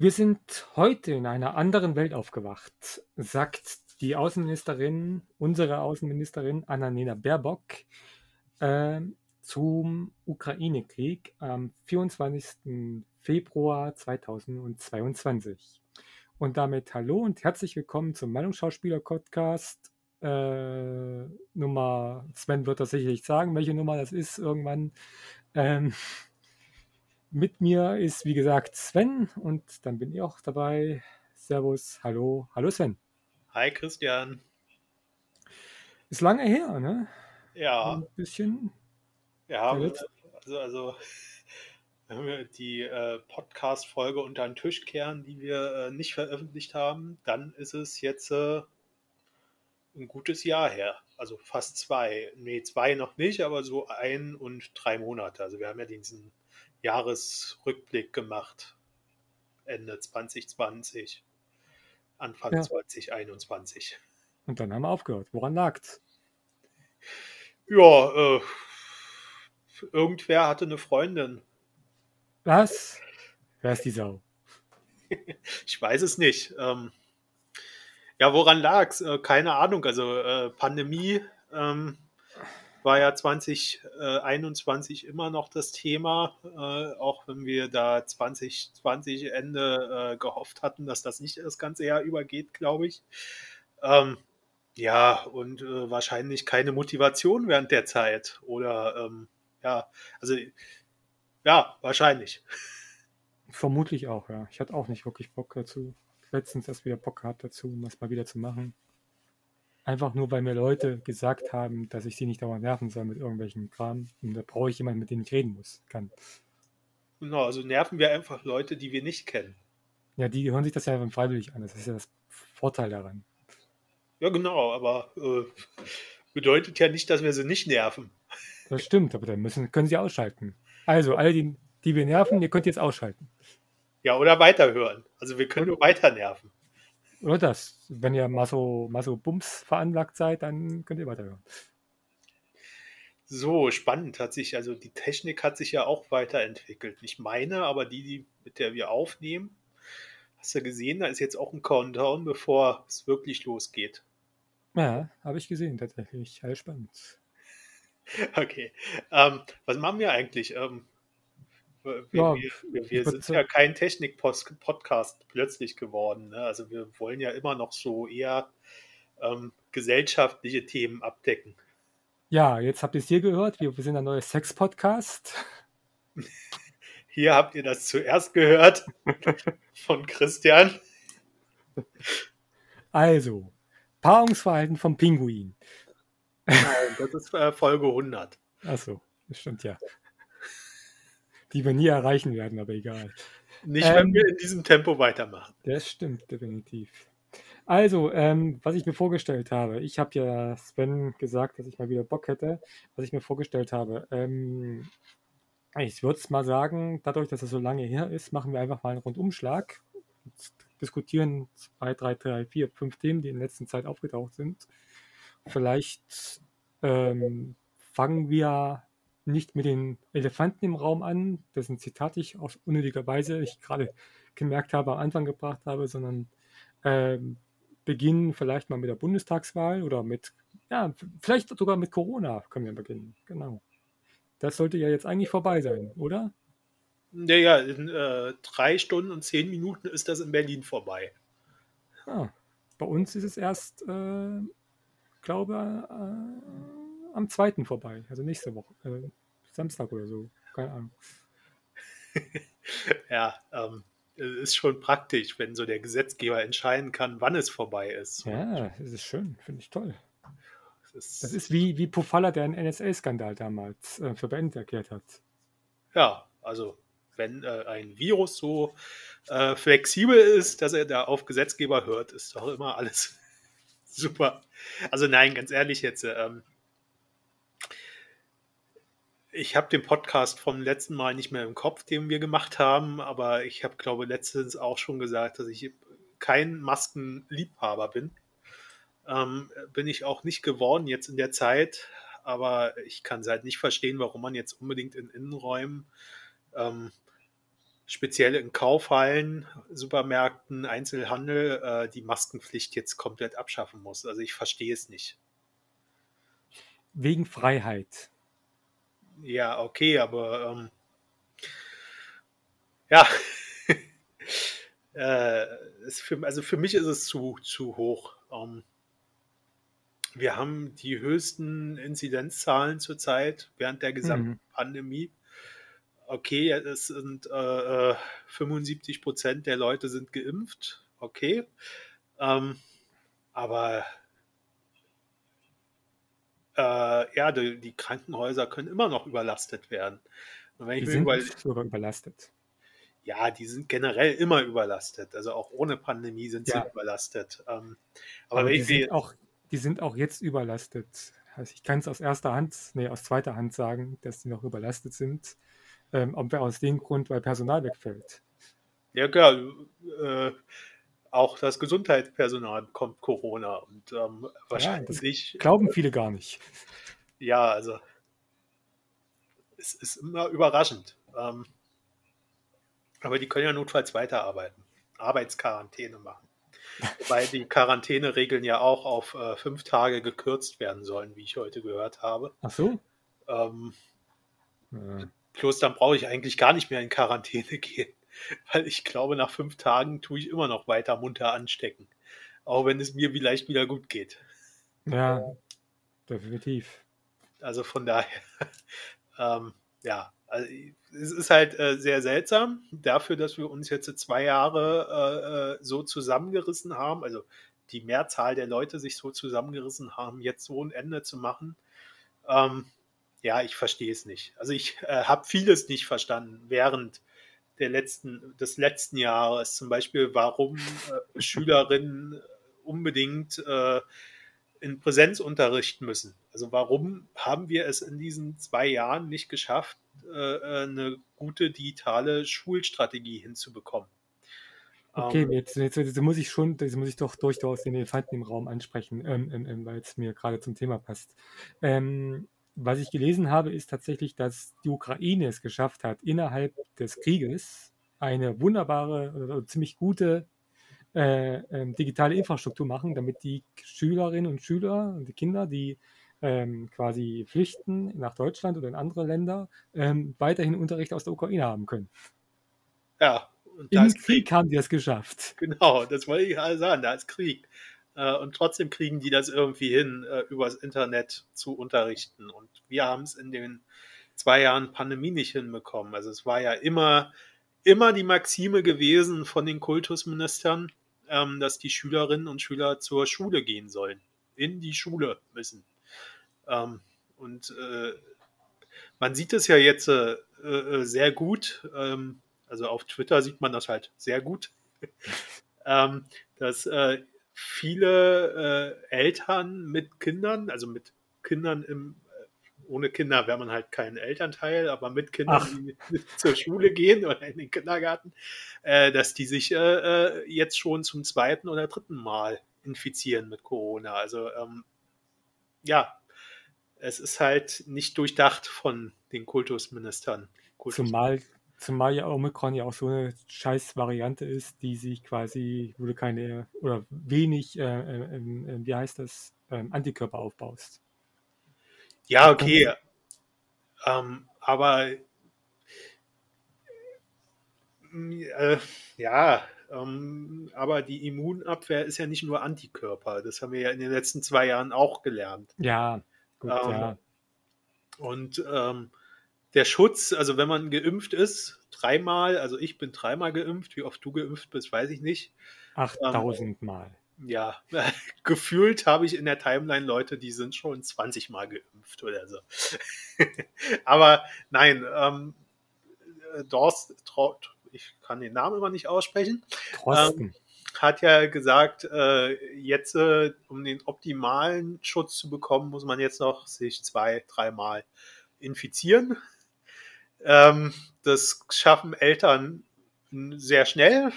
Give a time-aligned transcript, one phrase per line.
[0.00, 7.64] Wir sind heute in einer anderen Welt aufgewacht, sagt die Außenministerin, unsere Außenministerin Annalena Baerbock
[8.60, 9.00] äh,
[9.40, 13.02] zum Ukraine-Krieg am 24.
[13.22, 15.82] Februar 2022.
[16.38, 19.90] Und damit hallo und herzlich willkommen zum Meinungsschauspieler-Podcast.
[20.20, 21.24] Äh,
[21.54, 24.92] Nummer, Sven wird das sicherlich sagen, welche Nummer das ist irgendwann.
[25.54, 25.92] Ähm,
[27.30, 31.02] mit mir ist, wie gesagt, Sven und dann bin ich auch dabei.
[31.34, 32.96] Servus, hallo, hallo Sven.
[33.50, 34.40] Hi Christian.
[36.10, 37.08] Ist lange her, ne?
[37.54, 37.94] Ja.
[37.94, 38.72] Ein bisschen.
[39.48, 40.94] Ja, also, also
[42.08, 47.18] wenn wir die äh, Podcast-Folge unter den Tisch kehren, die wir äh, nicht veröffentlicht haben,
[47.24, 48.62] dann ist es jetzt äh,
[49.94, 50.96] ein gutes Jahr her.
[51.16, 52.32] Also fast zwei.
[52.36, 55.42] Nee, zwei noch nicht, aber so ein und drei Monate.
[55.42, 56.32] Also wir haben ja diesen
[56.82, 58.76] Jahresrückblick gemacht.
[59.64, 61.24] Ende 2020,
[62.18, 62.62] Anfang ja.
[62.62, 63.98] 2021.
[64.46, 65.28] Und dann haben wir aufgehört.
[65.32, 66.00] Woran lag's?
[67.66, 68.40] Ja, äh,
[69.92, 71.42] irgendwer hatte eine Freundin.
[72.44, 73.00] Was?
[73.60, 74.22] Wer ist die Sau?
[75.66, 76.54] ich weiß es nicht.
[76.58, 76.92] Ähm,
[78.18, 79.00] ja, woran lag's?
[79.00, 79.84] Äh, keine Ahnung.
[79.84, 81.20] Also äh, Pandemie,
[81.52, 81.98] ähm,
[82.88, 90.16] war ja 2021 immer noch das Thema, äh, auch wenn wir da 2020 Ende äh,
[90.16, 93.02] gehofft hatten, dass das nicht das ganze Jahr übergeht, glaube ich.
[93.82, 94.16] Ähm,
[94.74, 98.40] ja, und äh, wahrscheinlich keine Motivation während der Zeit.
[98.46, 99.28] Oder ähm,
[99.62, 99.86] ja,
[100.22, 100.34] also
[101.44, 102.42] ja, wahrscheinlich.
[103.50, 104.48] Vermutlich auch, ja.
[104.50, 105.92] Ich hatte auch nicht wirklich Bock dazu.
[106.32, 108.72] Letztens erst wieder Bock gehabt dazu, um das mal wieder zu machen.
[109.88, 113.16] Einfach nur, weil mir Leute gesagt haben, dass ich sie nicht dauernd nerven soll mit
[113.16, 114.06] irgendwelchen Kram.
[114.20, 116.10] Und da brauche ich jemanden, mit dem ich reden muss, kann.
[117.20, 119.56] Genau, also nerven wir einfach Leute, die wir nicht kennen.
[120.16, 121.62] Ja, die hören sich das ja freiwillig an.
[121.62, 123.24] Das ist ja das Vorteil daran.
[124.20, 125.44] Ja, genau, aber äh,
[126.34, 128.10] bedeutet ja nicht, dass wir sie nicht nerven.
[128.68, 130.54] Das stimmt, aber dann müssen, können sie ausschalten.
[130.84, 133.30] Also, alle, die, die wir nerven, ihr könnt jetzt ausschalten.
[134.02, 135.06] Ja, oder weiterhören.
[135.18, 136.50] Also wir können nur weiter nerven.
[137.20, 137.84] Oder das.
[137.88, 141.42] Wenn ihr mal so, mal so Bums veranlagt seid, dann könnt ihr weiterhören.
[143.24, 147.02] So, spannend hat sich, also die Technik hat sich ja auch weiterentwickelt.
[147.02, 149.54] Nicht meine, aber die, die mit der wir aufnehmen.
[150.38, 154.02] Hast du gesehen, da ist jetzt auch ein Countdown, bevor es wirklich losgeht.
[154.74, 156.42] Ja, habe ich gesehen, tatsächlich.
[156.42, 156.90] Alles spannend.
[158.36, 158.72] Okay.
[159.10, 160.56] Ähm, was machen wir eigentlich?
[160.56, 160.86] Ähm,
[161.88, 162.34] wir, ja,
[162.70, 166.28] wir, wir sind ja kein Technik-Podcast plötzlich geworden.
[166.28, 166.38] Ne?
[166.38, 168.50] Also wir wollen ja immer noch so eher
[169.20, 171.56] ähm, gesellschaftliche Themen abdecken.
[172.28, 173.58] Ja, jetzt habt ihr es hier gehört.
[173.60, 175.34] Wir, wir sind ein neues Sex-Podcast.
[177.10, 178.86] Hier habt ihr das zuerst gehört
[179.74, 180.78] von Christian.
[182.92, 183.52] Also,
[184.02, 185.56] Paarungsverhalten vom Pinguin.
[186.46, 186.64] Nein,
[186.96, 188.38] das ist äh, Folge 100.
[188.62, 189.76] Achso, das stimmt ja
[191.52, 193.12] die wir nie erreichen werden, aber egal.
[193.64, 195.54] Nicht, ähm, wenn wir in diesem Tempo weitermachen.
[195.64, 196.90] Das stimmt, definitiv.
[197.66, 201.90] Also, ähm, was ich mir vorgestellt habe, ich habe ja Sven gesagt, dass ich mal
[201.90, 202.60] wieder Bock hätte,
[202.96, 204.08] was ich mir vorgestellt habe.
[204.10, 204.88] Ähm,
[205.76, 208.82] ich würde es mal sagen, dadurch, dass es so lange her ist, machen wir einfach
[208.82, 209.82] mal einen Rundumschlag.
[210.80, 214.66] Diskutieren zwei, drei, drei, vier, fünf Themen, die in letzter Zeit aufgetaucht sind.
[215.46, 216.40] Vielleicht
[216.82, 218.82] ähm, fangen wir
[219.28, 223.92] nicht mit den Elefanten im Raum an, dessen Zitat ich aus unnötiger Weise ich gerade
[224.34, 226.28] gemerkt habe, am Anfang gebracht habe, sondern
[226.82, 227.18] äh,
[227.84, 230.34] beginnen vielleicht mal mit der Bundestagswahl oder mit,
[230.70, 233.14] ja, vielleicht sogar mit Corona können wir beginnen.
[233.24, 233.62] Genau.
[234.38, 236.32] Das sollte ja jetzt eigentlich vorbei sein, oder?
[237.12, 241.12] Ja, ja, in äh, drei Stunden und zehn Minuten ist das in Berlin vorbei.
[242.06, 242.28] Ah,
[242.76, 244.40] bei uns ist es erst, äh,
[245.22, 248.74] glaube äh, am zweiten vorbei, also nächste Woche.
[248.84, 249.10] Äh,
[249.58, 250.30] Samstag oder so.
[250.54, 250.90] Keine Ahnung.
[253.10, 253.82] ja, ähm,
[254.14, 258.24] ist schon praktisch, wenn so der Gesetzgeber entscheiden kann, wann es vorbei ist.
[258.24, 259.94] Ja, das ist schön, finde ich toll.
[260.82, 264.92] Das ist, das ist wie, wie Pofalla, der einen NSA-Skandal damals äh, für beendet erklärt
[264.92, 265.02] hat.
[265.92, 266.78] Ja, also
[267.16, 268.76] wenn äh, ein Virus so
[269.26, 273.18] äh, flexibel ist, dass er da auf Gesetzgeber hört, ist doch immer alles
[273.84, 274.42] super.
[274.92, 276.42] Also nein, ganz ehrlich jetzt, ähm,
[279.38, 283.00] ich habe den Podcast vom letzten Mal nicht mehr im Kopf, den wir gemacht haben,
[283.00, 285.72] aber ich habe, glaube letztens auch schon gesagt, dass ich
[286.18, 288.10] kein Maskenliebhaber bin.
[289.06, 291.88] Ähm, bin ich auch nicht geworden jetzt in der Zeit,
[292.24, 295.86] aber ich kann es halt nicht verstehen, warum man jetzt unbedingt in Innenräumen
[296.56, 296.90] ähm,
[297.86, 304.04] speziell in Kaufhallen, Supermärkten, Einzelhandel äh, die Maskenpflicht jetzt komplett abschaffen muss.
[304.04, 305.16] Also ich verstehe es nicht.
[306.92, 308.10] Wegen Freiheit.
[309.22, 310.70] Ja, okay, aber ähm,
[312.90, 313.06] ja,
[314.92, 315.46] äh,
[315.90, 318.16] für, also für mich ist es zu, zu hoch.
[318.30, 318.62] Ähm,
[320.14, 324.40] wir haben die höchsten Inzidenzzahlen zurzeit während der gesamten mhm.
[324.52, 325.12] Pandemie.
[326.06, 327.94] Okay, es sind äh,
[328.28, 330.84] 75 äh, Prozent der Leute sind geimpft.
[330.98, 331.44] Okay.
[332.18, 332.58] Ähm,
[333.32, 333.84] aber
[336.58, 340.00] äh, ja, die, die, Krankenhäuser können immer noch überlastet werden.
[340.58, 342.32] die sind über, sogar überlastet.
[343.04, 345.14] Ja, die sind generell immer überlastet.
[345.14, 346.62] Also auch ohne Pandemie sind ja.
[346.62, 347.44] sie überlastet.
[347.46, 347.76] Ähm,
[348.28, 349.14] aber, aber die, sind auch,
[349.52, 351.12] die sind auch jetzt überlastet.
[351.36, 354.42] Also ich kann es aus erster Hand, nee, aus zweiter Hand sagen, dass die noch
[354.42, 355.36] überlastet sind.
[355.92, 358.20] Ähm, ob aus dem Grund, weil Personal wegfällt.
[358.92, 359.40] Ja, klar.
[360.02, 360.32] Äh,
[361.10, 365.34] auch das Gesundheitspersonal bekommt Corona und ähm, wahrscheinlich.
[365.34, 366.40] Ja, glauben viele gar nicht.
[367.18, 367.78] Ja, also
[369.56, 370.96] es ist immer überraschend.
[371.18, 371.44] Ähm,
[373.00, 374.64] aber die können ja notfalls weiterarbeiten,
[374.98, 376.26] Arbeitsquarantäne machen.
[377.00, 381.62] Wobei die Quarantäneregeln ja auch auf äh, fünf Tage gekürzt werden sollen, wie ich heute
[381.62, 382.34] gehört habe.
[382.42, 382.78] Ach so?
[383.26, 383.74] Ähm,
[384.70, 385.08] ja.
[385.32, 387.92] Bloß dann brauche ich eigentlich gar nicht mehr in Quarantäne gehen
[388.52, 391.88] weil ich glaube, nach fünf Tagen tue ich immer noch weiter munter anstecken.
[392.44, 394.18] Auch wenn es mir vielleicht wieder gut geht.
[394.86, 395.22] Ja,
[396.08, 396.84] definitiv.
[397.40, 398.22] Also von daher,
[399.18, 400.48] ähm, ja, also
[400.92, 405.64] es ist halt äh, sehr seltsam dafür, dass wir uns jetzt zwei Jahre äh, äh,
[405.64, 407.24] so zusammengerissen haben, also
[407.70, 411.56] die Mehrzahl der Leute sich so zusammengerissen haben, jetzt so ein Ende zu machen.
[412.26, 412.66] Ähm,
[413.22, 414.32] ja, ich verstehe es nicht.
[414.38, 417.00] Also ich äh, habe vieles nicht verstanden während
[417.60, 422.20] der letzten, des letzten Jahres, zum Beispiel, warum äh, Schülerinnen
[422.64, 423.80] unbedingt äh,
[424.60, 426.14] in Präsenz unterrichten müssen.
[426.32, 431.50] Also warum haben wir es in diesen zwei Jahren nicht geschafft, äh, äh eine gute
[431.50, 433.88] digitale Schulstrategie hinzubekommen?
[434.92, 438.16] Okay, ähm, jetzt, jetzt, jetzt, muss ich schon, jetzt muss ich doch durchaus den Elefanten
[438.16, 441.14] im Raum ansprechen, ähm, ähm, ähm weil es mir gerade zum Thema passt.
[441.62, 442.28] Ähm,
[442.60, 447.72] was ich gelesen habe, ist tatsächlich, dass die Ukraine es geschafft hat, innerhalb des Krieges
[448.00, 450.26] eine wunderbare oder ziemlich gute
[450.94, 455.78] äh, äh, digitale Infrastruktur machen, damit die Schülerinnen und Schüler und die Kinder, die
[456.20, 461.44] ähm, quasi flüchten nach Deutschland oder in andere Länder, ähm, weiterhin Unterricht aus der Ukraine
[461.44, 461.88] haben können.
[463.00, 463.28] Ja.
[463.44, 465.36] Und Im Krieg, Krieg haben die es geschafft.
[465.36, 467.48] Genau, das wollte ich gerade sagen, da ist Krieg.
[467.98, 472.30] Äh, und trotzdem kriegen die das irgendwie hin, äh, übers Internet zu unterrichten.
[472.30, 473.60] Und wir haben es in den
[474.14, 475.96] zwei Jahren Pandemie nicht hinbekommen.
[475.96, 477.12] Also es war ja immer,
[477.64, 480.70] immer die Maxime gewesen von den Kultusministern,
[481.08, 484.00] ähm, dass die Schülerinnen und Schüler zur Schule gehen sollen,
[484.36, 485.64] in die Schule müssen.
[486.46, 486.80] Ähm,
[487.16, 487.94] und äh,
[489.00, 490.12] man sieht es ja jetzt äh,
[490.44, 491.68] äh, sehr gut.
[491.74, 494.52] Ähm, also auf Twitter sieht man das halt sehr gut,
[495.66, 496.04] ähm,
[496.36, 497.02] dass äh,
[497.40, 500.92] viele äh, Eltern mit Kindern, also mit
[501.22, 505.88] Kindern im, äh, ohne Kinder wäre man halt kein Elternteil, aber mit Kindern, Ach.
[505.90, 508.12] die zur Schule gehen oder in den Kindergarten,
[508.62, 513.44] äh, dass die sich äh, äh, jetzt schon zum zweiten oder dritten Mal infizieren mit
[513.44, 513.94] Corona.
[513.94, 514.64] Also ähm,
[515.62, 515.96] ja,
[516.80, 520.28] es ist halt nicht durchdacht von den Kultusministern.
[520.56, 521.22] Kultus Zumal
[521.58, 525.94] Zumal ja Omikron ja auch so eine scheiß Variante ist, die sich quasi, wo du
[525.94, 528.20] keine oder wenig, äh, äh,
[528.64, 530.80] wie heißt das, ähm, Antikörper aufbaust.
[532.06, 532.72] Ja, okay.
[533.84, 534.92] Ähm, aber
[537.92, 538.58] äh,
[538.96, 543.20] ja, ähm, aber die Immunabwehr ist ja nicht nur Antikörper.
[543.22, 545.54] Das haben wir ja in den letzten zwei Jahren auch gelernt.
[545.58, 546.02] Ja,
[546.38, 546.90] gut, ja.
[546.90, 546.98] Ähm,
[547.98, 548.90] und ähm,
[549.54, 554.04] der Schutz, also wenn man geimpft ist, dreimal, also ich bin dreimal geimpft, wie oft
[554.04, 555.32] du geimpft bist, weiß ich nicht.
[555.74, 556.94] 8000 ähm, Mal.
[557.24, 557.56] Ja,
[558.22, 562.38] gefühlt habe ich in der Timeline Leute, die sind schon 20 Mal geimpft oder so.
[563.84, 565.34] Aber nein, ähm,
[566.48, 566.94] Dorst,
[567.72, 569.44] ich kann den Namen immer nicht aussprechen,
[569.86, 570.34] ähm,
[570.78, 576.20] hat ja gesagt, äh, jetzt, äh, um den optimalen Schutz zu bekommen, muss man jetzt
[576.20, 577.84] noch sich zwei, dreimal
[578.38, 579.16] infizieren.
[580.24, 582.64] Ähm, das schaffen Eltern
[583.10, 584.12] sehr schnell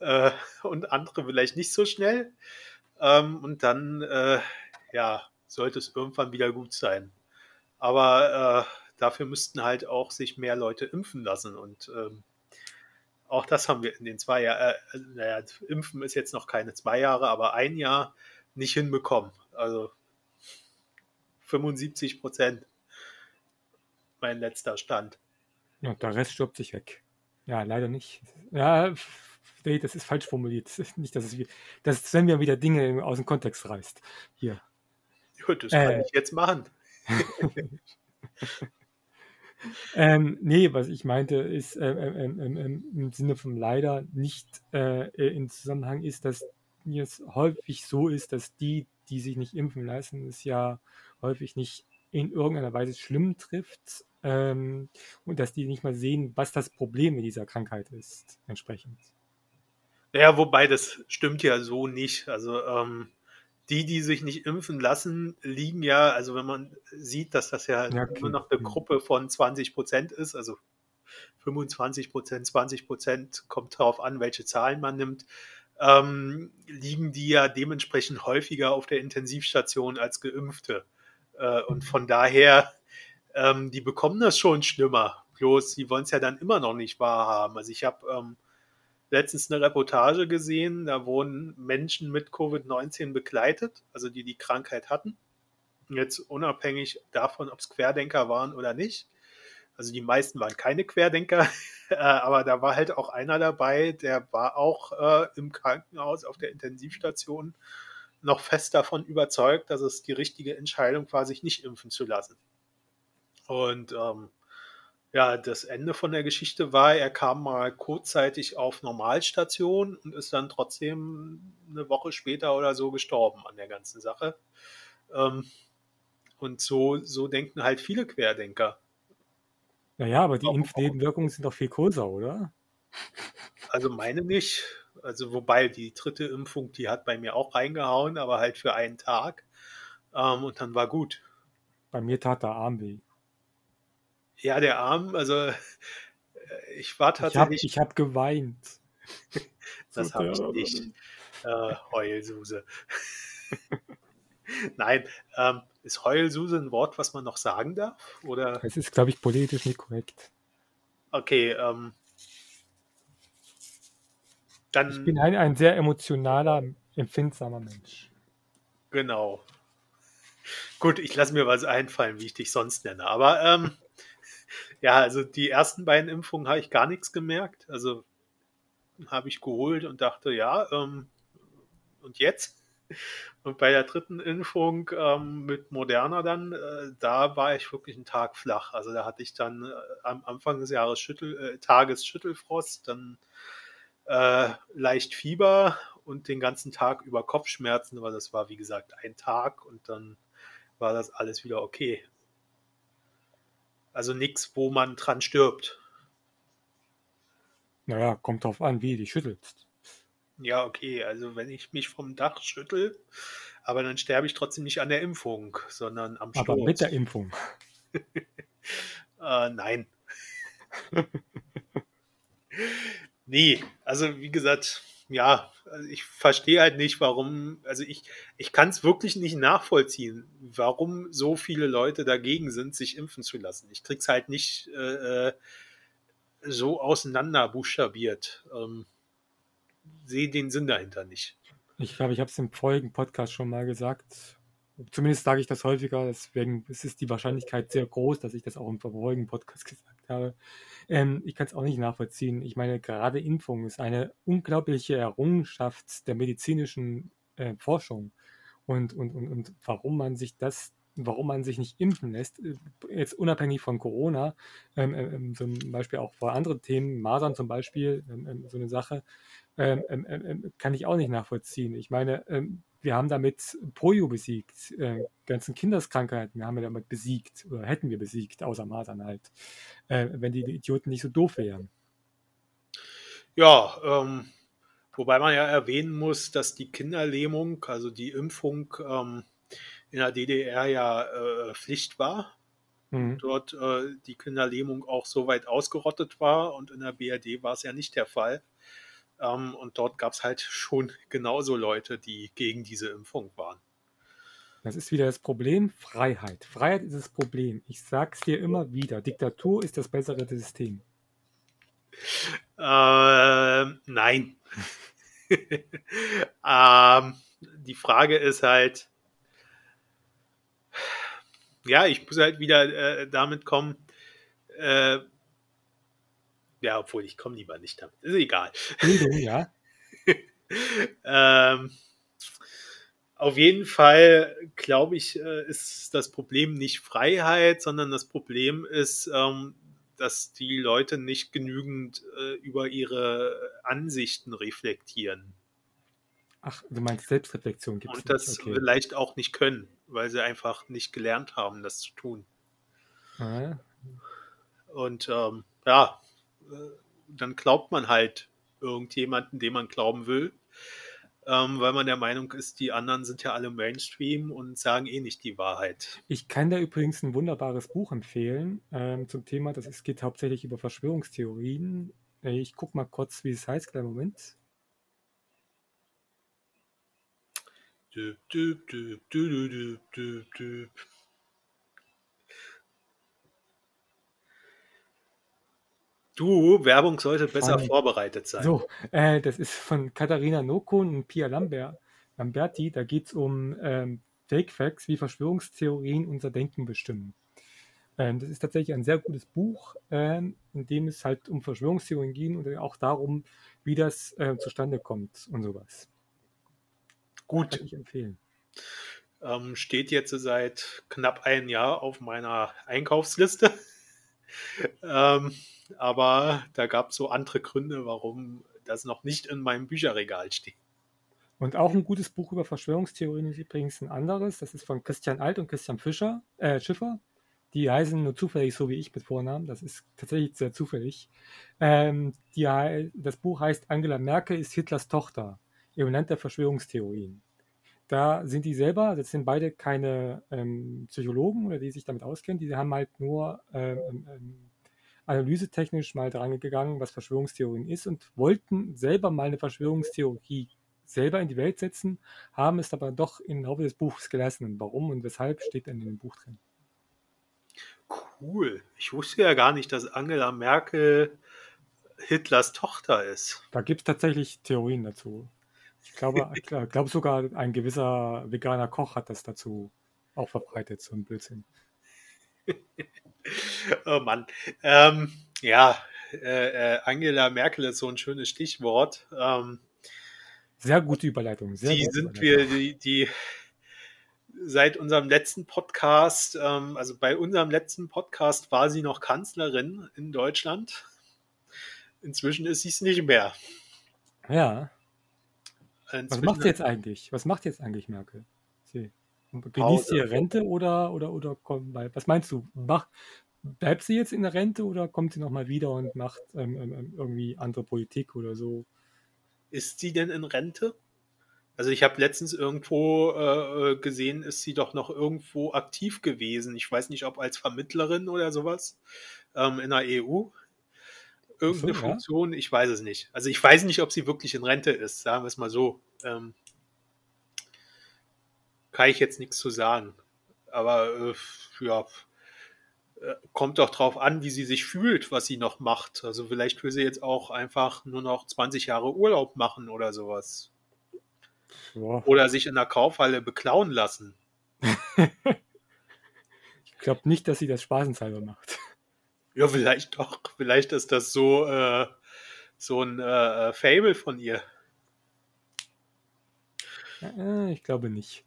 [0.00, 0.30] äh,
[0.62, 2.32] und andere vielleicht nicht so schnell.
[3.00, 4.40] Ähm, und dann, äh,
[4.92, 7.12] ja, sollte es irgendwann wieder gut sein.
[7.78, 11.56] Aber äh, dafür müssten halt auch sich mehr Leute impfen lassen.
[11.56, 12.22] Und ähm,
[13.28, 16.74] auch das haben wir in den zwei Jahren, äh, naja, Impfen ist jetzt noch keine
[16.74, 18.14] zwei Jahre, aber ein Jahr
[18.54, 19.32] nicht hinbekommen.
[19.52, 19.90] Also
[21.42, 22.64] 75 Prozent
[24.20, 25.18] mein letzter Stand.
[25.80, 27.02] Ja, der Rest stirbt sich weg.
[27.46, 28.22] Ja, leider nicht.
[28.50, 28.94] Ja,
[29.64, 30.70] nee, das ist falsch formuliert.
[30.96, 31.46] Nicht, dass es wie,
[31.82, 34.00] dass Sven mir wieder Dinge aus dem Kontext reißt.
[34.34, 34.60] Hier.
[35.48, 36.64] Ja, das kann äh, ich jetzt machen.
[39.94, 45.48] ähm, nee, was ich meinte, ist äh, äh, im Sinne von leider nicht äh, in
[45.48, 46.44] Zusammenhang ist, dass
[46.84, 50.80] es häufig so ist, dass die, die sich nicht impfen lassen, es ja
[51.20, 54.88] häufig nicht in irgendeiner Weise schlimm trifft, ähm,
[55.24, 58.98] und dass die nicht mal sehen, was das Problem mit dieser Krankheit ist, entsprechend.
[60.12, 62.28] Ja, wobei das stimmt ja so nicht.
[62.28, 63.10] Also ähm,
[63.68, 67.88] die, die sich nicht impfen lassen, liegen ja, also wenn man sieht, dass das ja,
[67.88, 68.20] ja okay.
[68.20, 70.56] nur noch eine Gruppe von 20 Prozent ist, also
[71.44, 75.24] 25 Prozent, 20 Prozent, kommt darauf an, welche Zahlen man nimmt,
[75.78, 80.84] ähm, liegen die ja dementsprechend häufiger auf der Intensivstation als Geimpfte.
[81.38, 82.72] Äh, und von daher
[83.36, 85.24] ähm, die bekommen das schon schlimmer.
[85.38, 87.56] Bloß, sie wollen es ja dann immer noch nicht wahrhaben.
[87.58, 88.36] Also ich habe ähm,
[89.10, 95.18] letztens eine Reportage gesehen, da wurden Menschen mit Covid-19 begleitet, also die die Krankheit hatten.
[95.90, 99.06] Jetzt unabhängig davon, ob es Querdenker waren oder nicht.
[99.76, 101.46] Also die meisten waren keine Querdenker,
[101.90, 106.38] äh, aber da war halt auch einer dabei, der war auch äh, im Krankenhaus auf
[106.38, 107.54] der Intensivstation
[108.22, 112.36] noch fest davon überzeugt, dass es die richtige Entscheidung war, sich nicht impfen zu lassen.
[113.46, 114.30] Und ähm,
[115.12, 120.32] ja, das Ende von der Geschichte war, er kam mal kurzzeitig auf Normalstation und ist
[120.32, 124.36] dann trotzdem eine Woche später oder so gestorben an der ganzen Sache.
[125.14, 125.44] Ähm,
[126.38, 128.78] und so, so denken halt viele Querdenker.
[129.98, 132.52] Naja, aber die Impfnebenwirkungen sind doch viel größer, oder?
[133.70, 134.64] Also meine nicht.
[135.06, 138.98] Also wobei die dritte Impfung, die hat bei mir auch reingehauen, aber halt für einen
[138.98, 139.44] Tag.
[140.12, 141.22] Ähm, und dann war gut.
[141.92, 142.98] Bei mir tat der Arm weh.
[144.38, 145.54] Ja, der Arm, also äh,
[146.76, 147.64] ich war tatsächlich.
[147.64, 148.58] Ich habe hab geweint.
[149.94, 150.92] das habe ich nicht.
[151.44, 152.64] Äh, Heulsuse.
[154.76, 155.04] Nein,
[155.36, 158.20] ähm, ist Heulsuse ein Wort, was man noch sagen darf?
[158.24, 158.62] Oder?
[158.64, 160.32] Es ist, glaube ich, politisch nicht korrekt.
[161.12, 161.94] Okay, ähm,
[164.76, 164.90] dann.
[164.90, 166.62] Ich bin ein, ein sehr emotionaler,
[166.94, 168.10] empfindsamer Mensch.
[168.90, 169.42] Genau.
[170.78, 173.06] Gut, ich lasse mir was einfallen, wie ich dich sonst nenne.
[173.06, 173.72] Aber ähm,
[174.80, 177.66] ja, also die ersten beiden Impfungen habe ich gar nichts gemerkt.
[177.68, 178.04] Also
[179.08, 181.08] habe ich geholt und dachte, ja, ähm,
[182.00, 182.62] und jetzt?
[183.42, 188.04] Und bei der dritten Impfung ähm, mit Moderna dann, äh, da war ich wirklich einen
[188.04, 188.74] Tag flach.
[188.74, 189.72] Also da hatte ich dann äh,
[190.04, 193.18] am Anfang des Jahres Schüttel, äh, Tages Schüttelfrost, dann
[194.06, 199.16] äh, leicht Fieber und den ganzen Tag über Kopfschmerzen, aber das war wie gesagt ein
[199.16, 200.16] Tag und dann
[200.78, 202.04] war das alles wieder okay.
[203.92, 205.80] Also nichts, wo man dran stirbt.
[207.86, 209.66] Naja, kommt drauf an, wie du dich schüttelst.
[210.38, 212.98] Ja, okay, also wenn ich mich vom Dach schüttel,
[213.62, 216.48] aber dann sterbe ich trotzdem nicht an der Impfung, sondern am Sturz.
[216.48, 217.32] Aber mit der Impfung.
[217.94, 219.86] äh, nein.
[223.26, 228.02] nee, also wie gesagt, ja, also ich verstehe halt nicht, warum, also ich,
[228.36, 233.38] ich kann es wirklich nicht nachvollziehen, warum so viele Leute dagegen sind, sich impfen zu
[233.38, 233.68] lassen.
[233.70, 235.32] Ich krieg's halt nicht äh, äh
[236.48, 238.44] so auseinander buchstabiert.
[238.54, 238.86] Ähm,
[240.04, 241.36] sehe den Sinn dahinter nicht.
[241.78, 244.38] Ich glaube, ich habe es im vorigen Podcast schon mal gesagt.
[244.90, 248.68] Zumindest sage ich das häufiger, deswegen ist die Wahrscheinlichkeit sehr groß, dass ich das auch
[248.68, 250.34] im vorigen Podcast gesagt habe.
[250.88, 252.42] Ähm, ich kann es auch nicht nachvollziehen.
[252.42, 258.12] Ich meine, gerade Impfung ist eine unglaubliche Errungenschaft der medizinischen äh, Forschung.
[258.66, 262.54] Und, und, und, und warum man sich das, warum man sich nicht impfen lässt, äh,
[262.90, 264.34] jetzt unabhängig von Corona,
[264.76, 268.58] ähm, ähm, ähm, zum Beispiel auch vor anderen Themen, Masern zum Beispiel, ähm, ähm so
[268.58, 269.02] eine Sache,
[269.56, 271.74] ähm, kann ich auch nicht nachvollziehen.
[271.76, 272.24] Ich meine,
[272.82, 277.98] wir haben damit Polio besiegt, äh, ganzen Kinderskrankheiten haben wir damit besiegt oder hätten wir
[277.98, 279.32] besiegt, außer Masern halt,
[279.88, 281.68] äh, wenn die Idioten nicht so doof wären.
[283.34, 284.30] Ja, ähm,
[284.94, 289.24] wobei man ja erwähnen muss, dass die Kinderlähmung, also die Impfung ähm,
[289.90, 292.36] in der DDR ja äh, Pflicht war.
[292.90, 293.18] Mhm.
[293.18, 297.62] Dort äh, die Kinderlähmung auch so weit ausgerottet war und in der BRD war es
[297.62, 298.42] ja nicht der Fall.
[299.20, 303.58] Ähm, und dort gab es halt schon genauso Leute, die gegen diese Impfung waren.
[304.62, 306.44] Das ist wieder das Problem, Freiheit.
[306.44, 307.62] Freiheit ist das Problem.
[307.68, 309.00] Ich sag's dir immer wieder.
[309.00, 310.80] Diktatur ist das bessere System.
[312.58, 314.36] Äh, Nein.
[316.44, 318.88] ähm, die Frage ist halt,
[321.64, 323.76] ja, ich muss halt wieder äh, damit kommen,
[324.58, 324.98] äh,
[326.60, 327.94] ja, obwohl ich komme lieber nicht damit.
[328.02, 328.52] Ist egal.
[329.10, 329.52] Ja.
[331.04, 331.70] ähm,
[333.16, 339.10] auf jeden Fall, glaube ich, äh, ist das Problem nicht Freiheit, sondern das Problem ist,
[339.12, 339.54] ähm,
[339.96, 345.32] dass die Leute nicht genügend äh, über ihre Ansichten reflektieren.
[346.42, 348.00] Ach, du meinst Selbstreflexion gibt es.
[348.00, 348.52] Und das okay.
[348.54, 352.26] vielleicht auch nicht können, weil sie einfach nicht gelernt haben, das zu tun.
[353.18, 353.58] Ah.
[354.68, 356.00] Und ähm, ja,
[357.08, 358.28] dann glaubt man halt
[358.60, 360.32] irgendjemanden, dem man glauben will,
[361.26, 365.00] ähm, weil man der Meinung ist, die anderen sind ja alle Mainstream und sagen eh
[365.00, 366.02] nicht die Wahrheit.
[366.08, 370.44] Ich kann da übrigens ein wunderbares Buch empfehlen ähm, zum Thema, das ist, geht hauptsächlich
[370.44, 371.92] über Verschwörungstheorien.
[372.22, 374.36] Äh, ich gucke mal kurz, wie es heißt, kleinen Moment.
[377.94, 380.70] Düb, düb, düb, düb, düb, düb, düb.
[386.16, 387.66] Du, Werbung sollte besser Nein.
[387.66, 388.42] vorbereitet sein.
[388.42, 391.78] So, äh, das ist von Katharina Nokun und Pia Lambert,
[392.16, 392.70] Lamberti.
[392.70, 397.14] Da geht es um ähm, Fake Facts, wie Verschwörungstheorien unser Denken bestimmen.
[397.98, 402.14] Ähm, das ist tatsächlich ein sehr gutes Buch, ähm, in dem es halt um Verschwörungstheorien
[402.14, 403.24] ging und auch darum,
[403.62, 405.86] wie das äh, zustande kommt und sowas.
[407.26, 407.58] Gut.
[407.58, 408.16] Kann ich empfehlen.
[409.20, 413.52] Ähm, steht jetzt seit knapp einem Jahr auf meiner Einkaufsliste.
[414.82, 415.32] ähm,
[415.78, 420.56] aber da gab es so andere Gründe, warum das noch nicht in meinem Bücherregal steht.
[421.38, 424.38] Und auch ein gutes Buch über Verschwörungstheorien ist übrigens ein anderes.
[424.38, 426.98] Das ist von Christian Alt und Christian Fischer, äh, Schiffer.
[427.52, 429.46] Die heißen nur zufällig so wie ich mit Vornamen.
[429.46, 431.08] Das ist tatsächlich sehr zufällig.
[431.60, 435.38] Ähm, die, das Buch heißt Angela Merkel ist Hitlers Tochter.
[435.76, 437.22] Eminent der Verschwörungstheorien.
[437.88, 442.38] Da sind die selber, das sind beide keine ähm, Psychologen oder die sich damit auskennen,
[442.40, 444.50] die haben halt nur ähm, ähm
[445.06, 450.48] analysetechnisch mal dran gegangen, was Verschwörungstheorien ist und wollten selber mal eine Verschwörungstheorie
[450.84, 451.98] selber in die Welt setzen,
[452.32, 454.58] haben es aber doch im Laufe des Buches gelassen.
[454.58, 456.38] warum und weshalb steht dann in dem Buch drin.
[458.20, 458.62] Cool.
[458.76, 461.18] Ich wusste ja gar nicht, dass Angela Merkel
[461.98, 463.42] Hitlers Tochter ist.
[463.50, 465.28] Da gibt es tatsächlich Theorien dazu.
[465.82, 469.70] Ich glaube, ich glaube sogar ein gewisser veganer Koch hat das dazu
[470.14, 471.44] auch verbreitet, so ein Blödsinn.
[473.86, 474.26] oh Mann.
[474.62, 475.78] Ähm, ja,
[476.12, 479.06] äh, äh, Angela Merkel ist so ein schönes Stichwort.
[479.18, 479.58] Ähm,
[480.58, 481.54] sehr gute Überleitung.
[481.56, 483.08] Sehr die sind wir, die, die
[484.42, 490.12] seit unserem letzten Podcast, ähm, also bei unserem letzten Podcast war sie noch Kanzlerin in
[490.12, 490.84] Deutschland.
[492.02, 493.32] Inzwischen ist sie es nicht mehr.
[494.28, 494.70] Ja.
[495.92, 497.12] Inzwischen Was macht sie jetzt eigentlich?
[497.12, 498.24] Was macht jetzt eigentlich Merkel?
[499.32, 502.46] Genießt sie ihre Rente oder, oder, oder kommt, was meinst du?
[502.54, 502.88] Mach,
[503.42, 506.72] bleibt sie jetzt in der Rente oder kommt sie nochmal wieder und macht ähm, ähm,
[506.72, 508.64] ähm, irgendwie andere Politik oder so?
[509.50, 510.74] Ist sie denn in Rente?
[511.56, 516.54] Also ich habe letztens irgendwo äh, gesehen, ist sie doch noch irgendwo aktiv gewesen.
[516.54, 518.78] Ich weiß nicht, ob als Vermittlerin oder sowas
[519.34, 520.24] ähm, in der EU.
[521.40, 522.38] Irgendeine so, Funktion, ja?
[522.38, 523.08] ich weiß es nicht.
[523.12, 525.80] Also ich weiß nicht, ob sie wirklich in Rente ist, sagen wir es mal so.
[526.04, 526.34] Ähm,
[528.76, 529.94] kann ich jetzt nichts zu sagen.
[530.52, 531.14] Aber äh,
[531.64, 531.86] ja,
[533.00, 536.04] äh, kommt doch drauf an, wie sie sich fühlt, was sie noch macht.
[536.04, 540.50] Also vielleicht will sie jetzt auch einfach nur noch 20 Jahre Urlaub machen oder sowas.
[541.72, 542.02] Ja.
[542.04, 544.14] Oder sich in der Kaufhalle beklauen lassen.
[544.96, 548.58] ich glaube nicht, dass sie das spaßenshalber macht.
[549.32, 550.20] Ja, vielleicht doch.
[550.36, 551.86] Vielleicht ist das so, äh,
[552.58, 554.42] so ein äh, Fable von ihr.
[557.00, 558.26] Äh, ich glaube nicht.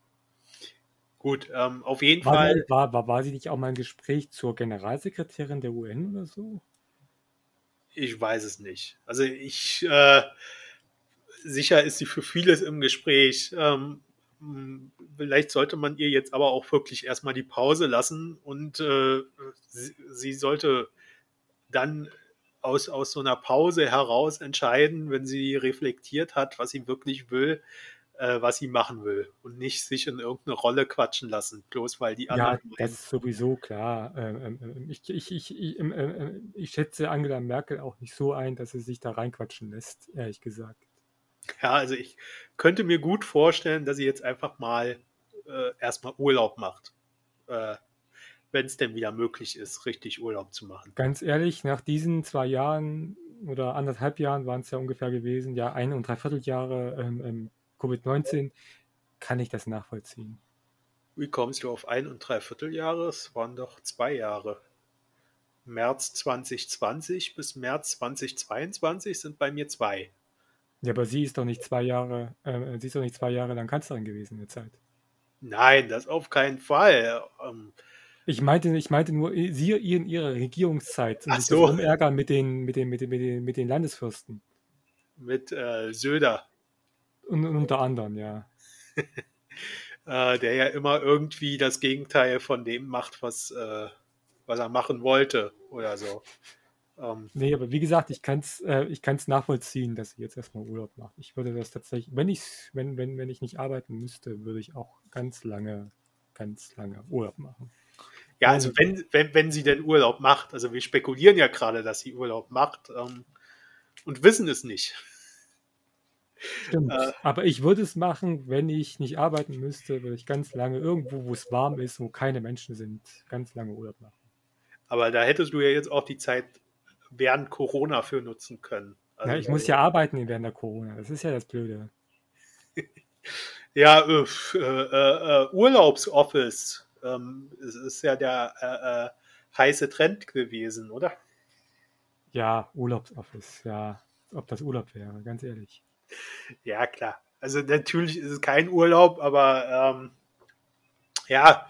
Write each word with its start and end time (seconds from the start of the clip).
Gut, 1.20 1.50
ähm, 1.54 1.84
auf 1.84 2.02
jeden 2.02 2.24
war 2.26 2.34
Fall. 2.34 2.64
Die, 2.64 2.70
war, 2.70 2.94
war, 2.94 3.08
war 3.08 3.24
sie 3.24 3.32
nicht 3.32 3.50
auch 3.50 3.58
mal 3.58 3.68
ein 3.68 3.76
Gespräch 3.76 4.32
zur 4.32 4.56
Generalsekretärin 4.56 5.60
der 5.60 5.72
UN 5.72 6.16
oder 6.16 6.26
so? 6.26 6.62
Ich 7.94 8.20
weiß 8.20 8.46
es 8.46 8.60
nicht. 8.60 8.98
Also 9.06 9.24
ich 9.24 9.86
äh, 9.88 10.24
sicher 11.44 11.84
ist 11.84 11.98
sie 11.98 12.06
für 12.06 12.22
vieles 12.22 12.62
im 12.62 12.80
Gespräch. 12.80 13.54
Ähm, 13.58 14.02
vielleicht 15.18 15.52
sollte 15.52 15.76
man 15.76 15.98
ihr 15.98 16.10
jetzt 16.10 16.34
aber 16.34 16.52
auch 16.52 16.72
wirklich 16.72 17.06
erstmal 17.06 17.34
die 17.34 17.44
Pause 17.44 17.88
lassen 17.88 18.38
und 18.44 18.80
äh, 18.80 19.22
sie, 19.68 19.96
sie, 20.12 20.34
sollte 20.34 20.88
dann 21.70 22.10
aus, 22.62 22.88
aus 22.88 23.12
so 23.12 23.20
einer 23.20 23.36
Pause 23.36 23.90
heraus 23.90 24.40
entscheiden, 24.40 25.10
wenn 25.10 25.26
sie 25.26 25.58
reflektiert 25.58 26.36
hat, 26.36 26.58
was 26.60 26.70
sie 26.70 26.88
wirklich 26.88 27.32
will, 27.32 27.62
äh, 28.20 28.42
was 28.42 28.58
sie 28.58 28.68
machen 28.68 29.06
will 29.06 29.32
und 29.44 29.58
nicht 29.58 29.86
sich 29.86 30.06
in 30.08 30.20
irgendeine 30.20 30.56
Rolle 30.56 30.86
quatschen 30.86 31.30
lassen, 31.30 31.64
bloß 31.70 32.02
weil 32.02 32.16
die 32.16 32.30
anderen. 32.30 32.60
Ja, 32.64 32.76
das 32.78 32.92
ist 32.92 33.10
sowieso 33.10 33.56
klar. 33.56 34.14
Ähm, 34.18 34.42
ähm, 34.44 34.60
ähm 34.62 34.90
ich, 34.90 35.10
ich, 35.10 35.32
ich, 35.32 35.58
ich, 35.58 35.80
äh, 35.80 36.42
ich 36.54 36.72
schätze 36.72 37.10
Angela 37.10 37.40
Merkel 37.40 37.80
auch 37.80 37.98
nicht 38.02 38.14
so 38.14 38.34
ein, 38.34 38.58
dass 38.58 38.72
sie 38.72 38.82
sich 38.82 39.00
da 39.00 39.12
reinquatschen 39.12 39.72
lässt, 39.72 40.10
ehrlich 40.14 40.42
gesagt. 40.42 40.86
Ja, 41.62 41.72
also 41.72 41.96
ich 41.96 42.18
könnte 42.58 42.84
mir 42.84 43.00
gut 43.00 43.24
vorstellen, 43.24 43.86
dass 43.86 43.96
sie 43.96 44.06
jetzt 44.06 44.24
einfach 44.24 44.60
mal 44.60 45.00
äh, 45.48 45.72
erstmal 45.80 46.14
Urlaub 46.18 46.58
macht. 46.58 46.94
Äh, 47.48 47.78
wenn 48.52 48.66
es 48.66 48.76
denn 48.76 48.96
wieder 48.96 49.14
möglich 49.14 49.58
ist, 49.58 49.86
richtig 49.86 50.22
Urlaub 50.22 50.54
zu 50.54 50.66
machen. 50.66 50.92
Ganz 50.96 51.22
ehrlich, 51.22 51.64
nach 51.64 51.82
diesen 51.82 52.24
zwei 52.24 52.48
Jahren 52.48 53.16
oder 53.46 53.76
anderthalb 53.76 54.20
Jahren 54.20 54.46
waren 54.46 54.62
es 54.62 54.72
ja 54.72 54.78
ungefähr 54.78 55.12
gewesen, 55.12 55.56
ja, 55.56 55.72
ein 55.72 55.94
und 55.94 56.06
dreiviertel 56.06 56.42
Jahre 56.42 56.98
ähm, 57.00 57.24
ähm, 57.24 57.52
Covid-19, 57.80 58.52
kann 59.20 59.40
ich 59.40 59.50
das 59.50 59.68
nachvollziehen. 59.68 60.40
Wie 61.16 61.30
kommst 61.30 61.64
du 61.64 61.72
auf 61.72 61.88
ein 61.88 62.08
und 62.08 62.20
dreiviertel 62.20 62.74
Jahre? 62.74 63.10
Es 63.10 63.36
waren 63.36 63.56
doch 63.56 63.80
zwei 63.82 64.14
Jahre. 64.14 64.62
März 65.66 66.14
2020 66.14 67.36
bis 67.36 67.56
März 67.56 67.98
2022 67.98 69.20
sind 69.20 69.38
bei 69.38 69.52
mir 69.52 69.68
zwei. 69.68 70.12
Ja, 70.82 70.92
aber 70.94 71.06
sie 71.06 71.24
ist 71.24 71.38
doch 71.38 71.46
nicht 71.46 71.62
zwei 71.62 71.82
Jahre, 71.82 72.36
äh, 72.44 72.80
sie 72.80 72.88
ist 72.88 72.96
doch 72.96 73.02
nicht 73.02 73.16
zwei 73.16 73.32
Jahre 73.32 73.54
lang 73.54 73.68
Kanzlerin 73.68 74.06
gewesen 74.06 74.36
in 74.36 74.40
der 74.40 74.48
Zeit. 74.48 74.72
Nein, 75.42 75.90
das 75.90 76.08
auf 76.08 76.30
keinen 76.30 76.58
Fall. 76.58 77.24
Ähm, 77.46 77.74
ich 78.26 78.42
meinte, 78.42 78.76
ich 78.76 78.90
meinte 78.90 79.14
nur, 79.14 79.32
sie 79.32 79.72
in 79.72 80.06
ihrer 80.06 80.34
Regierungszeit 80.34 81.26
und 81.26 81.34
Ach 81.34 81.42
so. 81.42 81.68
Ärger 81.68 82.12
mit 82.12 82.30
den, 82.30 82.60
mit, 82.60 82.76
den, 82.76 82.88
mit, 82.90 83.02
den, 83.02 83.10
mit, 83.10 83.22
den, 83.22 83.44
mit 83.44 83.58
den 83.58 83.68
Landesfürsten. 83.68 84.42
Mit 85.18 85.52
äh, 85.52 85.92
Söder. 85.94 86.48
Und, 87.30 87.46
und, 87.46 87.56
unter 87.56 87.80
anderem, 87.80 88.18
ja. 88.18 88.50
äh, 90.06 90.40
der 90.40 90.54
ja 90.54 90.66
immer 90.68 91.02
irgendwie 91.02 91.58
das 91.58 91.80
Gegenteil 91.80 92.40
von 92.40 92.66
dem 92.66 92.88
macht, 92.88 93.22
was, 93.22 93.52
äh, 93.52 93.88
was 94.46 94.60
er 94.60 94.70
machen 94.70 95.02
wollte 95.02 95.54
oder 95.70 95.98
so. 95.98 96.24
Ähm, 96.98 97.30
nee, 97.34 97.54
aber 97.54 97.72
wie 97.72 97.80
gesagt, 97.80 98.10
ich 98.10 98.22
kann 98.22 98.40
es 98.40 98.60
äh, 98.62 98.88
nachvollziehen, 99.28 99.96
dass 99.96 100.12
sie 100.12 100.22
jetzt 100.22 100.36
erstmal 100.36 100.68
Urlaub 100.68 100.98
macht. 100.98 101.14
Ich 101.18 101.38
würde 101.38 101.54
das 101.54 101.72
tatsächlich, 101.72 102.14
wenn 102.16 102.28
ich, 102.28 102.42
wenn, 102.74 102.98
wenn, 102.98 103.18
wenn 103.18 103.30
ich 103.30 103.42
nicht 103.42 103.60
arbeiten 103.60 104.00
müsste, 104.00 104.44
würde 104.44 104.60
ich 104.60 104.76
auch 104.76 105.00
ganz 105.12 105.44
lange, 105.44 105.92
ganz 106.34 106.76
lange 106.76 107.04
Urlaub 107.10 107.38
machen. 107.38 107.72
Ja, 108.42 108.50
also 108.50 108.72
wenn, 108.78 109.06
wenn, 109.12 109.34
wenn 109.34 109.52
sie 109.52 109.64
denn 109.64 109.84
Urlaub 109.84 110.20
macht, 110.20 110.54
also 110.54 110.74
wir 110.74 110.82
spekulieren 110.82 111.38
ja 111.38 111.48
gerade, 111.48 111.84
dass 111.84 112.00
sie 112.00 112.16
Urlaub 112.16 112.52
macht 112.52 112.90
ähm, 112.90 113.26
und 114.06 114.24
wissen 114.24 114.48
es 114.48 114.64
nicht. 114.64 114.96
Stimmt. 116.40 116.92
Äh, 116.92 117.12
aber 117.22 117.46
ich 117.46 117.64
würde 117.64 117.82
es 117.82 117.96
machen, 117.96 118.48
wenn 118.48 118.70
ich 118.70 119.00
nicht 119.00 119.20
arbeiten 119.20 119.60
müsste, 119.60 120.04
würde 120.04 120.16
ich 120.16 120.26
ganz 120.26 120.54
lange 120.54 120.78
irgendwo, 120.78 121.26
wo 121.26 121.34
es 121.34 121.52
warm 121.52 121.80
ist, 121.80 122.00
wo 122.00 122.10
keine 122.10 122.42
Menschen 122.42 122.76
sind, 122.76 123.02
ganz 123.30 123.54
lange 123.56 123.74
Urlaub 123.74 124.00
machen. 124.00 124.14
Aber 124.88 125.12
da 125.12 125.24
hättest 125.24 125.54
du 125.54 125.60
ja 125.60 125.70
jetzt 125.70 125.92
auch 125.92 126.06
die 126.06 126.18
Zeit 126.18 126.46
während 127.12 127.50
Corona 127.50 128.02
für 128.02 128.22
nutzen 128.22 128.62
können. 128.62 128.96
Also, 129.18 129.34
ja, 129.34 129.38
ich 129.38 129.50
muss 129.50 129.68
ja 129.68 129.78
arbeiten 129.78 130.28
während 130.28 130.46
der 130.46 130.52
Corona. 130.52 130.96
Das 130.96 131.10
ist 131.10 131.24
ja 131.24 131.32
das 131.32 131.46
Blöde. 131.46 131.90
ja, 133.74 134.00
äh, 134.08 134.26
äh, 134.56 135.44
äh, 135.44 135.48
Urlaubsoffice. 135.52 136.88
Ähm, 137.04 137.52
es 137.62 137.76
ist 137.76 138.02
ja 138.02 138.16
der 138.16 138.54
äh, 138.62 139.06
äh, 139.06 139.10
heiße 139.58 139.90
Trend 139.90 140.28
gewesen, 140.28 140.90
oder? 140.90 141.14
Ja, 142.32 142.70
Urlaubsoffice, 142.74 143.64
ja. 143.64 144.02
Ob 144.32 144.48
das 144.48 144.62
Urlaub 144.62 144.94
wäre, 144.96 145.22
ganz 145.24 145.44
ehrlich. 145.44 145.84
Ja, 146.64 146.88
klar. 146.88 147.22
Also 147.40 147.60
natürlich 147.62 148.18
ist 148.18 148.32
es 148.32 148.42
kein 148.42 148.70
Urlaub, 148.70 149.20
aber 149.20 150.00
ähm, 150.00 150.12
ja. 151.28 151.70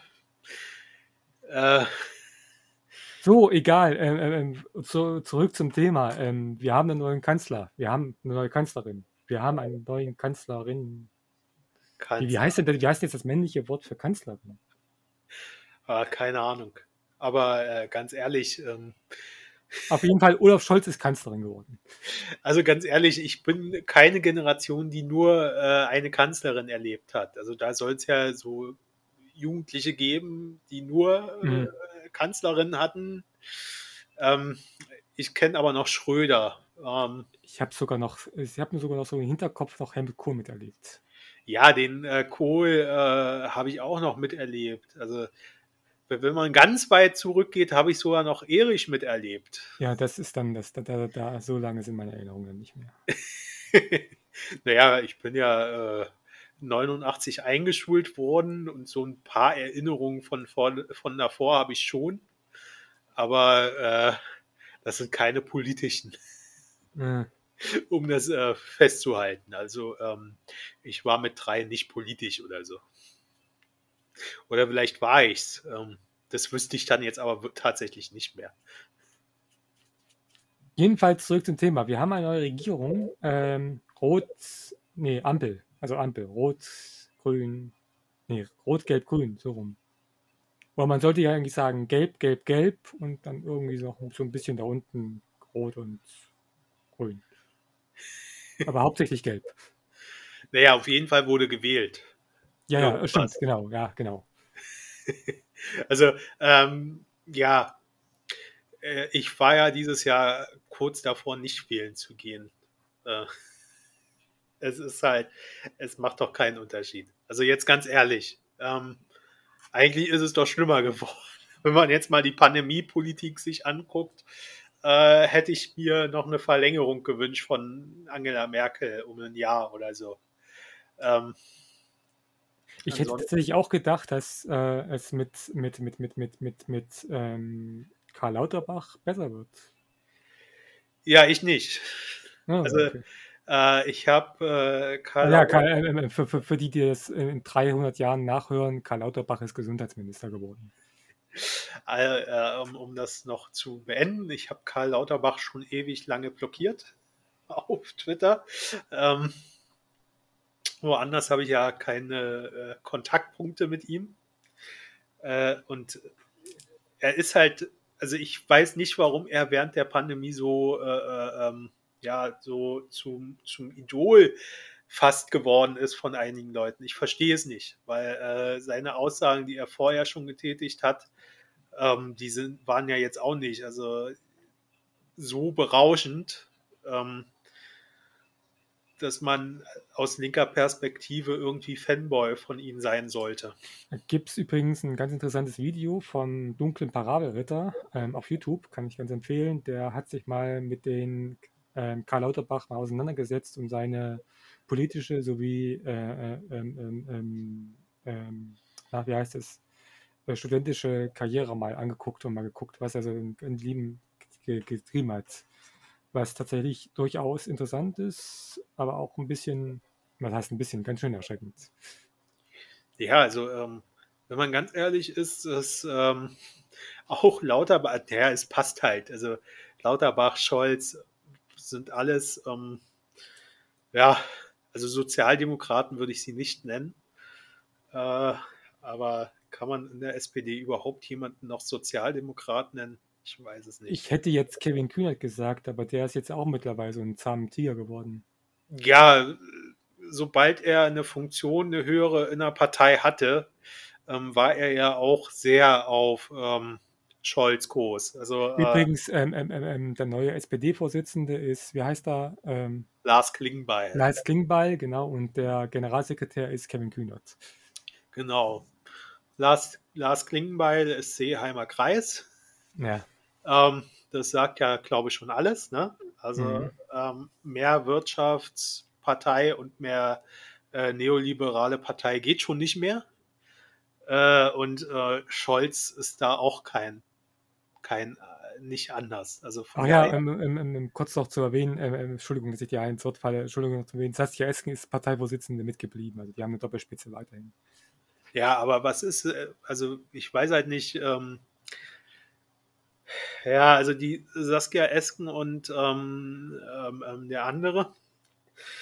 Äh, 1.48 1.86
so, 3.22 3.52
egal. 3.52 3.98
Ähm, 3.98 4.18
ähm, 4.18 4.64
ähm, 4.76 4.84
zu, 4.84 5.22
zurück 5.22 5.56
zum 5.56 5.74
Thema. 5.74 6.18
Ähm, 6.18 6.60
wir 6.60 6.74
haben 6.74 6.90
einen 6.90 7.00
neuen 7.00 7.22
Kanzler. 7.22 7.72
Wir 7.76 7.92
haben 7.92 8.16
eine 8.24 8.34
neue 8.34 8.50
Kanzlerin. 8.50 9.06
Wir 9.28 9.42
haben 9.42 9.60
einen 9.60 9.84
neuen 9.86 10.16
Kanzlerin. 10.16 11.10
Kanzler. 11.98 12.28
Wie, 12.28 12.32
wie, 12.32 12.40
heißt 12.40 12.58
denn, 12.60 12.82
wie 12.82 12.88
heißt 12.88 13.02
jetzt 13.02 13.14
das 13.14 13.26
männliche 13.26 13.68
Wort 13.68 13.84
für 13.84 13.96
Kanzlerin? 13.96 14.58
Ah, 15.86 16.06
keine 16.06 16.40
Ahnung. 16.40 16.72
Aber 17.18 17.68
äh, 17.68 17.88
ganz 17.90 18.14
ehrlich. 18.14 18.62
Auf 19.90 20.04
jeden 20.04 20.20
Fall, 20.20 20.38
Olaf 20.40 20.64
Scholz 20.64 20.88
ist 20.88 21.00
Kanzlerin 21.00 21.42
geworden. 21.42 21.80
Also 22.42 22.64
ganz 22.64 22.86
ehrlich, 22.86 23.24
ich 23.24 23.44
bin 23.44 23.84
keine 23.86 24.22
Generation, 24.22 24.90
die 24.90 25.04
nur 25.04 25.54
äh, 25.54 25.88
eine 25.88 26.12
Kanzlerin 26.12 26.70
erlebt 26.70 27.14
hat. 27.14 27.38
Also 27.38 27.56
da 27.56 27.74
soll 27.74 27.94
es 27.94 28.08
ja 28.08 28.34
so 28.34 28.76
Jugendliche 29.34 29.94
geben, 29.94 30.60
die 30.70 30.82
nur 30.82 31.40
äh, 31.44 31.46
mhm. 31.46 31.70
Kanzlerin 32.12 32.78
hatten. 32.78 33.24
Ähm, 34.18 34.58
ich 35.16 35.34
kenne 35.34 35.58
aber 35.58 35.74
noch 35.74 35.88
Schröder. 35.88 36.60
Ähm, 36.84 37.26
ich 37.42 37.62
habe 37.62 37.74
sogar 37.74 37.98
noch, 37.98 38.20
ich 38.36 38.60
habe 38.60 38.76
mir 38.76 38.82
sogar 38.82 38.98
noch 38.98 39.06
so 39.06 39.18
im 39.20 39.28
Hinterkopf 39.28 39.80
noch 39.80 39.96
Helmut 39.96 40.18
Kohl 40.18 40.36
miterlebt. 40.36 41.02
Ja, 41.46 41.74
den 41.74 42.06
äh, 42.06 42.26
Kohl 42.26 42.70
äh, 42.70 43.50
habe 43.50 43.70
ich 43.70 43.82
auch 43.82 44.02
noch 44.02 44.18
miterlebt. 44.18 44.98
Also 45.00 45.28
wenn 46.10 46.34
man 46.34 46.52
ganz 46.52 46.90
weit 46.90 47.18
zurückgeht, 47.18 47.72
habe 47.72 47.92
ich 47.92 48.00
sogar 48.00 48.24
noch 48.24 48.48
Erich 48.48 48.88
miterlebt. 48.88 49.62
Ja, 49.80 49.96
das 49.96 50.18
ist 50.20 50.36
dann, 50.36 50.54
das, 50.54 50.74
da, 50.74 50.82
da, 50.82 51.08
da 51.08 51.40
so 51.40 51.58
lange 51.58 51.84
sind 51.84 51.96
meine 51.96 52.14
Erinnerungen 52.14 52.58
nicht 52.58 52.76
mehr. 52.76 52.94
naja, 54.64 55.00
ich 55.02 55.20
bin 55.20 55.36
ja 55.36 56.02
äh, 56.02 56.06
89 56.62 57.44
eingeschult 57.44 58.18
worden 58.18 58.68
und 58.68 58.88
so 58.88 59.06
ein 59.06 59.22
paar 59.22 59.56
Erinnerungen 59.56 60.22
von, 60.22 60.48
von, 60.48 60.84
von 60.92 61.18
davor 61.18 61.58
habe 61.60 61.74
ich 61.74 61.82
schon. 61.82 62.20
Aber 63.14 63.78
äh, 63.78 64.14
das 64.84 64.98
sind 64.98 65.12
keine 65.12 65.42
politischen. 65.42 66.16
Mhm. 66.94 67.28
Um 67.90 68.08
das 68.08 68.30
äh, 68.30 68.56
festzuhalten. 68.56 69.54
Also 69.54 70.00
ähm, 70.00 70.38
ich 70.82 71.04
war 71.04 71.20
mit 71.20 71.34
drei 71.36 71.66
nicht 71.66 71.90
politisch 71.90 72.40
oder 72.40 72.64
so. 72.64 72.80
Oder 74.50 74.68
vielleicht 74.68 75.02
war 75.02 75.24
ich's. 75.24 75.64
Ähm, 75.70 75.98
das 76.30 76.52
wüsste 76.52 76.76
ich 76.76 76.86
dann 76.86 77.02
jetzt 77.04 77.20
aber 77.20 77.54
tatsächlich 77.54 78.12
nicht 78.12 78.36
mehr. 78.36 78.54
Jedenfalls 80.76 81.28
zurück 81.28 81.46
zum 81.46 81.58
Thema. 81.58 81.88
Wir 81.88 82.00
haben 82.00 82.14
eine 82.14 82.28
neue 82.28 82.42
Regierung. 82.42 83.12
Ähm, 83.22 83.82
Rot, 84.02 84.28
nee, 84.96 85.22
Ampel. 85.22 85.64
Also 85.82 85.96
Ampel, 85.98 86.26
rot, 86.26 86.64
grün, 87.22 87.72
nee, 88.28 88.46
rot, 88.66 88.86
gelb, 88.86 89.06
grün, 89.06 89.38
so 89.38 89.52
rum. 89.52 89.76
Aber 90.76 90.88
man 90.88 91.02
sollte 91.02 91.22
ja 91.22 91.34
eigentlich 91.34 91.54
sagen 91.54 91.88
gelb, 91.88 92.20
gelb, 92.20 92.46
gelb 92.46 92.94
und 93.00 93.26
dann 93.26 93.44
irgendwie 93.44 93.78
so, 93.78 93.98
so 94.14 94.24
ein 94.24 94.32
bisschen 94.32 94.58
da 94.58 94.64
unten 94.64 95.22
rot 95.54 95.78
und 95.78 96.00
grün. 96.92 97.22
Aber 98.66 98.82
hauptsächlich 98.82 99.24
gelb. 99.24 99.44
Naja, 100.52 100.76
auf 100.76 100.88
jeden 100.88 101.08
Fall 101.08 101.28
wurde 101.28 101.48
gewählt. 101.48 102.04
Ja, 102.70 102.80
ja, 102.80 103.08
stimmt, 103.08 103.36
genau, 103.40 103.70
ja, 103.70 103.92
genau. 103.96 104.28
also, 105.90 106.14
ähm, 106.40 107.06
ja, 107.26 107.80
äh, 108.82 109.08
ich 109.12 109.40
war 109.40 109.56
ja 109.56 109.72
dieses 109.72 110.04
Jahr 110.04 110.48
kurz 110.70 111.02
davor, 111.02 111.36
nicht 111.36 111.70
wählen 111.70 111.96
zu 111.96 112.16
gehen. 112.16 112.52
Äh, 113.06 113.26
es 114.60 114.80
ist 114.80 115.02
halt, 115.04 115.30
es 115.78 115.98
macht 115.98 116.22
doch 116.22 116.32
keinen 116.32 116.60
Unterschied. 116.60 117.12
Also 117.28 117.44
jetzt 117.44 117.66
ganz 117.66 117.88
ehrlich, 117.88 118.40
ähm, 118.60 119.00
eigentlich 119.72 120.10
ist 120.10 120.22
es 120.22 120.34
doch 120.34 120.46
schlimmer 120.46 120.82
geworden. 120.84 121.16
Wenn 121.64 121.74
man 121.74 121.90
jetzt 121.90 122.10
mal 122.10 122.22
die 122.22 122.32
Pandemiepolitik 122.32 123.40
sich 123.40 123.66
anguckt, 123.66 124.24
äh, 124.84 125.28
hätte 125.28 125.52
ich 125.52 125.76
mir 125.76 126.08
noch 126.08 126.26
eine 126.26 126.40
Verlängerung 126.40 127.04
gewünscht 127.04 127.46
von 127.46 128.08
Angela 128.10 128.48
Merkel 128.48 129.02
um 129.02 129.20
ein 129.20 129.36
Jahr 129.36 129.74
oder 129.74 129.94
so. 129.94 130.20
Ähm, 131.00 131.34
ich 132.86 133.00
hätte 133.00 133.12
tatsächlich 133.12 133.54
auch 133.54 133.70
gedacht, 133.70 134.12
dass 134.12 134.46
äh, 134.50 134.56
es 134.90 135.12
mit, 135.12 135.52
mit, 135.54 135.80
mit, 135.80 136.00
mit, 136.00 136.18
mit, 136.18 136.42
mit, 136.42 136.70
mit 136.70 137.08
ähm, 137.10 137.90
Karl 138.14 138.34
Lauterbach 138.34 138.98
besser 139.04 139.32
wird. 139.32 139.50
Ja, 141.04 141.26
ich 141.26 141.44
nicht. 141.44 141.82
Oh, 142.48 142.54
also 142.54 142.86
okay. 142.88 143.04
Äh, 143.50 143.90
ich 143.90 144.08
habe 144.08 144.46
äh, 144.46 144.98
Karl. 145.00 145.32
Ja, 145.32 145.46
Karl, 145.46 145.68
äh, 145.68 146.06
äh, 146.06 146.10
für, 146.10 146.28
für, 146.28 146.42
für, 146.42 146.56
die, 146.56 146.70
die 146.70 146.88
das 146.88 147.10
in 147.10 147.44
300 147.44 147.98
Jahren 147.98 148.24
nachhören, 148.24 148.84
Karl 148.84 149.00
Lauterbach 149.00 149.42
ist 149.42 149.56
Gesundheitsminister 149.56 150.30
geworden. 150.30 150.72
Äh, 151.88 152.58
um, 152.62 152.76
um, 152.76 152.96
das 152.96 153.26
noch 153.26 153.52
zu 153.52 153.84
beenden, 153.84 154.30
ich 154.30 154.52
habe 154.52 154.62
Karl 154.66 154.90
Lauterbach 154.90 155.40
schon 155.40 155.64
ewig 155.64 156.06
lange 156.06 156.30
blockiert 156.30 156.96
auf 157.48 157.94
Twitter. 157.94 158.46
Ähm, 158.92 159.34
woanders 160.82 161.30
habe 161.30 161.44
ich 161.44 161.50
ja 161.50 161.72
keine 161.72 162.76
äh, 162.76 162.76
Kontaktpunkte 162.84 163.68
mit 163.68 163.88
ihm. 163.90 164.16
Äh, 165.20 165.58
und 165.68 166.00
er 167.00 167.16
ist 167.16 167.36
halt, 167.36 167.70
also 168.00 168.16
ich 168.16 168.48
weiß 168.50 168.76
nicht, 168.76 168.98
warum 168.98 169.28
er 169.28 169.52
während 169.52 169.76
der 169.76 169.86
Pandemie 169.86 170.34
so 170.34 170.82
ähm, 170.82 171.72
ja 172.02 172.38
so 172.42 172.82
zum, 172.90 173.38
zum 173.44 173.72
Idol 173.72 174.36
fast 174.88 175.30
geworden 175.32 175.78
ist 175.78 175.96
von 175.96 176.16
einigen 176.16 176.52
Leuten. 176.52 176.84
Ich 176.84 176.96
verstehe 176.96 177.36
es 177.36 177.46
nicht, 177.46 177.78
weil 177.86 178.16
äh, 178.16 178.60
seine 178.60 178.96
Aussagen, 178.96 179.46
die 179.46 179.56
er 179.56 179.68
vorher 179.68 180.06
schon 180.06 180.26
getätigt 180.26 180.82
hat, 180.82 181.06
ähm, 181.78 182.16
die 182.16 182.30
sind, 182.30 182.66
waren 182.66 182.90
ja 182.90 182.96
jetzt 182.96 183.22
auch 183.22 183.36
nicht 183.36 183.64
also 183.64 184.10
so 185.16 185.52
berauschend, 185.52 186.48
ähm, 186.86 187.26
dass 189.02 189.22
man 189.22 189.64
aus 189.94 190.18
linker 190.18 190.46
Perspektive 190.46 191.34
irgendwie 191.36 191.76
Fanboy 191.76 192.36
von 192.36 192.60
ihm 192.60 192.80
sein 192.80 193.10
sollte. 193.10 193.54
Da 193.90 193.98
gibt 194.08 194.30
es 194.30 194.38
übrigens 194.38 194.84
ein 194.84 194.96
ganz 194.96 195.12
interessantes 195.12 195.58
Video 195.58 196.00
vom 196.00 196.58
dunklen 196.58 196.92
Parabelritter 196.92 197.74
ähm, 197.94 198.16
auf 198.16 198.30
YouTube, 198.30 198.72
kann 198.72 198.88
ich 198.88 198.98
ganz 198.98 199.12
empfehlen. 199.12 199.64
Der 199.64 199.94
hat 199.94 200.10
sich 200.10 200.28
mal 200.28 200.62
mit 200.62 200.86
den 200.86 201.38
ähm, 201.76 202.06
Karl 202.06 202.22
Lauterbach 202.22 202.70
mal 202.70 202.78
auseinandergesetzt 202.78 203.58
und 203.58 203.70
seine 203.70 204.22
politische 204.68 205.22
sowie, 205.22 205.82
äh, 205.86 205.92
äh, 205.92 206.40
ähm, 206.52 206.78
ähm, 206.80 207.08
ähm, 207.10 207.78
ähm 208.06 208.56
na, 208.92 209.06
wie 209.06 209.16
heißt 209.16 209.36
es, 209.36 209.62
äh, 210.26 210.36
studentische 210.36 211.12
Karriere 211.14 211.56
mal 211.56 211.76
angeguckt 211.76 212.26
und 212.26 212.34
mal 212.34 212.44
geguckt, 212.44 212.82
was 212.82 212.96
er 212.96 213.04
so 213.04 213.12
in, 213.12 213.36
in 213.42 213.58
Leben 213.58 214.02
getrieben 214.46 215.12
hat. 215.12 215.46
Was 216.12 216.34
tatsächlich 216.34 216.90
durchaus 216.96 217.48
interessant 217.48 218.00
ist, 218.00 218.62
aber 218.76 218.98
auch 218.98 219.18
ein 219.18 219.28
bisschen, 219.28 219.82
was 220.20 220.34
heißt 220.34 220.52
ein 220.52 220.58
bisschen, 220.58 220.84
ganz 220.84 221.00
schön 221.02 221.14
erschreckend. 221.14 221.56
Ja, 222.98 223.22
also 223.22 223.50
ähm, 223.50 223.84
wenn 224.28 224.38
man 224.38 224.52
ganz 224.52 224.74
ehrlich 224.74 225.16
ist, 225.16 225.46
ist 225.46 225.86
ähm, 225.90 226.36
auch 227.08 227.42
Lauterbach, 227.42 228.00
der 228.00 228.32
es 228.32 228.46
passt 228.46 228.84
halt. 228.84 229.12
Also 229.12 229.38
Lauterbach, 229.82 230.38
Scholz 230.38 230.98
sind 231.56 231.92
alles, 231.92 232.42
ähm, 232.48 232.80
ja, 233.92 234.24
also 234.74 234.88
Sozialdemokraten 234.88 235.98
würde 235.98 236.12
ich 236.12 236.24
sie 236.24 236.34
nicht 236.34 236.66
nennen. 236.66 236.94
Äh, 237.92 238.34
aber 238.82 239.32
kann 239.52 239.68
man 239.68 239.92
in 239.92 240.00
der 240.00 240.16
SPD 240.16 240.60
überhaupt 240.60 241.06
jemanden 241.06 241.48
noch 241.48 241.62
Sozialdemokrat 241.62 242.74
nennen? 242.74 243.00
Ich 243.30 243.44
weiß 243.44 243.68
es 243.68 243.80
nicht. 243.80 243.92
Ich 243.92 244.10
hätte 244.10 244.32
jetzt 244.32 244.60
Kevin 244.60 244.90
Kühnert 244.90 245.20
gesagt, 245.20 245.68
aber 245.68 245.86
der 245.86 246.06
ist 246.06 246.16
jetzt 246.16 246.32
auch 246.32 246.48
mittlerweile 246.48 246.94
so 246.94 247.02
ein 247.02 247.16
zahmer 247.16 247.48
Tiger 247.48 247.76
geworden. 247.76 248.24
Ja, 248.70 249.36
sobald 250.10 250.62
er 250.62 250.84
eine 250.84 251.04
Funktion, 251.04 251.68
eine 251.68 251.86
höhere 251.86 252.30
in 252.30 252.40
der 252.40 252.50
Partei 252.50 252.98
hatte, 252.98 253.48
ähm, 254.08 254.36
war 254.36 254.56
er 254.56 254.72
ja 254.72 254.96
auch 254.96 255.30
sehr 255.30 255.88
auf 255.88 256.32
ähm, 256.36 256.80
Scholz 257.22 257.68
Kurs. 257.68 258.16
Also, 258.16 258.50
äh, 258.58 258.62
Übrigens, 258.64 259.10
ähm, 259.10 259.36
ähm, 259.36 259.52
ähm, 259.52 259.64
ähm 259.64 259.94
der 259.94 260.08
neue 260.08 260.32
SPD-Vorsitzende 260.32 261.38
ist, 261.38 261.76
wie 261.76 261.84
heißt 261.84 262.08
er? 262.08 262.36
Lars 263.04 263.34
Klingbeil. 263.34 263.92
Lars 263.96 264.24
Klingbeil, 264.24 264.78
genau, 264.78 265.08
und 265.08 265.38
der 265.38 265.68
Generalsekretär 265.68 266.50
ist 266.50 266.68
Kevin 266.68 266.90
Kühnert. 266.90 267.38
Genau. 268.12 268.66
Lars, 269.38 269.80
Lars 269.94 270.26
Klingbeil 270.26 270.90
ist 270.90 271.16
Seeheimer 271.16 271.68
Kreis. 271.68 272.26
Ja. 272.74 273.06
Ähm, 273.46 273.84
das 274.12 274.32
sagt 274.32 274.60
ja, 274.60 274.78
glaube 274.78 275.10
ich, 275.10 275.16
schon 275.16 275.30
alles. 275.30 275.72
Ne? 275.72 275.96
Also 276.22 276.44
mhm. 276.44 276.72
ähm, 276.94 277.30
mehr 277.44 277.86
Wirtschaftspartei 277.86 279.56
und 279.56 279.80
mehr 279.80 280.24
äh, 280.74 280.94
neoliberale 280.94 281.78
Partei 281.78 282.20
geht 282.20 282.42
schon 282.42 282.58
nicht 282.58 282.76
mehr. 282.76 283.06
Äh, 284.08 284.50
und 284.52 284.88
äh, 284.90 285.22
Scholz 285.28 285.92
ist 285.92 286.22
da 286.22 286.34
auch 286.34 286.64
kein, 286.64 287.04
kein 287.82 288.18
äh, 288.18 288.60
nicht 288.60 288.92
anders. 288.92 289.44
Also 289.44 289.66
Ach 289.76 289.86
ja, 289.86 290.06
ähm, 290.08 290.28
ähm, 290.42 290.58
ähm, 290.58 290.94
kurz 290.94 291.16
noch 291.16 291.28
zu 291.28 291.42
erwähnen, 291.42 291.78
ähm, 291.78 291.94
ähm, 291.94 292.12
Entschuldigung, 292.12 292.52
dass 292.52 292.62
ich 292.62 292.70
dir 292.70 292.82
ein 292.82 293.04
Wort 293.04 293.18
falle, 293.18 293.42
Entschuldigung 293.42 293.80
noch 293.80 293.86
zu 293.86 293.98
erwähnen, 293.98 294.14
Saskia 294.14 294.48
Esken 294.48 294.74
ist 294.74 294.90
Parteivorsitzende 294.90 295.64
mitgeblieben, 295.64 296.20
also 296.20 296.34
die 296.34 296.44
haben 296.44 296.52
eine 296.52 296.60
Doppelspitze 296.60 297.12
weiterhin. 297.12 297.54
Ja, 298.34 298.58
aber 298.58 298.84
was 298.84 299.04
ist, 299.04 299.26
äh, 299.26 299.48
also 299.64 300.00
ich 300.12 300.34
weiß 300.34 300.52
halt 300.52 300.68
nicht, 300.68 300.96
ähm, 300.96 301.40
ja, 303.46 303.76
also 303.76 303.94
die 303.94 304.26
Saskia 304.34 304.86
Esken 304.86 305.28
und 305.28 305.72
ähm, 305.76 306.60
ähm, 306.76 307.04
ähm 307.08 307.30
der 307.30 307.46
andere. 307.46 307.94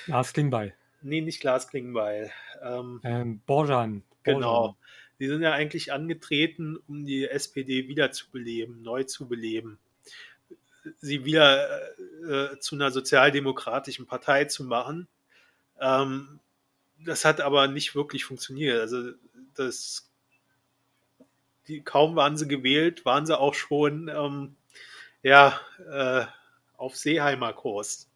Lars 0.07 0.33
Klingbeil. 0.33 0.73
Nee, 1.01 1.21
nicht 1.21 1.43
Lars 1.43 1.69
Klingbeil. 1.69 2.31
Ähm, 2.61 2.99
ähm, 3.03 3.41
Borjan. 3.45 4.03
Genau. 4.23 4.75
Die 5.19 5.27
sind 5.27 5.41
ja 5.41 5.53
eigentlich 5.53 5.91
angetreten, 5.93 6.77
um 6.87 7.05
die 7.05 7.27
SPD 7.27 7.87
wiederzubeleben, 7.87 8.81
neu 8.83 9.03
zu 9.03 9.27
beleben. 9.27 9.79
Sie 10.99 11.25
wieder 11.25 11.81
äh, 12.23 12.59
zu 12.59 12.75
einer 12.75 12.91
sozialdemokratischen 12.91 14.05
Partei 14.05 14.45
zu 14.45 14.63
machen. 14.63 15.07
Ähm, 15.79 16.39
das 16.99 17.25
hat 17.25 17.41
aber 17.41 17.67
nicht 17.67 17.95
wirklich 17.95 18.25
funktioniert. 18.25 18.79
Also 18.79 19.11
das 19.55 20.06
die, 21.67 21.81
kaum 21.81 22.15
waren 22.15 22.37
sie 22.37 22.47
gewählt, 22.47 23.05
waren 23.05 23.25
sie 23.25 23.37
auch 23.37 23.53
schon 23.53 24.09
ähm, 24.09 24.55
ja, 25.23 25.59
äh, 25.91 26.25
auf 26.77 26.95
Seeheimer 26.95 27.53
Kurs. 27.53 28.09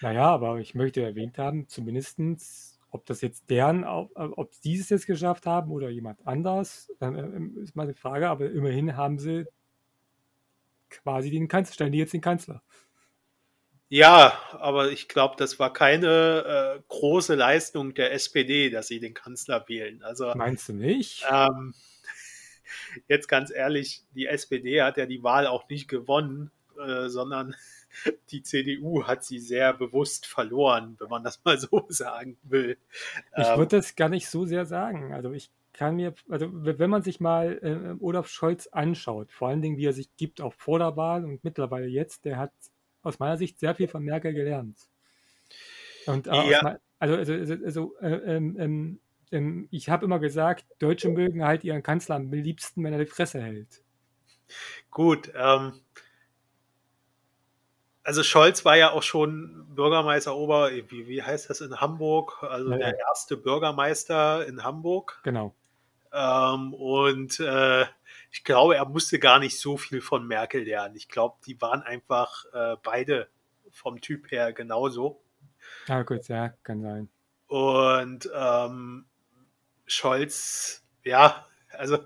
Naja, 0.00 0.26
aber 0.26 0.58
ich 0.58 0.74
möchte 0.74 1.02
erwähnt 1.02 1.38
haben, 1.38 1.68
zumindestens, 1.68 2.78
ob 2.90 3.06
das 3.06 3.20
jetzt 3.20 3.50
deren, 3.50 3.84
ob 3.84 4.54
sie 4.54 4.78
es 4.78 4.88
jetzt 4.88 5.06
geschafft 5.06 5.46
haben 5.46 5.70
oder 5.70 5.88
jemand 5.88 6.26
anders, 6.26 6.90
äh, 7.00 7.10
ist 7.62 7.76
mal 7.76 7.84
eine 7.84 7.94
Frage, 7.94 8.28
aber 8.28 8.50
immerhin 8.50 8.96
haben 8.96 9.18
sie 9.18 9.46
quasi 10.90 11.30
den 11.30 11.48
Kanzler, 11.48 11.74
stellen 11.74 11.92
die 11.92 11.98
jetzt 11.98 12.12
den 12.12 12.20
Kanzler. 12.20 12.62
Ja, 13.90 14.38
aber 14.52 14.90
ich 14.90 15.08
glaube, 15.08 15.36
das 15.38 15.58
war 15.58 15.72
keine 15.72 16.76
äh, 16.76 16.82
große 16.88 17.34
Leistung 17.34 17.94
der 17.94 18.12
SPD, 18.12 18.68
dass 18.68 18.88
sie 18.88 19.00
den 19.00 19.14
Kanzler 19.14 19.64
wählen. 19.66 20.02
Also 20.02 20.30
meinst 20.34 20.68
du 20.68 20.74
nicht? 20.74 21.24
Ähm, 21.30 21.74
jetzt 23.08 23.28
ganz 23.28 23.50
ehrlich, 23.50 24.04
die 24.14 24.26
SPD 24.26 24.82
hat 24.82 24.96
ja 24.96 25.06
die 25.06 25.22
Wahl 25.22 25.46
auch 25.46 25.68
nicht 25.68 25.88
gewonnen, 25.88 26.50
äh, 26.78 27.08
sondern 27.08 27.54
die 28.30 28.42
CDU 28.42 29.04
hat 29.04 29.24
sie 29.24 29.38
sehr 29.38 29.72
bewusst 29.72 30.26
verloren, 30.26 30.96
wenn 31.00 31.08
man 31.08 31.24
das 31.24 31.42
mal 31.44 31.58
so 31.58 31.86
sagen 31.88 32.38
will. 32.42 32.78
Ich 33.36 33.46
ähm, 33.46 33.58
würde 33.58 33.76
das 33.76 33.96
gar 33.96 34.08
nicht 34.08 34.28
so 34.28 34.44
sehr 34.44 34.66
sagen. 34.66 35.12
Also 35.12 35.32
ich 35.32 35.50
kann 35.72 35.96
mir, 35.96 36.14
also 36.28 36.48
wenn 36.52 36.90
man 36.90 37.02
sich 37.02 37.20
mal 37.20 37.58
äh, 37.62 38.02
Olaf 38.02 38.28
Scholz 38.28 38.66
anschaut, 38.68 39.30
vor 39.32 39.48
allen 39.48 39.62
Dingen 39.62 39.76
wie 39.76 39.86
er 39.86 39.92
sich 39.92 40.14
gibt 40.16 40.40
auch 40.40 40.54
vor 40.54 40.78
der 40.78 40.96
Wahl 40.96 41.24
und 41.24 41.44
mittlerweile 41.44 41.86
jetzt, 41.86 42.24
der 42.24 42.36
hat 42.36 42.52
aus 43.02 43.18
meiner 43.18 43.36
Sicht 43.36 43.58
sehr 43.60 43.74
viel 43.74 43.88
von 43.88 44.02
Merkel 44.02 44.34
gelernt. 44.34 44.76
Und 46.06 46.26
äh, 46.26 46.50
ja. 46.50 46.78
also, 46.98 47.14
also, 47.14 47.32
also, 47.32 47.54
also 47.64 47.96
äh, 48.00 48.36
ähm, 48.36 48.56
ähm 48.58 49.00
denn 49.32 49.68
ich 49.70 49.88
habe 49.88 50.04
immer 50.04 50.18
gesagt, 50.18 50.66
Deutsche 50.78 51.08
mögen 51.08 51.44
halt 51.44 51.64
ihren 51.64 51.82
Kanzler 51.82 52.16
am 52.16 52.30
liebsten, 52.30 52.84
wenn 52.84 52.92
er 52.92 52.98
die 52.98 53.06
Fresse 53.06 53.40
hält. 53.40 53.82
Gut, 54.90 55.32
ähm, 55.34 55.80
also 58.08 58.22
Scholz 58.22 58.64
war 58.64 58.74
ja 58.74 58.92
auch 58.92 59.02
schon 59.02 59.66
Bürgermeister 59.74 60.34
Ober, 60.34 60.70
wie, 60.70 61.08
wie 61.08 61.22
heißt 61.22 61.50
das 61.50 61.60
in 61.60 61.78
Hamburg? 61.78 62.42
Also 62.42 62.70
ja, 62.70 62.78
der 62.78 62.98
erste 62.98 63.36
Bürgermeister 63.36 64.46
in 64.46 64.64
Hamburg. 64.64 65.20
Genau. 65.24 65.54
Ähm, 66.10 66.72
und 66.72 67.38
äh, 67.38 67.82
ich 68.30 68.44
glaube, 68.44 68.76
er 68.76 68.86
musste 68.86 69.18
gar 69.18 69.38
nicht 69.38 69.60
so 69.60 69.76
viel 69.76 70.00
von 70.00 70.26
Merkel 70.26 70.64
lernen. 70.64 70.96
Ich 70.96 71.10
glaube, 71.10 71.36
die 71.46 71.60
waren 71.60 71.82
einfach 71.82 72.46
äh, 72.54 72.76
beide 72.82 73.28
vom 73.70 74.00
Typ 74.00 74.30
her 74.30 74.54
genauso. 74.54 75.20
Ah, 75.86 76.00
gut, 76.00 76.28
ja, 76.28 76.48
kann 76.62 76.80
sein. 76.80 77.10
Und 77.48 78.30
ähm, 78.34 79.04
Scholz, 79.88 80.84
ja, 81.04 81.46
also 81.70 81.98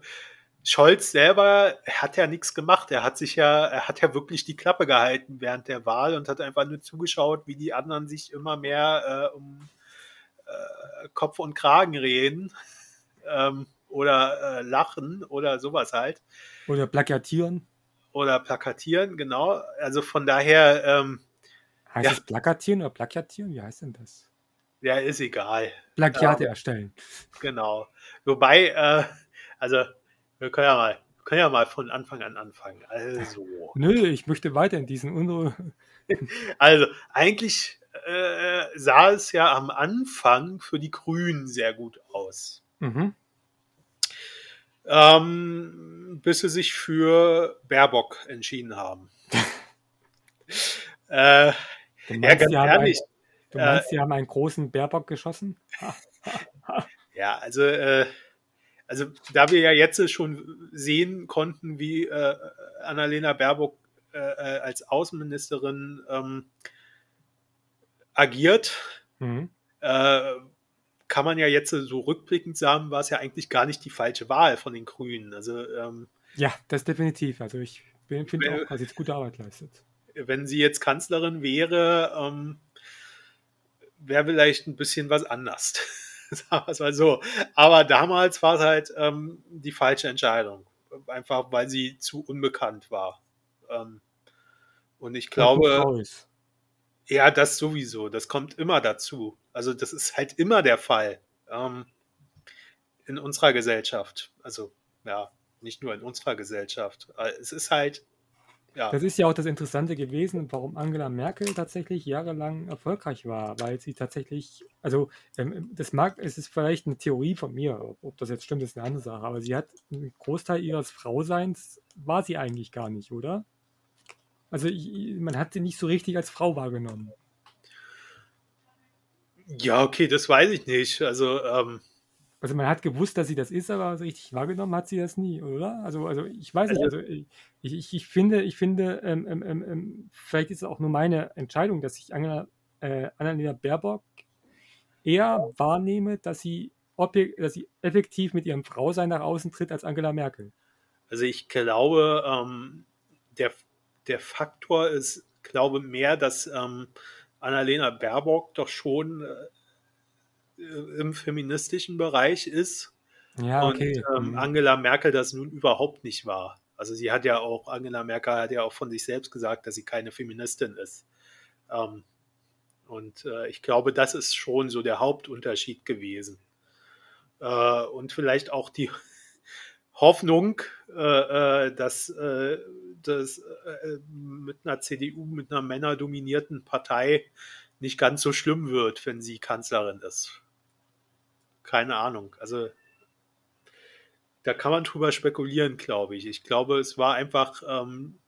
Scholz 0.65 1.11
selber 1.11 1.79
hat 1.89 2.17
ja 2.17 2.27
nichts 2.27 2.55
gemacht. 2.55 2.91
Er 2.91 3.03
hat 3.03 3.19
sich 3.19 3.37
ja, 3.37 3.67
er 3.67 3.89
hat 3.89 4.01
ja 4.01 4.15
wirklich 4.15 4.45
die 4.45 4.57
Klappe 4.57 4.87
gehalten 4.87 5.41
während 5.41 5.69
der 5.69 5.85
Wahl 5.85 6.15
und 6.15 6.29
hat 6.29 6.41
einfach 6.41 6.65
nur 6.67 6.81
zugeschaut, 6.81 7.47
wie 7.47 7.57
die 7.57 7.75
anderen 7.75 8.07
sich 8.07 8.33
immer 8.33 8.57
mehr 8.57 9.31
äh, 9.33 9.37
um 9.37 9.69
äh, 10.47 11.09
Kopf 11.15 11.41
und 11.41 11.55
Kragen 11.55 11.97
reden 11.97 12.53
ähm, 13.29 13.67
oder 13.89 14.59
äh, 14.59 14.63
lachen 14.63 15.25
oder 15.25 15.59
sowas 15.59 15.93
halt. 15.93 16.23
Oder 16.69 16.87
plakatieren. 16.87 17.67
Oder 18.13 18.39
plakatieren, 18.39 19.17
genau. 19.17 19.63
Also 19.81 20.01
von 20.01 20.27
daher. 20.27 20.85
Ähm, 20.85 21.21
heißt 21.93 22.05
ja. 22.05 22.13
es 22.13 22.21
plakatieren 22.21 22.83
oder 22.83 22.91
plakatieren? 22.91 23.53
Wie 23.53 23.61
heißt 23.61 23.83
denn 23.83 23.95
das? 23.95 24.29
Ja, 24.83 24.97
ist 24.97 25.21
egal. 25.21 25.73
Plagiate 25.95 26.45
ähm, 26.45 26.51
erstellen. 26.51 26.95
Genau. 27.41 27.87
Wobei, 28.25 28.69
äh, 28.69 29.05
also, 29.59 29.85
wir 30.41 30.51
können 30.51 30.67
ja 30.67 30.75
mal, 30.75 30.99
können 31.25 31.39
ja 31.39 31.49
mal 31.49 31.67
von 31.67 31.89
Anfang 31.89 32.21
an 32.23 32.37
anfangen. 32.37 32.85
Also. 32.89 33.47
Nö, 33.77 34.09
ich 34.09 34.27
möchte 34.27 34.57
weiter 34.57 34.77
in 34.79 34.87
diesen 34.87 35.13
Unruhe. 35.13 35.55
also, 36.59 36.87
eigentlich 37.11 37.79
äh, 38.07 38.65
sah 38.75 39.13
es 39.13 39.31
ja 39.31 39.55
am 39.55 39.71
Anfang 39.71 40.59
für 40.59 40.81
die 40.81 40.91
Grünen 40.91 41.47
sehr 41.47 41.73
gut 41.75 42.01
aus. 42.13 42.65
Mhm. 42.81 43.15
Ähm, 44.85 46.21
bis 46.25 46.41
sie 46.41 46.49
sich 46.49 46.75
für 46.75 47.61
Baerbock 47.69 48.19
entschieden 48.27 48.75
haben. 48.75 49.11
äh, 51.09 51.53
ja, 52.09 52.35
ganz 52.35 52.53
ehrlich. 52.53 52.99
Du 53.53 53.59
meinst, 53.59 53.87
äh, 53.87 53.89
sie 53.91 54.01
haben 54.01 54.13
einen 54.13 54.27
großen 54.27 54.71
Bärbock 54.71 55.07
geschossen? 55.07 55.59
ja, 57.15 57.39
also, 57.39 57.63
äh, 57.63 58.07
also 58.87 59.07
da 59.33 59.51
wir 59.51 59.61
ja 59.61 59.73
jetzt 59.73 60.11
schon 60.11 60.71
sehen 60.73 61.27
konnten, 61.27 61.79
wie 61.79 62.07
äh, 62.07 62.37
Annalena 62.83 63.33
Baerbock 63.35 63.79
äh, 64.13 64.19
äh, 64.19 64.59
als 64.61 64.83
Außenministerin 64.83 66.03
ähm, 66.09 66.47
agiert, 68.15 68.77
mhm. 69.21 69.49
kann 69.81 71.25
man 71.25 71.39
ja 71.39 71.47
jetzt 71.47 71.71
so 71.71 72.01
rückblickend 72.01 72.59
sagen, 72.59 72.91
war 72.91 73.01
es 73.01 73.09
ja 73.09 73.19
eigentlich 73.19 73.49
gar 73.49 73.65
nicht 73.65 73.85
die 73.87 73.91
falsche 73.91 74.29
Wahl 74.29 74.59
von 74.59 74.75
den 74.75 74.85
Grünen. 74.85 75.33
Also, 75.33 75.67
ähm, 75.77 76.09
ja, 76.35 76.53
das 76.69 76.85
definitiv. 76.85 77.41
Also 77.41 77.59
ich 77.59 77.83
finde 78.09 78.55
auch, 78.55 78.69
dass 78.69 78.79
sie 78.79 78.85
jetzt 78.85 78.95
gute 78.95 79.15
Arbeit 79.15 79.39
leistet. 79.39 79.83
wenn 80.15 80.47
sie 80.47 80.59
jetzt 80.59 80.81
Kanzlerin 80.81 81.43
wäre, 81.43 82.13
ähm, 82.19 82.61
wäre 84.05 84.25
vielleicht 84.25 84.67
ein 84.67 84.77
bisschen 84.77 85.11
was 85.11 85.25
anders. 85.25 85.75
Sagen 86.31 86.67
wir 86.67 86.73
es 86.73 86.81
mal 86.81 86.93
so. 86.93 87.23
Aber 87.55 87.85
damals 87.85 88.43
war 88.43 88.57
es 88.57 88.61
halt 88.61 88.93
ähm, 88.97 89.43
die 89.49 89.73
falsche 89.73 90.09
Entscheidung. 90.09 90.67
Einfach 91.07 91.51
weil 91.53 91.69
sie 91.69 91.99
zu 91.99 92.23
unbekannt 92.23 92.91
war. 92.91 93.23
Ähm, 93.71 94.01
und 94.99 95.15
ich 95.15 95.31
glaube, 95.31 96.05
ja, 97.07 97.31
das 97.31 97.59
sowieso. 97.59 98.09
Das 98.09 98.29
kommt 98.29 98.59
immer 98.59 98.81
dazu. 98.81 99.39
Also 99.53 99.75
das 99.75 99.93
ist 99.93 100.17
halt 100.17 100.35
immer 100.35 100.63
der 100.63 100.79
Fall 100.79 101.21
ähm, 101.51 101.87
in 103.07 103.19
unserer 103.19 103.53
Gesellschaft. 103.53 104.33
Also 104.43 104.73
ja, 105.05 105.31
nicht 105.61 105.83
nur 105.83 105.95
in 105.95 106.03
unserer 106.03 106.37
Gesellschaft. 106.37 107.09
Es 107.41 107.53
ist 107.53 107.71
halt 107.71 108.05
ja. 108.75 108.91
Das 108.91 109.03
ist 109.03 109.19
ja 109.19 109.27
auch 109.27 109.35
das 109.35 109.47
Interessante 109.47 109.97
gewesen, 109.97 110.49
warum 110.51 110.77
Angela 110.77 111.09
Merkel 111.09 111.53
tatsächlich 111.55 112.07
jahrelang 112.07 112.69
erfolgreich 112.69 113.27
war, 113.27 113.59
weil 113.61 113.81
sie 113.81 113.93
tatsächlich, 113.93 114.65
also 114.81 115.11
ähm, 115.37 115.71
das 115.75 115.93
mag, 115.93 116.19
es 116.19 116.39
ist 116.39 116.49
vielleicht 116.49 116.87
eine 116.87 116.97
Theorie 116.97 117.35
von 117.35 117.53
mir, 117.53 117.97
ob 118.01 118.17
das 118.17 118.31
jetzt 118.31 118.45
stimmt, 118.45 118.63
ist 118.63 118.79
eine 118.79 118.87
andere 118.87 119.03
Sache, 119.03 119.25
aber 119.25 119.41
sie 119.41 119.55
hat 119.55 119.69
einen 119.93 120.13
Großteil 120.19 120.63
ihres 120.63 120.91
Frauseins 120.91 121.81
war 121.95 122.23
sie 122.23 122.39
eigentlich 122.39 122.73
gar 122.73 122.89
nicht, 122.89 123.13
oder? 123.13 123.45
Also 124.51 124.69
man 125.19 125.37
hat 125.37 125.53
sie 125.53 125.61
nicht 125.61 125.79
so 125.79 125.87
richtig 125.87 126.17
als 126.17 126.31
Frau 126.31 126.57
wahrgenommen. 126.57 127.13
Ja, 129.47 129.83
okay, 129.83 130.09
das 130.09 130.29
weiß 130.29 130.51
ich 130.51 130.67
nicht. 130.67 131.03
Also 131.03 131.43
ähm, 131.43 131.81
also 132.43 132.57
man 132.57 132.67
hat 132.67 132.83
gewusst, 132.83 133.17
dass 133.17 133.29
sie 133.29 133.37
das 133.37 133.53
ist, 133.53 133.71
aber 133.71 133.97
so 133.97 134.03
richtig 134.03 134.33
wahrgenommen 134.33 134.75
hat 134.75 134.89
sie 134.89 134.97
das 134.97 135.17
nie, 135.17 135.41
oder? 135.41 135.81
Also, 135.85 136.09
also 136.09 136.25
ich 136.27 136.53
weiß 136.53 136.71
nicht, 136.71 136.83
also 136.83 136.99
ich, 136.99 137.27
ich, 137.63 137.95
ich 137.95 138.07
finde, 138.09 138.43
ich 138.43 138.57
finde, 138.57 139.01
ähm, 139.05 139.29
ähm, 139.29 139.45
ähm, 139.47 139.65
ähm, 139.67 140.11
vielleicht 140.11 140.51
ist 140.51 140.59
es 140.59 140.65
auch 140.65 140.81
nur 140.81 140.91
meine 140.91 141.37
Entscheidung, 141.37 141.81
dass 141.81 141.97
ich 141.99 142.13
Angela, 142.13 142.49
äh, 142.81 143.11
Annalena 143.17 143.53
Baerbock 143.53 144.03
eher 145.05 145.53
wahrnehme, 145.57 146.19
dass 146.19 146.41
sie, 146.41 146.73
dass 146.97 147.53
sie 147.53 147.69
effektiv 147.81 148.35
mit 148.35 148.45
ihrem 148.45 148.65
Frausein 148.65 149.11
nach 149.11 149.21
außen 149.21 149.53
tritt 149.53 149.71
als 149.71 149.85
Angela 149.85 150.13
Merkel. 150.13 150.51
Also 151.09 151.25
ich 151.25 151.49
glaube, 151.49 152.25
ähm, 152.27 152.87
der, 153.39 153.53
der 154.09 154.19
Faktor 154.19 154.89
ist, 154.89 155.29
glaube 155.45 155.79
mehr, 155.79 156.17
dass 156.17 156.49
ähm, 156.49 156.89
Annalena 157.39 157.91
Baerbock 157.91 158.55
doch 158.55 158.69
schon 158.69 159.23
äh, 159.23 159.27
im 160.99 161.15
feministischen 161.15 161.97
Bereich 161.97 162.47
ist. 162.47 162.93
Ja, 163.39 163.67
okay. 163.67 164.03
Und 164.09 164.17
ähm, 164.17 164.31
mhm. 164.33 164.39
Angela 164.39 164.77
Merkel 164.77 165.13
das 165.13 165.33
nun 165.33 165.51
überhaupt 165.51 166.05
nicht 166.05 166.27
war. 166.27 166.61
Also 166.77 166.95
sie 166.95 167.13
hat 167.13 167.25
ja 167.25 167.39
auch, 167.39 167.69
Angela 167.69 168.05
Merkel 168.05 168.35
hat 168.35 168.51
ja 168.51 168.63
auch 168.63 168.73
von 168.73 168.91
sich 168.91 169.05
selbst 169.05 169.31
gesagt, 169.31 169.67
dass 169.67 169.75
sie 169.75 169.85
keine 169.85 170.11
Feministin 170.11 170.77
ist. 170.77 171.07
Ähm, 171.71 172.05
und 172.87 173.25
äh, 173.25 173.49
ich 173.49 173.63
glaube, 173.63 173.93
das 173.93 174.15
ist 174.15 174.35
schon 174.35 174.69
so 174.69 174.83
der 174.83 174.99
Hauptunterschied 174.99 175.85
gewesen. 175.87 176.39
Äh, 177.41 177.85
und 177.85 178.13
vielleicht 178.13 178.53
auch 178.53 178.69
die 178.69 178.91
Hoffnung, 179.95 180.61
äh, 180.95 181.67
äh 181.67 181.75
dass 181.75 182.11
äh, 182.11 182.59
das 183.03 183.39
äh, 183.39 183.99
mit 184.11 184.59
einer 184.65 184.81
CDU, 184.81 185.25
mit 185.25 185.51
einer 185.51 185.63
männerdominierten 185.63 186.65
Partei 186.65 187.25
nicht 187.81 187.99
ganz 187.99 188.23
so 188.23 188.33
schlimm 188.33 188.71
wird, 188.71 189.05
wenn 189.07 189.21
sie 189.21 189.39
Kanzlerin 189.39 190.01
ist 190.07 190.43
keine 191.63 191.97
Ahnung. 191.97 192.37
Also 192.41 192.69
da 194.43 194.55
kann 194.55 194.73
man 194.73 194.85
drüber 194.85 195.13
spekulieren, 195.13 195.77
glaube 195.77 196.17
ich. 196.17 196.27
Ich 196.27 196.43
glaube, 196.43 196.79
es 196.79 196.99
war 196.99 197.15
einfach, 197.15 197.63
ähm, 197.67 198.19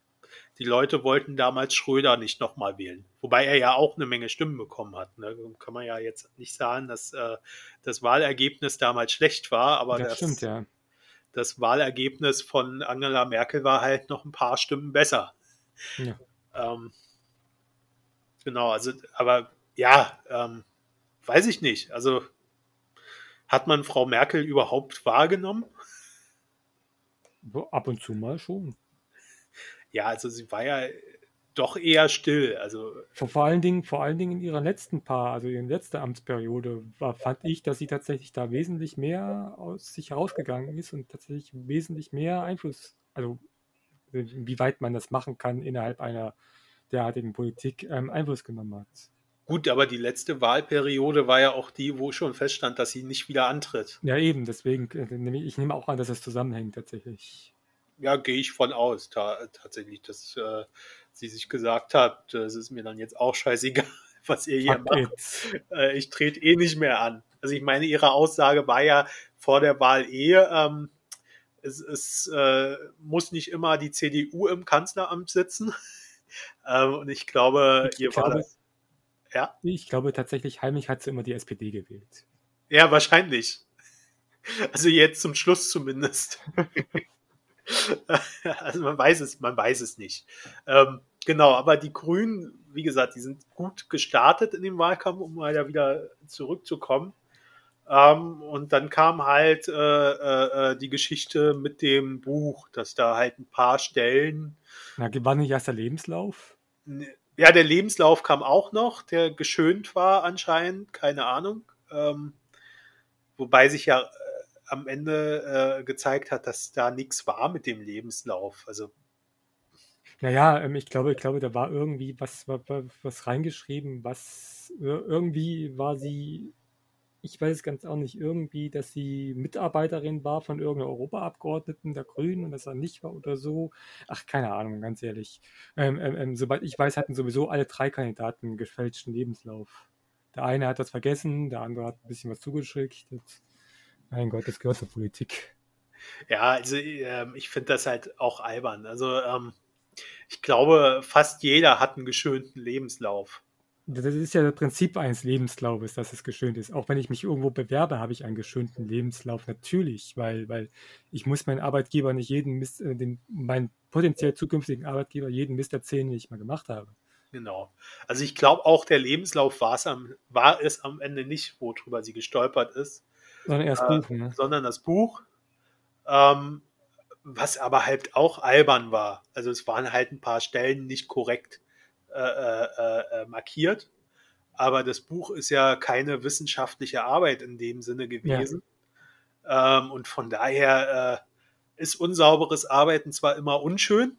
die 0.59 0.65
Leute 0.65 1.03
wollten 1.03 1.37
damals 1.37 1.75
Schröder 1.75 2.17
nicht 2.17 2.41
nochmal 2.41 2.79
wählen. 2.79 3.05
Wobei 3.21 3.45
er 3.45 3.57
ja 3.57 3.75
auch 3.75 3.97
eine 3.97 4.07
Menge 4.07 4.29
Stimmen 4.29 4.57
bekommen 4.57 4.95
hat. 4.95 5.19
Ne? 5.19 5.37
Kann 5.59 5.75
man 5.75 5.85
ja 5.85 5.99
jetzt 5.99 6.31
nicht 6.39 6.55
sagen, 6.55 6.87
dass 6.87 7.13
äh, 7.13 7.37
das 7.83 8.03
Wahlergebnis 8.03 8.79
damals 8.79 9.13
schlecht 9.13 9.51
war, 9.51 9.81
aber 9.81 9.99
das, 9.99 10.09
das, 10.09 10.17
stimmt, 10.19 10.41
ja. 10.43 10.65
das 11.33 11.61
Wahlergebnis 11.61 12.43
von 12.43 12.83
Angela 12.83 13.25
Merkel 13.25 13.65
war 13.65 13.81
halt 13.81 14.09
noch 14.09 14.25
ein 14.25 14.33
paar 14.33 14.57
Stimmen 14.57 14.93
besser. 14.93 15.35
Ja. 15.99 16.17
Ähm, 16.55 16.93
genau, 18.45 18.71
also, 18.71 18.93
aber 19.15 19.51
ja, 19.75 20.21
ähm, 20.31 20.65
weiß 21.27 21.49
ich 21.49 21.61
nicht. 21.63 21.91
Also 21.91 22.23
hat 23.47 23.67
man 23.67 23.85
Frau 23.85 24.07
Merkel 24.07 24.43
überhaupt 24.43 25.05
wahrgenommen? 25.05 25.65
Ab 27.71 27.89
und 27.89 28.01
zu 28.01 28.15
mal 28.15 28.39
schon. 28.39 28.77
Ja, 29.91 30.07
also 30.07 30.29
sie 30.29 30.51
war 30.51 30.65
ja 30.65 30.89
doch 31.55 31.77
eher 31.77 32.09
still. 32.09 32.57
Also 32.57 32.93
vor, 33.13 33.45
allen 33.45 33.61
Dingen, 33.61 33.85
vor 33.85 34.03
allen 34.03 34.19
Dingen 34.19 34.33
in 34.33 34.41
ihrer 34.41 34.61
letzten 34.61 35.03
Paar, 35.03 35.33
also 35.33 35.49
in 35.49 35.69
letzter 35.69 36.03
Amtsperiode, 36.03 36.85
war, 36.99 37.15
fand 37.15 37.45
ich, 37.45 37.63
dass 37.63 37.79
sie 37.79 37.87
tatsächlich 37.87 38.33
da 38.33 38.51
wesentlich 38.51 38.97
mehr 38.97 39.55
aus 39.57 39.93
sich 39.95 40.11
herausgegangen 40.11 40.77
ist 40.77 40.93
und 40.93 41.09
tatsächlich 41.09 41.51
wesentlich 41.55 42.13
mehr 42.13 42.43
Einfluss, 42.43 42.97
also 43.15 43.39
wie 44.11 44.59
weit 44.59 44.81
man 44.81 44.93
das 44.93 45.11
machen 45.11 45.39
kann 45.39 45.63
innerhalb 45.63 46.01
einer 46.01 46.35
derartigen 46.93 47.33
Politik, 47.33 47.85
ähm, 47.85 48.11
Einfluss 48.11 48.45
genommen 48.45 48.75
hat. 48.75 49.11
Gut, 49.47 49.69
aber 49.69 49.87
die 49.87 49.99
letzte 49.99 50.41
Wahlperiode 50.41 51.27
war 51.27 51.41
ja 51.41 51.53
auch 51.53 51.71
die, 51.71 51.99
wo 51.99 52.13
schon 52.13 52.33
feststand, 52.33 52.79
dass 52.79 52.93
sie 52.93 53.03
nicht 53.03 53.29
wieder 53.29 53.47
antritt. 53.47 53.99
Ja, 54.03 54.17
eben, 54.17 54.47
deswegen, 54.47 54.89
äh, 54.91 55.45
ich 55.45 55.59
nehme 55.59 55.75
auch 55.75 55.89
an, 55.89 55.99
dass 55.99 56.09
es 56.09 56.23
zusammenhängt 56.23 56.75
tatsächlich. 56.75 57.53
Ja, 57.99 58.17
gehe 58.17 58.37
ich 58.37 58.53
von 58.53 58.73
aus, 58.73 59.11
ta 59.11 59.47
tatsächlich, 59.53 60.01
dass 60.03 60.37
äh, 60.37 60.65
sie 61.13 61.29
sich 61.29 61.49
gesagt 61.49 61.95
hat, 61.95 62.33
es 62.35 62.55
ist 62.55 62.71
mir 62.71 62.83
dann 62.83 62.99
jetzt 62.99 63.17
auch 63.17 63.35
scheißegal, 63.35 63.87
was 64.27 64.47
ihr 64.47 64.59
hier 64.59 64.75
Fuck 64.75 64.91
macht. 64.91 65.63
Äh, 65.71 65.97
ich 65.97 66.09
trete 66.09 66.41
eh 66.41 66.57
nicht 66.57 66.77
mehr 66.77 67.01
an. 67.01 67.23
Also 67.43 67.55
ich 67.55 67.63
meine, 67.63 67.85
ihre 67.85 68.13
Aussage 68.13 68.67
war 68.67 68.83
ja 68.83 69.07
vor 69.37 69.61
der 69.61 69.79
Wahl 69.79 70.07
eh, 70.11 70.37
ähm, 70.37 70.89
es, 71.61 71.81
es 71.81 72.27
äh, 72.35 72.77
muss 72.99 73.33
nicht 73.33 73.49
immer 73.49 73.79
die 73.79 73.91
CDU 73.91 74.49
im 74.49 74.65
Kanzleramt 74.65 75.31
sitzen. 75.31 75.75
ähm, 76.67 76.95
und 76.95 77.09
ich 77.11 77.27
glaube, 77.27 77.91
ich 77.93 78.01
ihr 78.01 78.11
glaube, 78.11 78.29
war 78.29 78.37
das 78.37 78.59
ja. 79.35 79.55
Ich 79.63 79.89
glaube 79.89 80.13
tatsächlich, 80.13 80.63
heimlich 80.63 80.89
hat 80.89 81.03
sie 81.03 81.11
immer 81.11 81.23
die 81.23 81.33
SPD 81.33 81.71
gewählt. 81.71 82.27
Ja, 82.69 82.91
wahrscheinlich. 82.91 83.61
Also 84.75 84.91
jetzt 84.91 85.23
zum 85.23 85.35
Schluss 85.35 85.71
zumindest. 85.71 86.39
also 88.59 88.83
man 88.83 88.99
weiß 88.99 89.23
es, 89.23 89.41
man 89.41 89.57
weiß 89.57 89.81
es 89.81 89.97
nicht. 89.97 90.27
Ähm, 90.67 91.01
genau, 91.25 91.55
aber 91.55 91.79
die 91.79 91.95
Grünen, 91.95 92.63
wie 92.71 92.83
gesagt, 92.83 93.15
die 93.17 93.21
sind 93.21 93.49
gut 93.49 93.89
gestartet 93.89 94.53
in 94.53 94.63
dem 94.63 94.77
Wahlkampf, 94.77 95.21
um 95.21 95.35
mal 95.37 95.67
wieder 95.67 96.11
zurückzukommen. 96.27 97.15
Ähm, 97.89 98.43
und 98.43 98.73
dann 98.73 98.91
kam 98.91 99.25
halt 99.25 99.69
äh, 99.69 99.73
äh, 99.73 100.73
äh 100.73 100.77
die 100.77 100.89
Geschichte 100.89 101.55
mit 101.55 101.83
dem 101.83 102.21
Buch, 102.21 102.69
dass 102.69 102.95
da 102.95 103.17
halt 103.17 103.39
ein 103.39 103.47
paar 103.47 103.79
Stellen. 103.79 104.57
Na, 104.97 105.09
war 105.25 105.35
nicht 105.35 105.51
erst 105.51 105.69
der 105.69 105.75
Lebenslauf? 105.75 106.57
Ja, 107.37 107.51
der 107.51 107.65
Lebenslauf 107.65 108.23
kam 108.23 108.43
auch 108.43 108.73
noch, 108.73 109.03
der 109.03 109.31
geschönt 109.31 109.95
war 109.95 110.23
anscheinend, 110.25 110.93
keine 110.93 111.27
Ahnung. 111.27 111.65
Ähm, 111.91 112.35
wobei 113.37 113.69
sich 113.69 113.87
ja 113.87 114.03
äh, 114.03 114.07
am 114.67 114.87
Ende 114.87 115.79
äh, 115.81 115.85
gezeigt 115.85 116.31
hat, 116.31 116.47
dass 116.47 116.73
da 116.73 116.91
nichts 116.91 117.27
war 117.27 117.53
mit 117.53 117.67
dem 117.67 117.81
Lebenslauf. 117.81 118.65
Also 118.67 118.93
naja, 120.21 120.63
ähm, 120.63 120.75
ich 120.77 120.87
glaube, 120.87 121.13
ich 121.13 121.19
glaube, 121.19 121.41
da 121.41 121.55
war 121.55 121.71
irgendwie 121.71 122.19
was, 122.19 122.47
was, 122.47 122.61
was 123.03 123.27
reingeschrieben, 123.27 124.05
was 124.05 124.73
irgendwie 124.81 125.77
war 125.77 125.97
sie 125.97 126.55
ich 127.25 127.41
weiß 127.41 127.57
es 127.57 127.63
ganz 127.63 127.87
auch 127.87 127.97
nicht, 127.97 128.17
irgendwie, 128.21 128.69
dass 128.69 128.93
sie 128.93 129.33
Mitarbeiterin 129.35 130.25
war 130.25 130.43
von 130.43 130.61
irgendeiner 130.61 130.91
Europaabgeordneten 130.91 131.95
der 131.95 132.05
Grünen 132.05 132.45
und 132.45 132.51
dass 132.51 132.67
er 132.67 132.75
nicht 132.75 133.03
war 133.03 133.15
oder 133.15 133.39
so. 133.39 133.71
Ach, 134.09 134.27
keine 134.27 134.53
Ahnung, 134.53 134.83
ganz 134.83 135.03
ehrlich. 135.03 135.41
Ähm, 135.77 135.99
ähm, 135.99 136.17
ähm 136.17 136.37
sobald 136.37 136.63
ich 136.63 136.79
weiß, 136.79 136.99
hatten 136.99 137.15
sowieso 137.15 137.49
alle 137.49 137.65
drei 137.65 137.89
Kandidaten 137.89 138.49
einen 138.49 138.57
gefälschten 138.59 139.15
Lebenslauf. 139.15 139.89
Der 140.35 140.45
eine 140.45 140.67
hat 140.67 140.79
das 140.79 140.91
vergessen, 140.91 141.49
der 141.49 141.63
andere 141.63 141.87
hat 141.87 142.05
ein 142.05 142.09
bisschen 142.09 142.31
was 142.31 142.41
zugeschickt. 142.41 143.07
Mein 144.11 144.29
Gott, 144.29 144.47
das 144.47 144.59
gehört 144.59 144.77
zur 144.77 144.89
Politik. 144.89 145.57
Ja, 146.29 146.43
also 146.51 146.77
äh, 146.77 147.27
ich 147.35 147.49
finde 147.49 147.73
das 147.73 147.87
halt 147.87 148.21
auch 148.21 148.41
albern. 148.41 148.85
Also 148.85 149.23
ähm, 149.23 149.55
ich 150.29 150.43
glaube, 150.43 151.01
fast 151.03 151.43
jeder 151.43 151.81
hat 151.81 151.97
einen 151.97 152.05
geschönten 152.05 152.61
Lebenslauf. 152.61 153.43
Das 153.87 154.07
ist 154.07 154.33
ja 154.33 154.43
das 154.43 154.55
Prinzip 154.55 154.97
eines 154.97 155.25
Lebenslaufes, 155.25 155.93
dass 155.93 156.15
es 156.15 156.25
geschönt 156.25 156.57
ist. 156.57 156.73
Auch 156.73 156.89
wenn 156.89 156.97
ich 156.97 157.11
mich 157.11 157.25
irgendwo 157.25 157.51
bewerbe, 157.51 157.99
habe 157.99 158.13
ich 158.13 158.25
einen 158.25 158.35
geschönten 158.35 158.89
Lebenslauf. 158.89 159.47
Natürlich, 159.47 160.17
weil, 160.17 160.49
weil 160.49 160.71
ich 161.11 161.27
muss 161.27 161.47
meinen 161.47 161.61
Arbeitgeber 161.61 162.15
nicht 162.15 162.31
jeden 162.31 162.55
Mist, 162.55 162.81
äh, 162.81 162.97
den, 162.97 163.21
meinen 163.29 163.71
potenziell 163.91 164.33
zukünftigen 164.33 164.87
Arbeitgeber 164.87 165.29
jeden 165.29 165.55
Mist 165.55 165.75
erzählen, 165.75 166.09
den 166.09 166.17
ich 166.17 166.31
mal 166.31 166.39
gemacht 166.39 166.71
habe. 166.71 166.89
Genau. 167.33 167.75
Also 168.07 168.25
ich 168.25 168.35
glaube 168.35 168.65
auch, 168.65 168.87
der 168.87 169.01
Lebenslauf 169.01 169.61
am, 169.61 170.15
war 170.31 170.63
es 170.63 170.83
am 170.83 171.01
Ende 171.01 171.27
nicht, 171.27 171.61
worüber 171.61 172.03
sie 172.03 172.13
gestolpert 172.13 172.75
ist. 172.77 173.05
Sondern 173.45 173.67
erst 173.67 173.83
äh, 173.83 173.87
Buch, 173.89 174.09
ne? 174.09 174.33
Sondern 174.35 174.65
das 174.65 174.79
Buch. 174.79 175.23
Ähm, 176.07 176.63
was 177.23 177.59
aber 177.59 177.85
halt 177.85 178.15
auch 178.15 178.39
albern 178.39 178.93
war. 178.93 179.25
Also 179.35 179.51
es 179.51 179.67
waren 179.67 179.93
halt 179.93 180.13
ein 180.13 180.21
paar 180.21 180.41
Stellen 180.41 180.87
nicht 180.87 181.09
korrekt 181.09 181.61
äh, 182.15 182.65
äh, 182.65 183.23
äh, 183.23 183.27
markiert. 183.27 183.91
Aber 184.53 184.85
das 184.85 185.01
Buch 185.01 185.31
ist 185.31 185.51
ja 185.51 185.77
keine 185.77 186.23
wissenschaftliche 186.23 187.05
Arbeit 187.05 187.43
in 187.43 187.59
dem 187.59 187.83
Sinne 187.83 188.09
gewesen. 188.09 188.63
Ja. 189.45 189.79
Ähm, 189.79 189.91
und 189.91 190.07
von 190.07 190.31
daher 190.31 191.25
äh, 191.77 191.83
ist 191.83 191.97
unsauberes 191.97 192.65
Arbeiten 192.65 193.13
zwar 193.13 193.37
immer 193.37 193.63
unschön, 193.63 194.17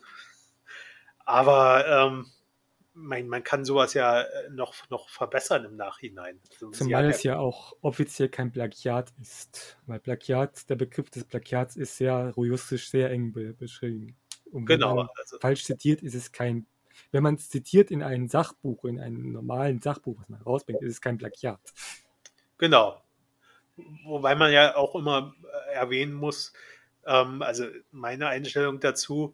aber 1.25 1.87
ähm, 1.87 2.25
man, 2.95 3.27
man 3.27 3.43
kann 3.43 3.65
sowas 3.65 3.93
ja 3.93 4.21
äh, 4.21 4.49
noch, 4.49 4.73
noch 4.89 5.09
verbessern 5.09 5.65
im 5.65 5.75
Nachhinein. 5.75 6.39
Also 6.51 6.71
Zumal 6.71 7.05
es 7.09 7.23
ja 7.23 7.37
auch 7.37 7.73
offiziell 7.81 8.29
kein 8.29 8.51
Plagiat 8.51 9.11
ist. 9.21 9.77
Weil 9.85 9.99
Plagiat, 9.99 10.69
der 10.69 10.75
Begriff 10.75 11.09
des 11.09 11.25
Plagiats 11.25 11.75
ist 11.75 11.97
sehr 11.97 12.33
juristisch 12.35 12.89
sehr 12.89 13.11
eng 13.11 13.33
be 13.33 13.53
beschrieben. 13.53 14.15
Und 14.51 14.65
genau. 14.65 15.07
also, 15.15 15.37
falsch 15.39 15.65
zitiert, 15.65 16.01
ist 16.01 16.15
es 16.15 16.31
kein. 16.31 16.65
Wenn 17.15 17.23
man 17.23 17.35
es 17.35 17.47
zitiert 17.47 17.91
in 17.91 18.03
ein 18.03 18.27
Sachbuch, 18.27 18.83
in 18.83 18.99
einem 18.99 19.31
normalen 19.31 19.81
Sachbuch, 19.81 20.19
was 20.19 20.27
man 20.27 20.41
rausbringt, 20.41 20.81
ist 20.81 20.95
es 20.95 21.01
kein 21.01 21.17
Plagiat. 21.17 21.61
Genau. 22.57 23.01
Wobei 24.03 24.35
man 24.35 24.51
ja 24.51 24.75
auch 24.75 24.95
immer 24.95 25.33
äh, 25.69 25.75
erwähnen 25.75 26.11
muss, 26.11 26.51
ähm, 27.05 27.41
also 27.41 27.67
meine 27.91 28.27
Einstellung 28.27 28.81
dazu, 28.81 29.33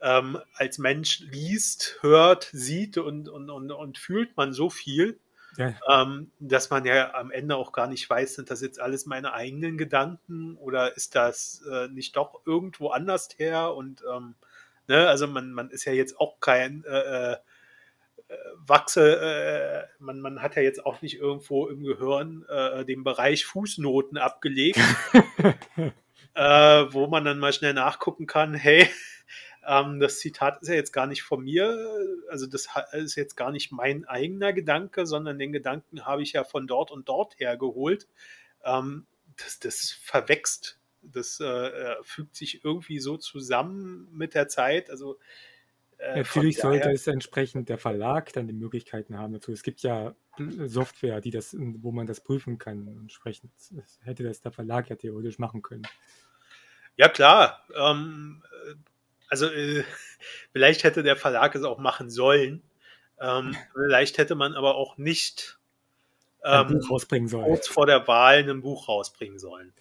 ähm, 0.00 0.38
als 0.54 0.78
Mensch 0.78 1.18
liest, 1.18 1.98
hört, 2.00 2.48
sieht 2.52 2.96
und, 2.96 3.28
und, 3.28 3.50
und, 3.50 3.72
und 3.72 3.98
fühlt 3.98 4.36
man 4.36 4.52
so 4.52 4.70
viel, 4.70 5.18
ja. 5.56 5.74
ähm, 5.88 6.30
dass 6.38 6.70
man 6.70 6.84
ja 6.84 7.12
am 7.14 7.32
Ende 7.32 7.56
auch 7.56 7.72
gar 7.72 7.88
nicht 7.88 8.08
weiß, 8.08 8.36
sind 8.36 8.52
das 8.52 8.60
jetzt 8.60 8.80
alles 8.80 9.04
meine 9.04 9.32
eigenen 9.32 9.78
Gedanken 9.78 10.56
oder 10.58 10.96
ist 10.96 11.16
das 11.16 11.60
äh, 11.68 11.88
nicht 11.88 12.14
doch 12.14 12.46
irgendwo 12.46 12.90
anders 12.90 13.30
her? 13.36 13.74
Und 13.74 14.04
ähm, 14.14 14.36
ne, 14.88 15.08
also 15.08 15.26
man, 15.26 15.52
man 15.52 15.70
ist 15.70 15.84
ja 15.84 15.92
jetzt 15.92 16.18
auch 16.20 16.40
kein 16.40 16.84
äh, 16.84 17.32
äh, 17.32 17.36
Wachse, 18.56 19.20
äh, 19.20 20.02
man, 20.02 20.20
man 20.20 20.42
hat 20.42 20.56
ja 20.56 20.62
jetzt 20.62 20.84
auch 20.84 21.00
nicht 21.02 21.18
irgendwo 21.18 21.68
im 21.68 21.82
Gehirn 21.84 22.44
äh, 22.48 22.84
den 22.84 23.04
Bereich 23.04 23.46
Fußnoten 23.46 24.18
abgelegt, 24.18 24.80
äh, 26.34 26.42
wo 26.90 27.06
man 27.06 27.24
dann 27.24 27.38
mal 27.38 27.52
schnell 27.52 27.74
nachgucken 27.74 28.26
kann, 28.26 28.54
hey, 28.54 28.88
ähm, 29.66 30.00
das 30.00 30.18
Zitat 30.18 30.62
ist 30.62 30.68
ja 30.68 30.74
jetzt 30.74 30.92
gar 30.92 31.06
nicht 31.06 31.22
von 31.22 31.42
mir, 31.42 31.88
also 32.28 32.46
das 32.46 32.68
ist 32.92 33.16
jetzt 33.16 33.36
gar 33.36 33.50
nicht 33.50 33.72
mein 33.72 34.04
eigener 34.06 34.52
Gedanke, 34.52 35.06
sondern 35.06 35.38
den 35.38 35.52
Gedanken 35.52 36.04
habe 36.04 36.22
ich 36.22 36.32
ja 36.32 36.44
von 36.44 36.66
dort 36.66 36.90
und 36.90 37.08
dort 37.08 37.38
hergeholt. 37.38 38.08
Ähm, 38.64 39.06
das, 39.36 39.58
das 39.58 39.90
verwächst, 40.02 40.80
das 41.12 41.40
äh, 41.40 41.94
fügt 42.02 42.36
sich 42.36 42.64
irgendwie 42.64 42.98
so 42.98 43.16
zusammen 43.16 44.08
mit 44.12 44.34
der 44.34 44.48
Zeit. 44.48 44.90
Also 44.90 45.18
äh, 45.98 46.16
Natürlich 46.18 46.58
sollte 46.58 46.90
es 46.90 47.06
entsprechend 47.06 47.68
der 47.68 47.78
Verlag 47.78 48.32
dann 48.32 48.46
die 48.46 48.52
Möglichkeiten 48.52 49.18
haben 49.18 49.32
dazu. 49.32 49.52
Es 49.52 49.62
gibt 49.62 49.80
ja 49.80 50.14
Software, 50.38 51.20
die 51.20 51.30
das, 51.30 51.56
wo 51.58 51.92
man 51.92 52.06
das 52.06 52.20
prüfen 52.20 52.58
kann. 52.58 52.86
Entsprechend 52.88 53.50
hätte 54.02 54.22
das 54.22 54.40
der 54.40 54.52
Verlag 54.52 54.90
ja 54.90 54.96
theoretisch 54.96 55.38
machen 55.38 55.62
können. 55.62 55.86
Ja 56.96 57.08
klar. 57.08 57.64
Ähm, 57.74 58.42
also 59.28 59.46
äh, 59.46 59.84
vielleicht 60.52 60.84
hätte 60.84 61.02
der 61.02 61.16
Verlag 61.16 61.54
es 61.54 61.62
auch 61.62 61.78
machen 61.78 62.10
sollen. 62.10 62.62
Ähm, 63.18 63.56
vielleicht 63.72 64.18
hätte 64.18 64.34
man 64.34 64.54
aber 64.54 64.74
auch 64.74 64.98
nicht 64.98 65.58
ähm, 66.44 66.66
ein 66.66 66.78
Buch 66.78 66.90
rausbringen 66.90 67.28
sollen. 67.28 67.46
kurz 67.46 67.68
vor 67.68 67.86
der 67.86 68.06
Wahl 68.06 68.48
ein 68.48 68.60
Buch 68.60 68.88
rausbringen 68.88 69.38
sollen. 69.38 69.72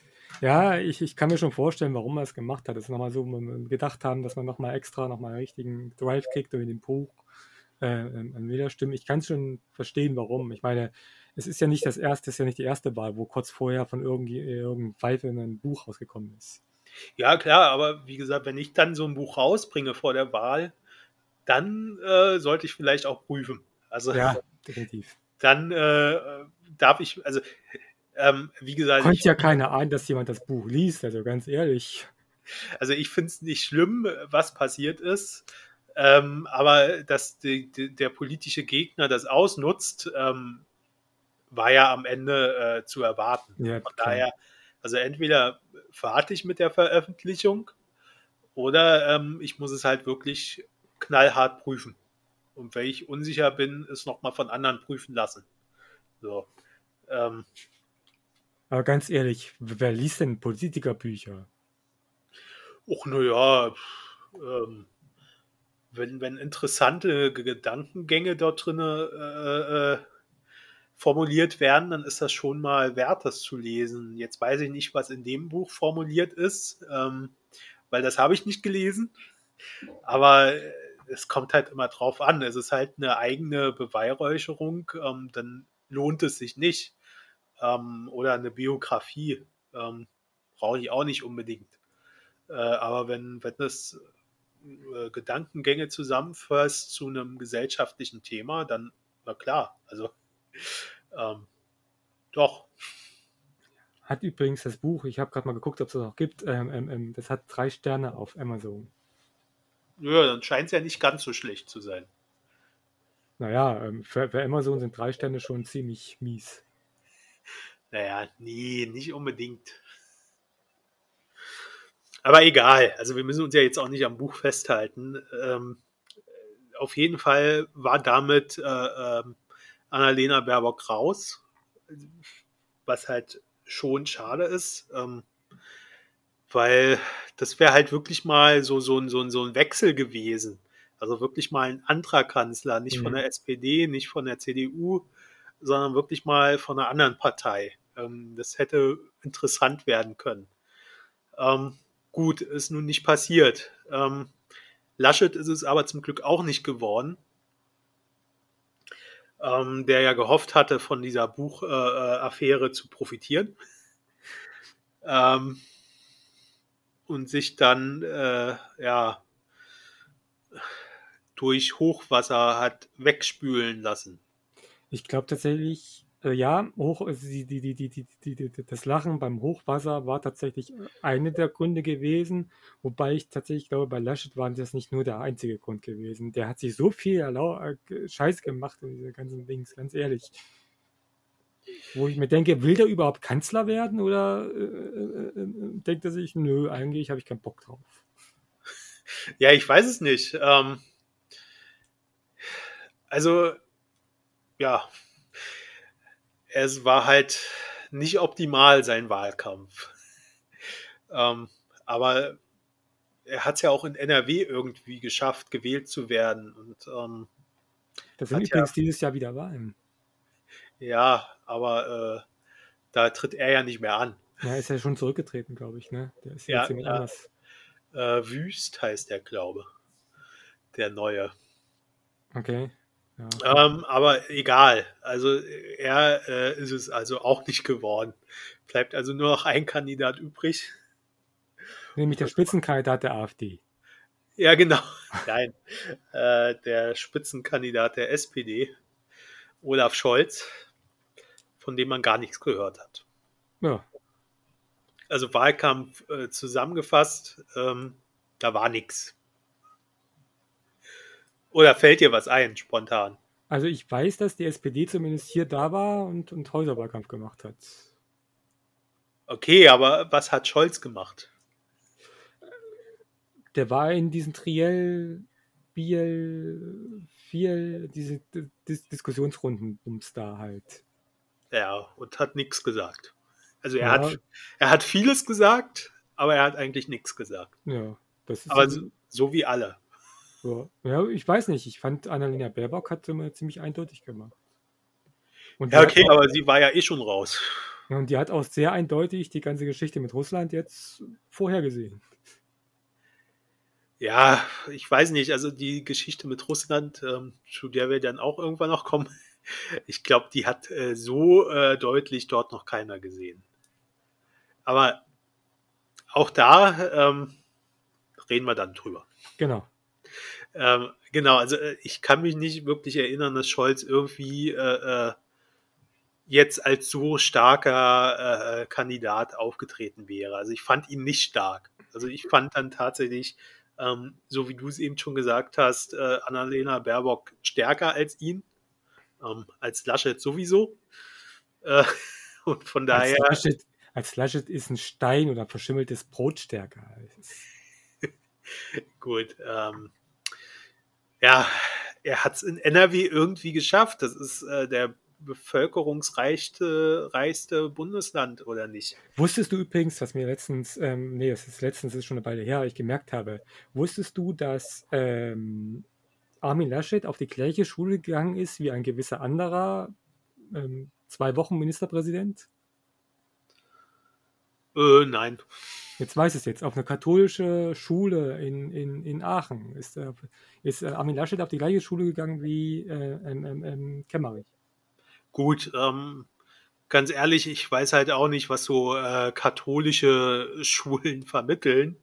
Ja, 0.41 0.77
ich, 0.77 1.01
ich 1.01 1.15
kann 1.15 1.29
mir 1.29 1.37
schon 1.37 1.51
vorstellen, 1.51 1.93
warum 1.93 2.17
er 2.17 2.23
es 2.23 2.33
gemacht 2.33 2.67
hat. 2.67 2.75
Das 2.75 2.85
ist 2.85 2.89
nochmal 2.89 3.11
so, 3.11 3.23
gedacht 3.23 4.03
haben, 4.03 4.23
dass 4.23 4.35
man 4.35 4.45
nochmal 4.45 4.75
extra 4.75 5.07
nochmal 5.07 5.31
einen 5.31 5.39
richtigen 5.39 5.95
Drive 5.95 6.25
kriegt 6.31 6.53
durch 6.53 6.65
den 6.65 6.79
Buch 6.79 7.13
äh, 7.79 7.85
an 7.87 8.49
Wählerstimmen. 8.49 8.93
Ich 8.93 9.05
kann 9.05 9.19
es 9.19 9.27
schon 9.27 9.59
verstehen, 9.71 10.15
warum. 10.15 10.51
Ich 10.51 10.61
meine, 10.61 10.91
es 11.35 11.47
ist 11.47 11.59
ja 11.59 11.67
nicht 11.67 11.85
das 11.85 11.97
erste, 11.97 12.29
es 12.29 12.35
ist 12.35 12.39
ja 12.39 12.45
nicht 12.45 12.57
die 12.57 12.63
erste 12.63 12.95
Wahl, 12.95 13.15
wo 13.15 13.25
kurz 13.25 13.49
vorher 13.49 13.85
von 13.85 14.01
irgendeinem 14.01 14.95
Pfeife 14.95 15.27
ein 15.27 15.59
Buch 15.59 15.87
rausgekommen 15.87 16.33
ist. 16.37 16.61
Ja, 17.15 17.37
klar, 17.37 17.71
aber 17.71 18.07
wie 18.07 18.17
gesagt, 18.17 18.45
wenn 18.45 18.57
ich 18.57 18.73
dann 18.73 18.95
so 18.95 19.05
ein 19.05 19.15
Buch 19.15 19.37
rausbringe 19.37 19.93
vor 19.93 20.13
der 20.13 20.31
Wahl, 20.31 20.73
dann 21.45 21.99
äh, 22.03 22.39
sollte 22.39 22.65
ich 22.65 22.73
vielleicht 22.73 23.05
auch 23.05 23.25
prüfen. 23.25 23.61
Also, 23.89 24.13
ja, 24.13 24.37
definitiv. 24.67 25.17
Dann 25.39 25.71
äh, 25.71 26.19
darf 26.77 27.01
ich, 27.01 27.23
also, 27.25 27.41
ähm, 28.17 28.51
wie 28.59 28.75
gesagt. 28.75 29.03
Konnte 29.03 29.19
ja 29.23 29.35
keiner 29.35 29.71
ahnen, 29.71 29.89
dass 29.89 30.07
jemand 30.07 30.29
das 30.29 30.45
Buch 30.45 30.67
liest, 30.67 31.03
also 31.03 31.23
ganz 31.23 31.47
ehrlich. 31.47 32.07
Also, 32.79 32.93
ich 32.93 33.09
finde 33.09 33.27
es 33.27 33.41
nicht 33.41 33.63
schlimm, 33.63 34.07
was 34.29 34.53
passiert 34.53 35.01
ist. 35.01 35.45
Ähm, 35.97 36.45
aber 36.51 37.03
dass 37.03 37.39
die, 37.39 37.71
die, 37.71 37.95
der 37.95 38.09
politische 38.09 38.63
Gegner 38.63 39.07
das 39.07 39.25
ausnutzt, 39.25 40.11
ähm, 40.15 40.65
war 41.49 41.71
ja 41.71 41.93
am 41.93 42.05
Ende 42.05 42.83
äh, 42.83 42.85
zu 42.85 43.01
erwarten. 43.01 43.53
Ja, 43.65 43.79
Von 43.79 43.93
daher 43.95 44.33
also 44.85 44.97
entweder 44.97 45.59
warte 45.99 46.35
ich 46.35 46.45
mit 46.45 46.59
der 46.59 46.69
Veröffentlichung 46.69 47.71
oder 48.53 49.15
ähm, 49.15 49.39
ich 49.41 49.57
muss 49.57 49.71
es 49.71 49.83
halt 49.83 50.05
wirklich 50.05 50.63
knallhart 50.99 51.63
prüfen. 51.63 51.95
Und 52.53 52.75
wenn 52.75 52.85
ich 52.85 53.09
unsicher 53.09 53.49
bin, 53.49 53.87
es 53.91 54.05
nochmal 54.05 54.31
von 54.31 54.51
anderen 54.51 54.79
prüfen 54.79 55.15
lassen. 55.15 55.43
So. 56.21 56.47
Ähm, 57.09 57.45
Aber 58.69 58.83
ganz 58.83 59.09
ehrlich, 59.09 59.53
wer 59.59 59.91
liest 59.91 60.19
denn 60.19 60.39
Politikerbücher? 60.39 61.47
Och, 62.87 63.05
naja, 63.05 63.73
ähm, 64.33 64.87
wenn, 65.91 66.21
wenn 66.21 66.37
interessante 66.37 67.31
Gedankengänge 67.31 68.35
dort 68.35 68.65
drin 68.65 68.79
äh, 68.79 69.93
äh, 69.93 69.97
formuliert 70.95 71.59
werden, 71.59 71.89
dann 71.89 72.03
ist 72.03 72.21
das 72.21 72.31
schon 72.31 72.59
mal 72.61 72.95
wert, 72.95 73.25
das 73.25 73.41
zu 73.41 73.57
lesen. 73.57 74.17
Jetzt 74.17 74.39
weiß 74.39 74.61
ich 74.61 74.69
nicht, 74.69 74.93
was 74.93 75.09
in 75.09 75.23
dem 75.23 75.49
Buch 75.49 75.69
formuliert 75.69 76.33
ist, 76.33 76.83
ähm, 76.91 77.35
weil 77.89 78.01
das 78.01 78.17
habe 78.17 78.33
ich 78.33 78.45
nicht 78.45 78.63
gelesen. 78.63 79.13
Aber 80.03 80.53
es 81.07 81.27
kommt 81.27 81.53
halt 81.53 81.69
immer 81.69 81.87
drauf 81.87 82.21
an. 82.21 82.41
Es 82.41 82.55
ist 82.55 82.71
halt 82.71 82.93
eine 82.97 83.17
eigene 83.17 83.71
Beweihräucherung, 83.71 84.91
ähm, 85.01 85.29
dann 85.33 85.65
lohnt 85.89 86.23
es 86.23 86.37
sich 86.37 86.57
nicht. 86.57 86.95
Ähm, 87.61 88.09
oder 88.11 88.33
eine 88.33 88.51
Biografie 88.51 89.45
ähm, 89.73 90.07
brauche 90.57 90.79
ich 90.79 90.89
auch 90.91 91.03
nicht 91.03 91.23
unbedingt. 91.23 91.69
Äh, 92.49 92.53
aber 92.53 93.07
wenn, 93.07 93.43
wenn 93.43 93.53
das 93.57 93.99
äh, 94.63 95.09
Gedankengänge 95.09 95.89
zusammenfasst 95.89 96.91
zu 96.91 97.07
einem 97.07 97.37
gesellschaftlichen 97.37 98.23
Thema, 98.23 98.65
dann, 98.65 98.91
na 99.25 99.33
klar, 99.33 99.79
also 99.87 100.09
ähm, 101.17 101.47
doch. 102.31 102.67
Hat 104.01 104.21
übrigens 104.23 104.63
das 104.63 104.77
Buch, 104.77 105.05
ich 105.05 105.19
habe 105.19 105.31
gerade 105.31 105.47
mal 105.47 105.53
geguckt, 105.53 105.81
ob 105.81 105.87
es 105.87 105.93
das 105.93 106.01
noch 106.01 106.15
gibt, 106.15 106.43
ähm, 106.43 106.71
ähm, 106.71 106.89
ähm, 106.89 107.13
das 107.13 107.29
hat 107.29 107.45
drei 107.47 107.69
Sterne 107.69 108.15
auf 108.15 108.37
Amazon. 108.37 108.91
Ja, 109.97 110.25
dann 110.25 110.43
scheint 110.43 110.65
es 110.67 110.71
ja 110.73 110.81
nicht 110.81 110.99
ganz 110.99 111.23
so 111.23 111.33
schlecht 111.33 111.69
zu 111.69 111.79
sein. 111.79 112.05
Naja, 113.37 113.91
für, 114.03 114.29
für 114.29 114.43
Amazon 114.43 114.79
sind 114.79 114.97
drei 114.97 115.11
Sterne 115.11 115.39
schon 115.39 115.65
ziemlich 115.65 116.17
mies. 116.21 116.63
Naja, 117.91 118.27
nee, 118.39 118.89
nicht 118.91 119.13
unbedingt. 119.13 119.71
Aber 122.23 122.43
egal, 122.43 122.93
also 122.97 123.15
wir 123.15 123.23
müssen 123.23 123.43
uns 123.43 123.53
ja 123.53 123.61
jetzt 123.61 123.77
auch 123.77 123.87
nicht 123.87 124.03
am 124.03 124.17
Buch 124.17 124.33
festhalten. 124.33 125.21
Ähm, 125.43 125.77
auf 126.79 126.97
jeden 126.97 127.19
Fall 127.19 127.67
war 127.73 127.99
damit 128.01 128.57
äh, 128.57 128.61
ähm, 128.61 129.35
Annalena 129.89 130.41
Baerbock 130.41 130.89
raus, 130.89 131.43
was 132.85 133.07
halt 133.07 133.41
schon 133.63 134.05
schade 134.05 134.45
ist, 134.45 134.89
ähm, 134.93 135.23
weil 136.49 136.99
das 137.37 137.59
wäre 137.59 137.73
halt 137.73 137.91
wirklich 137.91 138.25
mal 138.25 138.63
so, 138.63 138.79
so, 138.79 138.97
ein, 138.97 139.09
so, 139.09 139.21
ein, 139.21 139.29
so 139.29 139.43
ein 139.43 139.55
Wechsel 139.55 139.93
gewesen. 139.93 140.59
Also 140.97 141.19
wirklich 141.19 141.51
mal 141.51 141.69
ein 141.69 141.83
anderer 141.85 142.23
Kanzler, 142.23 142.79
nicht 142.79 142.99
mhm. 142.99 143.03
von 143.03 143.13
der 143.13 143.25
SPD, 143.25 143.87
nicht 143.87 144.07
von 144.07 144.25
der 144.25 144.39
CDU, 144.39 145.07
sondern 145.65 145.93
wirklich 145.95 146.25
mal 146.25 146.57
von 146.57 146.79
einer 146.79 146.89
anderen 146.89 147.17
Partei. 147.17 147.73
Ähm, 147.97 148.35
das 148.37 148.57
hätte 148.57 148.97
interessant 149.21 149.87
werden 149.87 150.17
können. 150.17 150.47
Ähm, 151.37 151.77
gut, 152.11 152.41
ist 152.41 152.71
nun 152.71 152.85
nicht 152.85 153.03
passiert. 153.03 153.71
Ähm, 153.91 154.29
Laschet 154.97 155.35
ist 155.35 155.49
es 155.49 155.63
aber 155.63 155.85
zum 155.85 156.01
Glück 156.01 156.21
auch 156.21 156.43
nicht 156.43 156.63
geworden 156.63 157.17
ähm, 159.41 159.85
der 159.85 160.01
ja 160.01 160.13
gehofft 160.13 160.55
hatte, 160.55 160.79
von 160.79 161.01
dieser 161.01 161.27
Buchaffäre 161.27 162.67
äh, 162.67 162.71
zu 162.71 162.87
profitieren. 162.87 163.55
Ähm, 165.03 165.61
und 167.05 167.29
sich 167.29 167.55
dann 167.55 168.01
äh, 168.01 168.55
ja 168.79 169.23
durch 171.35 171.77
Hochwasser 171.77 172.59
hat 172.59 172.89
wegspülen 172.97 173.81
lassen. 173.81 174.19
Ich 174.95 175.03
glaube 175.03 175.27
tatsächlich, 175.27 176.05
äh, 176.23 176.31
ja, 176.31 176.71
hoch, 176.77 177.05
die, 177.05 177.45
die, 177.45 177.75
die, 177.75 178.51
das 178.65 178.85
Lachen 178.85 179.19
beim 179.19 179.41
Hochwasser 179.41 180.05
war 180.05 180.21
tatsächlich 180.21 180.71
eine 181.01 181.33
der 181.33 181.49
Gründe 181.49 181.81
gewesen, 181.81 182.49
wobei 182.81 183.11
ich 183.11 183.27
tatsächlich 183.27 183.67
glaube, 183.67 183.87
bei 183.87 183.99
Laschet 183.99 184.37
war 184.37 184.49
das 184.51 184.73
nicht 184.73 184.93
nur 184.93 185.03
der 185.03 185.19
einzige 185.19 185.59
Grund 185.59 185.81
gewesen. 185.81 186.31
Der 186.31 186.47
hat 186.47 186.59
sich 186.59 186.77
so 186.77 186.91
viel 186.91 187.19
äh, 187.19 188.07
Scheiß 188.07 188.41
gemacht 188.41 188.77
in 188.83 188.95
diese 188.95 189.11
ganzen 189.11 189.45
Dings, 189.45 189.75
ganz 189.75 189.93
ehrlich. 189.93 190.31
Wo 191.93 192.07
ich 192.07 192.15
mir 192.15 192.29
denke, 192.29 192.61
will 192.61 192.75
der 192.75 192.85
überhaupt 192.85 193.21
Kanzler 193.21 193.67
werden 193.67 193.99
oder 193.99 194.49
äh, 194.49 194.63
äh, 194.63 195.41
äh 195.41 195.47
denkt 195.81 196.05
er 196.05 196.11
sich, 196.11 196.35
nö, 196.35 196.69
eigentlich 196.69 197.09
habe 197.09 197.19
ich 197.19 197.25
keinen 197.25 197.41
Bock 197.41 197.59
drauf. 197.59 197.81
Ja, 199.39 199.51
ich 199.51 199.67
weiß 199.67 199.85
es 199.87 199.99
nicht. 199.99 200.37
Ähm, 200.41 200.79
also, 203.07 203.53
ja, 204.57 204.87
es 206.47 206.85
war 206.85 207.05
halt 207.05 207.39
nicht 207.91 208.19
optimal, 208.19 208.83
sein 208.83 209.09
Wahlkampf. 209.09 209.89
Ähm, 211.11 211.49
aber 211.85 212.37
er 213.25 213.45
hat 213.45 213.55
es 213.55 213.61
ja 213.61 213.69
auch 213.69 213.85
in 213.85 213.95
NRW 213.95 214.43
irgendwie 214.43 214.99
geschafft, 214.99 215.51
gewählt 215.51 215.87
zu 215.87 216.09
werden. 216.09 216.53
Und, 216.53 216.87
ähm, 216.87 217.27
das 218.17 218.29
sind 218.29 218.41
übrigens 218.41 218.69
ja, 218.69 218.73
dieses 218.75 219.01
Jahr 219.01 219.13
wieder 219.13 219.35
Wahlen. 219.35 219.75
Ja, 220.79 221.27
aber 221.45 222.25
äh, 222.25 222.31
da 222.91 223.09
tritt 223.09 223.33
er 223.33 223.51
ja 223.51 223.63
nicht 223.63 223.79
mehr 223.79 223.97
an. 223.97 224.15
Ja, 224.41 224.55
ist 224.55 224.69
ja 224.69 224.77
schon 224.77 224.97
zurückgetreten, 224.97 225.55
glaube 225.55 225.79
ich. 225.79 225.91
Ne? 225.91 226.11
Der 226.23 226.33
ist 226.33 226.47
ja, 226.47 226.67
ja 226.69 226.77
anders. 226.77 227.29
Äh, 227.93 228.27
Wüst 228.27 228.81
heißt 228.81 229.09
der, 229.09 229.19
glaube 229.19 229.65
Der 230.75 230.89
neue. 230.89 231.31
Okay. 232.33 232.69
Ja. 233.17 233.65
Ähm, 233.65 233.85
aber 233.85 234.29
egal. 234.29 234.85
Also 235.01 235.39
er 235.39 236.27
äh, 236.27 236.59
ist 236.59 236.71
es 236.71 236.89
also 236.89 237.21
auch 237.21 237.47
nicht 237.47 237.63
geworden. 237.63 238.13
Bleibt 238.67 238.93
also 238.93 239.13
nur 239.13 239.29
noch 239.29 239.45
ein 239.45 239.65
Kandidat 239.65 240.19
übrig. 240.19 240.71
Nämlich 241.95 242.17
der 242.17 242.27
Spitzenkandidat 242.27 243.03
der 243.03 243.13
AfD. 243.13 243.59
Ja, 244.35 244.55
genau. 244.55 244.79
Nein. 245.27 245.53
äh, 246.11 246.55
der 246.65 246.95
Spitzenkandidat 246.95 247.95
der 247.95 248.11
SPD, 248.11 248.75
Olaf 249.61 249.93
Scholz, 249.93 250.45
von 251.57 251.77
dem 251.77 251.87
man 251.87 252.01
gar 252.01 252.17
nichts 252.17 252.39
gehört 252.39 252.79
hat. 252.79 253.05
Ja. 253.61 253.83
Also 255.07 255.33
Wahlkampf 255.33 256.03
äh, 256.09 256.29
zusammengefasst, 256.29 257.43
ähm, 257.55 257.95
da 258.39 258.53
war 258.53 258.69
nichts. 258.69 259.14
Oder 261.55 261.73
fällt 261.73 262.01
dir 262.01 262.11
was 262.11 262.27
ein, 262.27 262.57
spontan? 262.57 263.17
Also 263.47 263.65
ich 263.65 263.89
weiß, 263.89 264.17
dass 264.17 264.35
die 264.35 264.43
SPD 264.43 264.87
zumindest 264.87 265.29
hier 265.29 265.45
da 265.45 265.71
war 265.71 266.05
und, 266.05 266.33
und 266.33 266.51
Häuserwahlkampf 266.51 267.07
gemacht 267.07 267.45
hat. 267.45 267.55
Okay, 269.25 269.69
aber 269.69 270.11
was 270.11 270.33
hat 270.33 270.49
Scholz 270.49 270.81
gemacht? 270.81 271.31
Der 273.55 273.69
war 273.69 273.93
in 273.93 274.11
diesen 274.11 274.33
Triell, 274.33 275.23
Biel, 275.73 277.01
viel, 277.29 277.87
diese 277.87 278.19
Dis 278.67 278.89
Diskussionsrunden 278.89 279.79
ums 279.85 280.11
da 280.11 280.37
halt. 280.37 280.83
Ja, 281.51 281.87
und 281.95 282.19
hat 282.19 282.35
nichts 282.35 282.65
gesagt. 282.65 283.15
Also 283.61 283.77
er, 283.77 283.87
ja. 283.87 283.91
hat, 283.93 284.19
er 284.59 284.69
hat 284.71 284.83
vieles 284.83 285.25
gesagt, 285.25 285.93
aber 286.17 286.35
er 286.35 286.43
hat 286.43 286.57
eigentlich 286.57 286.89
nichts 286.89 287.15
gesagt. 287.15 287.57
Ja, 287.63 287.97
das 288.25 288.39
ist 288.39 288.51
aber 288.51 288.69
so, 288.69 288.91
so 289.07 289.31
wie 289.31 289.45
alle. 289.45 289.77
Ja. 290.45 290.69
ja, 290.83 291.07
ich 291.07 291.27
weiß 291.27 291.47
nicht. 291.47 291.65
Ich 291.65 291.79
fand, 291.79 292.07
Annalena 292.07 292.49
Baerbock 292.49 292.91
hat 292.91 293.09
immer 293.09 293.33
ziemlich 293.33 293.61
eindeutig 293.61 294.03
gemacht. 294.03 294.33
Und 295.57 295.73
ja, 295.73 295.81
okay, 295.81 296.05
auch, 296.07 296.17
aber 296.17 296.29
sie 296.29 296.45
war 296.45 296.59
ja 296.59 296.69
eh 296.73 296.81
schon 296.81 297.01
raus. 297.01 297.41
Und 297.89 298.09
die 298.09 298.17
hat 298.17 298.31
auch 298.31 298.43
sehr 298.43 298.71
eindeutig 298.71 299.29
die 299.29 299.41
ganze 299.41 299.65
Geschichte 299.65 299.99
mit 299.99 300.13
Russland 300.13 300.53
jetzt 300.53 301.03
vorhergesehen. 301.29 302.01
Ja, 303.99 304.43
ich 304.71 304.89
weiß 304.89 305.11
nicht. 305.11 305.31
Also 305.31 305.51
die 305.51 305.83
Geschichte 305.83 306.27
mit 306.27 306.47
Russland, 306.47 307.01
ähm, 307.03 307.33
zu 307.49 307.69
der 307.69 307.89
wir 307.89 307.99
dann 307.99 308.19
auch 308.19 308.39
irgendwann 308.39 308.69
noch 308.69 308.83
kommen, 308.83 309.09
ich 309.87 310.03
glaube, 310.03 310.29
die 310.33 310.45
hat 310.45 310.69
äh, 310.69 310.95
so 310.95 311.49
äh, 311.49 311.77
deutlich 311.77 312.27
dort 312.27 312.51
noch 312.51 312.65
keiner 312.65 312.99
gesehen. 312.99 313.43
Aber 314.63 315.05
auch 316.11 316.29
da 316.29 317.09
ähm, 317.09 317.33
reden 318.29 318.45
wir 318.45 318.55
dann 318.55 318.73
drüber. 318.73 319.05
Genau. 319.37 319.67
Ähm, 320.53 320.89
genau, 321.11 321.37
also 321.37 321.57
äh, 321.57 321.77
ich 321.81 322.01
kann 322.01 322.21
mich 322.21 322.35
nicht 322.35 322.65
wirklich 322.65 322.95
erinnern, 322.97 323.35
dass 323.35 323.47
Scholz 323.47 323.83
irgendwie 323.83 324.51
äh, 324.51 325.09
äh, 325.09 325.13
jetzt 326.25 326.65
als 326.65 326.89
so 326.89 327.17
starker 327.17 328.61
äh, 328.61 328.65
Kandidat 328.65 329.35
aufgetreten 329.37 330.07
wäre. 330.07 330.35
Also 330.35 330.51
ich 330.51 330.61
fand 330.61 330.89
ihn 330.89 331.03
nicht 331.03 331.21
stark. 331.21 331.71
Also 331.93 332.07
ich 332.07 332.23
fand 332.27 332.55
dann 332.55 332.71
tatsächlich, 332.71 333.37
ähm, 333.77 334.15
so 334.27 334.49
wie 334.49 334.55
du 334.55 334.67
es 334.67 334.79
eben 334.79 334.97
schon 334.97 335.15
gesagt 335.15 335.57
hast, 335.57 335.93
äh, 335.93 336.19
Annalena 336.23 336.79
Baerbock 336.79 337.33
stärker 337.41 337.93
als 337.93 338.19
ihn, 338.19 338.43
ähm, 339.23 339.45
als 339.59 339.85
Laschet 339.85 340.19
sowieso. 340.19 340.77
Äh, 341.61 341.83
und 342.45 342.63
von 342.63 342.85
daher. 342.85 343.17
Als 343.29 343.43
Laschet, 343.43 343.65
als 343.93 344.15
Laschet 344.15 344.49
ist 344.49 344.69
ein 344.69 344.77
Stein 344.77 345.29
oder 345.29 345.45
verschimmeltes 345.47 346.03
Brot 346.03 346.39
stärker. 346.39 346.85
Gut, 348.99 349.35
ähm, 349.45 349.91
ja, 351.21 351.47
er 352.03 352.23
hat 352.23 352.35
es 352.35 352.43
in 352.43 352.57
NRW 352.57 353.05
irgendwie 353.05 353.51
geschafft. 353.51 354.01
Das 354.01 354.15
ist 354.15 354.43
äh, 354.43 354.67
der 354.67 354.93
bevölkerungsreichste 355.19 357.09
reichste 357.13 357.69
Bundesland, 357.69 358.45
oder 358.45 358.67
nicht? 358.67 358.95
Wusstest 359.15 359.51
du 359.51 359.57
übrigens, 359.57 359.99
was 360.01 360.13
mir 360.13 360.27
letztens, 360.27 360.77
ähm, 360.77 361.17
nee, 361.17 361.29
das 361.29 361.47
ist 361.47 361.61
letztens 361.61 361.95
ist 361.95 362.05
schon 362.05 362.17
eine 362.17 362.25
Weile 362.25 362.43
her, 362.43 362.63
ich 362.65 362.75
gemerkt 362.75 363.11
habe, 363.11 363.41
wusstest 363.73 364.17
du, 364.17 364.33
dass 364.33 364.85
ähm, 364.91 365.83
Armin 366.41 366.69
Laschet 366.69 367.05
auf 367.05 367.17
die 367.17 367.27
gleiche 367.27 367.65
Schule 367.65 367.99
gegangen 367.99 368.35
ist 368.35 368.59
wie 368.59 368.71
ein 368.71 368.83
gewisser 368.83 369.21
anderer 369.21 369.89
ähm, 370.53 370.91
zwei 371.07 371.35
Wochen 371.35 371.57
Ministerpräsident? 371.57 372.47
Äh, 374.75 375.05
nein. 375.05 375.37
Jetzt 375.97 376.17
weiß 376.17 376.35
es 376.35 376.45
jetzt. 376.45 376.63
Auf 376.63 376.75
eine 376.75 376.83
katholische 376.83 377.73
Schule 377.75 378.45
in, 378.45 378.71
in, 378.71 379.05
in 379.05 379.23
Aachen 379.23 379.75
ist, 379.75 379.97
äh, 379.97 380.11
ist 380.63 380.81
äh, 380.81 380.87
Armin 380.87 381.15
Laschet 381.15 381.39
auf 381.41 381.47
die 381.49 381.57
gleiche 381.57 381.79
Schule 381.79 382.05
gegangen 382.05 382.41
wie 382.41 382.81
äh, 382.81 383.19
ähm, 383.25 383.63
ähm, 383.63 384.05
Kemmerich. 384.09 384.45
Gut, 385.31 385.71
ähm, 385.73 386.25
ganz 386.89 387.11
ehrlich, 387.11 387.47
ich 387.47 387.69
weiß 387.69 387.93
halt 387.93 388.11
auch 388.11 388.27
nicht, 388.27 388.49
was 388.49 388.65
so 388.65 388.95
äh, 388.95 389.31
katholische 389.33 390.49
Schulen 390.63 391.23
vermitteln. 391.23 391.97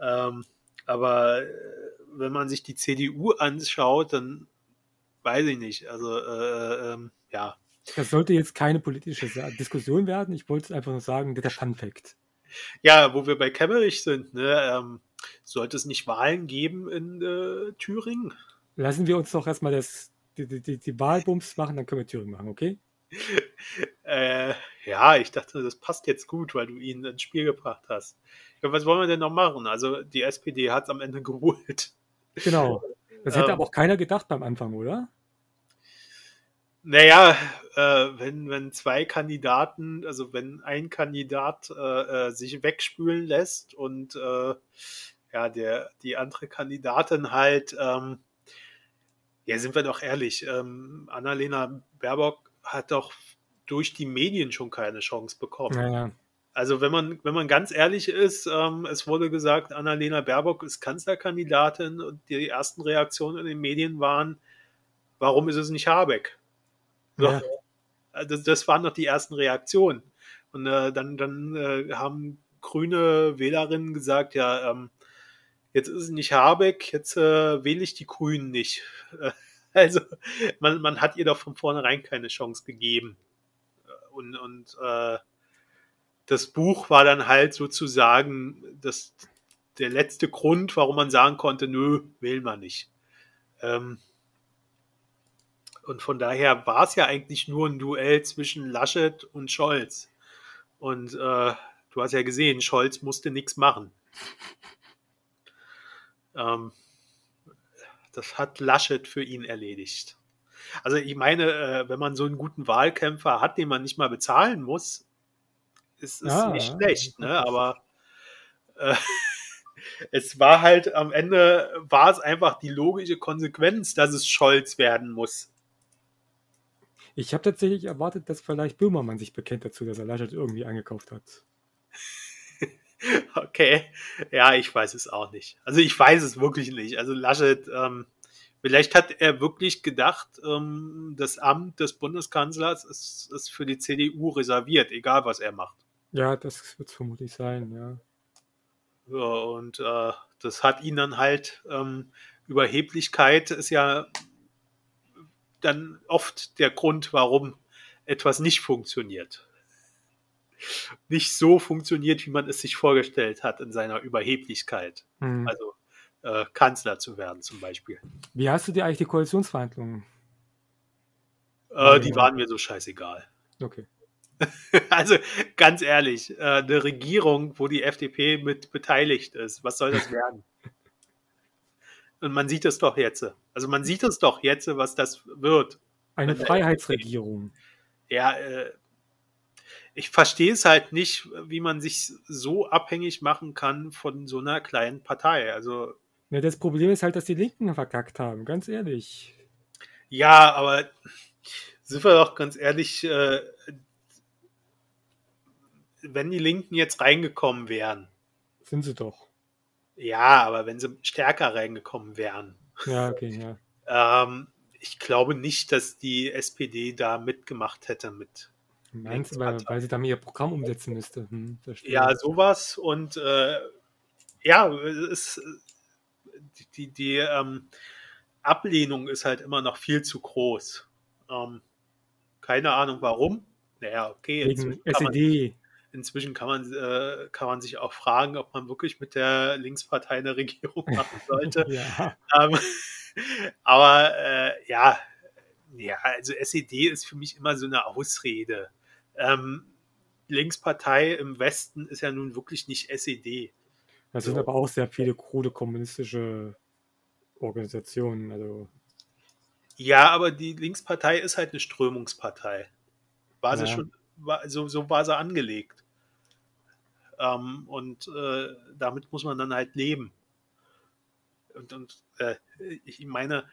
Ähm, 0.00 0.44
aber 0.86 1.42
äh, 1.42 1.48
wenn 2.12 2.32
man 2.32 2.48
sich 2.48 2.62
die 2.62 2.76
CDU 2.76 3.32
anschaut, 3.32 4.12
dann 4.12 4.46
weiß 5.24 5.46
ich 5.46 5.58
nicht. 5.58 5.88
Also, 5.88 6.18
äh, 6.18 6.92
ähm, 6.92 7.10
ja. 7.30 7.56
Das 7.96 8.10
sollte 8.10 8.32
jetzt 8.32 8.54
keine 8.54 8.80
politische 8.80 9.28
Diskussion 9.58 10.06
werden. 10.06 10.34
Ich 10.34 10.48
wollte 10.48 10.66
es 10.66 10.72
einfach 10.72 10.92
nur 10.92 11.00
sagen, 11.00 11.34
der 11.34 11.50
Fun 11.50 11.74
Fact. 11.74 12.16
Ja, 12.82 13.14
wo 13.14 13.26
wir 13.26 13.36
bei 13.36 13.50
Kemmerich 13.50 14.02
sind, 14.02 14.34
ne, 14.34 14.72
ähm, 14.72 15.00
sollte 15.42 15.76
es 15.76 15.84
nicht 15.84 16.06
Wahlen 16.06 16.46
geben 16.46 16.88
in 16.88 17.20
äh, 17.20 17.72
Thüringen? 17.78 18.32
Lassen 18.76 19.06
wir 19.06 19.16
uns 19.16 19.30
doch 19.30 19.46
erstmal 19.46 19.72
das, 19.72 20.12
die, 20.36 20.60
die, 20.60 20.78
die 20.78 21.00
Wahlbums 21.00 21.56
machen, 21.56 21.76
dann 21.76 21.86
können 21.86 22.00
wir 22.00 22.06
Thüringen 22.06 22.32
machen, 22.32 22.48
okay? 22.48 22.78
äh, 24.02 24.54
ja, 24.84 25.16
ich 25.16 25.30
dachte, 25.30 25.62
das 25.62 25.76
passt 25.76 26.06
jetzt 26.06 26.26
gut, 26.26 26.54
weil 26.54 26.66
du 26.66 26.76
ihn 26.76 27.04
ins 27.04 27.22
Spiel 27.22 27.44
gebracht 27.44 27.84
hast. 27.88 28.18
Ja, 28.62 28.72
was 28.72 28.84
wollen 28.84 29.00
wir 29.00 29.06
denn 29.06 29.20
noch 29.20 29.30
machen? 29.30 29.66
Also 29.66 30.02
die 30.02 30.22
SPD 30.22 30.70
hat 30.70 30.84
es 30.84 30.90
am 30.90 31.00
Ende 31.00 31.22
geholt. 31.22 31.92
Genau. 32.34 32.82
Das 33.24 33.36
hätte 33.36 33.46
ähm, 33.46 33.52
aber 33.52 33.64
auch 33.64 33.70
keiner 33.70 33.96
gedacht 33.96 34.28
beim 34.28 34.42
Anfang, 34.42 34.74
oder? 34.74 35.08
Naja, 36.86 37.34
äh, 37.76 37.80
wenn, 38.18 38.50
wenn 38.50 38.70
zwei 38.70 39.06
Kandidaten, 39.06 40.04
also 40.06 40.34
wenn 40.34 40.62
ein 40.62 40.90
Kandidat 40.90 41.70
äh, 41.70 42.26
äh, 42.28 42.30
sich 42.30 42.62
wegspülen 42.62 43.24
lässt 43.24 43.74
und 43.74 44.14
äh, 44.16 44.54
ja, 45.32 45.48
der, 45.48 45.90
die 46.02 46.18
andere 46.18 46.46
Kandidatin 46.46 47.32
halt, 47.32 47.74
ähm, 47.80 48.18
ja, 49.46 49.58
sind 49.58 49.74
wir 49.74 49.82
doch 49.82 50.02
ehrlich, 50.02 50.46
ähm, 50.46 51.08
Annalena 51.10 51.82
Baerbock 51.98 52.50
hat 52.62 52.90
doch 52.90 53.14
durch 53.66 53.94
die 53.94 54.06
Medien 54.06 54.52
schon 54.52 54.70
keine 54.70 55.00
Chance 55.00 55.38
bekommen. 55.40 55.76
Naja. 55.76 56.10
Also 56.52 56.82
wenn 56.82 56.92
man, 56.92 57.18
wenn 57.24 57.34
man 57.34 57.48
ganz 57.48 57.72
ehrlich 57.72 58.10
ist, 58.10 58.46
ähm, 58.46 58.86
es 58.86 59.06
wurde 59.06 59.30
gesagt, 59.30 59.72
Annalena 59.72 60.20
Baerbock 60.20 60.62
ist 60.62 60.80
Kanzlerkandidatin 60.80 62.02
und 62.02 62.20
die 62.28 62.50
ersten 62.50 62.82
Reaktionen 62.82 63.38
in 63.38 63.46
den 63.46 63.58
Medien 63.58 64.00
waren, 64.00 64.38
warum 65.18 65.48
ist 65.48 65.56
es 65.56 65.70
nicht 65.70 65.88
Habeck? 65.88 66.38
Ja. 67.18 67.40
Das, 68.28 68.44
das 68.44 68.68
waren 68.68 68.82
noch 68.82 68.92
die 68.92 69.06
ersten 69.06 69.34
Reaktionen. 69.34 70.02
Und 70.52 70.66
äh, 70.66 70.92
dann, 70.92 71.16
dann 71.16 71.56
äh, 71.56 71.92
haben 71.94 72.38
grüne 72.60 73.38
Wählerinnen 73.38 73.92
gesagt, 73.92 74.34
ja, 74.34 74.70
ähm, 74.70 74.90
jetzt 75.72 75.88
ist 75.88 76.04
es 76.04 76.08
nicht 76.10 76.32
Habeck, 76.32 76.92
jetzt 76.92 77.16
äh, 77.16 77.64
wähle 77.64 77.82
ich 77.82 77.94
die 77.94 78.06
Grünen 78.06 78.50
nicht. 78.50 78.82
also 79.72 80.00
man, 80.60 80.80
man 80.80 81.00
hat 81.00 81.16
ihr 81.16 81.24
doch 81.24 81.38
von 81.38 81.56
vornherein 81.56 82.02
keine 82.02 82.28
Chance 82.28 82.62
gegeben. 82.64 83.16
und, 84.12 84.36
und 84.36 84.76
äh, 84.80 85.18
das 86.26 86.46
Buch 86.46 86.90
war 86.90 87.04
dann 87.04 87.26
halt 87.26 87.54
sozusagen 87.54 88.78
das, 88.80 89.14
der 89.78 89.90
letzte 89.90 90.28
Grund, 90.28 90.76
warum 90.76 90.96
man 90.96 91.10
sagen 91.10 91.36
konnte, 91.36 91.68
nö, 91.68 92.02
wählen 92.20 92.44
wir 92.44 92.56
nicht. 92.56 92.90
Ähm, 93.60 93.98
und 95.86 96.02
von 96.02 96.18
daher 96.18 96.66
war 96.66 96.84
es 96.84 96.94
ja 96.94 97.06
eigentlich 97.06 97.48
nur 97.48 97.68
ein 97.68 97.78
Duell 97.78 98.22
zwischen 98.22 98.68
Laschet 98.70 99.24
und 99.24 99.50
Scholz. 99.50 100.10
Und 100.78 101.14
äh, 101.14 101.16
du 101.16 102.02
hast 102.02 102.12
ja 102.12 102.22
gesehen, 102.22 102.60
Scholz 102.60 103.02
musste 103.02 103.30
nichts 103.30 103.56
machen. 103.56 103.90
Ähm, 106.36 106.72
das 108.12 108.38
hat 108.38 108.58
Laschet 108.60 109.06
für 109.06 109.22
ihn 109.22 109.44
erledigt. 109.44 110.16
Also 110.82 110.96
ich 110.96 111.14
meine, 111.14 111.52
äh, 111.52 111.88
wenn 111.88 111.98
man 111.98 112.16
so 112.16 112.24
einen 112.24 112.38
guten 112.38 112.66
Wahlkämpfer 112.66 113.40
hat, 113.40 113.58
den 113.58 113.68
man 113.68 113.82
nicht 113.82 113.98
mal 113.98 114.08
bezahlen 114.08 114.62
muss, 114.62 115.06
ist 115.98 116.22
es 116.22 116.28
Ja, 116.32 116.50
nicht 116.50 116.72
schlecht, 116.72 117.18
ne? 117.18 117.38
Aber 117.46 117.82
äh, 118.76 118.94
es 120.10 120.38
war 120.38 120.60
halt 120.60 120.94
am 120.94 121.12
Ende 121.12 121.72
war 121.76 122.10
es 122.10 122.20
einfach 122.20 122.58
die 122.58 122.70
logische 122.70 123.16
Konsequenz, 123.18 123.94
dass 123.94 124.10
es 124.10 124.26
Scholz 124.26 124.78
werden 124.78 125.10
muss. 125.10 125.53
Ich 127.14 127.32
habe 127.32 127.42
tatsächlich 127.42 127.84
erwartet, 127.84 128.28
dass 128.28 128.40
vielleicht 128.40 128.78
Böhmermann 128.78 129.18
sich 129.18 129.32
bekennt 129.32 129.64
dazu, 129.64 129.84
dass 129.84 129.98
er 129.98 130.04
Laschet 130.04 130.32
irgendwie 130.32 130.64
eingekauft 130.64 131.12
hat. 131.12 131.22
Okay, 133.34 133.84
ja, 134.30 134.54
ich 134.54 134.74
weiß 134.74 134.94
es 134.94 135.08
auch 135.08 135.30
nicht. 135.30 135.58
Also 135.64 135.80
ich 135.80 135.98
weiß 135.98 136.22
es 136.22 136.40
wirklich 136.40 136.72
nicht. 136.72 136.96
Also 136.96 137.12
Laschet, 137.12 137.68
ähm, 137.68 138.06
vielleicht 138.62 138.94
hat 138.94 139.20
er 139.20 139.40
wirklich 139.40 139.82
gedacht, 139.82 140.40
ähm, 140.42 141.14
das 141.18 141.36
Amt 141.36 141.80
des 141.80 141.92
Bundeskanzlers 141.92 142.86
ist, 142.86 143.30
ist 143.30 143.50
für 143.50 143.66
die 143.66 143.76
CDU 143.76 144.30
reserviert, 144.30 144.90
egal 144.90 145.26
was 145.26 145.38
er 145.40 145.52
macht. 145.52 145.76
Ja, 146.12 146.36
das 146.36 146.78
wird 146.78 146.88
es 146.88 146.94
vermutlich 146.94 147.34
sein, 147.34 147.70
ja. 147.72 147.98
Ja, 149.06 149.18
und 149.18 149.80
äh, 149.80 150.12
das 150.40 150.62
hat 150.62 150.82
ihn 150.82 150.96
dann 150.96 151.18
halt, 151.18 151.62
ähm, 151.68 152.10
Überheblichkeit 152.46 153.50
ist 153.50 153.68
ja 153.68 154.06
dann 155.64 156.00
oft 156.08 156.58
der 156.58 156.70
Grund, 156.70 157.12
warum 157.12 157.54
etwas 158.06 158.38
nicht 158.40 158.60
funktioniert. 158.60 159.46
Nicht 161.08 161.36
so 161.36 161.58
funktioniert, 161.58 162.26
wie 162.26 162.30
man 162.30 162.48
es 162.48 162.60
sich 162.60 162.76
vorgestellt 162.76 163.42
hat 163.42 163.60
in 163.60 163.72
seiner 163.72 164.00
Überheblichkeit. 164.00 165.04
Hm. 165.20 165.46
Also 165.48 165.74
äh, 166.22 166.46
Kanzler 166.52 166.98
zu 166.98 167.18
werden 167.18 167.42
zum 167.42 167.60
Beispiel. 167.60 168.00
Wie 168.32 168.48
hast 168.48 168.68
du 168.68 168.72
dir 168.72 168.84
eigentlich 168.84 168.98
die 168.98 169.04
Koalitionsverhandlungen? 169.04 170.04
Äh, 171.70 172.00
die 172.00 172.14
waren 172.14 172.36
mir 172.36 172.46
so 172.46 172.58
scheißegal. 172.58 173.26
Okay. 173.62 173.86
Also 174.90 175.16
ganz 175.56 175.80
ehrlich, 175.80 176.36
äh, 176.38 176.42
eine 176.42 176.82
Regierung, 176.82 177.58
wo 177.58 177.68
die 177.68 177.82
FDP 177.82 178.38
mit 178.38 178.72
beteiligt 178.72 179.36
ist, 179.36 179.62
was 179.62 179.78
soll 179.78 179.92
das 179.92 180.10
werden? 180.10 180.42
Und 182.20 182.32
man 182.32 182.48
sieht 182.48 182.64
es 182.64 182.78
doch 182.78 182.96
jetzt. 182.96 183.24
Also 183.54 183.68
man 183.68 183.84
sieht 183.84 184.02
es 184.02 184.18
doch 184.18 184.42
jetzt, 184.42 184.66
was 184.68 184.94
das 184.94 185.22
wird. 185.26 185.78
Eine 186.16 186.36
Freiheitsregierung. 186.36 187.52
Ja, 188.08 188.32
äh, 188.36 188.72
ich 189.94 190.10
verstehe 190.10 190.52
es 190.52 190.64
halt 190.64 190.92
nicht, 190.92 191.28
wie 191.46 191.60
man 191.60 191.80
sich 191.80 192.12
so 192.26 192.68
abhängig 192.68 193.22
machen 193.22 193.54
kann 193.54 193.92
von 193.92 194.26
so 194.26 194.38
einer 194.38 194.60
kleinen 194.60 195.02
Partei. 195.02 195.52
Also 195.52 195.94
Ja, 196.30 196.40
das 196.40 196.56
Problem 196.58 196.90
ist 196.90 197.02
halt, 197.02 197.14
dass 197.16 197.24
die 197.24 197.34
Linken 197.34 197.72
verkackt 197.74 198.18
haben, 198.18 198.44
ganz 198.44 198.68
ehrlich. 198.68 199.34
ja, 200.08 200.52
aber 200.54 200.90
sind 201.82 202.02
wir 202.02 202.12
doch 202.12 202.34
ganz 202.34 202.56
ehrlich, 202.56 203.04
äh, 203.04 203.40
wenn 206.02 206.30
die 206.30 206.38
Linken 206.38 206.74
jetzt 206.74 207.00
reingekommen 207.00 207.68
wären, 207.68 208.08
Sind 208.64 208.82
sie 208.82 208.94
doch. 208.94 209.28
ja, 209.96 210.42
aber 210.42 210.66
wenn 210.66 210.78
sie 210.80 210.98
stärker 211.02 211.54
reingekommen 211.54 212.16
wären, 212.16 212.56
Ja, 212.86 213.10
okay, 213.10 213.56
ja. 213.86 214.22
ähm, 214.22 214.48
ich 214.80 214.98
glaube 214.98 215.34
nicht, 215.34 215.72
dass 215.72 215.96
die 215.96 216.32
SPD 216.32 216.92
da 216.92 217.18
mitgemacht 217.18 217.88
hätte 217.88 218.10
mit 218.10 218.50
Meinst 218.92 219.34
du, 219.34 219.40
weil, 219.40 219.58
weil 219.66 219.80
sie 219.80 219.88
damit 219.88 220.08
ihr 220.08 220.16
Programm 220.16 220.52
umsetzen 220.52 220.94
müsste? 220.94 221.28
Hm. 221.28 221.58
Ja, 221.82 222.14
sowas 222.14 222.78
und 222.78 223.16
äh, 223.16 223.58
ja, 224.44 224.72
es 224.72 225.40
die, 226.58 226.66
die, 226.76 226.92
die 226.92 227.16
ähm, 227.16 227.68
Ablehnung 228.42 229.08
ist 229.08 229.24
halt 229.24 229.40
immer 229.40 229.62
noch 229.62 229.76
viel 229.78 230.02
zu 230.02 230.20
groß. 230.20 230.86
Ähm, 231.30 231.60
keine 232.40 232.72
Ahnung 232.72 232.98
warum. 233.00 233.44
Naja, 233.80 234.10
okay, 234.10 234.46
Wegen 234.46 234.80
SED. 234.84 235.56
Inzwischen 235.94 236.34
kann 236.34 236.48
man, 236.48 236.72
äh, 236.72 237.28
kann 237.32 237.48
man 237.48 237.60
sich 237.60 237.78
auch 237.78 237.92
fragen, 237.92 238.36
ob 238.36 238.52
man 238.52 238.68
wirklich 238.68 239.00
mit 239.00 239.14
der 239.14 239.56
Linkspartei 239.56 240.16
eine 240.16 240.36
Regierung 240.36 240.84
machen 240.94 241.20
sollte. 241.26 241.64
Ja. 241.68 242.16
ähm, 242.38 242.58
aber 243.62 244.12
äh, 244.18 244.52
ja, 244.66 244.98
ja, 245.76 245.96
also 246.02 246.32
SED 246.34 246.88
ist 246.90 247.06
für 247.06 247.16
mich 247.16 247.36
immer 247.36 247.56
so 247.56 247.66
eine 247.66 247.86
Ausrede. 247.86 248.70
Ähm, 249.16 249.66
Linkspartei 250.28 251.14
im 251.14 251.38
Westen 251.38 251.86
ist 251.88 252.00
ja 252.00 252.10
nun 252.12 252.34
wirklich 252.34 252.68
nicht 252.68 252.90
SED. 252.90 253.52
Das 254.12 254.24
sind 254.24 254.34
So. 254.34 254.40
aber 254.40 254.54
auch 254.54 254.68
sehr 254.68 254.88
viele 254.88 255.14
krude 255.14 255.50
kommunistische 255.50 256.56
Organisationen. 257.40 258.30
Also, 258.32 258.68
Ja, 259.76 260.10
aber 260.10 260.30
die 260.30 260.52
Linkspartei 260.54 261.18
ist 261.18 261.36
halt 261.36 261.50
eine 261.52 261.60
Strömungspartei. 261.60 262.68
War 263.40 263.56
sie 263.56 263.64
Ja. 263.64 263.70
schon, 263.74 263.92
war, 264.16 264.48
so, 264.48 264.68
so 264.68 264.88
war 264.88 265.04
sie 265.04 265.16
angelegt. 265.16 265.83
Ähm, 267.18 267.64
und 267.68 268.08
äh, 268.08 268.48
damit 268.78 269.10
muss 269.12 269.24
man 269.24 269.38
dann 269.38 269.52
halt 269.54 269.74
leben. 269.74 270.12
Und, 271.54 271.72
und 271.72 271.98
äh, 272.18 272.36
ich 272.84 273.04
meine, 273.06 273.44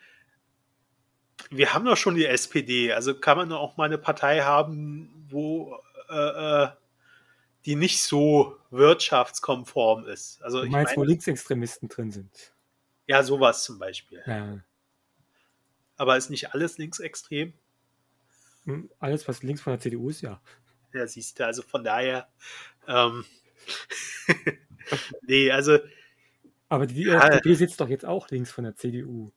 wir 1.49 1.73
haben 1.73 1.85
doch 1.85 1.97
schon 1.97 2.15
die 2.15 2.25
SPD, 2.25 2.93
also 2.93 3.13
kann 3.15 3.37
man 3.37 3.51
auch 3.51 3.77
mal 3.77 3.85
eine 3.85 3.97
Partei 3.97 4.41
haben, 4.41 5.25
wo 5.29 5.77
äh, 6.09 6.63
äh, 6.63 6.69
die 7.65 7.75
nicht 7.75 8.01
so 8.03 8.57
wirtschaftskonform 8.71 10.05
ist. 10.07 10.41
Also 10.41 10.59
du 10.59 10.65
ich 10.65 10.71
meinst, 10.71 10.95
wo 10.95 11.01
meine, 11.01 11.11
Linksextremisten 11.11 11.89
drin 11.89 12.11
sind. 12.11 12.53
ja, 13.07 13.23
sowas 13.23 13.63
zum 13.63 13.77
Beispiel. 13.79 14.23
Ja. 14.25 14.59
Aber 15.97 16.17
ist 16.17 16.29
nicht 16.31 16.53
alles 16.53 16.77
linksextrem? 16.79 17.53
Hm, 18.65 18.89
Alles, 18.99 19.27
was 19.27 19.43
links 19.43 19.61
von 19.61 19.73
der 19.73 19.79
CDU 19.79 20.09
ist, 20.09 20.21
ja. 20.21 20.41
Ja, 20.93 21.07
siehst 21.07 21.39
du, 21.39 21.45
also 21.45 21.61
von 21.61 21.83
daher, 21.83 22.27
ähm, 22.87 23.25
nee, 25.27 25.51
also, 25.51 25.79
Aber 26.69 26.87
die. 26.87 27.07
FDP 27.09 27.53
sitzt 27.55 27.79
doch 27.81 27.89
jetzt 27.89 28.05
auch 28.05 28.29
links 28.29 28.51
von 28.51 28.63
der 28.63 28.75
CDU. 28.75 29.31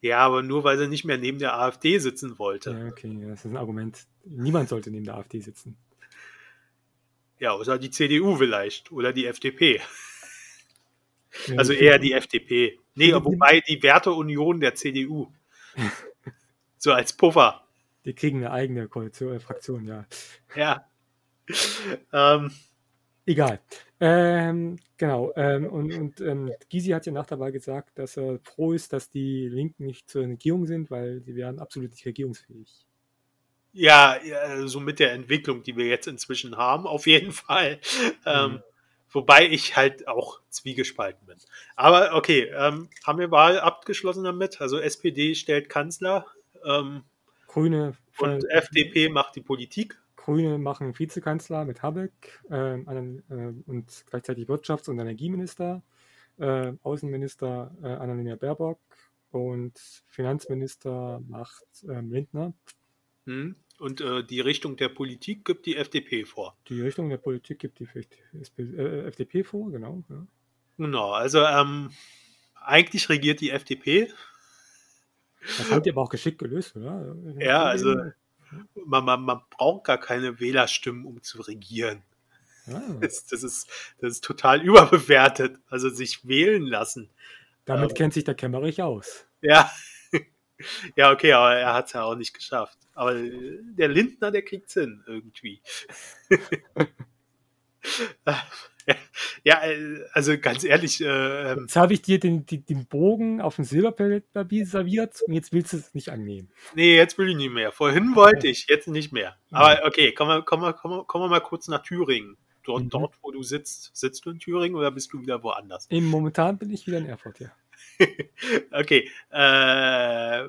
ja, 0.00 0.18
aber 0.18 0.42
nur 0.42 0.64
weil 0.64 0.78
sie 0.78 0.88
nicht 0.88 1.04
mehr 1.04 1.18
neben 1.18 1.38
der 1.38 1.58
AfD 1.58 1.98
sitzen 1.98 2.38
wollte. 2.38 2.70
Ja, 2.70 2.86
okay, 2.86 3.16
das 3.28 3.40
ist 3.40 3.50
ein 3.50 3.56
Argument. 3.56 4.06
Niemand 4.24 4.68
sollte 4.68 4.90
neben 4.90 5.04
der 5.04 5.14
AfD 5.16 5.40
sitzen. 5.40 5.76
Ja, 7.40 7.52
außer 7.52 7.78
die 7.78 7.90
CDU 7.90 8.36
vielleicht 8.36 8.90
oder 8.92 9.12
die 9.12 9.26
FDP. 9.26 9.80
Ja, 11.46 11.56
Also 11.56 11.72
die- 11.72 11.78
eher 11.80 11.98
die 11.98 12.12
FDP. 12.12 12.78
Nee, 12.94 13.06
Die- 13.06 13.12
wobei 13.24 13.60
die 13.60 13.82
Werteunion 13.82 14.60
der 14.60 14.74
CDU. 14.74 15.32
So 16.80 16.92
als 16.92 17.12
Puffer. 17.12 17.64
Die 18.04 18.14
kriegen 18.14 18.38
eine 18.38 18.52
eigene 18.52 18.86
Koalition, 18.86 19.34
äh, 19.34 19.40
Fraktion, 19.40 19.84
ja. 19.84 20.06
Ja. 20.54 20.88
Ähm, 22.12 22.52
Egal. 23.28 23.60
Ähm, 24.00 24.78
genau. 24.96 25.32
Ähm, 25.36 25.66
und 25.66 25.92
und 25.94 26.20
ähm, 26.22 26.50
Gysi 26.70 26.90
hat 26.90 27.04
ja 27.04 27.12
nach 27.12 27.30
Wahl 27.30 27.52
gesagt, 27.52 27.98
dass 27.98 28.16
er 28.16 28.38
froh 28.42 28.72
ist, 28.72 28.92
dass 28.92 29.10
die 29.10 29.48
Linken 29.48 29.84
nicht 29.84 30.08
zur 30.08 30.22
Regierung 30.22 30.66
sind, 30.66 30.90
weil 30.90 31.20
sie 31.20 31.36
wären 31.36 31.58
absolut 31.58 31.90
nicht 31.90 32.06
regierungsfähig. 32.06 32.86
ja, 34.24 34.66
so 34.66 34.80
mit 34.80 34.98
der 34.98 35.12
Entwicklung, 35.12 35.62
die 35.62 35.76
wir 35.76 35.86
jetzt 35.86 36.08
inzwischen 36.08 36.56
haben, 36.56 36.86
auf 36.86 37.06
jeden 37.06 37.32
Fall. 37.32 37.80
Ähm, 38.24 38.52
Mhm. 38.52 38.62
Wobei 39.10 39.46
ich 39.46 39.74
halt 39.74 40.06
auch 40.06 40.40
zwiegespalten 40.50 41.26
bin. 41.26 41.38
Aber 41.76 42.14
okay, 42.14 42.50
ähm, 42.54 42.90
haben 43.06 43.18
wir 43.18 43.30
Wahl 43.30 43.58
abgeschlossen 43.58 44.24
damit? 44.24 44.60
Also 44.60 44.78
SPD 44.78 45.34
stellt 45.34 45.70
Kanzler 45.70 46.26
ähm, 46.64 47.04
Grüne, 47.46 47.94
und 48.18 48.44
FDP 48.50 49.08
macht 49.08 49.36
die 49.36 49.40
Politik. 49.40 49.98
Grüne 50.28 50.58
machen 50.58 50.98
Vizekanzler 50.98 51.64
mit 51.64 51.82
Habeck 51.82 52.42
ähm, 52.50 53.22
äh, 53.30 53.70
und 53.70 54.04
gleichzeitig 54.10 54.46
Wirtschafts- 54.46 54.90
und 54.90 54.98
Energieminister, 54.98 55.82
äh, 56.36 56.74
Außenminister 56.82 57.74
äh, 57.82 57.86
Annalena 57.86 58.36
Baerbock 58.36 58.78
und 59.30 59.78
Finanzminister 60.06 61.22
macht 61.26 61.64
ähm, 61.88 62.12
Lindner. 62.12 62.52
Hm? 63.24 63.56
Und 63.78 64.02
äh, 64.02 64.22
die 64.22 64.40
Richtung 64.40 64.76
der 64.76 64.90
Politik 64.90 65.46
gibt 65.46 65.64
die 65.64 65.76
FDP 65.76 66.26
vor. 66.26 66.58
Die 66.68 66.82
Richtung 66.82 67.08
der 67.08 67.16
Politik 67.16 67.60
gibt 67.60 67.78
die 67.78 67.88
FDP, 69.04 69.38
äh, 69.40 69.44
vor, 69.44 69.70
genau. 69.72 70.04
Ja. 70.10 70.26
Genau, 70.76 71.10
also 71.12 71.42
ähm, 71.42 71.88
eigentlich 72.54 73.08
regiert 73.08 73.40
die 73.40 73.48
FDP. 73.48 74.12
Das 75.40 75.70
haben 75.70 75.82
die 75.82 75.90
aber 75.90 76.02
auch 76.02 76.10
geschickt 76.10 76.38
gelöst, 76.38 76.76
oder? 76.76 77.16
Ja, 77.38 77.62
also 77.62 77.94
man, 78.84 79.04
man, 79.04 79.22
man 79.22 79.40
braucht 79.50 79.84
gar 79.84 79.98
keine 79.98 80.40
Wählerstimmen, 80.40 81.04
um 81.04 81.22
zu 81.22 81.40
regieren. 81.42 82.02
Ah, 82.68 82.80
Das, 83.00 83.26
das, 83.26 83.42
ist, 83.42 83.68
das 84.00 84.12
ist 84.12 84.24
total 84.24 84.62
überbewertet. 84.62 85.58
Also 85.68 85.88
sich 85.88 86.26
wählen 86.26 86.66
lassen. 86.66 87.10
damit 87.64 87.90
Ähm. 87.90 87.96
kennt 87.96 88.14
sich 88.14 88.24
der 88.24 88.34
Kemmerich 88.34 88.82
aus. 88.82 89.26
Ja. 89.40 89.70
Ja, 90.96 91.12
okay, 91.12 91.32
aber 91.34 91.54
er 91.54 91.72
hat 91.72 91.86
es 91.86 91.92
ja 91.92 92.02
auch 92.02 92.16
nicht 92.16 92.34
geschafft. 92.34 92.76
Aber 92.92 93.14
äh, 93.14 93.60
der 93.62 93.86
Lindner, 93.86 94.32
der 94.32 94.42
kriegt's 94.42 94.74
hin, 94.74 95.04
irgendwie. 95.06 95.62
ja, 99.44 99.62
äh, 99.64 100.00
also 100.12 100.38
ganz 100.38 100.64
ehrlich, 100.64 101.00
äh, 101.00 101.52
ähm, 101.52 101.60
Jetzt 101.62 101.76
habe 101.76 101.92
ich 101.94 102.02
dir 102.02 102.18
den, 102.18 102.46
die, 102.46 102.64
den 102.64 102.86
Bogen 102.86 103.40
auf 103.40 103.56
dem 103.56 103.64
Silberpapier 103.64 104.66
serviert 104.66 105.20
und 105.22 105.34
jetzt 105.34 105.52
willst 105.52 105.72
du 105.72 105.76
es 105.78 105.94
nicht 105.94 106.08
annehmen. 106.10 106.50
nee, 106.74 106.96
jetzt 106.96 107.18
will 107.18 107.28
ich 107.30 107.36
nicht 107.36 107.52
mehr. 107.52 107.72
Vorhin 107.72 108.14
wollte 108.14 108.48
ich, 108.48 108.66
jetzt 108.68 108.88
nicht 108.88 109.12
mehr. 109.12 109.36
Aber 109.50 109.84
okay, 109.86 110.12
kommen 110.12 110.30
wir, 110.30 110.42
kommen 110.42 110.62
wir, 110.62 110.72
kommen 110.72 110.96
wir, 110.98 111.04
kommen 111.04 111.24
wir 111.24 111.28
mal 111.28 111.40
kurz 111.40 111.68
nach 111.68 111.82
Thüringen. 111.82 112.36
Dort, 112.64 112.84
Mhm. 112.84 112.90
dort, 112.90 113.14
wo 113.22 113.30
du 113.30 113.42
sitzt. 113.42 113.90
Sitzt 113.96 114.26
du 114.26 114.30
in 114.30 114.38
Thüringen 114.40 114.76
oder 114.76 114.90
bist 114.90 115.12
du 115.12 115.20
wieder 115.20 115.42
woanders? 115.42 115.90
Eben 115.90 116.06
momentan 116.06 116.58
bin 116.58 116.70
ich 116.70 116.86
wieder 116.86 116.98
in 116.98 117.06
Erfurt, 117.06 117.40
ja. 117.40 117.50
Okay. 118.72 119.10
Äh, 119.30 120.48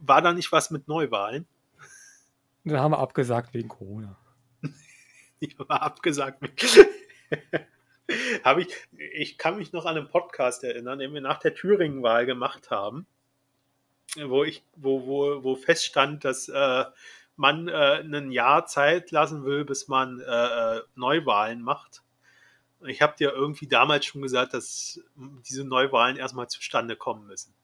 war 0.00 0.22
da 0.22 0.32
nicht 0.32 0.52
was 0.52 0.70
mit 0.70 0.86
Neuwahlen? 0.88 1.46
Dann 2.64 2.78
haben 2.80 2.92
wir 2.92 2.98
abgesagt 2.98 3.54
wegen 3.54 3.68
Corona. 3.68 4.18
Ich 5.40 5.56
war 5.58 5.82
abgesagt. 5.82 6.42
Habe 8.44 8.62
ich, 8.62 8.74
ich 9.12 9.36
kann 9.38 9.58
mich 9.58 9.72
noch 9.72 9.84
an 9.84 9.96
einen 9.96 10.08
Podcast 10.08 10.64
erinnern, 10.64 10.98
den 10.98 11.12
wir 11.12 11.20
nach 11.20 11.38
der 11.38 11.54
Thüringen-Wahl 11.54 12.24
gemacht 12.24 12.70
haben, 12.70 13.06
wo 14.16 14.44
ich, 14.44 14.64
wo, 14.76 15.06
wo, 15.06 15.44
wo 15.44 15.56
feststand, 15.56 16.24
dass 16.24 16.48
äh, 16.48 16.84
man 17.36 17.68
äh, 17.68 18.00
ein 18.00 18.32
Jahr 18.32 18.66
Zeit 18.66 19.10
lassen 19.10 19.44
will, 19.44 19.64
bis 19.64 19.88
man 19.88 20.20
äh, 20.20 20.76
äh, 20.76 20.82
Neuwahlen 20.96 21.62
macht. 21.62 22.02
Ich 22.86 23.02
habe 23.02 23.16
dir 23.16 23.32
irgendwie 23.32 23.66
damals 23.66 24.06
schon 24.06 24.22
gesagt, 24.22 24.54
dass 24.54 25.00
diese 25.16 25.64
Neuwahlen 25.64 26.16
erstmal 26.16 26.48
zustande 26.48 26.96
kommen 26.96 27.26
müssen. 27.26 27.54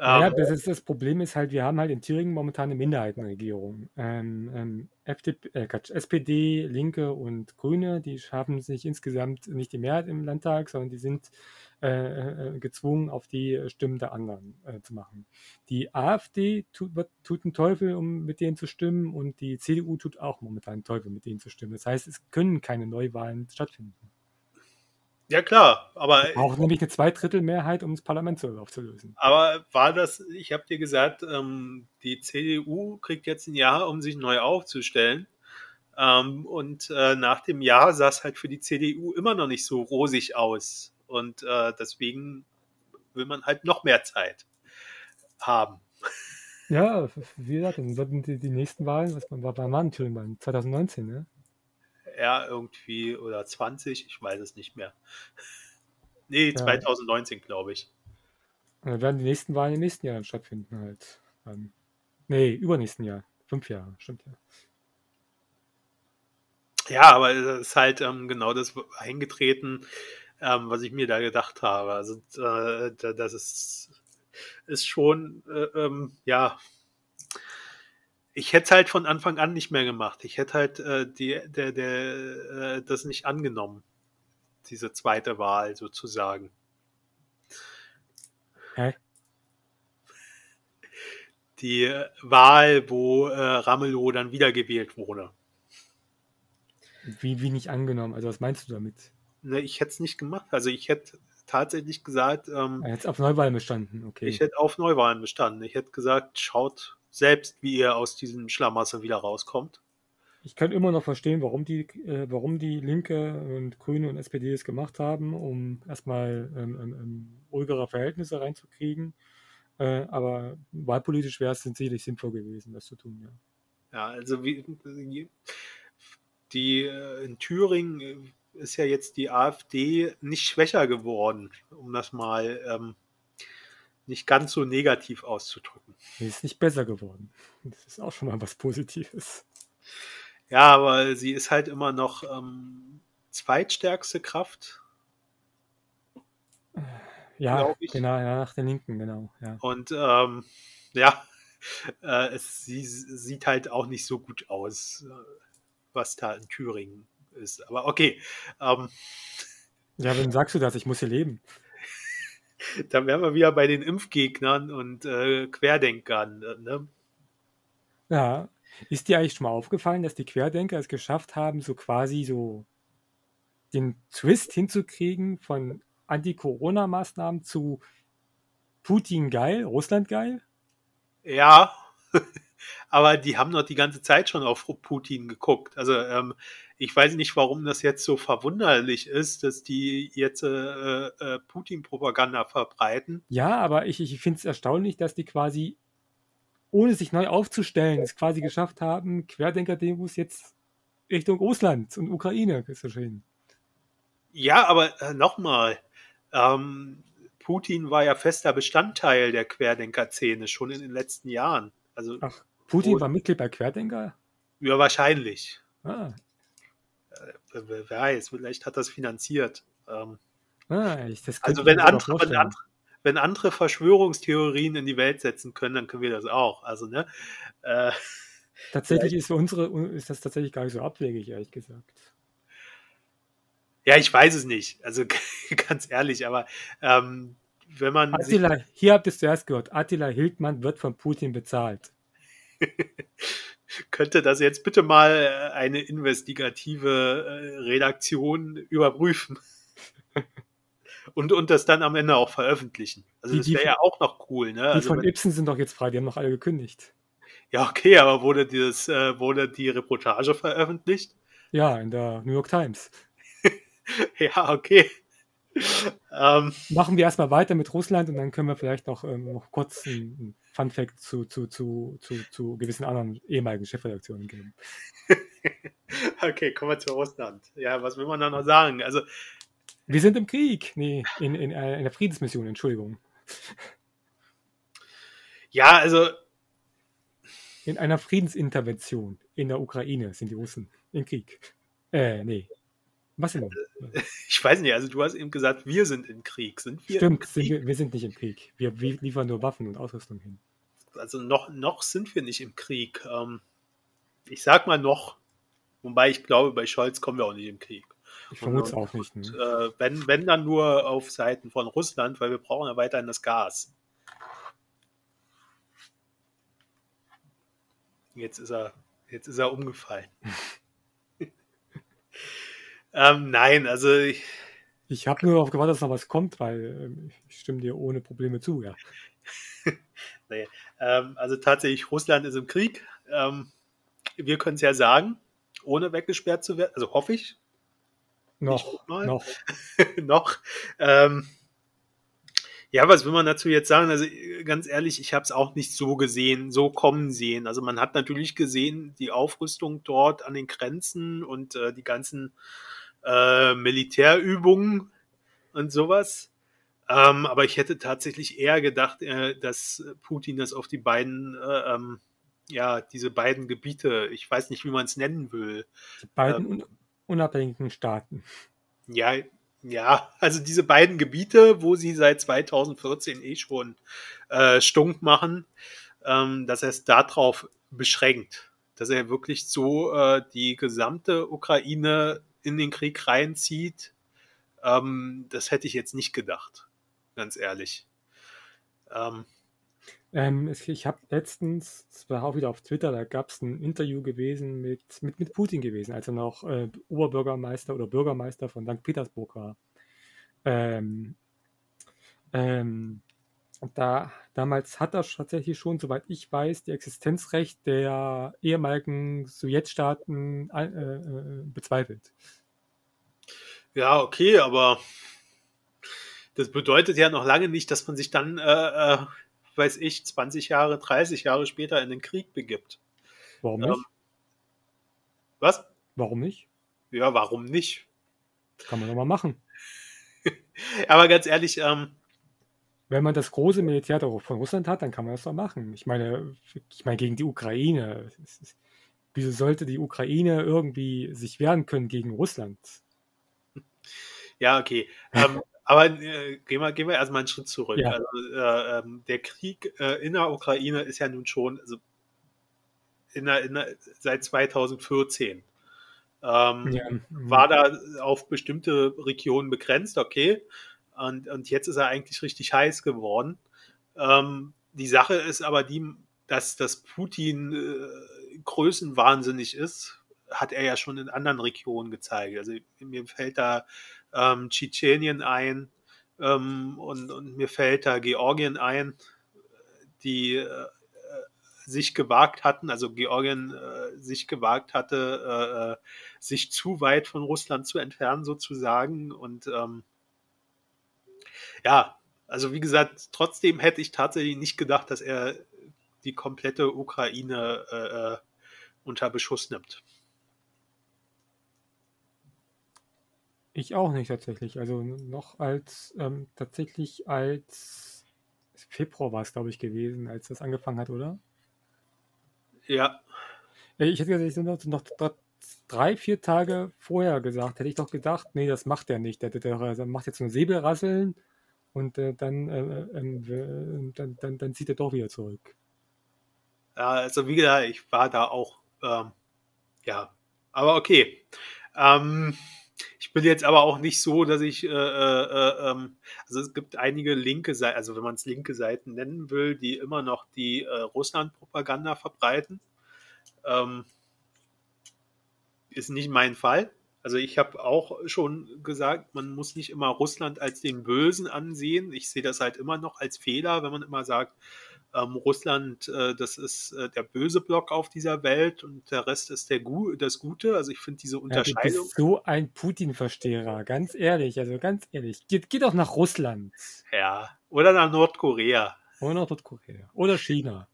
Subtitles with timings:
[0.00, 2.76] Ja, Ähm, das, ist, das Problem ist halt, wir haben halt in Thüringen momentan eine
[2.76, 3.88] Minderheitenregierung.
[3.96, 9.78] Ähm, ähm, FDP, äh, Quatsch, SPD, Linke und Grüne, die schaffen sich insgesamt nicht die
[9.78, 11.30] Mehrheit im Landtag, sondern die sind
[11.82, 15.26] äh, äh, gezwungen, auf die Stimmen der anderen äh, zu machen.
[15.68, 19.96] Die AfD tut, wird, tut einen Teufel, um mit denen zu stimmen, und die CDU
[19.96, 21.72] tut auch momentan einen Teufel, mit denen zu stimmen.
[21.72, 24.07] Das heißt, es können keine Neuwahlen stattfinden.
[25.28, 29.14] Ja klar, aber Wir brauchen nämlich eine Zweidrittelmehrheit, um das Parlament aufzulösen.
[29.16, 34.02] Aber war das, ich habe dir gesagt, ähm, die CDU kriegt jetzt ein Jahr, um
[34.02, 35.26] sich neu aufzustellen.
[35.96, 39.66] Ähm, und äh, nach dem Jahr sah es halt für die CDU immer noch nicht
[39.66, 40.94] so rosig aus.
[41.06, 42.44] Und äh, deswegen
[43.14, 44.46] will man halt noch mehr Zeit
[45.40, 45.80] haben.
[46.68, 50.36] Ja, wie gesagt, dann würden die, die nächsten Wahlen, was war, waren Thüringen Wahlen?
[50.38, 51.26] 2019, ne?
[52.18, 54.92] Ja, irgendwie, oder 20, ich weiß es nicht mehr.
[56.30, 56.56] Nee, Ja.
[56.56, 57.90] 2019, glaube ich.
[58.82, 61.20] Und dann werden die nächsten Wahlen im nächsten Jahr dann stattfinden halt.
[61.46, 61.72] Ähm,
[62.28, 63.24] nee, übernächsten Jahr.
[63.46, 64.32] Fünf Jahre, stimmt ja.
[66.88, 69.86] Ja, aber es ist halt ähm, genau das eingetreten,
[70.40, 71.92] ähm, was ich mir da gedacht habe.
[71.92, 73.90] Also äh, da- das ist,
[74.66, 76.58] ist schon, äh, ähm, ja,
[78.38, 80.24] ich hätte es halt von Anfang an nicht mehr gemacht.
[80.24, 83.82] Ich hätte halt äh, die, der, der, äh, das nicht angenommen,
[84.70, 86.52] diese zweite Wahl sozusagen.
[88.76, 88.94] Hä?
[91.58, 95.32] Die Wahl, wo äh, Ramelow dann wiedergewählt wurde.
[97.20, 98.14] Wie, wie nicht angenommen?
[98.14, 99.10] Also was meinst du damit?
[99.42, 100.46] Ne, ich hätte es nicht gemacht.
[100.50, 104.26] Also ich hätte tatsächlich gesagt, ähm, Jetzt auf Neuwahlen bestanden, okay.
[104.26, 105.64] Ich hätte auf Neuwahlen bestanden.
[105.64, 109.80] Ich hätte gesagt, schaut selbst, wie ihr aus diesem Schlamassel wieder rauskommt.
[110.42, 114.52] Ich kann immer noch verstehen, warum die, äh, warum die Linke und Grüne und SPD
[114.52, 119.14] das gemacht haben, um erstmal ähm, ähm, ähm, ruhigere Verhältnisse reinzukriegen.
[119.78, 123.30] Äh, aber wahlpolitisch wäre es sicherlich sinnvoll gewesen, das zu tun, ja.
[123.90, 124.64] Ja, also wie,
[126.52, 128.16] die äh, in Thüringen äh,
[128.52, 132.94] ist ja jetzt die AfD nicht schwächer geworden, um das mal ähm,
[134.08, 135.94] nicht ganz so negativ auszudrücken.
[136.18, 137.30] Die ist nicht besser geworden.
[137.64, 139.44] Das ist auch schon mal was Positives.
[140.48, 143.00] Ja, aber sie ist halt immer noch ähm,
[143.30, 144.80] zweitstärkste Kraft
[147.38, 147.92] Ja, Glaub ich.
[147.92, 149.56] genau, ja, nach den Linken, genau, ja.
[149.60, 150.44] Und ähm,
[150.92, 151.22] ja,
[152.02, 155.14] äh, es sie, sieht halt auch nicht so gut aus, äh,
[155.92, 157.66] was da in Thüringen ist.
[157.68, 158.20] Aber okay,
[158.60, 158.88] ähm,
[159.96, 161.40] Ja, wenn sagst du das, ich muss hier leben.
[162.90, 166.40] da wären wir wieder bei den Impfgegnern und äh, Querdenkern.
[166.60, 166.88] Ne?
[168.08, 168.48] Ja.
[168.90, 172.64] Ist dir eigentlich schon mal aufgefallen, dass die Querdenker es geschafft haben, so quasi so
[173.74, 177.80] den Twist hinzukriegen von Anti-Corona-Maßnahmen zu
[178.82, 180.42] Putin geil, Russland geil?
[181.22, 181.74] Ja,
[182.88, 185.76] aber die haben doch die ganze Zeit schon auf Putin geguckt.
[185.76, 186.34] Also ähm,
[186.78, 190.48] ich weiß nicht, warum das jetzt so verwunderlich ist, dass die jetzt äh,
[191.08, 193.24] äh, Putin-Propaganda verbreiten.
[193.28, 195.76] Ja, aber ich, ich finde es erstaunlich, dass die quasi,
[196.70, 200.54] ohne sich neu aufzustellen, es quasi geschafft haben, Querdenker-Demos jetzt
[201.10, 203.24] Richtung Russland und Ukraine zu schön.
[204.30, 205.80] Ja, aber äh, nochmal,
[206.32, 207.02] ähm,
[207.40, 211.72] Putin war ja fester Bestandteil der Querdenker-Szene schon in den letzten Jahren.
[211.96, 214.14] Also Ach, Putin war Mitglied bei Querdenker?
[214.60, 215.60] ja, wahrscheinlich.
[215.82, 216.12] Ah,
[217.52, 219.64] Wer wer weiß, vielleicht hat das finanziert.
[219.88, 220.18] Ähm,
[220.68, 222.62] ah ich, das also wenn andere, wenn, andere,
[223.02, 226.62] wenn andere Verschwörungstheorien in die Welt setzen können, dann können wir das auch.
[226.64, 227.06] Also, ne?
[227.62, 227.92] Äh,
[228.72, 231.90] tatsächlich ist für unsere, ist das tatsächlich gar nicht so abwegig, ehrlich gesagt.
[233.84, 234.84] Ja, ich weiß es nicht.
[234.84, 235.04] Also
[235.68, 236.46] ganz ehrlich, aber
[236.82, 237.36] ähm,
[237.68, 238.14] wenn man.
[238.14, 239.72] Attila, hier habt ihr es zuerst gehört.
[239.72, 241.90] Attila Hildmann wird von Putin bezahlt.
[243.90, 249.38] könnte das jetzt bitte mal äh, eine investigative äh, Redaktion überprüfen
[251.14, 253.04] und, und das dann am Ende auch veröffentlichen.
[253.22, 254.52] Also die, das wäre ja auch noch cool.
[254.52, 254.62] Ne?
[254.62, 256.94] Die also von Ibsen sind doch jetzt frei, die haben noch alle gekündigt.
[257.50, 261.14] Ja, okay, aber wurde, dieses, äh, wurde die Reportage veröffentlicht?
[261.50, 262.90] Ja, in der New York Times.
[264.18, 264.90] ja, okay.
[266.12, 269.50] Ähm, Machen wir erstmal weiter mit Russland und dann können wir vielleicht noch, ähm, noch
[269.50, 274.54] kurz einen Fun Fact zu, zu, zu, zu, zu gewissen anderen ehemaligen Chefredaktionen geben.
[276.22, 277.44] okay, kommen wir zu Russland.
[277.54, 278.82] Ja, was will man da noch sagen?
[278.82, 279.00] Also,
[279.86, 280.72] wir sind im Krieg.
[280.76, 282.98] Nee, in, in, in einer Friedensmission, Entschuldigung.
[285.50, 286.08] Ja, also.
[287.64, 291.54] In einer Friedensintervention in der Ukraine sind die Russen im Krieg.
[291.92, 292.48] Äh, nee.
[293.18, 293.50] Was denn?
[294.28, 296.60] Ich weiß nicht, also du hast eben gesagt, wir sind im Krieg.
[296.60, 297.30] Sind wir Stimmt, Krieg?
[297.30, 298.52] Sind wir, wir, sind nicht im Krieg.
[298.56, 300.38] Wir, wir, liefern nur Waffen und Ausrüstung hin.
[300.94, 303.04] Also noch, noch sind wir nicht im Krieg.
[303.10, 303.40] Ähm,
[304.28, 305.16] ich sag mal noch,
[305.82, 307.84] wobei ich glaube, bei Scholz kommen wir auch nicht im Krieg.
[308.30, 309.16] Ich vermute es auch nicht.
[309.16, 309.26] Ne?
[309.26, 313.22] äh, wenn, wenn dann nur auf Seiten von Russland, weil wir brauchen ja weiterhin das
[313.22, 313.74] Gas.
[318.14, 318.74] Jetzt ist er,
[319.08, 320.08] jetzt ist er umgefallen.
[322.98, 324.24] Ähm, nein, also ich.
[324.88, 328.00] Ich habe nur darauf gewartet, dass noch was kommt, weil äh, ich stimme dir ohne
[328.00, 328.74] Probleme zu, ja.
[330.28, 330.48] nee,
[330.80, 332.84] ähm, also tatsächlich, Russland ist im Krieg.
[333.08, 333.52] Ähm,
[334.16, 335.16] wir können es ja sagen,
[335.62, 336.72] ohne weggesperrt zu werden.
[336.74, 337.36] Also hoffe ich.
[338.40, 338.88] Noch.
[338.88, 339.24] Noch.
[340.02, 340.38] noch.
[340.80, 341.28] Ähm,
[342.72, 343.90] ja, was will man dazu jetzt sagen?
[343.90, 344.06] Also
[344.44, 347.46] ganz ehrlich, ich habe es auch nicht so gesehen, so kommen sehen.
[347.46, 352.32] Also man hat natürlich gesehen, die Aufrüstung dort an den Grenzen und äh, die ganzen
[353.04, 354.90] äh, Militärübungen
[355.52, 356.30] und sowas.
[356.88, 361.74] Ähm, aber ich hätte tatsächlich eher gedacht, äh, dass Putin das auf die beiden, äh,
[361.74, 362.00] ähm,
[362.48, 365.66] ja, diese beiden Gebiete, ich weiß nicht, wie man es nennen will.
[366.02, 366.64] Die beiden ähm,
[367.06, 368.24] unabhängigen Staaten.
[368.86, 369.14] Ja,
[369.62, 373.76] ja, also diese beiden Gebiete, wo sie seit 2014 eh schon
[374.28, 375.46] äh, stunk machen,
[376.04, 382.56] ähm, dass er es darauf beschränkt, dass er wirklich so äh, die gesamte Ukraine in
[382.56, 383.94] den Krieg reinzieht,
[384.62, 386.68] ähm, das hätte ich jetzt nicht gedacht,
[387.14, 387.86] ganz ehrlich.
[388.90, 389.24] Ähm,
[390.12, 394.02] ähm, ich habe letztens, das war auch wieder auf Twitter, da gab es ein Interview
[394.02, 398.82] gewesen mit, mit, mit Putin gewesen, als er noch äh, Oberbürgermeister oder Bürgermeister von St.
[398.82, 399.56] Petersburg war.
[400.44, 401.14] Ähm,
[402.32, 403.02] ähm,
[403.74, 410.64] da, damals hat er tatsächlich schon, soweit ich weiß, die Existenzrecht der ehemaligen Sowjetstaaten äh,
[410.64, 412.12] äh, bezweifelt.
[413.74, 414.78] Ja, okay, aber
[416.34, 418.98] das bedeutet ja noch lange nicht, dass man sich dann, äh, äh,
[419.56, 422.78] weiß ich, 20 Jahre, 30 Jahre später in den Krieg begibt.
[423.42, 423.70] Warum nicht?
[423.70, 423.84] Ähm,
[425.40, 425.64] was?
[425.96, 426.46] Warum nicht?
[426.90, 427.86] Ja, warum nicht?
[428.68, 429.40] Kann man doch mal machen.
[430.88, 431.94] aber ganz ehrlich, ähm,
[432.88, 435.72] wenn man das große Militär von Russland hat, dann kann man das doch machen.
[435.74, 436.36] Ich meine,
[436.70, 438.10] ich meine gegen die Ukraine.
[439.14, 442.58] Wieso sollte die Ukraine irgendwie sich wehren können gegen Russland?
[444.38, 444.88] Ja, okay.
[445.12, 447.78] ähm, aber äh, gehen, wir, gehen wir erstmal einen Schritt zurück.
[447.78, 447.90] Ja.
[447.90, 451.76] Also, äh, ähm, der Krieg äh, in der Ukraine ist ja nun schon also
[453.12, 455.42] in der, in der, seit 2014.
[456.20, 456.84] Ähm, ja.
[457.10, 457.70] War da
[458.00, 460.42] auf bestimmte Regionen begrenzt, okay.
[460.98, 463.38] Und, und jetzt ist er eigentlich richtig heiß geworden.
[463.96, 465.84] Ähm, die Sache ist aber die,
[466.26, 469.98] dass, dass Putin äh, größenwahnsinnig ist,
[470.30, 472.38] hat er ja schon in anderen Regionen gezeigt.
[472.38, 473.66] Also mir fällt da
[474.12, 475.70] ähm, Tschetschenien ein
[476.20, 478.94] ähm, und, und, mir fällt da Georgien ein,
[480.02, 480.66] die äh,
[481.64, 485.76] sich gewagt hatten, also Georgien äh, sich gewagt hatte, äh, äh
[486.20, 489.84] sich zu weit von Russland zu entfernen sozusagen und ähm,
[491.64, 495.34] ja, also wie gesagt, trotzdem hätte ich tatsächlich nicht gedacht, dass er
[496.04, 498.16] die komplette Ukraine äh, äh
[498.84, 499.82] unter Beschuss nimmt.
[503.52, 504.58] Ich auch nicht tatsächlich.
[504.58, 508.06] Also noch als ähm, tatsächlich als
[508.54, 511.18] Februar war es, glaube ich, gewesen, als das angefangen hat, oder?
[512.66, 513.00] Ja.
[513.78, 515.14] Ich hätte gesagt, noch, noch
[515.68, 519.22] drei, vier Tage vorher gesagt, hätte ich doch gedacht, nee, das macht er nicht.
[519.22, 521.14] Der, der, der macht jetzt nur Säbelrasseln
[521.72, 525.54] und äh, dann, äh, ähm, dann, dann, dann zieht er doch wieder zurück.
[526.76, 529.12] Ja, also wie gesagt, ich war da auch, ähm,
[529.84, 530.14] ja,
[530.52, 531.24] aber okay.
[531.76, 532.36] Ähm,
[533.00, 535.96] ich bin jetzt aber auch nicht so, dass ich, äh, äh, ähm,
[536.28, 539.76] also es gibt einige linke Seiten, also wenn man es linke Seiten nennen will, die
[539.78, 542.60] immer noch die äh, Russland-Propaganda verbreiten.
[543.44, 543.84] Ähm,
[545.70, 546.70] ist nicht mein Fall.
[547.08, 551.90] Also ich habe auch schon gesagt, man muss nicht immer Russland als den Bösen ansehen.
[551.90, 554.34] Ich sehe das halt immer noch als Fehler, wenn man immer sagt,
[554.94, 559.30] ähm, Russland, äh, das ist äh, der böse Block auf dieser Welt und der Rest
[559.30, 560.54] ist der Gu das Gute.
[560.54, 561.62] Also ich finde diese Unterscheidung.
[561.64, 565.26] Ja, du bist so ein Putin-Versteher, ganz ehrlich, also ganz ehrlich.
[565.28, 566.52] Geht, geht doch nach Russland.
[566.92, 568.76] Ja, oder nach Nordkorea.
[569.00, 569.88] Oder nach Nordkorea.
[569.94, 570.68] Oder China.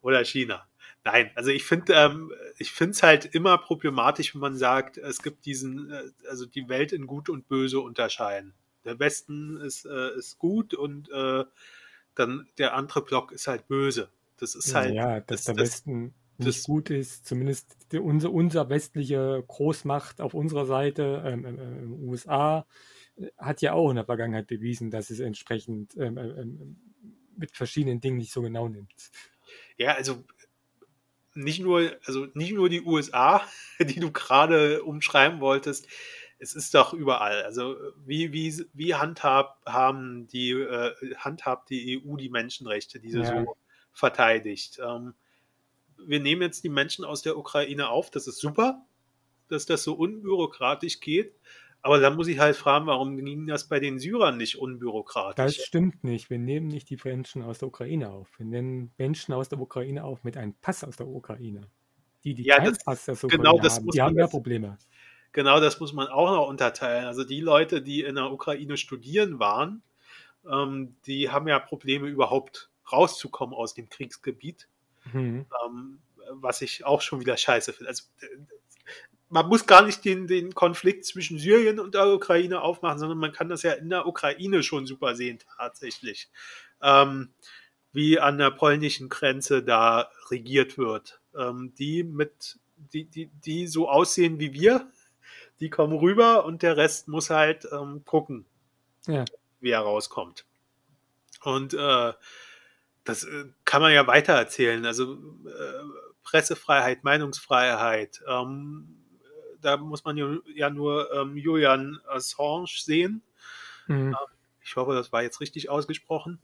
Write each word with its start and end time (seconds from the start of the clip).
Oder 0.00 0.24
China. 0.24 0.66
Nein, 1.10 1.30
also 1.36 1.48
ich 1.48 1.64
finde, 1.64 1.94
ähm, 1.94 2.34
ich 2.58 2.70
finde 2.70 2.90
es 2.90 3.02
halt 3.02 3.24
immer 3.24 3.56
problematisch, 3.56 4.34
wenn 4.34 4.42
man 4.42 4.56
sagt, 4.56 4.98
es 4.98 5.22
gibt 5.22 5.46
diesen, 5.46 5.90
äh, 5.90 6.02
also 6.28 6.44
die 6.44 6.68
Welt 6.68 6.92
in 6.92 7.06
Gut 7.06 7.30
und 7.30 7.48
Böse 7.48 7.80
unterscheiden. 7.80 8.52
Der 8.84 8.98
Westen 8.98 9.56
ist, 9.56 9.86
äh, 9.86 10.14
ist 10.18 10.38
gut 10.38 10.74
und 10.74 11.10
äh, 11.10 11.44
dann 12.14 12.46
der 12.58 12.74
andere 12.74 13.00
Block 13.00 13.32
ist 13.32 13.46
halt 13.46 13.68
böse. 13.68 14.10
Das 14.36 14.54
ist 14.54 14.74
halt. 14.74 14.94
Ja, 14.94 15.20
dass 15.20 15.44
das, 15.44 15.44
der 15.44 15.54
das, 15.54 15.62
Westen 15.62 16.14
das, 16.36 16.46
nicht 16.46 16.64
gut 16.64 16.90
ist, 16.90 17.26
zumindest 17.26 17.74
die, 17.90 18.00
unser, 18.00 18.30
unser 18.30 18.68
westliche 18.68 19.42
Großmacht 19.48 20.20
auf 20.20 20.34
unserer 20.34 20.66
Seite, 20.66 21.22
ähm, 21.24 21.46
ähm, 21.46 21.58
ähm 21.58 21.94
USA, 22.06 22.66
hat 23.38 23.62
ja 23.62 23.72
auch 23.72 23.88
in 23.88 23.96
der 23.96 24.04
Vergangenheit 24.04 24.46
bewiesen, 24.46 24.90
dass 24.90 25.08
es 25.08 25.20
entsprechend 25.20 25.96
ähm, 25.96 26.18
ähm, 26.18 26.76
mit 27.34 27.56
verschiedenen 27.56 28.00
Dingen 28.00 28.18
nicht 28.18 28.32
so 28.32 28.42
genau 28.42 28.68
nimmt. 28.68 28.92
Ja, 29.78 29.94
also 29.94 30.22
nicht 31.38 31.60
nur, 31.60 31.92
also 32.04 32.26
nicht 32.34 32.52
nur 32.52 32.68
die 32.68 32.82
USA, 32.82 33.42
die 33.80 34.00
du 34.00 34.10
gerade 34.10 34.82
umschreiben 34.82 35.40
wolltest, 35.40 35.86
es 36.40 36.54
ist 36.54 36.74
doch 36.74 36.92
überall. 36.92 37.42
Also 37.42 37.76
wie, 38.04 38.32
wie, 38.32 38.64
wie 38.72 38.94
handhab, 38.94 39.60
haben 39.66 40.28
die, 40.28 40.50
äh, 40.50 40.94
handhabt 41.16 41.70
die 41.70 42.00
EU 42.04 42.16
die 42.16 42.28
Menschenrechte, 42.28 43.00
die 43.00 43.10
sie 43.10 43.20
ja. 43.20 43.44
so 43.44 43.56
verteidigt? 43.92 44.78
Ähm, 44.84 45.14
wir 45.96 46.20
nehmen 46.20 46.42
jetzt 46.42 46.62
die 46.62 46.68
Menschen 46.68 47.04
aus 47.04 47.22
der 47.22 47.36
Ukraine 47.36 47.88
auf, 47.88 48.10
das 48.10 48.28
ist 48.28 48.38
super, 48.38 48.86
dass 49.48 49.66
das 49.66 49.82
so 49.82 49.94
unbürokratisch 49.94 51.00
geht. 51.00 51.34
Aber 51.88 52.00
dann 52.00 52.16
muss 52.16 52.28
ich 52.28 52.38
halt 52.38 52.54
fragen, 52.54 52.86
warum 52.86 53.16
ging 53.16 53.46
das 53.46 53.66
bei 53.66 53.80
den 53.80 53.98
Syrern 53.98 54.36
nicht 54.36 54.58
unbürokratisch? 54.58 55.42
Das 55.42 55.54
stimmt 55.56 56.04
nicht. 56.04 56.28
Wir 56.28 56.38
nehmen 56.38 56.68
nicht 56.68 56.90
die 56.90 56.98
Menschen 57.02 57.40
aus 57.40 57.60
der 57.60 57.68
Ukraine 57.68 58.10
auf. 58.10 58.28
Wir 58.36 58.44
nehmen 58.44 58.92
Menschen 58.98 59.32
aus 59.32 59.48
der 59.48 59.58
Ukraine 59.58 60.04
auf 60.04 60.22
mit 60.22 60.36
einem 60.36 60.52
Pass 60.60 60.84
aus 60.84 60.96
der 60.96 61.08
Ukraine. 61.08 61.62
Die, 62.24 62.34
die 62.34 62.42
ja, 62.42 62.58
keinen 62.58 62.74
das, 62.74 62.84
Pass 62.84 63.08
aus 63.08 63.22
der 63.22 63.30
genau 63.30 63.54
Ukraine 63.54 63.62
das 63.62 63.76
haben, 63.78 63.86
die 63.86 64.02
haben 64.02 64.14
mehr 64.16 64.28
Probleme. 64.28 64.76
Genau 65.32 65.60
das 65.60 65.80
muss 65.80 65.94
man 65.94 66.08
auch 66.08 66.30
noch 66.30 66.46
unterteilen. 66.46 67.06
Also 67.06 67.24
die 67.24 67.40
Leute, 67.40 67.80
die 67.80 68.02
in 68.02 68.16
der 68.16 68.30
Ukraine 68.32 68.76
studieren 68.76 69.38
waren, 69.38 69.82
ähm, 70.46 70.94
die 71.06 71.30
haben 71.30 71.48
ja 71.48 71.58
Probleme 71.58 72.06
überhaupt 72.06 72.70
rauszukommen 72.92 73.54
aus 73.54 73.72
dem 73.72 73.88
Kriegsgebiet. 73.88 74.68
Mhm. 75.10 75.46
Ähm, 75.64 76.00
was 76.32 76.60
ich 76.60 76.84
auch 76.84 77.00
schon 77.00 77.20
wieder 77.20 77.38
scheiße 77.38 77.72
finde. 77.72 77.88
Also 77.88 78.04
man 79.30 79.46
muss 79.48 79.66
gar 79.66 79.84
nicht 79.84 80.04
den, 80.04 80.26
den 80.26 80.54
Konflikt 80.54 81.04
zwischen 81.04 81.38
Syrien 81.38 81.80
und 81.80 81.94
der 81.94 82.08
Ukraine 82.08 82.62
aufmachen, 82.62 82.98
sondern 82.98 83.18
man 83.18 83.32
kann 83.32 83.48
das 83.48 83.62
ja 83.62 83.72
in 83.72 83.90
der 83.90 84.06
Ukraine 84.06 84.62
schon 84.62 84.86
super 84.86 85.14
sehen, 85.14 85.38
tatsächlich. 85.58 86.30
Ähm, 86.82 87.30
wie 87.92 88.20
an 88.20 88.38
der 88.38 88.50
polnischen 88.50 89.08
Grenze 89.08 89.62
da 89.62 90.10
regiert 90.30 90.78
wird. 90.78 91.20
Ähm, 91.36 91.72
die 91.78 92.04
mit, 92.04 92.58
die, 92.76 93.04
die, 93.04 93.26
die 93.26 93.66
so 93.66 93.88
aussehen 93.88 94.38
wie 94.38 94.52
wir, 94.52 94.90
die 95.60 95.70
kommen 95.70 95.96
rüber 95.96 96.44
und 96.44 96.62
der 96.62 96.76
Rest 96.76 97.08
muss 97.08 97.30
halt 97.30 97.66
ähm, 97.72 98.04
gucken, 98.04 98.44
ja. 99.06 99.24
wie 99.60 99.70
er 99.70 99.80
rauskommt. 99.80 100.44
Und 101.42 101.74
äh, 101.74 102.12
das 103.04 103.24
äh, 103.24 103.46
kann 103.64 103.82
man 103.82 103.92
ja 103.92 104.06
weiter 104.06 104.34
erzählen. 104.34 104.84
Also 104.84 105.14
äh, 105.14 105.82
Pressefreiheit, 106.22 107.04
Meinungsfreiheit, 107.04 108.22
ähm, 108.28 108.97
da 109.60 109.76
muss 109.76 110.04
man 110.04 110.16
ja 110.54 110.70
nur 110.70 111.12
ähm, 111.12 111.36
Julian 111.36 112.00
Assange 112.06 112.68
sehen. 112.68 113.22
Mhm. 113.86 114.08
Ähm, 114.08 114.16
ich 114.62 114.76
hoffe, 114.76 114.94
das 114.94 115.12
war 115.12 115.22
jetzt 115.22 115.40
richtig 115.40 115.70
ausgesprochen. 115.70 116.40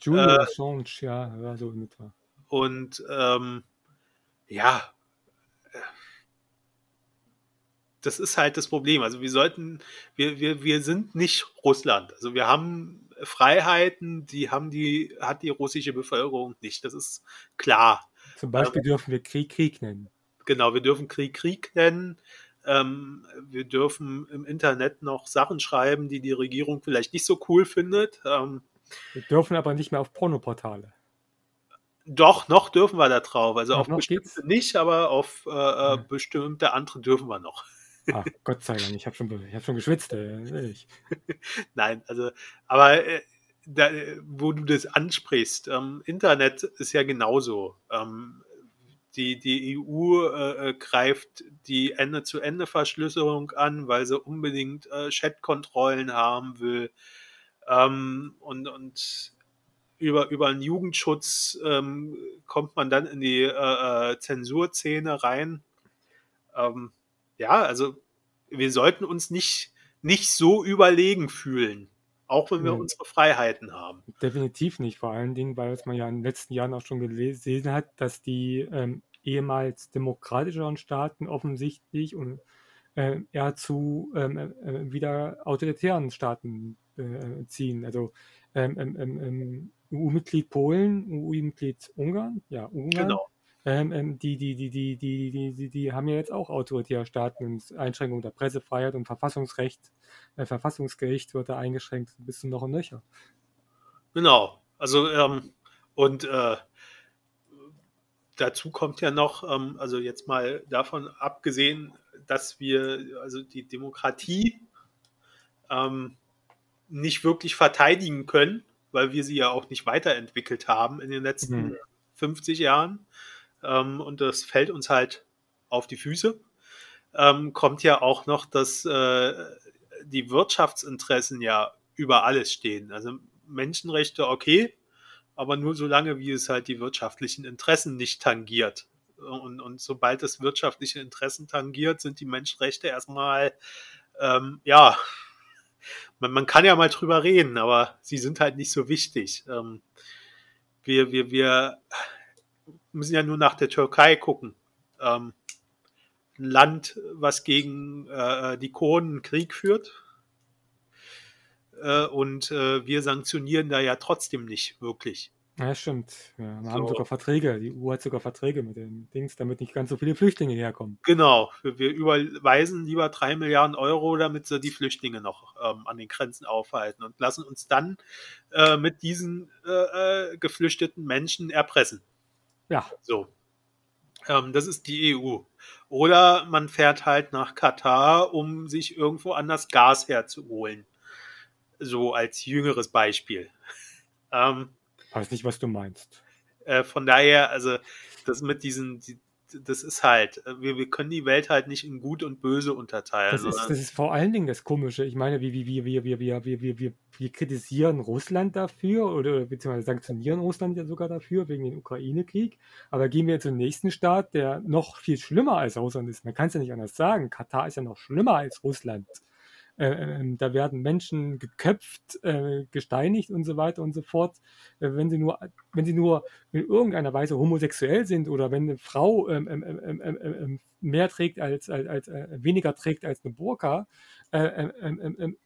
Julian 0.00 0.30
äh, 0.30 0.42
Assange, 0.42 0.84
ja, 1.00 1.36
ja, 1.36 1.56
so 1.56 1.70
in 1.70 1.82
etwa. 1.82 2.12
Und 2.48 3.04
ähm, 3.10 3.64
ja, 4.48 4.92
das 8.00 8.20
ist 8.20 8.38
halt 8.38 8.56
das 8.56 8.68
Problem. 8.68 9.02
Also 9.02 9.20
wir 9.20 9.30
sollten, 9.30 9.80
wir, 10.16 10.38
wir, 10.38 10.62
wir 10.62 10.82
sind 10.82 11.14
nicht 11.14 11.46
Russland. 11.64 12.12
Also 12.14 12.34
wir 12.34 12.46
haben 12.46 13.08
Freiheiten, 13.22 14.26
die 14.26 14.50
haben 14.50 14.70
die, 14.70 15.16
hat 15.20 15.42
die 15.42 15.48
russische 15.48 15.92
Bevölkerung 15.92 16.54
nicht. 16.60 16.84
Das 16.84 16.94
ist 16.94 17.22
klar. 17.56 18.08
Zum 18.36 18.50
Beispiel 18.50 18.80
ähm, 18.80 18.84
dürfen 18.84 19.10
wir 19.10 19.22
Krieg 19.22 19.50
Krieg 19.50 19.82
nennen. 19.82 20.08
Genau, 20.46 20.72
wir 20.72 20.80
dürfen 20.80 21.08
Krieg 21.08 21.34
Krieg 21.34 21.72
nennen. 21.74 22.18
Ähm, 22.68 23.26
wir 23.48 23.64
dürfen 23.64 24.28
im 24.30 24.44
Internet 24.44 25.02
noch 25.02 25.26
Sachen 25.26 25.58
schreiben, 25.58 26.08
die 26.08 26.20
die 26.20 26.32
Regierung 26.32 26.82
vielleicht 26.82 27.12
nicht 27.12 27.24
so 27.24 27.40
cool 27.48 27.64
findet. 27.64 28.20
Ähm, 28.24 28.62
wir 29.14 29.22
dürfen 29.22 29.56
aber 29.56 29.74
nicht 29.74 29.90
mehr 29.90 30.00
auf 30.00 30.12
Pornoportale. 30.12 30.92
Doch, 32.04 32.48
noch 32.48 32.70
dürfen 32.70 32.98
wir 32.98 33.08
da 33.08 33.20
drauf. 33.20 33.56
Also 33.56 33.74
auf 33.74 33.86
bestimmte 33.86 34.22
geht's? 34.22 34.44
nicht, 34.44 34.76
aber 34.76 35.10
auf 35.10 35.44
äh, 35.46 35.50
ja. 35.50 35.94
Äh, 35.94 35.98
bestimmte 36.08 36.72
andere 36.72 37.00
dürfen 37.00 37.28
wir 37.28 37.38
noch. 37.38 37.64
Ach, 38.12 38.24
Gott 38.44 38.62
sei 38.62 38.76
Dank, 38.76 38.94
ich 38.94 39.06
habe 39.06 39.14
schon, 39.14 39.30
hab 39.52 39.64
schon 39.64 39.74
geschwitzt. 39.74 40.12
Äh, 40.14 40.74
Nein, 41.74 42.02
also, 42.06 42.30
aber 42.66 43.06
äh, 43.06 43.20
da, 43.66 43.90
wo 44.22 44.52
du 44.52 44.64
das 44.64 44.86
ansprichst, 44.86 45.68
ähm, 45.68 46.02
Internet 46.06 46.62
ist 46.62 46.92
ja 46.94 47.02
genauso. 47.02 47.76
Ähm, 47.90 48.42
die, 49.18 49.38
die 49.38 49.76
EU 49.76 50.28
äh, 50.28 50.68
äh, 50.70 50.74
greift 50.74 51.44
die 51.66 51.92
Ende-zu-Ende-Verschlüsselung 51.92 53.50
an, 53.50 53.88
weil 53.88 54.06
sie 54.06 54.18
unbedingt 54.18 54.90
äh, 54.90 55.08
Chat-Kontrollen 55.10 56.12
haben 56.12 56.60
will. 56.60 56.90
Ähm, 57.68 58.36
und, 58.38 58.68
und 58.68 59.32
über, 59.98 60.30
über 60.30 60.48
einen 60.48 60.62
Jugendschutz 60.62 61.58
ähm, 61.64 62.16
kommt 62.46 62.76
man 62.76 62.88
dann 62.88 63.06
in 63.06 63.20
die 63.20 63.42
äh, 63.42 64.12
äh 64.12 64.18
Zensurszene 64.20 65.22
rein. 65.22 65.64
Ähm, 66.56 66.92
ja, 67.36 67.62
also 67.62 67.96
wir 68.48 68.70
sollten 68.70 69.04
uns 69.04 69.30
nicht, 69.30 69.72
nicht 70.00 70.30
so 70.30 70.64
überlegen 70.64 71.28
fühlen, 71.28 71.90
auch 72.28 72.52
wenn 72.52 72.64
wir 72.64 72.74
mhm. 72.74 72.82
unsere 72.82 73.04
Freiheiten 73.04 73.72
haben. 73.72 74.02
Definitiv 74.22 74.78
nicht, 74.78 74.98
vor 74.98 75.12
allen 75.12 75.34
Dingen, 75.34 75.56
weil 75.56 75.72
es 75.72 75.84
man 75.86 75.96
ja 75.96 76.08
in 76.08 76.16
den 76.16 76.24
letzten 76.24 76.54
Jahren 76.54 76.72
auch 76.72 76.86
schon 76.86 77.00
gelesen 77.00 77.72
hat, 77.72 77.88
dass 78.00 78.22
die 78.22 78.60
ähm, 78.72 79.02
ehemals 79.28 79.90
demokratischeren 79.90 80.76
Staaten 80.76 81.28
offensichtlich 81.28 82.16
und 82.16 82.40
äh, 82.94 83.20
eher 83.32 83.54
zu 83.54 84.12
ähm, 84.16 84.36
äh, 84.36 84.44
äh 84.44 84.92
wieder 84.92 85.38
autoritären 85.44 86.10
Staaten 86.10 86.76
äh, 86.96 87.44
ziehen. 87.46 87.84
Also 87.84 88.12
ähm, 88.54 88.76
ähm, 88.78 88.96
ähm, 88.98 89.22
ähm 89.22 89.72
EU-Mitglied 89.90 90.50
Polen, 90.50 91.06
EU-Mitglied 91.10 91.90
Ungarn, 91.96 92.42
ja, 92.50 92.66
Ungarn. 92.66 93.08
Genau. 93.08 93.30
Ähm, 93.64 94.18
die, 94.18 94.36
die, 94.36 94.54
die, 94.54 94.70
die, 94.70 94.96
die, 94.96 95.30
die, 95.30 95.54
die, 95.54 95.68
die 95.68 95.92
haben 95.92 96.08
ja 96.08 96.16
jetzt 96.16 96.32
auch 96.32 96.48
autoritäre 96.48 97.06
Staaten 97.06 97.44
und 97.44 97.76
Einschränkung 97.76 98.22
der 98.22 98.30
Pressefreiheit 98.30 98.94
und 98.94 99.06
Verfassungsrecht, 99.06 99.92
äh, 100.36 100.46
Verfassungsgericht 100.46 101.34
wird 101.34 101.48
da 101.48 101.58
eingeschränkt 101.58 102.14
bis 102.18 102.40
zu 102.40 102.48
noch 102.48 102.62
ein 102.62 102.72
Löcher. 102.72 103.02
Genau. 104.14 104.62
Also, 104.78 105.10
ähm, 105.10 105.52
und 105.94 106.24
äh, 106.24 106.56
dazu 108.40 108.70
kommt 108.70 109.00
ja 109.00 109.10
noch, 109.10 109.42
ähm, 109.44 109.76
also 109.78 109.98
jetzt 109.98 110.28
mal 110.28 110.64
davon 110.68 111.08
abgesehen, 111.18 111.92
dass 112.26 112.60
wir 112.60 113.20
also 113.22 113.42
die 113.42 113.66
Demokratie 113.66 114.60
ähm, 115.70 116.16
nicht 116.88 117.24
wirklich 117.24 117.54
verteidigen 117.54 118.26
können, 118.26 118.64
weil 118.92 119.12
wir 119.12 119.24
sie 119.24 119.36
ja 119.36 119.50
auch 119.50 119.68
nicht 119.68 119.86
weiterentwickelt 119.86 120.68
haben 120.68 121.00
in 121.00 121.10
den 121.10 121.22
letzten 121.22 121.68
mhm. 121.68 121.76
50 122.14 122.58
Jahren. 122.58 123.06
Ähm, 123.62 124.00
und 124.00 124.20
das 124.20 124.44
fällt 124.44 124.70
uns 124.70 124.88
halt 124.88 125.24
auf 125.68 125.86
die 125.86 125.96
Füße. 125.96 126.40
Ähm, 127.14 127.52
kommt 127.52 127.82
ja 127.82 128.00
auch 128.00 128.26
noch, 128.26 128.46
dass 128.46 128.84
äh, 128.84 129.34
die 130.04 130.30
Wirtschaftsinteressen 130.30 131.40
ja 131.40 131.72
über 131.94 132.24
alles 132.24 132.52
stehen. 132.52 132.92
Also 132.92 133.18
Menschenrechte 133.46 134.28
okay, 134.28 134.74
aber 135.38 135.56
nur 135.56 135.76
solange, 135.76 136.18
wie 136.18 136.32
es 136.32 136.48
halt 136.48 136.66
die 136.66 136.80
wirtschaftlichen 136.80 137.44
Interessen 137.44 137.94
nicht 137.94 138.20
tangiert. 138.20 138.88
Und, 139.18 139.60
und 139.60 139.80
sobald 139.80 140.24
es 140.24 140.40
wirtschaftliche 140.40 140.98
Interessen 140.98 141.46
tangiert, 141.46 142.00
sind 142.00 142.18
die 142.18 142.24
Menschenrechte 142.24 142.88
erstmal, 142.88 143.54
ähm, 144.20 144.60
ja, 144.64 144.98
man, 146.18 146.32
man, 146.32 146.46
kann 146.46 146.64
ja 146.64 146.74
mal 146.74 146.88
drüber 146.88 147.22
reden, 147.22 147.56
aber 147.56 148.00
sie 148.02 148.18
sind 148.18 148.40
halt 148.40 148.56
nicht 148.56 148.72
so 148.72 148.88
wichtig. 148.88 149.44
Ähm, 149.48 149.80
wir, 150.82 151.12
wir, 151.12 151.30
wir 151.30 151.78
müssen 152.90 153.14
ja 153.14 153.22
nur 153.22 153.36
nach 153.36 153.54
der 153.54 153.68
Türkei 153.68 154.16
gucken. 154.16 154.56
Ähm, 155.00 155.34
ein 156.36 156.50
Land, 156.50 156.98
was 157.12 157.44
gegen 157.44 158.08
äh, 158.08 158.58
die 158.58 158.72
Kurden 158.72 159.22
Krieg 159.22 159.54
führt. 159.54 160.02
Äh, 161.82 162.06
und 162.06 162.50
äh, 162.50 162.86
wir 162.86 163.02
sanktionieren 163.02 163.68
da 163.68 163.80
ja 163.80 163.96
trotzdem 163.96 164.44
nicht 164.44 164.80
wirklich. 164.80 165.32
Ja, 165.58 165.74
stimmt. 165.74 166.14
Ja, 166.36 166.60
wir 166.60 166.64
so. 166.64 166.70
haben 166.70 166.88
sogar 166.88 167.04
Verträge. 167.06 167.58
Die 167.58 167.72
EU 167.72 167.90
hat 167.90 168.00
sogar 168.00 168.20
Verträge 168.20 168.62
mit 168.62 168.76
den 168.76 169.10
Dings, 169.10 169.34
damit 169.34 169.60
nicht 169.60 169.72
ganz 169.72 169.90
so 169.90 169.96
viele 169.96 170.14
Flüchtlinge 170.14 170.54
herkommen. 170.54 171.00
Genau. 171.02 171.50
Wir 171.64 171.90
überweisen 171.90 172.84
lieber 172.84 173.08
drei 173.08 173.34
Milliarden 173.34 173.74
Euro, 173.74 174.16
damit 174.16 174.46
sie 174.46 174.60
die 174.60 174.70
Flüchtlinge 174.70 175.20
noch 175.20 175.56
ähm, 175.60 175.84
an 175.88 175.98
den 175.98 176.06
Grenzen 176.06 176.44
aufhalten 176.46 177.02
und 177.02 177.18
lassen 177.18 177.42
uns 177.42 177.66
dann 177.66 177.96
äh, 178.52 178.76
mit 178.76 179.02
diesen 179.02 179.50
äh, 179.66 180.32
äh 180.32 180.36
geflüchteten 180.38 181.04
Menschen 181.04 181.50
erpressen. 181.50 182.02
Ja. 182.68 182.88
So. 183.02 183.26
Ähm, 184.28 184.52
das 184.52 184.68
ist 184.68 184.86
die 184.86 185.16
EU. 185.16 185.38
Oder 185.88 186.44
man 186.44 186.68
fährt 186.68 187.04
halt 187.04 187.32
nach 187.32 187.56
Katar, 187.56 188.32
um 188.32 188.68
sich 188.68 188.96
irgendwo 188.96 189.32
anders 189.32 189.66
Gas 189.68 190.06
herzuholen. 190.06 190.86
So 191.78 192.14
als 192.14 192.44
jüngeres 192.44 192.88
Beispiel. 192.88 193.50
ähm, 194.32 194.70
Weiß 195.12 195.30
nicht, 195.30 195.44
was 195.44 195.58
du 195.58 195.66
meinst. 195.66 196.22
Äh, 196.64 196.84
von 196.84 197.06
daher, 197.06 197.50
also 197.50 197.78
das 198.26 198.42
mit 198.42 198.62
diesen, 198.62 199.00
die, 199.00 199.18
das 199.64 199.82
ist 199.82 200.02
halt, 200.02 200.44
äh, 200.46 200.60
wir, 200.60 200.76
wir 200.76 200.90
können 200.90 201.10
die 201.10 201.24
Welt 201.24 201.50
halt 201.50 201.68
nicht 201.68 201.84
in 201.84 202.00
Gut 202.00 202.22
und 202.22 202.40
Böse 202.40 202.74
unterteilen. 202.74 203.32
Das 203.32 203.44
ist, 203.44 203.68
das 203.68 203.78
ist 203.78 203.90
vor 203.90 204.12
allen 204.12 204.32
Dingen 204.32 204.46
das 204.46 204.64
Komische. 204.64 205.04
Ich 205.04 205.14
meine, 205.14 205.40
wir, 205.40 205.52
wir, 205.52 205.66
wir, 205.66 205.84
wir, 205.84 206.04
wir, 206.04 206.44
wir, 206.44 206.60
wir, 206.60 206.78
wir, 206.78 206.92
wir 207.18 207.32
kritisieren 207.32 208.00
Russland 208.00 208.56
dafür 208.56 209.06
oder 209.06 209.46
beziehungsweise 209.46 209.86
sanktionieren 209.86 210.40
Russland 210.40 210.76
ja 210.76 210.84
sogar 210.84 211.08
dafür 211.08 211.48
wegen 211.48 211.64
dem 211.64 211.78
Ukraine-Krieg. 211.78 212.58
Aber 212.90 213.08
gehen 213.08 213.26
wir 213.26 213.40
zum 213.40 213.56
nächsten 213.56 213.90
Staat, 213.90 214.34
der 214.34 214.60
noch 214.60 214.98
viel 214.98 215.18
schlimmer 215.18 215.56
als 215.58 215.76
Russland 215.76 216.08
ist. 216.08 216.24
Man 216.24 216.34
kann 216.34 216.48
es 216.48 216.54
ja 216.54 216.60
nicht 216.60 216.72
anders 216.72 216.94
sagen. 216.94 217.30
Katar 217.30 217.66
ist 217.66 217.76
ja 217.76 217.82
noch 217.82 217.96
schlimmer 217.96 218.34
als 218.34 218.62
Russland. 218.62 219.06
Äh, 219.78 219.90
ähm, 219.90 220.38
da 220.38 220.52
werden 220.52 220.82
Menschen 220.82 221.38
geköpft, 221.38 222.18
äh, 222.24 222.64
gesteinigt 222.72 223.30
und 223.30 223.44
so 223.44 223.56
weiter 223.56 223.82
und 223.82 223.94
so 223.94 224.02
fort, 224.02 224.38
äh, 224.80 224.90
wenn 224.90 225.08
sie 225.08 225.18
nur, 225.18 225.38
wenn 225.72 225.84
sie 225.84 225.92
nur 225.92 226.24
in 226.50 226.66
irgendeiner 226.66 227.12
Weise 227.12 227.38
homosexuell 227.38 228.04
sind 228.04 228.28
oder 228.28 228.50
wenn 228.50 228.64
eine 228.64 228.76
Frau 228.76 229.28
ähm, 229.28 229.46
ähm, 229.48 229.62
ähm, 229.62 230.02
ähm, 230.04 230.18
ähm 230.22 230.58
mehr 230.80 231.08
trägt 231.08 231.40
als, 231.40 231.68
als, 231.70 231.88
als 231.88 232.08
äh, 232.08 232.26
weniger 232.40 232.74
trägt 232.74 233.04
als 233.04 233.24
eine 233.24 233.34
Burka. 233.34 233.88
und 234.30 235.36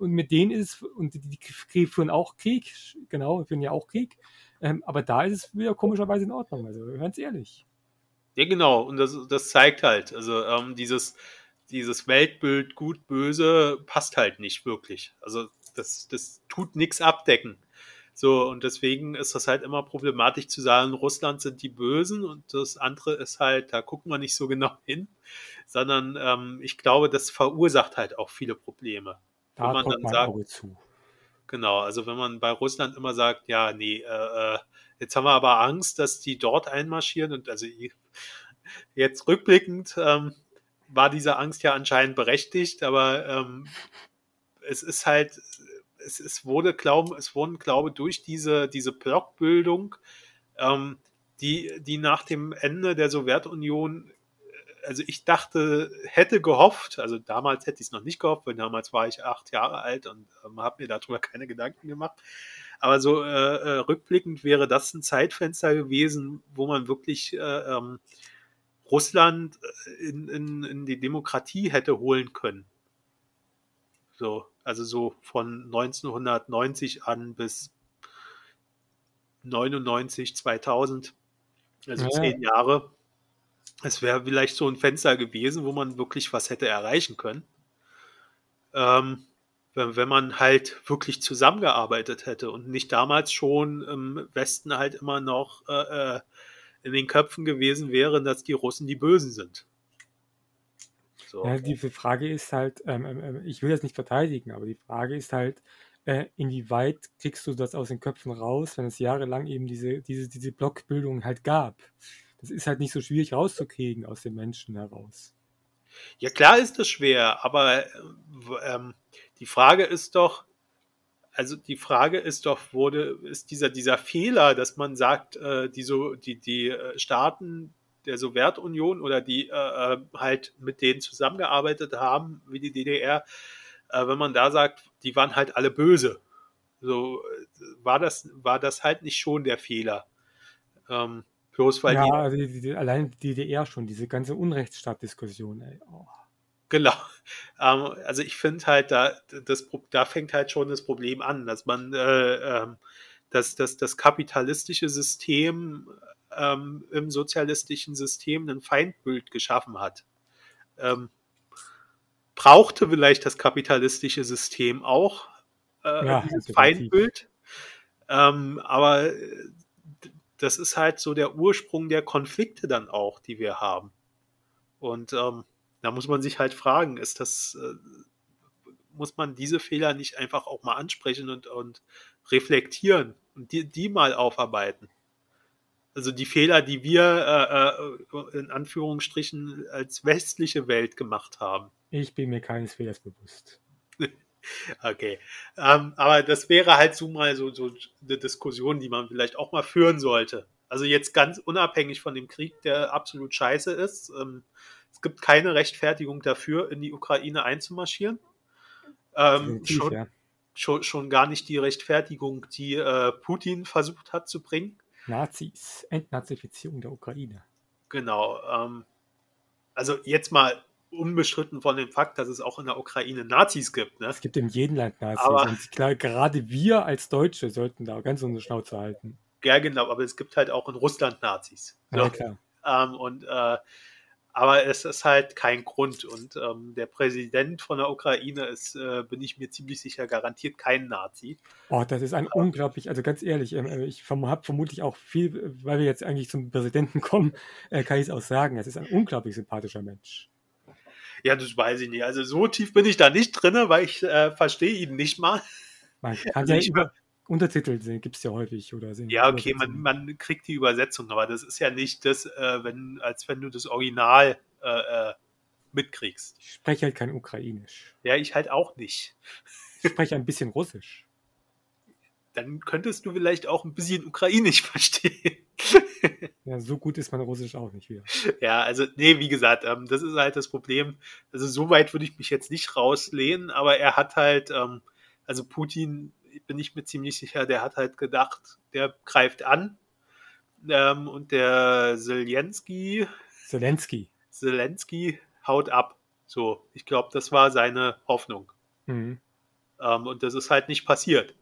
mit 0.00 0.32
denen 0.32 0.50
ist 0.50 0.74
es, 0.74 0.82
und 0.82 1.14
die, 1.14 1.38
die 1.74 1.86
führen 1.86 2.10
auch 2.10 2.36
Krieg, 2.36 2.72
genau, 3.08 3.44
führen 3.44 3.62
ja 3.62 3.70
auch 3.70 3.86
Krieg. 3.86 4.16
aber 4.60 5.02
da 5.02 5.22
ist 5.22 5.32
es 5.32 5.56
wieder 5.56 5.76
komischerweise 5.76 6.24
in 6.24 6.32
Ordnung, 6.32 6.66
also 6.66 6.80
ganz 6.98 7.18
ehrlich. 7.18 7.66
Ja, 8.34 8.46
genau, 8.46 8.82
und 8.82 8.96
das, 8.96 9.16
das 9.28 9.50
zeigt 9.50 9.84
halt, 9.84 10.12
also 10.12 10.42
dieses, 10.74 11.14
dieses 11.72 12.06
Weltbild 12.06 12.74
gut, 12.74 13.06
böse 13.06 13.82
passt 13.86 14.16
halt 14.16 14.38
nicht 14.38 14.64
wirklich. 14.66 15.14
Also 15.20 15.48
das, 15.74 16.06
das 16.08 16.42
tut 16.48 16.76
nichts 16.76 17.00
abdecken. 17.00 17.58
So, 18.14 18.46
und 18.46 18.62
deswegen 18.62 19.14
ist 19.14 19.34
das 19.34 19.48
halt 19.48 19.62
immer 19.62 19.82
problematisch 19.82 20.48
zu 20.48 20.60
sagen, 20.60 20.92
Russland 20.92 21.40
sind 21.40 21.62
die 21.62 21.70
Bösen 21.70 22.24
und 22.24 22.52
das 22.52 22.76
andere 22.76 23.14
ist 23.14 23.40
halt, 23.40 23.72
da 23.72 23.80
gucken 23.80 24.12
wir 24.12 24.18
nicht 24.18 24.36
so 24.36 24.48
genau 24.48 24.76
hin, 24.84 25.08
sondern 25.66 26.18
ähm, 26.20 26.60
ich 26.62 26.76
glaube, 26.76 27.08
das 27.08 27.30
verursacht 27.30 27.96
halt 27.96 28.18
auch 28.18 28.28
viele 28.28 28.54
Probleme. 28.54 29.18
Da 29.54 29.64
wenn 29.64 29.72
man 29.72 29.88
dann 29.88 30.12
sagt, 30.12 30.28
Auge 30.28 30.44
zu. 30.44 30.76
Genau, 31.46 31.80
also 31.80 32.06
wenn 32.06 32.16
man 32.16 32.38
bei 32.38 32.50
Russland 32.50 32.96
immer 32.96 33.14
sagt, 33.14 33.48
ja, 33.48 33.72
nee, 33.72 34.02
äh, 34.06 34.54
äh 34.54 34.58
jetzt 34.98 35.16
haben 35.16 35.24
wir 35.24 35.32
aber 35.32 35.60
Angst, 35.60 35.98
dass 35.98 36.20
die 36.20 36.38
dort 36.38 36.68
einmarschieren 36.68 37.32
und 37.32 37.48
also 37.48 37.66
jetzt 38.94 39.26
rückblickend, 39.26 39.94
ähm, 39.96 40.34
war 40.94 41.10
diese 41.10 41.36
Angst 41.36 41.62
ja 41.62 41.72
anscheinend 41.72 42.16
berechtigt, 42.16 42.82
aber 42.82 43.26
ähm, 43.26 43.66
es 44.60 44.82
ist 44.82 45.06
halt, 45.06 45.32
es, 45.98 46.20
es 46.20 46.44
wurde, 46.44 46.74
glaube 46.74 47.16
es 47.16 47.34
wurden, 47.34 47.58
glaube 47.58 47.90
durch 47.90 48.22
diese, 48.22 48.68
diese 48.68 48.92
Blockbildung, 48.92 49.96
ähm, 50.58 50.98
die, 51.40 51.72
die 51.80 51.98
nach 51.98 52.22
dem 52.22 52.52
Ende 52.52 52.94
der 52.94 53.10
Sowjetunion, 53.10 54.10
äh, 54.10 54.86
also 54.86 55.02
ich 55.06 55.24
dachte, 55.24 55.90
hätte 56.04 56.40
gehofft, 56.40 56.98
also 56.98 57.18
damals 57.18 57.66
hätte 57.66 57.80
ich 57.80 57.88
es 57.88 57.92
noch 57.92 58.02
nicht 58.02 58.18
gehofft, 58.18 58.46
weil 58.46 58.54
damals 58.54 58.92
war 58.92 59.08
ich 59.08 59.24
acht 59.24 59.52
Jahre 59.52 59.82
alt 59.82 60.06
und 60.06 60.28
ähm, 60.44 60.60
habe 60.60 60.82
mir 60.82 60.88
darüber 60.88 61.18
keine 61.20 61.46
Gedanken 61.46 61.88
gemacht. 61.88 62.20
Aber 62.80 63.00
so 63.00 63.22
äh, 63.22 63.28
äh, 63.28 63.78
rückblickend 63.78 64.44
wäre 64.44 64.66
das 64.68 64.92
ein 64.92 65.02
Zeitfenster 65.02 65.74
gewesen, 65.74 66.42
wo 66.54 66.66
man 66.66 66.88
wirklich 66.88 67.32
äh, 67.32 67.38
ähm, 67.38 68.00
Russland 68.92 69.58
äh, 69.86 70.08
in, 70.08 70.28
in, 70.28 70.64
in 70.64 70.86
die 70.86 71.00
Demokratie 71.00 71.72
hätte 71.72 71.98
holen 71.98 72.32
können. 72.32 72.66
So, 74.12 74.46
also 74.62 74.84
so 74.84 75.16
von 75.22 75.64
1990 75.64 77.04
an 77.04 77.34
bis 77.34 77.72
99, 79.42 80.36
2000, 80.36 81.14
also 81.88 82.04
ja. 82.04 82.10
zehn 82.10 82.42
Jahre. 82.42 82.90
Es 83.82 84.02
wäre 84.02 84.24
vielleicht 84.24 84.54
so 84.54 84.68
ein 84.68 84.76
Fenster 84.76 85.16
gewesen, 85.16 85.64
wo 85.64 85.72
man 85.72 85.98
wirklich 85.98 86.32
was 86.32 86.50
hätte 86.50 86.68
erreichen 86.68 87.16
können. 87.16 87.42
Ähm, 88.74 89.26
wenn, 89.74 89.96
wenn 89.96 90.08
man 90.08 90.38
halt 90.38 90.88
wirklich 90.88 91.22
zusammengearbeitet 91.22 92.26
hätte 92.26 92.50
und 92.50 92.68
nicht 92.68 92.92
damals 92.92 93.32
schon 93.32 93.82
im 93.82 94.28
Westen 94.34 94.76
halt 94.76 94.94
immer 94.94 95.20
noch 95.20 95.66
äh, 95.68 96.16
äh 96.16 96.20
in 96.82 96.92
den 96.92 97.06
Köpfen 97.06 97.44
gewesen 97.44 97.90
wäre, 97.90 98.22
dass 98.22 98.42
die 98.42 98.52
Russen 98.52 98.86
die 98.86 98.96
Bösen 98.96 99.30
sind. 99.30 99.66
So. 101.32 101.46
Ja, 101.46 101.58
die 101.58 101.76
Frage 101.76 102.30
ist 102.30 102.52
halt, 102.52 102.82
ähm, 102.86 103.06
ähm, 103.06 103.24
ähm, 103.24 103.46
ich 103.46 103.62
will 103.62 103.70
das 103.70 103.82
nicht 103.82 103.94
verteidigen, 103.94 104.52
aber 104.52 104.66
die 104.66 104.78
Frage 104.86 105.16
ist 105.16 105.32
halt, 105.32 105.62
äh, 106.04 106.26
inwieweit 106.36 106.98
kriegst 107.18 107.46
du 107.46 107.54
das 107.54 107.74
aus 107.74 107.88
den 107.88 108.00
Köpfen 108.00 108.32
raus, 108.32 108.76
wenn 108.76 108.86
es 108.86 108.98
jahrelang 108.98 109.46
eben 109.46 109.66
diese, 109.66 110.02
diese, 110.02 110.28
diese 110.28 110.52
Blockbildung 110.52 111.24
halt 111.24 111.42
gab. 111.42 111.80
Das 112.38 112.50
ist 112.50 112.66
halt 112.66 112.80
nicht 112.80 112.92
so 112.92 113.00
schwierig 113.00 113.32
rauszukriegen 113.32 114.04
aus 114.04 114.22
den 114.22 114.34
Menschen 114.34 114.76
heraus. 114.76 115.34
Ja, 116.18 116.28
klar 116.28 116.58
ist 116.58 116.78
das 116.78 116.88
schwer, 116.88 117.44
aber 117.44 117.86
ähm, 118.64 118.94
die 119.38 119.46
Frage 119.46 119.84
ist 119.84 120.14
doch, 120.14 120.44
also 121.34 121.56
die 121.56 121.76
Frage 121.76 122.18
ist 122.18 122.46
doch, 122.46 122.60
wurde, 122.72 123.18
ist 123.22 123.50
dieser, 123.50 123.70
dieser 123.70 123.98
Fehler, 123.98 124.54
dass 124.54 124.76
man 124.76 124.96
sagt, 124.96 125.36
äh, 125.36 125.70
die, 125.70 125.82
so, 125.82 126.14
die, 126.14 126.38
die 126.38 126.68
äh, 126.68 126.98
Staaten 126.98 127.72
der 128.06 128.18
Sowjetunion 128.18 129.00
oder 129.00 129.20
die 129.20 129.48
äh, 129.48 129.52
äh, 129.94 129.98
halt 130.14 130.54
mit 130.58 130.82
denen 130.82 131.00
zusammengearbeitet 131.00 131.94
haben, 131.94 132.42
wie 132.48 132.60
die 132.60 132.72
DDR, 132.72 133.24
äh, 133.90 134.06
wenn 134.06 134.18
man 134.18 134.34
da 134.34 134.50
sagt, 134.50 134.84
die 135.02 135.16
waren 135.16 135.36
halt 135.36 135.56
alle 135.56 135.70
böse. 135.70 136.20
So 136.80 137.22
war 137.82 137.98
das, 137.98 138.28
war 138.34 138.58
das 138.58 138.82
halt 138.82 139.02
nicht 139.02 139.18
schon 139.18 139.44
der 139.44 139.56
Fehler. 139.56 140.06
Ähm, 140.90 141.24
bloß 141.52 141.84
weil 141.84 141.94
ja, 141.94 142.04
die, 142.04 142.12
also 142.12 142.36
die, 142.36 142.60
die, 142.60 142.74
allein 142.74 143.12
die 143.22 143.34
DDR 143.34 143.66
schon, 143.66 143.86
diese 143.86 144.08
ganze 144.08 144.34
Unrechtsstaatdiskussion, 144.34 145.62
ey. 145.62 145.80
Oh. 145.90 146.06
Genau. 146.72 146.94
Ähm, 147.60 147.94
also 148.04 148.22
ich 148.22 148.36
finde 148.36 148.66
halt, 148.66 148.90
da, 148.90 149.12
das, 149.44 149.68
da 149.90 150.04
fängt 150.04 150.32
halt 150.32 150.50
schon 150.50 150.68
das 150.68 150.84
Problem 150.84 151.22
an, 151.22 151.46
dass 151.46 151.64
man 151.64 151.94
äh, 151.94 152.34
ähm, 152.34 152.76
dass, 153.30 153.54
dass 153.54 153.76
das 153.76 153.96
kapitalistische 153.96 154.88
System 154.88 155.88
ähm, 156.36 156.84
im 156.90 157.12
sozialistischen 157.12 157.94
System 157.94 158.48
ein 158.48 158.60
Feindbild 158.60 159.30
geschaffen 159.30 159.78
hat. 159.78 160.04
Ähm, 160.76 161.10
brauchte 162.34 162.88
vielleicht 162.88 163.24
das 163.26 163.38
kapitalistische 163.38 164.24
System 164.24 164.84
auch 164.84 165.28
äh, 165.84 166.04
ja, 166.04 166.20
dieses 166.22 166.50
Feindbild. 166.52 167.28
Ähm, 168.08 168.60
aber 168.64 169.12
das 170.38 170.58
ist 170.58 170.76
halt 170.76 170.98
so 170.98 171.14
der 171.14 171.36
Ursprung 171.36 171.88
der 171.88 172.02
Konflikte 172.02 172.66
dann 172.66 172.88
auch, 172.88 173.20
die 173.20 173.38
wir 173.38 173.60
haben. 173.60 173.92
Und 174.80 175.12
ähm, 175.12 175.44
da 175.82 175.90
muss 175.90 176.08
man 176.08 176.22
sich 176.22 176.38
halt 176.38 176.54
fragen, 176.54 176.96
ist 176.96 177.20
das, 177.20 177.58
äh, 177.60 177.74
muss 178.94 179.16
man 179.16 179.34
diese 179.34 179.60
Fehler 179.60 179.94
nicht 179.94 180.18
einfach 180.18 180.46
auch 180.46 180.62
mal 180.62 180.74
ansprechen 180.74 181.28
und, 181.28 181.46
und 181.46 181.82
reflektieren 182.30 183.14
und 183.34 183.52
die, 183.52 183.70
die 183.70 183.88
mal 183.88 184.14
aufarbeiten? 184.14 184.88
Also 185.94 186.10
die 186.10 186.24
Fehler, 186.24 186.62
die 186.62 186.82
wir 186.82 187.02
äh, 188.12 188.16
äh, 188.16 188.38
in 188.38 188.50
Anführungsstrichen 188.50 189.66
als 189.70 190.04
westliche 190.06 190.66
Welt 190.66 190.96
gemacht 190.96 191.40
haben. 191.40 191.70
Ich 191.90 192.14
bin 192.14 192.30
mir 192.30 192.40
keines 192.40 192.74
Fehlers 192.74 193.00
bewusst. 193.00 193.60
Okay. 194.82 195.20
Ähm, 195.56 195.94
aber 195.96 196.24
das 196.24 196.48
wäre 196.48 196.76
halt 196.76 196.96
so 196.96 197.06
mal 197.06 197.36
so, 197.36 197.54
so 197.54 197.72
eine 198.02 198.18
Diskussion, 198.18 198.80
die 198.80 198.88
man 198.88 199.06
vielleicht 199.06 199.36
auch 199.36 199.52
mal 199.52 199.62
führen 199.62 200.00
sollte. 200.00 200.48
Also 200.68 200.84
jetzt 200.84 201.12
ganz 201.14 201.38
unabhängig 201.38 202.00
von 202.00 202.16
dem 202.16 202.26
Krieg, 202.26 202.60
der 202.62 202.92
absolut 202.92 203.32
scheiße 203.32 203.70
ist. 203.70 204.10
Ähm, 204.20 204.42
gibt 205.02 205.22
keine 205.22 205.54
Rechtfertigung 205.54 206.22
dafür, 206.22 206.70
in 206.70 206.80
die 206.80 206.92
Ukraine 206.92 207.44
einzumarschieren. 207.44 208.18
Ähm, 209.14 209.64
schon, 209.64 209.92
ja. 209.92 210.06
schon, 210.54 210.82
schon, 210.82 211.10
gar 211.10 211.26
nicht 211.26 211.48
die 211.48 211.58
Rechtfertigung, 211.58 212.46
die 212.50 212.74
äh, 212.74 213.12
Putin 213.12 213.64
versucht 213.64 214.12
hat 214.12 214.28
zu 214.28 214.40
bringen. 214.40 214.78
Nazis, 215.06 215.86
Entnazifizierung 215.90 216.80
der 216.80 216.92
Ukraine. 216.92 217.44
Genau. 217.88 218.40
Ähm, 218.50 218.84
also 219.74 219.98
jetzt 220.04 220.32
mal 220.32 220.62
unbestritten 220.90 221.62
von 221.62 221.76
dem 221.76 221.90
Fakt, 221.90 222.18
dass 222.18 222.28
es 222.28 222.40
auch 222.40 222.58
in 222.58 222.66
der 222.66 222.78
Ukraine 222.78 223.24
Nazis 223.24 223.72
gibt. 223.72 224.00
Ne? 224.00 224.08
Es 224.08 224.20
gibt 224.20 224.36
in 224.36 224.48
jedem 224.48 224.76
Land 224.76 225.00
Nazis. 225.00 225.24
Aber, 225.24 225.42
und 225.42 225.72
klar, 225.72 225.94
gerade 225.94 226.48
wir 226.48 226.84
als 226.84 227.08
Deutsche 227.08 227.50
sollten 227.50 227.84
da 227.84 228.00
ganz 228.00 228.22
unsere 228.22 228.42
Schnauze 228.42 228.78
halten. 228.78 229.18
Ja, 229.42 229.58
genau, 229.58 229.90
aber 229.90 230.04
es 230.04 230.16
gibt 230.16 230.36
halt 230.36 230.50
auch 230.50 230.68
in 230.68 230.74
Russland 230.74 231.20
Nazis. 231.22 231.78
Ja, 231.92 232.08
klar. 232.10 232.38
Ähm, 232.64 232.94
und 232.94 233.24
äh, 233.24 233.56
aber 234.32 234.66
es 234.66 234.84
ist 234.84 235.04
halt 235.04 235.36
kein 235.36 235.64
Grund. 235.64 236.04
Und 236.04 236.36
ähm, 236.36 236.74
der 236.74 236.86
Präsident 236.86 237.60
von 237.60 237.78
der 237.78 237.90
Ukraine 237.90 238.46
ist, 238.46 238.74
äh, 238.74 239.02
bin 239.02 239.20
ich 239.20 239.38
mir 239.38 239.50
ziemlich 239.50 239.80
sicher, 239.80 240.06
garantiert 240.06 240.56
kein 240.56 240.88
Nazi. 240.88 241.38
Oh, 241.68 241.84
das 241.86 242.00
ist 242.02 242.14
ein 242.14 242.24
ja. 242.24 242.30
unglaublich, 242.34 242.88
also 242.88 243.02
ganz 243.02 243.22
ehrlich, 243.22 243.54
äh, 243.54 243.84
ich 243.84 244.08
habe 244.08 244.42
vermutlich 244.42 244.82
auch 244.82 244.96
viel, 244.96 245.54
weil 245.62 245.78
wir 245.78 245.86
jetzt 245.86 246.02
eigentlich 246.02 246.30
zum 246.30 246.50
Präsidenten 246.50 247.00
kommen, 247.00 247.34
äh, 247.70 247.84
kann 247.84 247.98
ich 247.98 248.04
es 248.04 248.10
auch 248.10 248.22
sagen, 248.22 248.56
es 248.56 248.66
ist 248.66 248.78
ein 248.78 248.86
unglaublich 248.86 249.34
sympathischer 249.34 249.82
Mensch. 249.82 250.30
Ja, 251.24 251.36
das 251.36 251.56
weiß 251.56 251.80
ich 251.82 251.90
nicht. 251.90 252.02
Also 252.02 252.24
so 252.24 252.48
tief 252.48 252.72
bin 252.72 252.86
ich 252.86 252.96
da 252.96 253.10
nicht 253.10 253.32
drin, 253.32 253.54
weil 253.68 253.84
ich 253.84 254.02
äh, 254.02 254.32
verstehe 254.32 254.72
ihn 254.72 254.96
nicht 254.96 255.18
mal. 255.18 255.42
Man 256.00 256.16
kann 256.32 256.48
also 256.48 256.54
ja 256.54 256.60
über 256.60 256.92
Untertitel 257.28 257.78
gibt 258.00 258.16
es 258.16 258.22
ja 258.22 258.30
häufig 258.30 258.74
oder 258.74 258.94
sind 258.94 259.10
Ja, 259.10 259.28
okay, 259.28 259.54
man, 259.54 259.78
man 259.78 260.18
kriegt 260.18 260.48
die 260.48 260.54
Übersetzung, 260.54 261.10
aber 261.10 261.26
das 261.26 261.42
ist 261.42 261.58
ja 261.58 261.70
nicht 261.70 262.04
das, 262.04 262.26
äh, 262.26 262.64
wenn, 262.64 263.00
als 263.00 263.28
wenn 263.28 263.40
du 263.40 263.48
das 263.48 263.66
Original 263.66 264.38
äh, 264.62 265.10
äh 265.10 265.14
mitkriegst. 265.72 266.36
Ich 266.38 266.52
spreche 266.52 266.86
halt 266.86 266.94
kein 266.94 267.12
Ukrainisch. 267.12 267.94
Ja, 268.02 268.16
ich 268.16 268.34
halt 268.34 268.50
auch 268.50 268.76
nicht. 268.76 269.16
Ich 269.82 269.90
spreche 269.90 270.14
ein 270.14 270.24
bisschen 270.24 270.50
Russisch. 270.50 271.06
Dann 272.34 272.60
könntest 272.60 273.04
du 273.04 273.12
vielleicht 273.12 273.46
auch 273.46 273.64
ein 273.64 273.74
bisschen 273.74 274.06
Ukrainisch 274.06 274.62
verstehen. 274.70 275.38
Ja, 276.44 276.60
so 276.60 276.78
gut 276.78 276.98
ist 276.98 277.12
mein 277.12 277.20
Russisch 277.20 277.54
auch 277.54 277.72
nicht 277.72 277.88
wieder. 277.88 278.02
Ja, 278.40 278.62
also, 278.62 278.86
nee, 278.96 279.18
wie 279.18 279.28
gesagt, 279.28 279.64
ähm, 279.64 279.86
das 279.86 280.02
ist 280.02 280.14
halt 280.14 280.36
das 280.36 280.48
Problem. 280.48 280.96
Also, 281.32 281.46
so 281.46 281.70
weit 281.70 281.92
würde 281.92 282.04
ich 282.04 282.18
mich 282.18 282.30
jetzt 282.30 282.50
nicht 282.50 282.76
rauslehnen, 282.76 283.50
aber 283.50 283.78
er 283.78 283.96
hat 283.96 284.16
halt, 284.16 284.50
ähm, 284.50 284.82
also 285.26 285.44
Putin, 285.44 286.12
bin 286.46 286.58
ich 286.58 286.74
mir 286.74 286.84
ziemlich 286.84 287.18
sicher, 287.18 287.46
der 287.46 287.62
hat 287.62 287.76
halt 287.76 287.96
gedacht, 287.96 288.58
der 288.72 288.94
greift 289.04 289.42
an. 289.42 289.78
Ähm, 290.68 291.08
und 291.08 291.32
der 291.32 291.96
Zelensky. 291.98 293.06
Zelensky. 293.46 294.10
Zelensky 294.30 295.18
haut 295.46 295.68
ab. 295.70 295.98
So, 296.26 296.66
ich 296.72 296.86
glaube, 296.86 297.10
das 297.12 297.32
war 297.32 297.50
seine 297.50 297.96
Hoffnung. 298.06 298.52
Mhm. 298.86 299.20
Ähm, 299.80 300.06
und 300.06 300.22
das 300.22 300.34
ist 300.34 300.50
halt 300.50 300.68
nicht 300.68 300.86
passiert. 300.86 301.34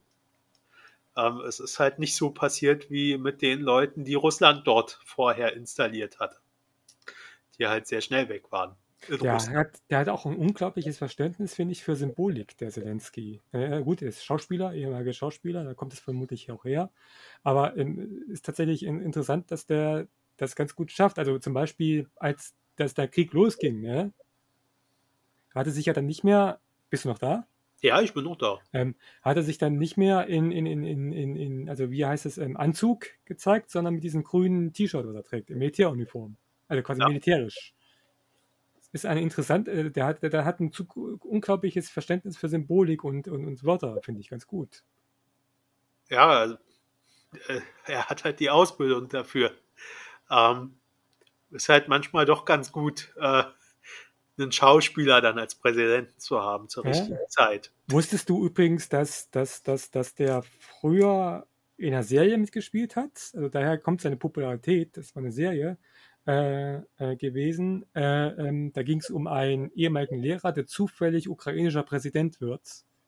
Ähm, 1.15 1.41
es 1.41 1.59
ist 1.59 1.79
halt 1.79 1.99
nicht 1.99 2.15
so 2.15 2.31
passiert 2.31 2.89
wie 2.89 3.17
mit 3.17 3.41
den 3.41 3.61
Leuten, 3.61 4.05
die 4.05 4.15
Russland 4.15 4.65
dort 4.65 4.99
vorher 5.05 5.53
installiert 5.53 6.19
hat, 6.19 6.41
die 7.57 7.67
halt 7.67 7.87
sehr 7.87 8.01
schnell 8.01 8.29
weg 8.29 8.51
waren. 8.51 8.75
Ja, 9.09 9.37
er 9.37 9.59
hat, 9.59 9.81
der 9.89 9.99
hat 9.99 10.09
auch 10.09 10.25
ein 10.25 10.35
unglaubliches 10.35 10.97
Verständnis, 10.97 11.55
finde 11.55 11.71
ich, 11.71 11.83
für 11.83 11.95
Symbolik, 11.95 12.57
der 12.57 12.69
Zelensky. 12.69 13.41
Äh, 13.51 13.81
gut, 13.81 14.01
er 14.01 14.09
ist 14.09 14.23
Schauspieler, 14.23 14.73
ehemaliger 14.73 15.13
Schauspieler, 15.13 15.63
da 15.63 15.73
kommt 15.73 15.93
es 15.93 15.99
vermutlich 15.99 16.51
auch 16.51 16.65
her. 16.65 16.91
Aber 17.43 17.77
ähm, 17.77 18.23
ist 18.29 18.45
tatsächlich 18.45 18.83
interessant, 18.83 19.51
dass 19.51 19.65
der 19.65 20.07
das 20.37 20.55
ganz 20.55 20.75
gut 20.75 20.91
schafft. 20.91 21.19
Also 21.19 21.39
zum 21.39 21.53
Beispiel, 21.53 22.09
als 22.15 22.55
dass 22.75 22.93
der 22.93 23.07
Krieg 23.07 23.33
losging, 23.33 23.81
ne, 23.81 24.13
hat 25.53 25.67
er 25.67 25.71
sich 25.71 25.85
ja 25.85 25.93
dann 25.93 26.05
nicht 26.05 26.23
mehr. 26.23 26.59
Bist 26.89 27.05
du 27.05 27.09
noch 27.09 27.19
da? 27.19 27.47
Ja, 27.81 28.01
ich 28.01 28.13
bin 28.13 28.25
noch 28.25 28.37
da. 28.37 28.59
Ähm, 28.73 28.95
hat 29.23 29.37
er 29.37 29.43
sich 29.43 29.57
dann 29.57 29.77
nicht 29.77 29.97
mehr 29.97 30.27
in, 30.27 30.51
in, 30.51 30.65
in, 30.65 30.83
in, 30.83 31.35
in 31.35 31.69
also 31.69 31.89
wie 31.89 32.05
heißt 32.05 32.25
es, 32.25 32.37
im 32.37 32.55
Anzug 32.55 33.07
gezeigt, 33.25 33.71
sondern 33.71 33.95
mit 33.95 34.03
diesem 34.03 34.23
grünen 34.23 34.71
T-Shirt, 34.71 35.05
was 35.05 35.15
er 35.15 35.23
trägt, 35.23 35.49
in 35.49 35.57
Militäruniform. 35.57 36.37
Also 36.67 36.83
quasi 36.83 37.01
ja. 37.01 37.07
militärisch. 37.07 37.73
Ist 38.93 39.05
ein 39.05 39.17
interessant, 39.17 39.67
äh, 39.67 39.89
der 39.89 40.05
hat, 40.05 40.21
der 40.21 40.45
hat 40.45 40.59
ein 40.59 40.71
zu, 40.71 40.85
unglaubliches 41.21 41.89
Verständnis 41.89 42.37
für 42.37 42.49
Symbolik 42.49 43.03
und, 43.03 43.27
und, 43.27 43.45
und 43.45 43.63
Wörter, 43.63 44.01
finde 44.01 44.21
ich 44.21 44.29
ganz 44.29 44.47
gut. 44.47 44.83
Ja, 46.09 46.29
also, 46.29 46.57
äh, 47.47 47.61
er 47.85 48.09
hat 48.09 48.25
halt 48.25 48.39
die 48.39 48.49
Ausbildung 48.49 49.07
dafür. 49.07 49.53
Ähm, 50.29 50.75
ist 51.51 51.69
halt 51.69 51.87
manchmal 51.87 52.25
doch 52.25 52.45
ganz 52.45 52.71
gut, 52.71 53.13
äh, 53.17 53.43
einen 54.37 54.51
Schauspieler 54.51 55.21
dann 55.21 55.37
als 55.39 55.55
Präsidenten 55.55 56.19
zu 56.19 56.41
haben 56.41 56.67
zur 56.67 56.85
ja. 56.85 56.91
richtigen 56.91 57.29
Zeit. 57.29 57.71
Wusstest 57.87 58.29
du 58.29 58.45
übrigens, 58.45 58.89
dass, 58.89 59.29
dass, 59.29 59.61
dass, 59.63 59.91
dass 59.91 60.15
der 60.15 60.43
früher 60.59 61.45
in 61.77 61.93
einer 61.93 62.03
Serie 62.03 62.37
mitgespielt 62.37 62.95
hat? 62.95 63.31
Also 63.33 63.49
daher 63.49 63.77
kommt 63.77 64.01
seine 64.01 64.17
Popularität, 64.17 64.97
das 64.97 65.15
war 65.15 65.21
eine 65.21 65.31
Serie 65.31 65.77
äh, 66.27 66.75
äh, 66.97 67.15
gewesen. 67.15 67.85
Äh, 67.95 68.27
ähm, 68.27 68.73
da 68.73 68.83
ging 68.83 68.99
es 68.99 69.09
um 69.09 69.27
einen 69.27 69.71
ehemaligen 69.73 70.19
Lehrer, 70.19 70.51
der 70.51 70.67
zufällig 70.67 71.29
ukrainischer 71.29 71.83
Präsident 71.83 72.41
wird. 72.41 72.61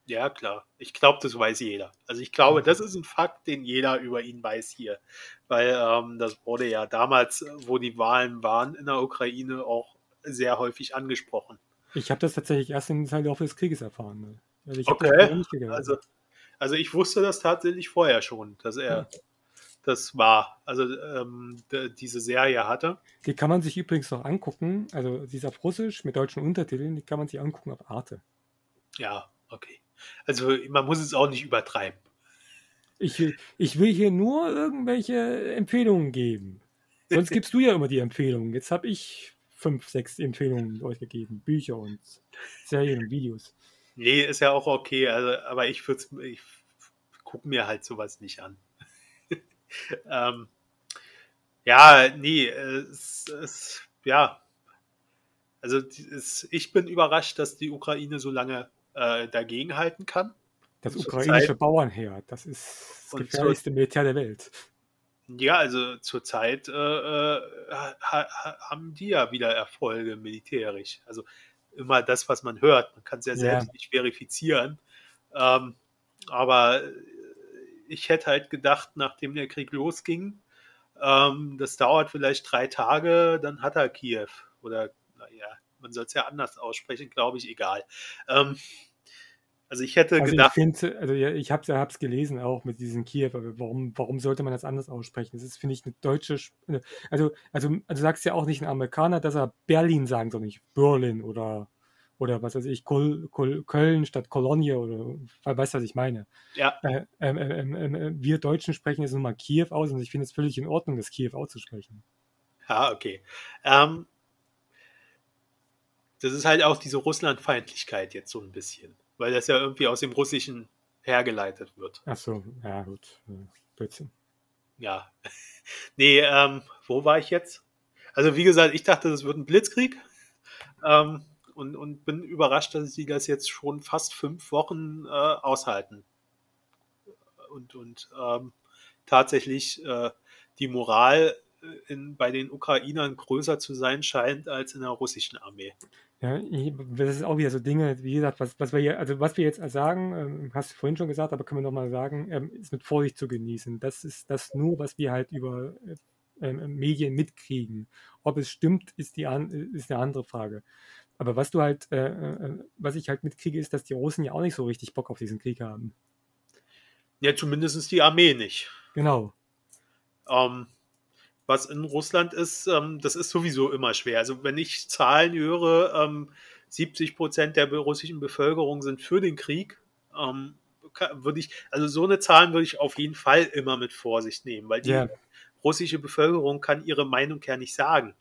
Ja, 0.05 0.29
klar. 0.29 0.65
Ich 0.77 0.93
glaube, 0.93 1.19
das 1.21 1.37
weiß 1.37 1.61
jeder. 1.61 1.91
Also 2.07 2.21
ich 2.21 2.31
glaube, 2.31 2.61
das 2.61 2.79
ist 2.79 2.95
ein 2.95 3.03
Fakt, 3.03 3.47
den 3.47 3.63
jeder 3.63 3.99
über 3.99 4.21
ihn 4.21 4.43
weiß 4.43 4.69
hier. 4.71 4.99
Weil 5.47 5.77
ähm, 5.79 6.17
das 6.19 6.37
wurde 6.45 6.67
ja 6.67 6.85
damals, 6.85 7.45
wo 7.67 7.77
die 7.77 7.97
Wahlen 7.97 8.43
waren 8.43 8.75
in 8.75 8.85
der 8.85 9.01
Ukraine, 9.01 9.63
auch 9.63 9.95
sehr 10.23 10.57
häufig 10.59 10.95
angesprochen. 10.95 11.59
Ich 11.93 12.09
habe 12.09 12.19
das 12.19 12.33
tatsächlich 12.33 12.71
erst 12.71 12.89
im 12.89 13.05
Laufe 13.05 13.43
des 13.43 13.55
Krieges 13.55 13.81
erfahren. 13.81 14.21
Ne? 14.21 14.39
Also 14.65 14.81
ich 14.81 14.87
okay. 14.87 15.43
Also, 15.69 15.97
also 16.59 16.75
ich 16.75 16.93
wusste 16.93 17.21
das 17.21 17.39
tatsächlich 17.39 17.89
vorher 17.89 18.21
schon, 18.21 18.57
dass 18.63 18.77
er 18.77 19.07
ja. 19.11 19.19
Das 19.83 20.17
war, 20.17 20.61
also 20.65 20.83
ähm, 20.83 21.61
diese 21.97 22.19
Serie 22.19 22.67
hatte. 22.67 22.97
Die 23.25 23.35
kann 23.35 23.49
man 23.49 23.61
sich 23.61 23.77
übrigens 23.77 24.09
noch 24.11 24.25
angucken, 24.25 24.87
also 24.93 25.25
sie 25.25 25.37
ist 25.37 25.45
auf 25.45 25.63
Russisch 25.63 26.03
mit 26.03 26.15
deutschen 26.15 26.43
Untertiteln, 26.43 26.95
die 26.95 27.01
kann 27.01 27.19
man 27.19 27.27
sich 27.27 27.39
angucken 27.39 27.71
auf 27.71 27.89
Arte. 27.89 28.21
Ja, 28.97 29.29
okay. 29.49 29.79
Also 30.25 30.55
man 30.69 30.85
muss 30.85 30.99
es 30.99 31.13
auch 31.13 31.29
nicht 31.29 31.43
übertreiben. 31.43 31.99
Ich, 32.99 33.21
ich 33.57 33.79
will 33.79 33.93
hier 33.93 34.11
nur 34.11 34.49
irgendwelche 34.49 35.53
Empfehlungen 35.55 36.11
geben. 36.11 36.61
Sonst 37.09 37.29
gibst 37.31 37.53
du 37.53 37.59
ja 37.59 37.73
immer 37.73 37.87
die 37.87 37.99
Empfehlungen. 37.99 38.53
Jetzt 38.53 38.71
habe 38.71 38.87
ich 38.87 39.33
fünf, 39.49 39.87
sechs 39.89 40.19
Empfehlungen 40.19 40.81
euch 40.83 40.99
gegeben. 40.99 41.41
Bücher 41.41 41.77
und 41.77 41.99
Serien 42.65 43.03
und 43.03 43.09
Videos. 43.09 43.55
Nee, 43.95 44.23
ist 44.23 44.39
ja 44.39 44.51
auch 44.51 44.67
okay, 44.67 45.07
also, 45.07 45.37
aber 45.45 45.67
ich 45.67 45.87
würde 45.87 46.03
ich 46.25 46.41
gucke 47.23 47.47
mir 47.47 47.67
halt 47.67 47.83
sowas 47.83 48.21
nicht 48.21 48.41
an. 48.41 48.57
Ähm, 50.09 50.47
ja, 51.65 52.09
nee, 52.15 52.47
es, 52.47 53.25
es, 53.29 53.81
ja, 54.03 54.41
also 55.61 55.77
es, 55.77 56.47
ich 56.51 56.73
bin 56.73 56.87
überrascht, 56.87 57.39
dass 57.39 57.55
die 57.55 57.71
Ukraine 57.71 58.19
so 58.19 58.31
lange 58.31 58.69
äh, 58.93 59.27
dagegenhalten 59.29 60.05
kann. 60.05 60.33
Das 60.81 60.97
ukrainische 60.97 61.47
Zeit. 61.47 61.59
Bauernheer, 61.59 62.21
das 62.27 62.45
ist 62.45 63.07
das 63.11 63.19
gefährlichste 63.21 63.71
Militär 63.71 64.03
der 64.03 64.15
Welt. 64.15 64.51
Ja, 65.27 65.55
also 65.55 65.95
zurzeit 65.97 66.67
äh, 66.67 66.71
äh 66.71 67.41
ha, 67.71 68.27
haben 68.59 68.93
die 68.93 69.07
ja 69.07 69.31
wieder 69.31 69.55
Erfolge 69.55 70.17
militärisch. 70.17 70.99
Also 71.05 71.23
immer 71.71 72.01
das, 72.01 72.27
was 72.27 72.43
man 72.43 72.61
hört. 72.61 72.93
Man 72.95 73.05
kann 73.05 73.19
es 73.19 73.25
ja, 73.25 73.33
ja 73.33 73.39
selbst 73.39 73.71
nicht 73.71 73.89
verifizieren. 73.89 74.79
Ähm, 75.33 75.75
aber 76.27 76.81
ich 77.87 78.09
hätte 78.09 78.27
halt 78.27 78.49
gedacht, 78.49 78.91
nachdem 78.95 79.35
der 79.35 79.47
Krieg 79.47 79.71
losging, 79.71 80.41
ähm, 81.01 81.57
das 81.57 81.77
dauert 81.77 82.09
vielleicht 82.09 82.51
drei 82.51 82.67
Tage, 82.67 83.39
dann 83.41 83.61
hat 83.61 83.75
er 83.75 83.89
Kiew. 83.89 84.27
Oder, 84.61 84.91
naja, 85.17 85.47
man 85.79 85.91
soll 85.91 86.05
es 86.05 86.13
ja 86.13 86.27
anders 86.27 86.57
aussprechen, 86.57 87.09
glaube 87.09 87.37
ich, 87.37 87.49
egal. 87.49 87.83
Ähm, 88.27 88.57
also 89.69 89.83
ich 89.83 89.95
hätte 89.95 90.21
also 90.21 90.31
gedacht. 90.31 90.51
Ich 90.55 90.63
find, 90.63 90.83
also 90.97 91.15
ja, 91.15 91.31
ich 91.31 91.51
habe 91.51 91.87
es 91.89 91.97
gelesen 91.97 92.39
auch 92.39 92.63
mit 92.63 92.79
diesem 92.79 93.05
Kiew, 93.05 93.31
aber 93.33 93.57
warum, 93.57 93.91
warum 93.95 94.19
sollte 94.19 94.43
man 94.43 94.53
das 94.53 94.65
anders 94.65 94.87
aussprechen? 94.87 95.31
Das 95.33 95.41
ist, 95.41 95.57
finde 95.57 95.73
ich, 95.73 95.83
eine 95.83 95.95
deutsche. 95.99 96.37
Also, 96.67 96.81
also, 97.09 97.31
also 97.49 97.81
du 97.87 97.95
sagst 97.95 98.23
ja 98.23 98.33
auch 98.33 98.45
nicht 98.45 98.61
ein 98.61 98.67
Amerikaner, 98.67 99.19
dass 99.19 99.35
er 99.35 99.55
Berlin 99.65 100.05
sagen 100.05 100.29
soll, 100.29 100.41
nicht 100.41 100.61
Berlin 100.75 101.23
oder, 101.23 101.71
oder 102.23 102.41
was 102.41 102.55
weiß 102.55 102.65
ich, 102.65 102.83
Kol, 102.83 103.27
Kol, 103.29 103.63
Köln 103.63 104.05
statt 104.05 104.29
Kolonie 104.29 104.73
oder 104.73 105.15
weißt 105.43 105.73
du, 105.73 105.77
was 105.77 105.83
ich 105.83 105.95
meine? 105.95 106.25
Ja. 106.55 106.79
Äh, 106.83 107.05
ähm, 107.19 107.37
ähm, 107.37 107.75
ähm, 107.75 107.95
äh, 107.95 108.11
wir 108.15 108.39
Deutschen 108.39 108.73
sprechen 108.73 109.01
jetzt 109.01 109.13
nun 109.13 109.21
mal 109.21 109.35
Kiew 109.35 109.67
aus 109.69 109.91
und 109.91 110.01
ich 110.01 110.11
finde 110.11 110.23
es 110.23 110.31
völlig 110.31 110.57
in 110.57 110.67
Ordnung, 110.67 110.97
das 110.97 111.11
Kiew 111.11 111.31
auszusprechen. 111.33 112.03
Ja, 112.67 112.91
okay. 112.91 113.21
Ähm, 113.63 114.07
das 116.21 116.31
ist 116.31 116.45
halt 116.45 116.63
auch 116.63 116.77
diese 116.77 116.97
Russlandfeindlichkeit 116.97 118.13
jetzt 118.13 118.31
so 118.31 118.39
ein 118.39 118.51
bisschen 118.51 118.95
weil 119.17 119.31
das 119.31 119.47
ja 119.47 119.57
irgendwie 119.57 119.87
aus 119.87 119.99
dem 119.99 120.11
Russischen 120.11 120.69
hergeleitet 121.01 121.77
wird. 121.77 122.01
Ach 122.05 122.17
so, 122.17 122.43
ja 122.63 122.83
gut. 122.83 123.21
Blödsinn. 123.75 124.11
Ja. 124.77 125.11
nee, 125.95 126.19
ähm, 126.19 126.61
wo 126.87 127.05
war 127.05 127.19
ich 127.19 127.29
jetzt? 127.29 127.63
Also 128.13 128.35
wie 128.35 128.43
gesagt, 128.43 128.73
ich 128.73 128.83
dachte, 128.83 129.09
das 129.09 129.23
wird 129.23 129.37
ein 129.37 129.45
Blitzkrieg. 129.45 129.97
Ähm, 130.85 131.25
und, 131.55 131.75
und 131.75 132.05
bin 132.05 132.23
überrascht, 132.23 132.75
dass 132.75 132.93
sie 132.93 133.05
das 133.05 133.27
jetzt 133.27 133.49
schon 133.49 133.81
fast 133.81 134.13
fünf 134.13 134.51
Wochen 134.51 135.05
äh, 135.05 135.09
aushalten. 135.09 136.03
Und, 137.49 137.75
und 137.75 138.09
ähm, 138.19 138.53
tatsächlich 139.05 139.83
äh, 139.85 140.09
die 140.59 140.67
Moral 140.67 141.35
äh, 141.61 141.93
in, 141.93 142.15
bei 142.15 142.31
den 142.31 142.51
Ukrainern 142.51 143.15
größer 143.15 143.59
zu 143.59 143.73
sein 143.73 144.03
scheint 144.03 144.49
als 144.49 144.75
in 144.75 144.81
der 144.81 144.89
russischen 144.89 145.37
Armee. 145.37 145.73
Ja, 146.21 146.39
das 146.95 147.17
ist 147.17 147.23
auch 147.23 147.37
wieder 147.37 147.49
so 147.49 147.59
Dinge, 147.59 148.01
wie 148.01 148.13
gesagt, 148.13 148.39
was, 148.39 148.57
was 148.57 148.71
wir 148.71 148.79
hier, 148.79 148.97
also 148.97 149.19
was 149.19 149.35
wir 149.35 149.43
jetzt 149.43 149.61
sagen, 149.69 150.13
ähm, 150.15 150.51
hast 150.53 150.71
du 150.71 150.75
vorhin 150.75 150.95
schon 150.95 151.09
gesagt, 151.09 151.33
aber 151.33 151.43
können 151.43 151.59
wir 151.59 151.63
nochmal 151.63 151.89
sagen, 151.89 152.31
ähm, 152.31 152.49
ist 152.53 152.71
mit 152.71 152.83
Vorsicht 152.83 153.17
zu 153.17 153.27
genießen. 153.27 153.81
Das 153.81 154.05
ist 154.05 154.29
das 154.29 154.53
nur, 154.53 154.79
was 154.79 154.97
wir 154.97 155.11
halt 155.11 155.31
über 155.31 155.75
ähm, 156.41 156.75
Medien 156.75 157.13
mitkriegen. 157.13 157.87
Ob 158.23 158.37
es 158.37 158.49
stimmt, 158.49 158.93
ist, 158.95 159.17
die 159.17 159.23
ist 159.73 159.91
eine 159.91 160.01
andere 160.01 160.23
Frage. 160.23 160.63
Aber 161.17 161.35
was 161.35 161.51
du 161.51 161.61
halt, 161.61 161.87
äh, 161.91 162.07
äh, 162.07 162.59
was 162.77 162.95
ich 162.95 163.09
halt 163.09 163.23
mitkriege, 163.23 163.59
ist, 163.59 163.73
dass 163.73 163.83
die 163.83 163.93
Russen 163.93 164.23
ja 164.23 164.33
auch 164.33 164.41
nicht 164.41 164.55
so 164.55 164.65
richtig 164.65 164.93
Bock 164.93 165.09
auf 165.09 165.19
diesen 165.19 165.39
Krieg 165.39 165.61
haben. 165.61 165.93
Ja, 167.19 167.35
zumindest 167.35 167.91
die 167.91 168.01
Armee 168.01 168.33
nicht. 168.33 168.69
Genau. 168.93 169.33
Ähm, 170.27 170.67
was 171.45 171.65
in 171.67 171.83
Russland 171.83 172.33
ist, 172.33 172.67
ähm, 172.67 172.99
das 172.99 173.15
ist 173.15 173.29
sowieso 173.29 173.71
immer 173.71 173.93
schwer. 173.93 174.19
Also 174.19 174.43
wenn 174.43 174.57
ich 174.57 174.89
Zahlen 174.89 175.33
höre, 175.33 175.93
ähm, 175.93 176.29
70 176.69 177.15
Prozent 177.15 177.55
der 177.55 177.71
russischen 177.71 178.19
Bevölkerung 178.19 178.81
sind 178.81 179.01
für 179.01 179.21
den 179.21 179.35
Krieg, 179.35 179.79
ähm, 180.17 180.55
würde 181.13 181.39
ich, 181.39 181.49
also 181.71 181.87
so 181.87 182.03
eine 182.03 182.19
Zahlen 182.19 182.53
würde 182.53 182.63
ich 182.63 182.79
auf 182.79 182.97
jeden 182.97 183.15
Fall 183.15 183.43
immer 183.43 183.77
mit 183.77 183.93
Vorsicht 183.93 184.45
nehmen, 184.45 184.69
weil 184.69 184.81
die 184.81 184.91
yeah. 184.91 185.09
russische 185.63 185.99
Bevölkerung 185.99 186.61
kann 186.61 186.85
ihre 186.85 187.05
Meinung 187.05 187.41
ja 187.45 187.57
nicht 187.57 187.75
sagen. 187.75 188.15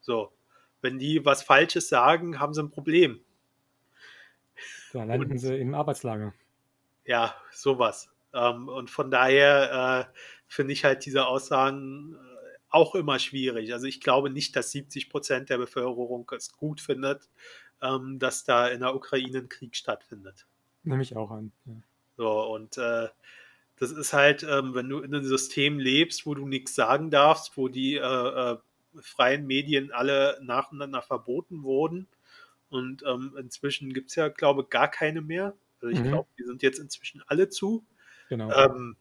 So, 0.00 0.32
wenn 0.84 0.98
die 0.98 1.24
was 1.24 1.42
Falsches 1.42 1.88
sagen, 1.88 2.38
haben 2.38 2.52
sie 2.52 2.62
ein 2.62 2.70
Problem. 2.70 3.20
Da 4.92 5.02
landen 5.02 5.32
und, 5.32 5.38
sie 5.38 5.56
im 5.56 5.74
Arbeitslager. 5.74 6.34
Ja, 7.06 7.34
sowas. 7.50 8.10
Ähm, 8.34 8.68
und 8.68 8.90
von 8.90 9.10
daher 9.10 10.10
äh, 10.12 10.18
finde 10.46 10.74
ich 10.74 10.84
halt 10.84 11.06
diese 11.06 11.26
Aussagen 11.26 12.14
äh, 12.14 12.58
auch 12.68 12.94
immer 12.94 13.18
schwierig. 13.18 13.72
Also 13.72 13.86
ich 13.86 14.02
glaube 14.02 14.28
nicht, 14.28 14.54
dass 14.56 14.72
70 14.72 15.08
Prozent 15.08 15.48
der 15.48 15.56
Bevölkerung 15.56 16.30
es 16.36 16.52
gut 16.52 16.82
findet, 16.82 17.30
ähm, 17.82 18.18
dass 18.18 18.44
da 18.44 18.68
in 18.68 18.80
der 18.80 18.94
Ukraine 18.94 19.38
ein 19.38 19.48
Krieg 19.48 19.76
stattfindet. 19.76 20.46
Nehme 20.82 21.02
ich 21.02 21.16
auch 21.16 21.30
an. 21.30 21.50
Ja. 21.64 21.72
So, 22.18 22.42
und 22.52 22.76
äh, 22.76 23.08
das 23.76 23.90
ist 23.90 24.12
halt, 24.12 24.42
ähm, 24.42 24.74
wenn 24.74 24.88
du 24.90 25.00
in 25.00 25.14
einem 25.14 25.24
System 25.24 25.78
lebst, 25.78 26.26
wo 26.26 26.34
du 26.34 26.46
nichts 26.46 26.74
sagen 26.74 27.10
darfst, 27.10 27.56
wo 27.56 27.68
die 27.68 27.96
äh, 27.96 28.00
äh, 28.00 28.58
freien 29.00 29.46
Medien 29.46 29.92
alle 29.92 30.38
nacheinander 30.42 31.02
verboten 31.02 31.62
wurden. 31.62 32.06
Und 32.70 33.04
ähm, 33.06 33.36
inzwischen 33.38 33.92
gibt 33.92 34.10
es 34.10 34.16
ja, 34.16 34.28
glaube 34.28 34.62
ich, 34.62 34.70
gar 34.70 34.88
keine 34.88 35.20
mehr. 35.20 35.54
Also 35.80 35.88
ich 35.88 36.00
mhm. 36.00 36.08
glaube, 36.08 36.28
die 36.38 36.44
sind 36.44 36.62
jetzt 36.62 36.78
inzwischen 36.78 37.22
alle 37.26 37.48
zu. 37.48 37.84
Genau. 38.28 38.50
Ähm, 38.52 38.96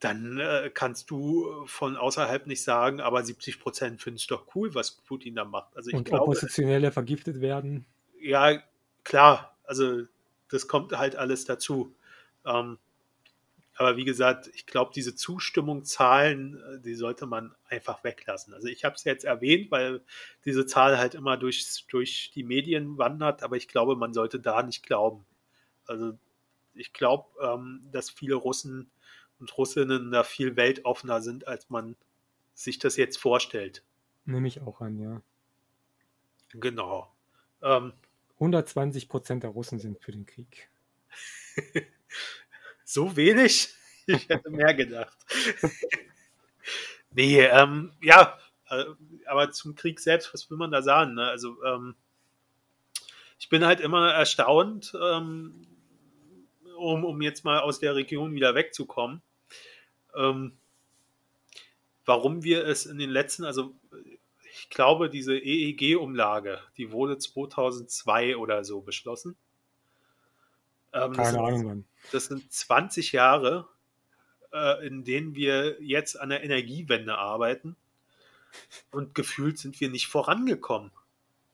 dann 0.00 0.38
äh, 0.38 0.70
kannst 0.72 1.10
du 1.10 1.64
von 1.66 1.96
außerhalb 1.96 2.46
nicht 2.46 2.62
sagen, 2.62 3.00
aber 3.00 3.24
70 3.24 3.58
Prozent 3.58 4.02
finden 4.02 4.18
es 4.18 4.26
doch 4.26 4.54
cool, 4.54 4.74
was 4.74 4.92
Putin 4.92 5.34
da 5.34 5.44
macht. 5.44 5.74
Also 5.76 5.90
ich 5.90 5.96
Und 5.96 6.04
glaube, 6.04 6.24
Oppositionelle 6.24 6.92
vergiftet 6.92 7.40
werden. 7.40 7.86
Ja, 8.20 8.62
klar. 9.04 9.56
Also 9.64 10.02
das 10.50 10.68
kommt 10.68 10.96
halt 10.96 11.16
alles 11.16 11.44
dazu. 11.46 11.94
Ähm, 12.44 12.78
aber 13.76 13.96
wie 13.96 14.04
gesagt, 14.04 14.50
ich 14.54 14.66
glaube, 14.66 14.92
diese 14.94 15.14
Zustimmungszahlen, 15.14 16.56
äh, 16.56 16.80
die 16.80 16.94
sollte 16.94 17.26
man 17.26 17.54
einfach 17.68 18.02
weglassen. 18.04 18.54
Also 18.54 18.68
ich 18.68 18.84
habe 18.84 18.94
es 18.96 19.04
jetzt 19.04 19.24
erwähnt, 19.24 19.70
weil 19.70 20.02
diese 20.44 20.66
Zahl 20.66 20.98
halt 20.98 21.14
immer 21.14 21.36
durch, 21.36 21.86
durch 21.88 22.32
die 22.34 22.42
Medien 22.42 22.96
wandert, 22.98 23.42
aber 23.42 23.56
ich 23.56 23.68
glaube, 23.68 23.96
man 23.96 24.14
sollte 24.14 24.40
da 24.40 24.62
nicht 24.62 24.82
glauben. 24.82 25.26
Also 25.86 26.18
ich 26.74 26.92
glaube, 26.92 27.28
ähm, 27.42 27.86
dass 27.92 28.10
viele 28.10 28.34
Russen 28.34 28.90
und 29.38 29.56
Russinnen 29.58 30.10
da 30.10 30.24
viel 30.24 30.56
weltoffener 30.56 31.20
sind, 31.20 31.46
als 31.46 31.68
man 31.68 31.96
sich 32.54 32.78
das 32.78 32.96
jetzt 32.96 33.18
vorstellt. 33.18 33.82
Nehme 34.24 34.48
ich 34.48 34.62
auch 34.62 34.80
an, 34.80 34.98
ja. 34.98 35.20
Genau. 36.52 37.12
Ähm, 37.62 37.92
120 38.34 39.08
Prozent 39.08 39.42
der 39.42 39.50
Russen 39.50 39.78
sind 39.78 40.02
für 40.02 40.12
den 40.12 40.24
Krieg. 40.24 40.68
so 42.86 43.16
wenig? 43.16 43.68
Ich 44.08 44.28
hätte 44.28 44.50
mehr 44.50 44.72
gedacht. 44.72 45.18
nee, 47.10 47.40
ähm, 47.40 47.90
ja, 48.00 48.38
äh, 48.70 48.84
aber 49.26 49.50
zum 49.50 49.74
Krieg 49.74 49.98
selbst, 49.98 50.32
was 50.32 50.48
will 50.48 50.58
man 50.58 50.70
da 50.70 50.80
sagen? 50.80 51.14
Ne? 51.14 51.24
Also, 51.28 51.60
ähm, 51.64 51.96
ich 53.40 53.48
bin 53.48 53.66
halt 53.66 53.80
immer 53.80 54.12
erstaunt, 54.12 54.92
ähm, 54.94 55.66
um, 56.76 57.04
um 57.04 57.20
jetzt 57.20 57.44
mal 57.44 57.58
aus 57.58 57.80
der 57.80 57.96
Region 57.96 58.32
wieder 58.32 58.54
wegzukommen, 58.54 59.22
ähm, 60.14 60.56
warum 62.04 62.44
wir 62.44 62.64
es 62.64 62.86
in 62.86 62.98
den 62.98 63.10
letzten, 63.10 63.44
also 63.44 63.74
ich 64.52 64.70
glaube, 64.70 65.10
diese 65.10 65.36
EEG-Umlage, 65.36 66.60
die 66.76 66.92
wurde 66.92 67.18
2002 67.18 68.36
oder 68.36 68.64
so 68.64 68.80
beschlossen. 68.80 69.36
Ähm, 70.96 71.12
Keine 71.12 71.28
das 71.32 71.36
Ahnung, 71.36 71.58
sind, 71.58 71.68
wann. 71.68 71.84
Das 72.12 72.26
sind 72.26 72.52
20 72.52 73.12
Jahre, 73.12 73.68
äh, 74.52 74.86
in 74.86 75.04
denen 75.04 75.34
wir 75.34 75.82
jetzt 75.82 76.18
an 76.18 76.30
der 76.30 76.42
Energiewende 76.42 77.18
arbeiten. 77.18 77.76
Und 78.90 79.14
gefühlt 79.14 79.58
sind 79.58 79.80
wir 79.80 79.90
nicht 79.90 80.06
vorangekommen. 80.06 80.90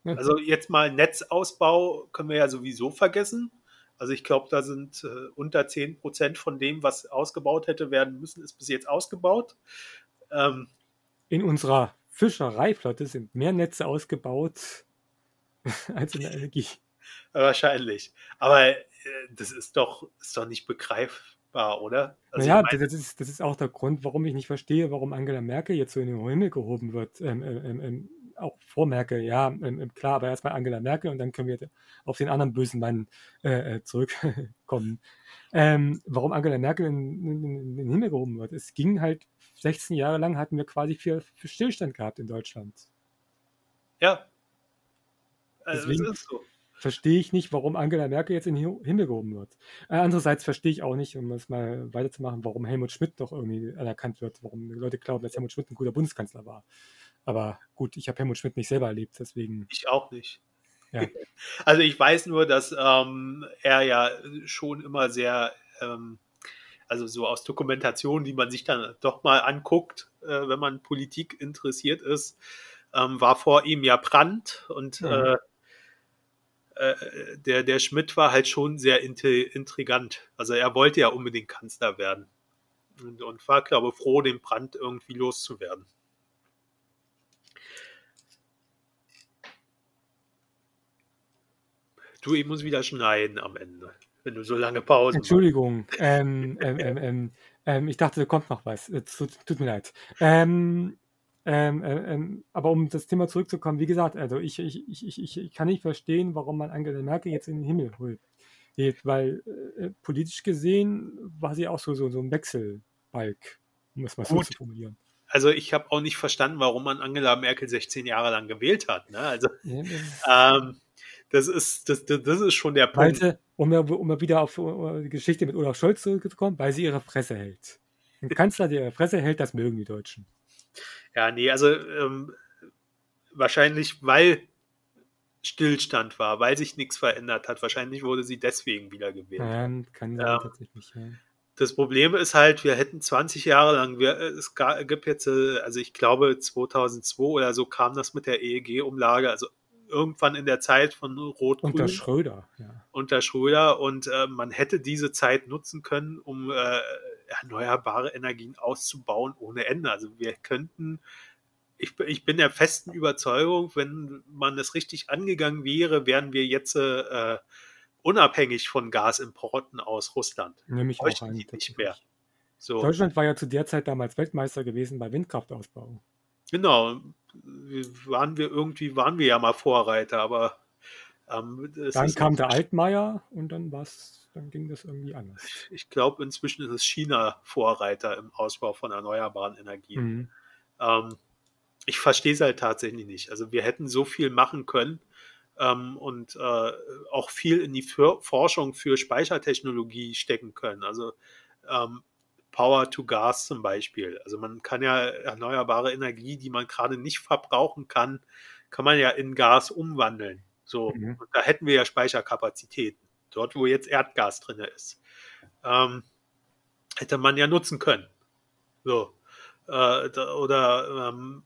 Also 0.05 0.39
jetzt 0.39 0.69
mal 0.69 0.91
Netzausbau 0.91 2.09
können 2.13 2.29
wir 2.29 2.37
ja 2.37 2.49
sowieso 2.49 2.91
vergessen. 2.91 3.53
Also 3.99 4.13
ich 4.13 4.25
glaube, 4.25 4.49
da 4.51 4.63
sind 4.63 5.05
äh, 5.05 5.29
unter 5.37 5.69
10 5.69 5.97
Prozent 5.97 6.39
von 6.39 6.59
dem, 6.59 6.83
was 6.83 7.07
ausgebaut 7.07 7.69
hätte 7.69 7.93
werden 7.93 8.19
müssen, 8.21 8.43
ist 8.43 8.55
bis 8.55 8.67
jetzt 8.67 8.89
ausgebaut. 8.89 9.57
Ähm, 10.33 10.67
in 11.29 11.45
unserer 11.45 11.95
Fischereiflotte 12.09 13.07
sind 13.07 13.35
mehr 13.35 13.53
Netze 13.53 13.87
ausgebaut 13.87 14.85
als 15.95 16.17
in 16.17 16.23
der 16.23 16.33
Energie. 16.33 16.67
Wahrscheinlich. 17.33 18.13
Aber 18.41 18.75
das 19.31 19.53
ist 19.53 19.77
doch, 19.77 20.09
ist 20.21 20.37
doch 20.37 20.47
nicht 20.47 20.67
begreifbar, 20.67 21.83
oder? 21.83 22.19
Also 22.31 22.49
naja, 22.49 22.63
das, 22.63 22.93
ist, 22.93 23.21
das 23.21 23.29
ist 23.29 23.43
auch 23.43 23.57
der 23.57 23.69
Grund, 23.69 24.05
warum 24.05 24.25
ich 24.25 24.35
nicht 24.35 24.47
verstehe, 24.47 24.91
warum 24.91 25.13
Angela 25.13 25.41
Merkel 25.41 25.77
jetzt 25.77 25.93
so 25.93 26.01
in 26.01 26.09
den 26.09 26.29
Himmel 26.29 26.51
gehoben 26.51 26.93
wird. 26.93 27.21
Ähm, 27.21 27.43
ähm, 27.43 27.81
ähm, 27.81 28.11
auch 28.37 28.59
vor 28.61 28.87
Merkel, 28.87 29.21
ja, 29.21 29.49
ähm, 29.49 29.81
ähm, 29.81 29.95
klar, 29.95 30.15
aber 30.15 30.29
erstmal 30.29 30.55
Angela 30.55 30.81
Merkel 30.81 31.11
und 31.11 31.19
dann 31.19 31.33
können 31.33 31.49
wir 31.49 31.71
auf 32.05 32.19
den 32.19 32.29
anderen 32.29 32.53
bösen 32.53 32.81
Mann 32.81 33.09
äh, 33.45 33.77
äh 33.77 33.85
zurückkommen. 33.85 35.01
ähm, 35.53 36.03
warum 36.07 36.33
Angela 36.33 36.59
Merkel 36.59 36.87
in, 36.87 37.25
in, 37.25 37.45
in, 37.45 37.77
den 37.77 37.91
Himmel 37.91 38.11
gehoben 38.11 38.39
wird. 38.39 38.53
Es 38.53 38.75
ging 38.75 39.01
halt 39.01 39.27
16 39.61 39.97
Jahre 39.97 40.19
lang 40.19 40.37
hatten 40.37 40.57
wir 40.57 40.67
quasi 40.67 40.97
für, 40.97 41.23
für 41.35 41.49
Stillstand 41.49 41.95
gehabt 41.95 42.19
in 42.19 42.27
Deutschland. 42.27 42.75
Ja. 44.01 44.27
Also 45.65 45.89
Deswegen 45.89 46.15
so. 46.15 46.41
Verstehe 46.83 47.21
ich 47.21 47.33
nicht, 47.33 47.53
warum 47.53 47.77
Angela 47.77 48.09
Merkel 48.09 48.35
jetzt 48.35 48.49
in 48.49 48.57
den 48.57 48.85
Himmel 48.85 49.07
gehoben 49.07 49.37
wird. 49.37 49.57
Äh, 49.89 49.97
andererseits 49.97 50.43
verstehe 50.43 50.73
ich 50.73 50.83
auch 50.83 50.97
nicht, 50.97 51.17
um 51.17 51.31
es 51.31 51.49
mal 51.49 51.95
weiterzumachen, 51.95 52.45
warum 52.45 52.65
Helmut 52.65 52.91
Schmidt 52.91 53.21
doch 53.21 53.31
irgendwie 53.31 53.73
anerkannt 53.79 54.21
wird, 54.21 54.43
warum 54.43 54.71
Leute 54.73 54.99
glauben, 54.99 55.23
dass 55.23 55.35
Helmut 55.35 55.53
Schmidt 55.53 55.71
ein 55.71 55.77
guter 55.77 55.93
Bundeskanzler 55.93 56.45
war. 56.45 56.65
Aber 57.25 57.61
gut, 57.77 57.97
ich 57.97 58.09
habe 58.09 58.19
Helmut 58.19 58.37
Schmidt 58.37 58.57
nicht 58.57 58.67
selber 58.67 58.89
erlebt, 58.89 59.15
deswegen. 59.21 59.67
Ich 59.71 59.89
auch 59.89 60.11
nicht. 60.11 60.41
Ja. 60.91 61.07
Also 61.65 61.83
ich 61.83 61.99
weiß 61.99 62.27
nur, 62.27 62.47
dass 62.47 62.75
ähm, 62.79 63.45
er 63.63 63.83
ja 63.83 64.11
schon 64.45 64.85
immer 64.85 65.11
sehr, 65.11 65.53
ähm, 65.81 66.21
also 66.87 67.09
so 67.09 67.27
aus 67.27 67.43
Dokumentationen, 67.43 68.25
die 68.25 68.33
man 68.33 68.51
sich 68.51 68.63
dann 68.63 68.95
doch 69.01 69.25
mal 69.25 69.39
anguckt, 69.39 70.11
äh, 70.23 70.47
wenn 70.49 70.61
man 70.61 70.83
Politik 70.83 71.41
interessiert 71.41 72.01
ist, 72.03 72.39
ähm, 72.95 73.21
war 73.21 73.35
vor 73.35 73.65
ihm 73.65 73.83
ja 73.83 73.97
Brandt 73.97 74.67
und 74.69 75.01
mhm. 75.01 75.09
äh, 75.09 75.37
äh, 76.77 76.95
der, 77.39 77.63
der 77.63 77.79
Schmidt 77.79 78.17
war 78.17 78.33
halt 78.33 78.49
schon 78.49 78.79
sehr 78.79 79.03
intrigant. 79.03 80.29
Also 80.37 80.55
er 80.55 80.75
wollte 80.75 81.01
ja 81.01 81.09
unbedingt 81.09 81.49
Kanzler 81.49 81.99
werden 81.99 82.27
und, 83.01 83.23
und 83.23 83.49
war, 83.49 83.63
glaube 83.63 83.89
ich, 83.89 83.95
froh, 83.95 84.23
den 84.23 84.41
Brandt 84.41 84.77
irgendwie 84.77 85.15
loszuwerden. 85.15 85.87
Du, 92.23 92.35
ich 92.35 92.47
muss 92.47 92.63
wieder 92.63 92.83
schneiden 92.85 93.39
am 93.41 93.57
Ende, 93.57 93.93
wenn 94.23 94.35
du 94.35 94.45
so 94.45 94.57
lange 94.57 94.81
Pause 94.81 95.17
Entschuldigung, 95.17 95.87
ähm, 95.99 96.57
ähm, 96.61 96.79
ähm, 96.79 96.97
ähm, 96.97 97.33
ähm, 97.67 97.89
ich 97.89 97.97
dachte, 97.97 98.21
da 98.21 98.27
kommt 98.27 98.49
noch 98.49 98.65
was. 98.65 98.87
Tut, 99.17 99.31
tut 99.45 99.61
mir 99.61 99.67
leid. 99.67 99.93
Ähm, 100.21 100.99
Ähm, 101.45 101.83
äh, 101.83 102.15
ähm, 102.15 102.45
aber 102.53 102.71
um 102.71 102.89
das 102.89 103.07
Thema 103.07 103.27
zurückzukommen, 103.27 103.81
wie 103.81 103.87
gesagt, 103.87 104.17
also 104.17 104.39
ich, 104.39 104.59
ich, 104.59 104.89
ich, 104.89 105.19
ich, 105.19 105.37
ich 105.37 105.55
kann 105.55 105.67
nicht 105.67 105.83
verstehen, 105.83 106.35
warum 106.35 106.59
man 106.59 106.71
Angela 106.71 107.03
Merkel 107.03 107.33
jetzt 107.33 107.49
in 107.49 107.57
den 107.57 107.65
Himmel 107.65 107.93
holt. 107.99 108.21
Weil 109.03 109.43
äh, 109.79 109.91
politisch 110.03 110.43
gesehen 110.43 111.13
war 111.39 111.55
sie 111.55 111.69
auch 111.69 111.79
so, 111.79 111.95
so, 111.95 112.09
so 112.09 112.21
ein 112.21 112.31
Wechselbalg, 112.31 113.59
um 113.97 114.05
es 114.05 114.17
mal 114.17 114.25
so 114.25 114.41
zu 114.41 114.53
formulieren. 114.55 114.97
Also 115.29 115.51
ich 115.51 115.73
habe 115.73 115.91
auch 115.91 116.01
nicht 116.01 116.17
verstanden, 116.17 116.61
warum 116.61 116.85
man 116.85 116.99
Angela 116.99 117.37
Merkel 117.37 117.69
16 117.69 118.07
Jahre 118.07 118.31
lang 118.31 118.49
gewählt 118.49 118.87
hat. 118.89 119.11
Ne? 119.11 119.19
Also 119.19 119.49
ähm, 119.65 120.77
das 121.31 121.49
ist, 121.49 121.89
das, 121.89 122.05
das 122.05 122.41
ist 122.41 122.55
schon 122.55 122.75
der 122.75 122.87
Punkt. 122.87 123.21
Weil 123.23 123.33
sie, 123.33 123.39
um, 123.57 123.73
um 123.73 124.21
wieder 124.21 124.43
auf 124.43 124.55
die 124.57 125.09
Geschichte 125.09 125.47
mit 125.47 125.57
Olaf 125.57 125.77
Scholz 125.77 126.03
zurückzukommen, 126.03 126.59
weil 126.59 126.73
sie 126.73 126.85
ihre 126.85 127.01
Fresse 127.01 127.35
hält. 127.35 127.81
Ein 128.21 128.29
Kanzler, 128.29 128.69
der 128.69 128.83
ihre 128.83 128.93
Fresse 128.93 129.21
hält, 129.21 129.41
das 129.41 129.55
mögen 129.55 129.77
die 129.77 129.85
Deutschen. 129.85 130.27
Ja, 131.15 131.31
nee, 131.31 131.51
also 131.51 131.73
ähm, 131.75 132.35
wahrscheinlich, 133.33 134.03
weil 134.03 134.43
Stillstand 135.43 136.19
war, 136.19 136.41
weil 136.41 136.57
sich 136.57 136.77
nichts 136.77 136.97
verändert 136.97 137.49
hat. 137.49 137.63
Wahrscheinlich 137.63 138.03
wurde 138.05 138.23
sie 138.23 138.39
deswegen 138.39 138.93
wieder 138.93 139.13
gewählt. 139.13 139.41
Ja, 139.41 139.69
kann 139.93 140.17
sein, 140.17 140.27
ähm, 140.27 140.39
tatsächlich. 140.43 140.93
Ja. 140.95 141.03
Das 141.57 141.75
Problem 141.75 142.15
ist 142.15 142.35
halt, 142.35 142.65
wir 142.65 142.75
hätten 142.75 143.01
20 143.01 143.45
Jahre 143.45 143.77
lang, 143.77 143.99
wir, 143.99 144.19
es 144.19 144.55
gibt 144.87 145.07
jetzt, 145.07 145.27
äh, 145.27 145.59
also 145.59 145.81
ich 145.81 145.93
glaube 145.93 146.39
2002 146.39 147.23
oder 147.23 147.53
so 147.53 147.67
kam 147.67 147.95
das 147.95 148.15
mit 148.15 148.27
der 148.27 148.43
EEG-Umlage, 148.43 149.31
also 149.31 149.49
irgendwann 149.89 150.35
in 150.35 150.47
der 150.47 150.61
Zeit 150.61 150.95
von 150.95 151.19
Rot-Grün. 151.19 151.73
Unter 151.73 151.89
Schröder, 151.89 152.49
ja. 152.59 152.87
Unter 152.91 153.21
Schröder 153.21 153.81
und 153.81 154.07
äh, 154.07 154.27
man 154.29 154.51
hätte 154.51 154.81
diese 154.81 155.13
Zeit 155.13 155.49
nutzen 155.49 155.83
können, 155.83 156.19
um 156.19 156.51
äh, 156.51 156.81
erneuerbare 157.41 158.11
Energien 158.15 158.57
auszubauen 158.59 159.35
ohne 159.39 159.67
Ende. 159.67 159.91
Also 159.91 160.09
wir 160.19 160.35
könnten, 160.35 161.01
ich, 161.79 161.99
ich 162.01 162.25
bin 162.25 162.37
der 162.37 162.51
festen 162.51 162.93
Überzeugung, 162.93 163.73
wenn 163.75 164.23
man 164.27 164.57
das 164.57 164.75
richtig 164.75 165.11
angegangen 165.11 165.65
wäre, 165.65 166.07
wären 166.07 166.33
wir 166.33 166.47
jetzt 166.47 166.77
äh, 166.77 167.39
unabhängig 168.03 168.69
von 168.69 168.91
Gasimporten 168.91 169.81
aus 169.81 170.17
Russland. 170.17 170.57
Nämlich 170.67 171.01
auch 171.01 171.23
ein, 171.23 171.33
nicht 171.33 171.79
mehr. 171.79 171.97
So. 172.59 172.81
Deutschland 172.81 173.17
war 173.17 173.25
ja 173.25 173.35
zu 173.35 173.47
der 173.47 173.67
Zeit 173.67 173.89
damals 173.89 174.17
Weltmeister 174.17 174.63
gewesen 174.63 174.99
bei 174.99 175.11
Windkraftausbau. 175.11 176.01
Genau, 176.53 177.01
waren 178.05 178.37
wir 178.37 178.51
irgendwie, 178.51 178.95
waren 178.95 179.19
wir 179.19 179.27
ja 179.27 179.39
mal 179.39 179.55
Vorreiter, 179.55 180.21
aber 180.21 180.59
ähm, 181.29 181.73
dann 181.93 182.15
kam 182.15 182.37
der 182.37 182.51
Altmaier 182.51 183.23
und 183.31 183.51
dann 183.51 183.73
war's, 183.73 184.22
dann 184.35 184.51
ging 184.51 184.69
das 184.69 184.85
irgendwie 184.85 185.15
anders. 185.15 185.43
Ich 185.71 185.91
glaube, 185.91 186.23
inzwischen 186.23 186.65
ist 186.65 186.71
es 186.73 186.83
China 186.83 187.41
Vorreiter 187.43 188.17
im 188.17 188.33
Ausbau 188.33 188.73
von 188.73 188.91
erneuerbaren 188.91 189.57
Energien. 189.57 190.05
Mhm. 190.05 190.31
Ähm, 190.81 191.17
ich 191.87 191.99
verstehe 191.99 192.33
es 192.33 192.41
halt 192.41 192.59
tatsächlich 192.59 193.07
nicht. 193.07 193.31
Also 193.31 193.53
wir 193.53 193.63
hätten 193.63 193.89
so 193.89 194.05
viel 194.05 194.31
machen 194.31 194.67
können 194.67 195.01
ähm, 195.59 195.97
und 195.97 196.37
äh, 196.37 196.73
auch 197.11 197.31
viel 197.31 197.61
in 197.61 197.73
die 197.73 197.83
für 197.83 198.21
Forschung 198.23 198.75
für 198.75 198.97
Speichertechnologie 198.97 200.15
stecken 200.15 200.55
können. 200.55 200.85
Also 200.85 201.13
ähm, 201.69 202.03
Power 202.53 202.91
to 202.91 203.05
Gas 203.05 203.47
zum 203.47 203.63
Beispiel. 203.63 204.19
Also 204.25 204.39
man 204.39 204.63
kann 204.63 204.83
ja 204.83 205.07
erneuerbare 205.07 205.93
Energie, 205.93 206.37
die 206.37 206.51
man 206.51 206.67
gerade 206.67 206.97
nicht 206.97 207.19
verbrauchen 207.19 207.89
kann, 207.89 208.21
kann 208.71 208.85
man 208.85 208.99
ja 208.99 209.11
in 209.11 209.35
Gas 209.35 209.71
umwandeln. 209.71 210.43
So, 210.65 210.93
mhm. 210.95 211.17
und 211.19 211.29
da 211.33 211.43
hätten 211.43 211.67
wir 211.67 211.75
ja 211.75 211.85
Speicherkapazitäten. 211.85 213.02
Dort, 213.33 213.55
wo 213.55 213.67
jetzt 213.67 213.89
Erdgas 213.89 214.41
drin 214.41 214.61
ist. 214.75 215.01
Ähm, 215.65 216.03
hätte 216.97 217.19
man 217.19 217.37
ja 217.37 217.47
nutzen 217.47 217.79
können. 217.79 218.07
So. 218.85 219.15
Äh, 219.69 220.09
oder 220.19 221.11
ähm, 221.11 221.43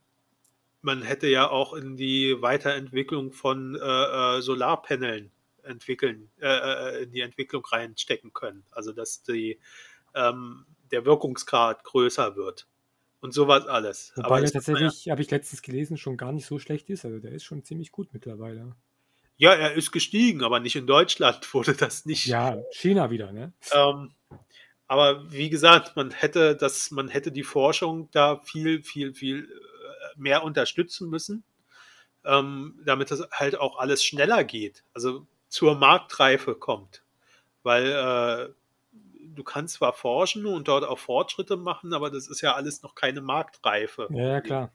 man 0.83 1.03
hätte 1.03 1.27
ja 1.27 1.49
auch 1.49 1.75
in 1.75 1.97
die 1.97 2.41
Weiterentwicklung 2.41 3.33
von 3.33 3.75
äh, 3.75 4.37
äh 4.39 4.41
Solarpanelen 4.41 5.33
entwickeln, 5.67 6.31
äh, 6.41 6.47
äh, 6.47 7.03
in 7.03 7.11
die 7.11 7.21
Entwicklung 7.21 7.65
reinstecken 7.65 8.33
können. 8.33 8.65
Also 8.71 8.93
dass 8.93 9.23
die, 9.23 9.59
ähm, 10.15 10.67
der 10.91 11.05
Wirkungsgrad 11.05 11.85
größer 11.85 12.37
wird. 12.37 12.69
Und 13.21 13.33
sowas 13.33 13.67
alles. 13.67 14.13
Wobei 14.15 14.27
Aber 14.27 14.41
der 14.41 14.53
tatsächlich, 14.53 15.07
ja, 15.07 15.13
habe 15.13 15.23
ich 15.23 15.31
letztens 15.31 15.63
gelesen, 15.63 15.97
schon 15.97 16.17
gar 16.17 16.33
nicht 16.33 16.47
so 16.47 16.59
schlecht 16.59 16.91
ist. 16.91 17.05
Also 17.05 17.19
der 17.19 17.33
ist 17.33 17.45
schon 17.45 17.65
ziemlich 17.65 17.91
gut 17.91 18.13
mittlerweile. 18.13 18.77
Ja, 19.37 19.53
er 19.53 19.75
ist 19.75 19.93
gestiegen, 19.93 20.43
aber 20.43 20.61
nicht 20.61 20.77
in 20.77 20.87
Deutschland 20.87 21.53
wurde 21.55 21.75
das 21.75 22.07
nicht. 22.07 22.27
Ja, 22.27 22.59
China 22.73 23.11
wieder, 23.11 23.33
ne? 23.33 23.53
Ähm, 23.73 24.13
aber 24.87 25.33
wie 25.33 25.51
gesagt, 25.51 25.97
man 25.97 26.11
hätte 26.11 26.57
das, 26.57 26.91
man 26.91 27.09
hätte 27.09 27.33
die 27.33 27.43
Forschung 27.43 28.09
da 28.13 28.41
viel, 28.45 28.83
viel, 28.83 29.15
viel 29.15 29.49
mehr 30.17 30.45
unterstützen 30.45 31.09
müssen, 31.11 31.45
ähm, 32.25 32.81
damit 32.85 33.11
das 33.11 33.29
halt 33.33 33.59
auch 33.59 33.79
alles 33.79 34.05
schneller 34.05 34.45
geht, 34.45 34.85
also 34.95 35.27
zur 35.49 35.77
Marktreife 35.77 36.55
kommt. 36.55 37.03
Weil 37.63 37.87
äh, 37.87 38.55
du 39.35 39.45
kannst 39.45 39.75
zwar 39.75 39.93
forschen 39.93 40.47
und 40.47 40.69
dort 40.69 40.85
auch 40.85 40.99
Fortschritte 40.99 41.57
machen, 41.57 41.93
aber 41.93 42.11
das 42.11 42.29
ist 42.29 42.41
ja 42.41 42.55
alles 42.55 42.83
noch 42.83 42.95
keine 42.95 43.21
Marktreife. 43.21 44.09
Ja, 44.11 44.29
ja 44.29 44.41
klar. 44.41 44.73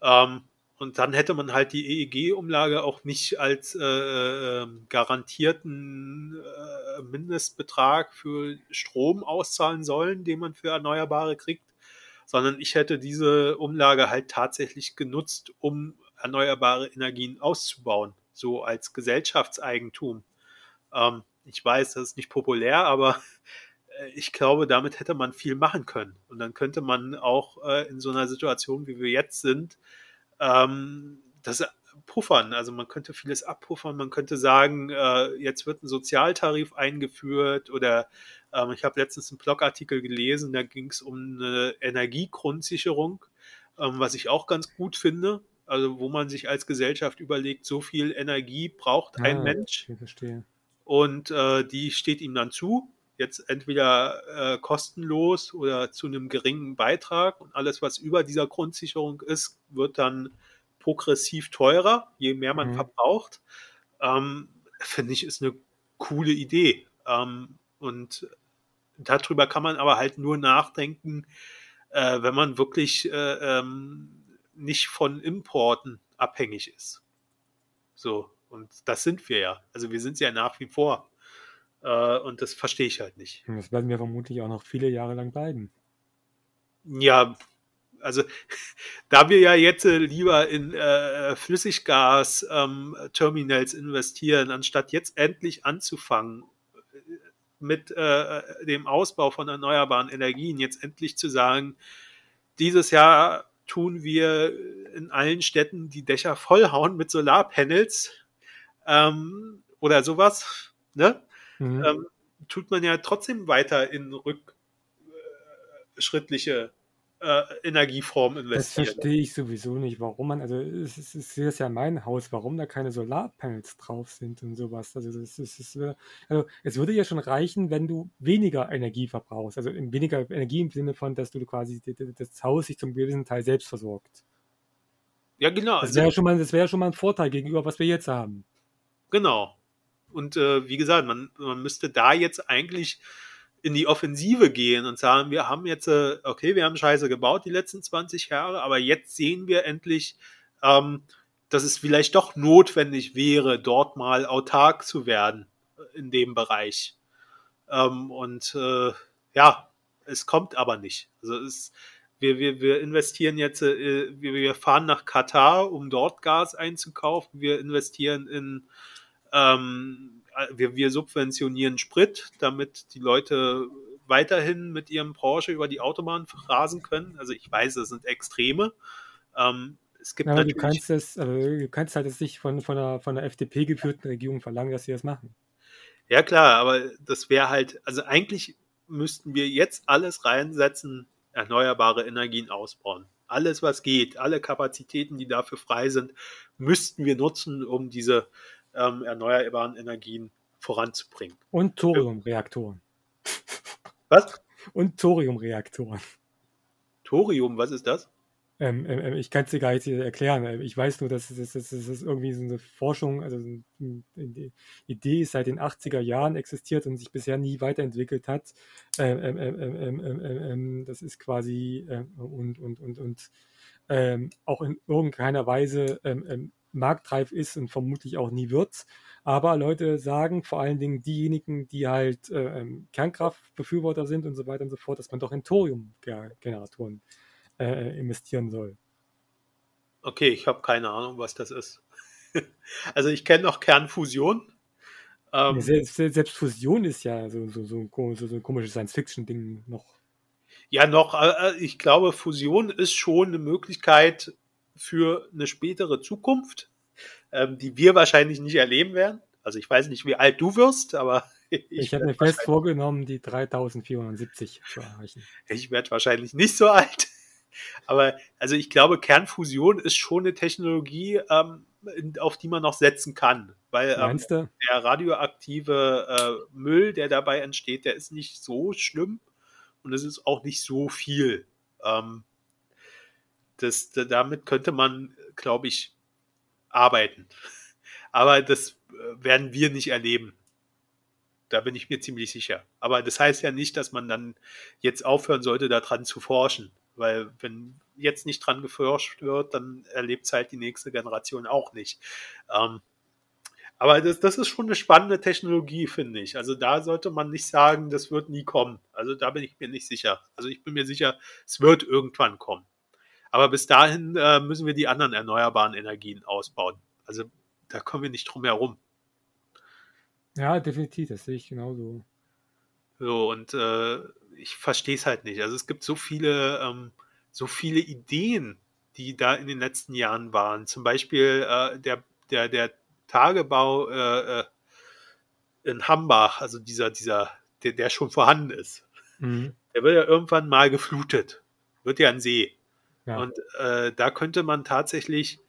Ähm, 0.00 0.42
und 0.78 0.98
dann 0.98 1.12
hätte 1.12 1.34
man 1.34 1.52
halt 1.52 1.72
die 1.72 1.86
EEG-Umlage 1.86 2.84
auch 2.84 3.02
nicht 3.02 3.40
als 3.40 3.74
äh, 3.74 3.82
ähm, 3.82 4.86
garantierten 4.88 6.40
äh, 6.40 7.02
Mindestbetrag 7.02 8.14
für 8.14 8.56
Strom 8.70 9.24
auszahlen 9.24 9.82
sollen, 9.82 10.22
den 10.22 10.38
man 10.38 10.54
für 10.54 10.68
Erneuerbare 10.68 11.36
kriegt, 11.36 11.64
sondern 12.26 12.60
ich 12.60 12.76
hätte 12.76 13.00
diese 13.00 13.58
Umlage 13.58 14.08
halt 14.08 14.30
tatsächlich 14.30 14.94
genutzt, 14.94 15.52
um 15.58 15.98
erneuerbare 16.16 16.86
Energien 16.86 17.40
auszubauen, 17.40 18.14
so 18.32 18.62
als 18.62 18.92
Gesellschaftseigentum. 18.92 20.22
Ähm, 20.94 21.22
ich 21.44 21.64
weiß, 21.64 21.94
das 21.94 22.10
ist 22.10 22.16
nicht 22.16 22.28
populär, 22.28 22.84
aber 22.84 23.20
äh, 23.98 24.10
ich 24.14 24.32
glaube, 24.32 24.68
damit 24.68 25.00
hätte 25.00 25.14
man 25.14 25.32
viel 25.32 25.56
machen 25.56 25.86
können. 25.86 26.14
Und 26.28 26.38
dann 26.38 26.54
könnte 26.54 26.82
man 26.82 27.16
auch 27.16 27.64
äh, 27.66 27.88
in 27.88 27.98
so 28.00 28.10
einer 28.10 28.28
Situation, 28.28 28.86
wie 28.86 29.00
wir 29.00 29.10
jetzt 29.10 29.40
sind, 29.40 29.76
ähm, 30.40 31.18
das 31.42 31.64
puffern. 32.06 32.52
Also 32.52 32.72
man 32.72 32.88
könnte 32.88 33.12
vieles 33.12 33.42
abpuffern. 33.42 33.96
Man 33.96 34.10
könnte 34.10 34.36
sagen, 34.36 34.90
äh, 34.90 35.34
jetzt 35.34 35.66
wird 35.66 35.82
ein 35.82 35.88
Sozialtarif 35.88 36.72
eingeführt 36.72 37.70
oder 37.70 38.08
ähm, 38.52 38.72
ich 38.72 38.84
habe 38.84 39.00
letztens 39.00 39.30
einen 39.30 39.38
Blogartikel 39.38 40.02
gelesen, 40.02 40.52
da 40.52 40.62
ging 40.62 40.90
es 40.90 41.02
um 41.02 41.38
eine 41.40 41.74
Energiegrundsicherung, 41.80 43.24
ähm, 43.78 43.98
was 43.98 44.14
ich 44.14 44.28
auch 44.28 44.46
ganz 44.46 44.74
gut 44.76 44.96
finde. 44.96 45.42
Also 45.66 45.98
wo 45.98 46.08
man 46.08 46.30
sich 46.30 46.48
als 46.48 46.66
Gesellschaft 46.66 47.20
überlegt, 47.20 47.66
so 47.66 47.82
viel 47.82 48.12
Energie 48.12 48.70
braucht 48.70 49.20
ein 49.20 49.38
ah, 49.38 49.42
Mensch. 49.42 49.86
Und 50.84 51.30
äh, 51.30 51.62
die 51.64 51.90
steht 51.90 52.22
ihm 52.22 52.34
dann 52.34 52.50
zu. 52.50 52.90
Jetzt 53.18 53.50
entweder 53.50 54.54
äh, 54.54 54.58
kostenlos 54.58 55.52
oder 55.52 55.92
zu 55.92 56.06
einem 56.06 56.28
geringen 56.28 56.76
Beitrag. 56.76 57.40
Und 57.40 57.54
alles, 57.54 57.82
was 57.82 57.98
über 57.98 58.22
dieser 58.22 58.46
Grundsicherung 58.46 59.20
ist, 59.20 59.58
wird 59.68 59.98
dann 59.98 60.30
progressiv 60.78 61.50
teurer, 61.50 62.14
je 62.18 62.34
mehr 62.34 62.54
man 62.54 62.70
mhm. 62.70 62.74
verbraucht. 62.74 63.42
Ähm, 64.00 64.48
Finde 64.80 65.12
ich, 65.12 65.24
ist 65.24 65.42
eine 65.42 65.54
coole 65.98 66.30
Idee. 66.30 66.86
Ähm, 67.06 67.58
und 67.80 68.28
darüber 68.96 69.46
kann 69.46 69.64
man 69.64 69.76
aber 69.76 69.96
halt 69.96 70.18
nur 70.18 70.36
nachdenken, 70.36 71.26
äh, 71.90 72.22
wenn 72.22 72.34
man 72.34 72.56
wirklich 72.56 73.10
äh, 73.10 73.58
ähm, 73.58 74.24
nicht 74.54 74.88
von 74.88 75.20
Importen 75.20 76.00
abhängig 76.16 76.72
ist. 76.74 77.02
So, 77.94 78.30
und 78.48 78.70
das 78.84 79.02
sind 79.02 79.28
wir 79.28 79.38
ja. 79.38 79.64
Also 79.72 79.90
wir 79.90 80.00
sind 80.00 80.14
es 80.14 80.20
ja 80.20 80.30
nach 80.30 80.58
wie 80.60 80.66
vor. 80.66 81.07
Äh, 81.82 82.18
und 82.18 82.42
das 82.42 82.54
verstehe 82.54 82.86
ich 82.86 83.00
halt 83.00 83.16
nicht. 83.16 83.42
Das 83.46 83.72
werden 83.72 83.88
wir 83.88 83.96
vermutlich 83.98 84.40
auch 84.42 84.48
noch 84.48 84.62
viele 84.62 84.88
Jahre 84.88 85.14
lang 85.14 85.32
bleiben. 85.32 85.72
Ja, 86.84 87.36
also 88.00 88.22
da 89.08 89.28
wir 89.28 89.40
ja 89.40 89.54
jetzt 89.54 89.84
äh, 89.84 89.98
lieber 89.98 90.48
in 90.48 90.72
äh, 90.74 91.34
Flüssiggas-Terminals 91.36 93.74
ähm, 93.74 93.80
investieren, 93.80 94.50
anstatt 94.50 94.90
jetzt 94.92 95.16
endlich 95.16 95.64
anzufangen, 95.64 96.42
mit 97.60 97.90
äh, 97.90 98.42
dem 98.66 98.86
Ausbau 98.86 99.32
von 99.32 99.48
erneuerbaren 99.48 100.08
Energien 100.08 100.58
jetzt 100.58 100.84
endlich 100.84 101.18
zu 101.18 101.28
sagen, 101.28 101.76
dieses 102.58 102.92
Jahr 102.92 103.50
tun 103.66 104.02
wir 104.02 104.54
in 104.94 105.10
allen 105.10 105.42
Städten 105.42 105.90
die 105.90 106.04
Dächer 106.04 106.36
vollhauen 106.36 106.96
mit 106.96 107.10
Solarpanels 107.10 108.12
ähm, 108.86 109.64
oder 109.80 110.04
sowas, 110.04 110.72
ne? 110.94 111.20
Mhm. 111.58 111.84
Ähm, 111.84 112.06
tut 112.48 112.70
man 112.70 112.82
ja 112.84 112.96
trotzdem 112.98 113.48
weiter 113.48 113.92
in 113.92 114.14
rückschrittliche 115.96 116.72
äh, 117.20 117.42
Energieform 117.64 118.38
investieren. 118.38 118.86
Das 118.86 118.94
verstehe 118.94 119.20
ich 119.20 119.34
sowieso 119.34 119.74
nicht, 119.74 119.98
warum 119.98 120.28
man, 120.28 120.40
also 120.40 120.60
es 120.60 120.98
ist, 120.98 121.14
es 121.14 121.36
ist 121.36 121.58
ja 121.58 121.68
mein 121.68 122.04
Haus, 122.04 122.30
warum 122.32 122.56
da 122.56 122.66
keine 122.66 122.92
Solarpanels 122.92 123.76
drauf 123.76 124.10
sind 124.10 124.42
und 124.42 124.54
sowas. 124.54 124.94
Also, 124.94 125.08
das 125.08 125.16
ist, 125.16 125.38
es 125.38 125.58
ist, 125.58 125.96
also 126.28 126.46
es 126.62 126.76
würde 126.76 126.92
ja 126.92 127.04
schon 127.04 127.18
reichen, 127.18 127.70
wenn 127.70 127.88
du 127.88 128.08
weniger 128.18 128.70
Energie 128.70 129.08
verbrauchst. 129.08 129.58
Also 129.58 129.74
weniger 129.74 130.30
Energie 130.30 130.60
im 130.60 130.70
Sinne 130.70 130.94
von, 130.94 131.14
dass 131.14 131.30
du 131.30 131.44
quasi 131.44 131.82
das 132.16 132.42
Haus 132.42 132.66
sich 132.66 132.78
zum 132.78 132.94
gewissen 132.94 133.24
Teil 133.24 133.42
selbst 133.42 133.68
versorgt. 133.68 134.24
Ja, 135.38 135.50
genau. 135.50 135.80
Das 135.80 135.94
wäre 135.94 136.06
also, 136.06 136.14
schon, 136.16 136.24
mal, 136.24 136.38
das 136.38 136.52
wär 136.52 136.68
schon 136.68 136.80
mal 136.80 136.86
ein 136.86 136.92
Vorteil 136.92 137.30
gegenüber, 137.30 137.64
was 137.64 137.78
wir 137.78 137.86
jetzt 137.86 138.08
haben. 138.08 138.44
Genau. 139.10 139.57
Und 140.12 140.36
äh, 140.36 140.68
wie 140.68 140.76
gesagt, 140.76 141.06
man, 141.06 141.30
man 141.38 141.62
müsste 141.62 141.90
da 141.90 142.12
jetzt 142.12 142.48
eigentlich 142.48 143.00
in 143.62 143.74
die 143.74 143.86
Offensive 143.86 144.50
gehen 144.50 144.86
und 144.86 144.98
sagen, 144.98 145.30
wir 145.30 145.48
haben 145.48 145.66
jetzt, 145.66 145.88
äh, 145.88 146.18
okay, 146.22 146.54
wir 146.54 146.64
haben 146.64 146.76
Scheiße 146.76 147.08
gebaut 147.08 147.44
die 147.44 147.50
letzten 147.50 147.82
20 147.82 148.28
Jahre, 148.28 148.62
aber 148.62 148.78
jetzt 148.78 149.16
sehen 149.16 149.46
wir 149.48 149.64
endlich, 149.64 150.16
ähm, 150.62 151.02
dass 151.48 151.64
es 151.64 151.78
vielleicht 151.78 152.14
doch 152.14 152.36
notwendig 152.36 153.14
wäre, 153.14 153.58
dort 153.58 153.96
mal 153.96 154.26
autark 154.26 154.86
zu 154.86 155.06
werden 155.06 155.46
äh, 155.76 155.98
in 155.98 156.10
dem 156.10 156.34
Bereich. 156.34 156.96
Ähm, 157.68 158.10
und 158.10 158.54
äh, 158.54 158.92
ja, 159.34 159.68
es 160.04 160.26
kommt 160.26 160.56
aber 160.56 160.76
nicht. 160.76 161.08
Also 161.22 161.38
es, 161.40 161.72
wir, 162.18 162.38
wir, 162.38 162.60
wir 162.60 162.80
investieren 162.80 163.38
jetzt, 163.38 163.62
äh, 163.62 164.08
wir, 164.20 164.32
wir 164.32 164.54
fahren 164.54 164.86
nach 164.86 165.04
Katar, 165.04 165.70
um 165.72 165.90
dort 165.90 166.22
Gas 166.22 166.54
einzukaufen. 166.54 167.40
Wir 167.40 167.60
investieren 167.60 168.26
in 168.28 168.68
ähm, 169.32 170.22
wir, 170.54 170.76
wir 170.76 170.90
subventionieren 170.90 171.78
Sprit, 171.78 172.30
damit 172.38 172.94
die 172.94 173.00
Leute 173.00 173.66
weiterhin 174.06 174.72
mit 174.72 174.90
ihrem 174.90 175.12
Porsche 175.12 175.52
über 175.52 175.68
die 175.68 175.80
Autobahn 175.80 176.26
rasen 176.48 176.82
können. 176.82 177.16
Also 177.18 177.32
ich 177.32 177.50
weiß, 177.50 177.74
das 177.74 177.90
sind 177.90 178.04
Extreme. 178.04 178.72
Ähm, 179.36 179.78
es 180.00 180.14
gibt 180.14 180.28
ja, 180.28 180.34
natürlich... 180.34 180.54
du, 180.54 180.60
kannst 180.60 180.90
das, 180.90 181.18
also 181.18 181.32
du 181.32 181.68
kannst 181.68 181.96
halt 181.96 182.06
jetzt 182.06 182.20
nicht 182.20 182.38
von, 182.38 182.60
von, 182.60 182.76
der, 182.76 183.00
von 183.00 183.14
der 183.14 183.24
FDP 183.24 183.64
geführten 183.64 184.08
Regierung 184.08 184.40
verlangen, 184.40 184.72
dass 184.72 184.84
sie 184.84 184.92
das 184.92 185.04
machen. 185.04 185.34
Ja 186.08 186.22
klar, 186.22 186.56
aber 186.56 186.80
das 187.00 187.28
wäre 187.28 187.50
halt, 187.50 187.80
also 187.84 188.02
eigentlich 188.04 188.56
müssten 188.86 189.34
wir 189.34 189.48
jetzt 189.48 189.84
alles 189.86 190.24
reinsetzen, 190.24 191.06
erneuerbare 191.32 192.06
Energien 192.06 192.50
ausbauen. 192.50 193.06
Alles, 193.26 193.62
was 193.62 193.82
geht, 193.82 194.16
alle 194.16 194.40
Kapazitäten, 194.40 195.18
die 195.18 195.28
dafür 195.28 195.58
frei 195.58 195.90
sind, 195.90 196.14
müssten 196.56 197.04
wir 197.04 197.14
nutzen, 197.14 197.62
um 197.62 197.90
diese 197.90 198.28
ähm, 198.74 199.02
erneuerbaren 199.04 199.76
Energien 199.76 200.30
voranzubringen. 200.58 201.36
Und 201.50 201.76
Thoriumreaktoren. 201.76 202.80
Was? 204.08 204.40
Und 204.72 204.98
Thoriumreaktoren. 204.98 206.00
Thorium, 207.04 207.56
was 207.56 207.70
ist 207.70 207.86
das? 207.86 208.10
Ähm, 208.60 208.84
ähm, 208.86 208.98
ähm 208.98 209.14
ich 209.14 209.30
kann 209.30 209.44
es 209.44 209.50
dir 209.50 209.60
gar 209.60 209.72
nicht 209.72 209.86
erklären. 209.86 210.60
Ich 210.60 210.76
weiß 210.76 211.00
nur, 211.00 211.08
dass 211.08 211.30
es, 211.30 211.52
dass 211.52 211.72
es 211.72 212.02
irgendwie 212.02 212.32
so 212.32 212.42
eine 212.42 212.58
Forschung, 212.58 213.22
also 213.22 213.36
eine 213.38 214.52
Idee 214.86 215.24
seit 215.24 215.46
den 215.46 215.58
80er 215.58 216.00
Jahren 216.00 216.36
existiert 216.36 216.86
und 216.86 216.98
sich 216.98 217.10
bisher 217.10 217.38
nie 217.38 217.60
weiterentwickelt 217.60 218.28
hat. 218.28 218.52
Ähm, 218.98 219.38
ähm, 219.38 220.84
das 220.86 221.00
ist 221.00 221.18
quasi 221.18 221.88
und, 222.16 222.58
und, 222.58 222.80
und, 222.80 222.98
und 222.98 223.30
auch 224.44 224.60
in 224.60 224.78
irgendeiner 224.86 225.46
Weise 225.46 225.98
marktreif 226.72 227.32
ist 227.32 227.56
und 227.56 227.68
vermutlich 227.68 228.16
auch 228.16 228.30
nie 228.30 228.50
wird. 228.50 228.86
Aber 229.24 229.56
Leute 229.56 229.98
sagen, 229.98 230.42
vor 230.42 230.60
allen 230.60 230.78
Dingen 230.78 231.02
diejenigen, 231.02 231.68
die 231.68 231.86
halt 231.86 232.30
äh, 232.30 232.60
ähm, 232.60 232.88
Kernkraftbefürworter 232.92 234.06
sind 234.06 234.24
und 234.24 234.34
so 234.34 234.46
weiter 234.46 234.64
und 234.64 234.70
so 234.70 234.76
fort, 234.76 234.98
dass 234.98 235.10
man 235.10 235.20
doch 235.20 235.32
in 235.32 235.44
Thoriumgeneratoren 235.44 237.02
äh, 237.58 237.98
investieren 237.98 238.50
soll. 238.50 238.76
Okay, 240.02 240.28
ich 240.28 240.46
habe 240.46 240.62
keine 240.62 240.90
Ahnung, 240.90 241.18
was 241.18 241.34
das 241.34 241.50
ist. 241.50 241.82
also 242.94 243.08
ich 243.08 243.24
kenne 243.24 243.44
noch 243.44 243.60
Kernfusion. 243.60 244.52
Ähm, 245.32 245.60
selbst, 245.60 245.96
selbst, 245.96 246.32
Fusion 246.32 246.84
ist 246.84 247.04
ja 247.04 247.28
so, 247.28 247.46
so, 247.48 247.64
so, 247.64 247.86
so 248.14 248.36
ein 248.36 248.42
komisches 248.42 248.72
Science-Fiction-Ding 248.72 249.64
noch. 249.66 249.98
Ja, 250.70 250.86
noch, 250.86 251.14
äh, 251.14 251.50
äh, 251.50 251.56
ich 251.56 251.78
glaube, 251.78 252.12
Fusion 252.12 252.70
ist 252.70 252.94
schon 252.94 253.28
eine 253.28 253.38
Möglichkeit, 253.38 254.32
für 254.78 255.28
eine 255.32 255.46
spätere 255.46 256.00
Zukunft, 256.00 256.70
ähm, 257.32 257.58
die 257.58 257.76
wir 257.76 257.94
wahrscheinlich 257.94 258.40
nicht 258.40 258.54
erleben 258.54 258.94
werden. 258.94 259.20
Also 259.42 259.58
ich 259.58 259.68
weiß 259.68 259.88
nicht, 259.88 260.04
wie 260.04 260.14
alt 260.14 260.40
du 260.40 260.56
wirst, 260.56 260.94
aber 260.94 261.24
ich, 261.50 261.66
ich 261.70 261.94
habe 261.94 262.06
mir 262.06 262.14
fest 262.14 262.42
vorgenommen, 262.44 263.06
die 263.06 263.20
3470 263.20 264.62
zu 264.66 264.80
erreichen. 264.80 265.22
Ich 265.48 265.70
werde 265.70 265.90
wahrscheinlich 265.90 266.34
nicht 266.34 266.56
so 266.56 266.68
alt. 266.68 267.08
Aber 267.86 268.16
also 268.38 268.54
ich 268.54 268.70
glaube, 268.70 269.00
Kernfusion 269.00 269.78
ist 269.78 269.96
schon 269.96 270.22
eine 270.24 270.34
Technologie, 270.34 271.20
ähm, 271.28 271.66
auf 272.20 272.36
die 272.36 272.46
man 272.46 272.62
noch 272.62 272.74
setzen 272.74 273.14
kann. 273.14 273.54
Weil 273.70 273.96
ähm, 273.98 274.20
der 274.28 274.84
radioaktive 274.84 276.06
äh, 276.08 276.56
Müll, 276.56 276.92
der 276.92 277.08
dabei 277.08 277.40
entsteht, 277.40 277.84
der 277.84 277.96
ist 277.96 278.12
nicht 278.12 278.42
so 278.42 278.72
schlimm 278.72 279.20
und 279.82 279.92
es 279.92 280.04
ist 280.04 280.26
auch 280.26 280.44
nicht 280.44 280.62
so 280.62 280.88
viel. 280.88 281.46
Ähm, 281.84 282.24
das, 283.58 283.90
damit 283.90 284.46
könnte 284.46 284.72
man, 284.72 285.16
glaube 285.36 285.68
ich, 285.68 285.92
arbeiten. 286.70 287.26
Aber 288.12 288.42
das 288.42 288.70
äh, 288.90 289.24
werden 289.24 289.52
wir 289.52 289.70
nicht 289.70 289.88
erleben. 289.88 290.34
Da 291.48 291.60
bin 291.60 291.74
ich 291.74 291.88
mir 291.88 292.00
ziemlich 292.00 292.30
sicher. 292.30 292.64
Aber 292.80 293.02
das 293.02 293.20
heißt 293.20 293.42
ja 293.42 293.50
nicht, 293.50 293.76
dass 293.76 293.92
man 293.92 294.08
dann 294.08 294.34
jetzt 294.80 295.04
aufhören 295.04 295.42
sollte, 295.42 295.68
daran 295.68 296.04
zu 296.04 296.20
forschen. 296.20 296.72
Weil 296.94 297.30
wenn 297.40 297.80
jetzt 297.96 298.26
nicht 298.26 298.40
dran 298.40 298.60
geforscht 298.60 299.22
wird, 299.22 299.54
dann 299.54 299.84
erlebt 299.92 300.26
es 300.26 300.32
halt 300.32 300.52
die 300.52 300.56
nächste 300.56 300.90
Generation 300.90 301.46
auch 301.46 301.72
nicht. 301.72 302.00
Ähm, 302.52 302.80
aber 303.78 304.00
das, 304.00 304.18
das 304.18 304.36
ist 304.38 304.48
schon 304.48 304.66
eine 304.66 304.74
spannende 304.74 305.20
Technologie, 305.20 305.86
finde 305.86 306.20
ich. 306.20 306.36
Also 306.36 306.54
da 306.54 306.82
sollte 306.82 307.10
man 307.10 307.30
nicht 307.30 307.46
sagen, 307.46 307.90
das 307.90 308.10
wird 308.10 308.28
nie 308.28 308.44
kommen. 308.44 308.80
Also 308.92 309.14
da 309.14 309.30
bin 309.30 309.44
ich 309.44 309.54
mir 309.60 309.68
nicht 309.68 309.86
sicher. 309.86 310.20
Also 310.34 310.48
ich 310.48 310.64
bin 310.64 310.74
mir 310.74 310.84
sicher, 310.84 311.18
es 311.46 311.60
wird 311.60 311.84
irgendwann 311.84 312.38
kommen. 312.38 312.66
Aber 313.30 313.48
bis 313.48 313.66
dahin 313.66 314.16
äh, 314.16 314.40
müssen 314.40 314.66
wir 314.66 314.74
die 314.74 314.88
anderen 314.88 315.12
erneuerbaren 315.12 315.74
Energien 315.74 316.24
ausbauen. 316.24 316.76
Also 317.06 317.24
da 317.68 317.80
kommen 317.80 318.04
wir 318.04 318.10
nicht 318.10 318.24
drum 318.24 318.44
herum. 318.44 318.78
Ja, 320.36 320.60
definitiv, 320.60 321.08
das 321.08 321.24
sehe 321.24 321.36
ich 321.36 321.48
genauso. 321.48 322.04
So, 322.98 323.30
und 323.30 323.54
äh, 323.54 323.98
ich 324.36 324.56
verstehe 324.56 324.94
es 324.94 325.06
halt 325.06 325.24
nicht. 325.24 325.40
Also 325.40 325.54
es 325.54 325.66
gibt 325.66 325.82
so 325.82 325.94
viele, 325.94 326.58
ähm, 326.60 326.92
so 327.30 327.46
viele 327.46 327.80
Ideen, 327.80 328.58
die 328.96 329.16
da 329.16 329.34
in 329.34 329.46
den 329.46 329.58
letzten 329.58 329.94
Jahren 329.94 330.32
waren. 330.32 330.66
Zum 330.66 330.84
Beispiel 330.84 331.46
äh, 331.48 331.78
der, 331.78 332.02
der, 332.30 332.48
der 332.48 332.72
Tagebau 333.06 333.88
äh, 333.88 334.40
äh 334.40 334.44
in 335.64 335.86
Hambach, 335.86 336.40
also 336.40 336.58
dieser, 336.58 336.90
dieser, 336.90 337.30
der, 337.62 337.72
der 337.72 337.90
schon 337.90 338.10
vorhanden 338.10 338.50
ist. 338.50 338.86
Mhm. 339.18 339.54
Der 339.74 339.82
wird 339.82 339.96
ja 339.96 340.04
irgendwann 340.04 340.48
mal 340.48 340.70
geflutet. 340.70 341.42
Wird 341.84 341.98
ja 341.98 342.08
ein 342.08 342.20
See. 342.20 342.56
Ja. 343.08 343.18
Und 343.18 343.38
äh, 343.58 343.90
da 343.92 344.10
könnte 344.10 344.42
man 344.42 344.64
tatsächlich 344.64 345.40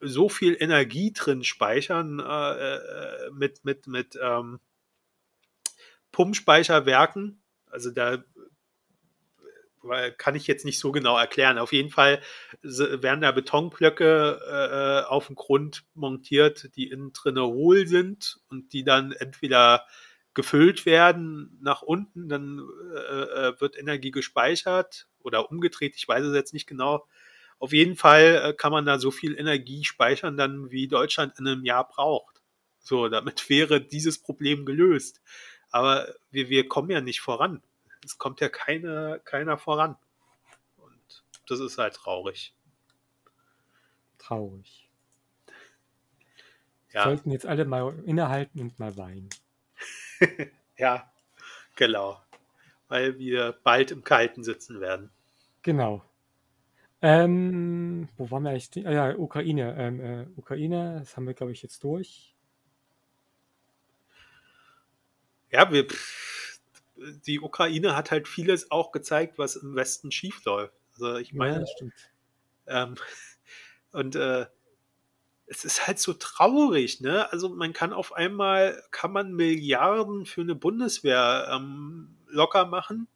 so 0.00 0.28
viel 0.28 0.56
Energie 0.58 1.12
drin 1.12 1.44
speichern 1.44 2.18
äh, 2.18 2.76
äh 2.76 3.30
mit, 3.30 3.64
mit, 3.64 3.86
mit 3.86 4.18
ähm, 4.20 4.58
Pumpspeicherwerken. 6.12 7.42
Also 7.70 7.90
da 7.90 8.24
kann 10.16 10.34
ich 10.34 10.46
jetzt 10.46 10.64
nicht 10.64 10.78
so 10.78 10.92
genau 10.92 11.18
erklären. 11.18 11.58
Auf 11.58 11.74
jeden 11.74 11.90
Fall 11.90 12.22
werden 12.62 13.20
da 13.20 13.32
Betonblöcke 13.32 15.04
äh, 15.06 15.06
auf 15.06 15.26
dem 15.26 15.36
Grund 15.36 15.84
montiert, 15.92 16.74
die 16.76 16.88
innen 16.90 17.12
drinne 17.12 17.44
hohl 17.44 17.86
sind 17.86 18.40
und 18.48 18.72
die 18.72 18.82
dann 18.82 19.12
entweder 19.12 19.86
gefüllt 20.32 20.86
werden 20.86 21.58
nach 21.60 21.82
unten, 21.82 22.30
dann 22.30 22.66
äh, 22.94 23.48
äh, 23.48 23.60
wird 23.60 23.78
Energie 23.78 24.10
gespeichert 24.10 25.06
oder 25.24 25.50
umgedreht, 25.50 25.94
ich 25.96 26.06
weiß 26.06 26.24
es 26.24 26.34
jetzt 26.34 26.52
nicht 26.54 26.66
genau. 26.66 27.06
Auf 27.58 27.72
jeden 27.72 27.96
Fall 27.96 28.42
äh, 28.44 28.52
kann 28.52 28.72
man 28.72 28.84
da 28.84 28.98
so 28.98 29.10
viel 29.10 29.38
Energie 29.38 29.84
speichern, 29.84 30.36
dann 30.36 30.70
wie 30.70 30.88
Deutschland 30.88 31.38
in 31.38 31.48
einem 31.48 31.64
Jahr 31.64 31.88
braucht. 31.88 32.42
So, 32.80 33.08
damit 33.08 33.48
wäre 33.48 33.80
dieses 33.80 34.18
Problem 34.18 34.66
gelöst. 34.66 35.20
Aber 35.70 36.14
wir, 36.30 36.48
wir 36.48 36.68
kommen 36.68 36.90
ja 36.90 37.00
nicht 37.00 37.20
voran. 37.20 37.62
Es 38.04 38.18
kommt 38.18 38.40
ja 38.40 38.48
keine, 38.48 39.20
keiner 39.24 39.58
voran. 39.58 39.96
Und 40.76 41.24
das 41.48 41.60
ist 41.60 41.78
halt 41.78 41.94
traurig. 41.94 42.54
Traurig. 44.18 44.88
Ja. 46.92 47.04
Sollten 47.04 47.30
jetzt 47.30 47.46
alle 47.46 47.64
mal 47.64 47.98
innehalten 48.04 48.60
und 48.60 48.78
mal 48.78 48.96
weinen. 48.96 49.28
ja, 50.76 51.10
genau. 51.74 52.20
Weil 52.88 53.18
wir 53.18 53.58
bald 53.64 53.90
im 53.90 54.04
Kalten 54.04 54.44
sitzen 54.44 54.80
werden. 54.80 55.10
Genau. 55.64 56.04
Ähm, 57.00 58.08
wo 58.16 58.30
waren 58.30 58.44
wir 58.44 58.50
eigentlich? 58.50 58.86
Ah, 58.86 58.92
ja, 58.92 59.16
Ukraine. 59.16 59.74
Ähm, 59.76 60.00
äh, 60.00 60.26
Ukraine, 60.36 61.00
das 61.00 61.16
haben 61.16 61.26
wir, 61.26 61.34
glaube 61.34 61.52
ich, 61.52 61.62
jetzt 61.62 61.82
durch. 61.82 62.34
Ja, 65.50 65.72
wir, 65.72 65.86
die 67.26 67.40
Ukraine 67.40 67.96
hat 67.96 68.10
halt 68.10 68.28
vieles 68.28 68.70
auch 68.70 68.92
gezeigt, 68.92 69.38
was 69.38 69.56
im 69.56 69.74
Westen 69.74 70.12
schief 70.12 70.44
läuft. 70.44 70.74
Also 70.92 71.16
ich 71.16 71.32
meine, 71.32 71.60
ja, 71.60 71.66
stimmt. 71.66 71.94
Ähm, 72.66 72.94
und 73.92 74.16
äh, 74.16 74.46
es 75.46 75.64
ist 75.64 75.86
halt 75.86 75.98
so 75.98 76.12
traurig, 76.12 77.00
ne? 77.00 77.30
Also 77.32 77.48
man 77.48 77.72
kann 77.72 77.94
auf 77.94 78.12
einmal, 78.12 78.82
kann 78.90 79.12
man 79.12 79.32
Milliarden 79.32 80.26
für 80.26 80.42
eine 80.42 80.54
Bundeswehr 80.54 81.48
ähm, 81.50 82.18
locker 82.28 82.66
machen. 82.66 83.08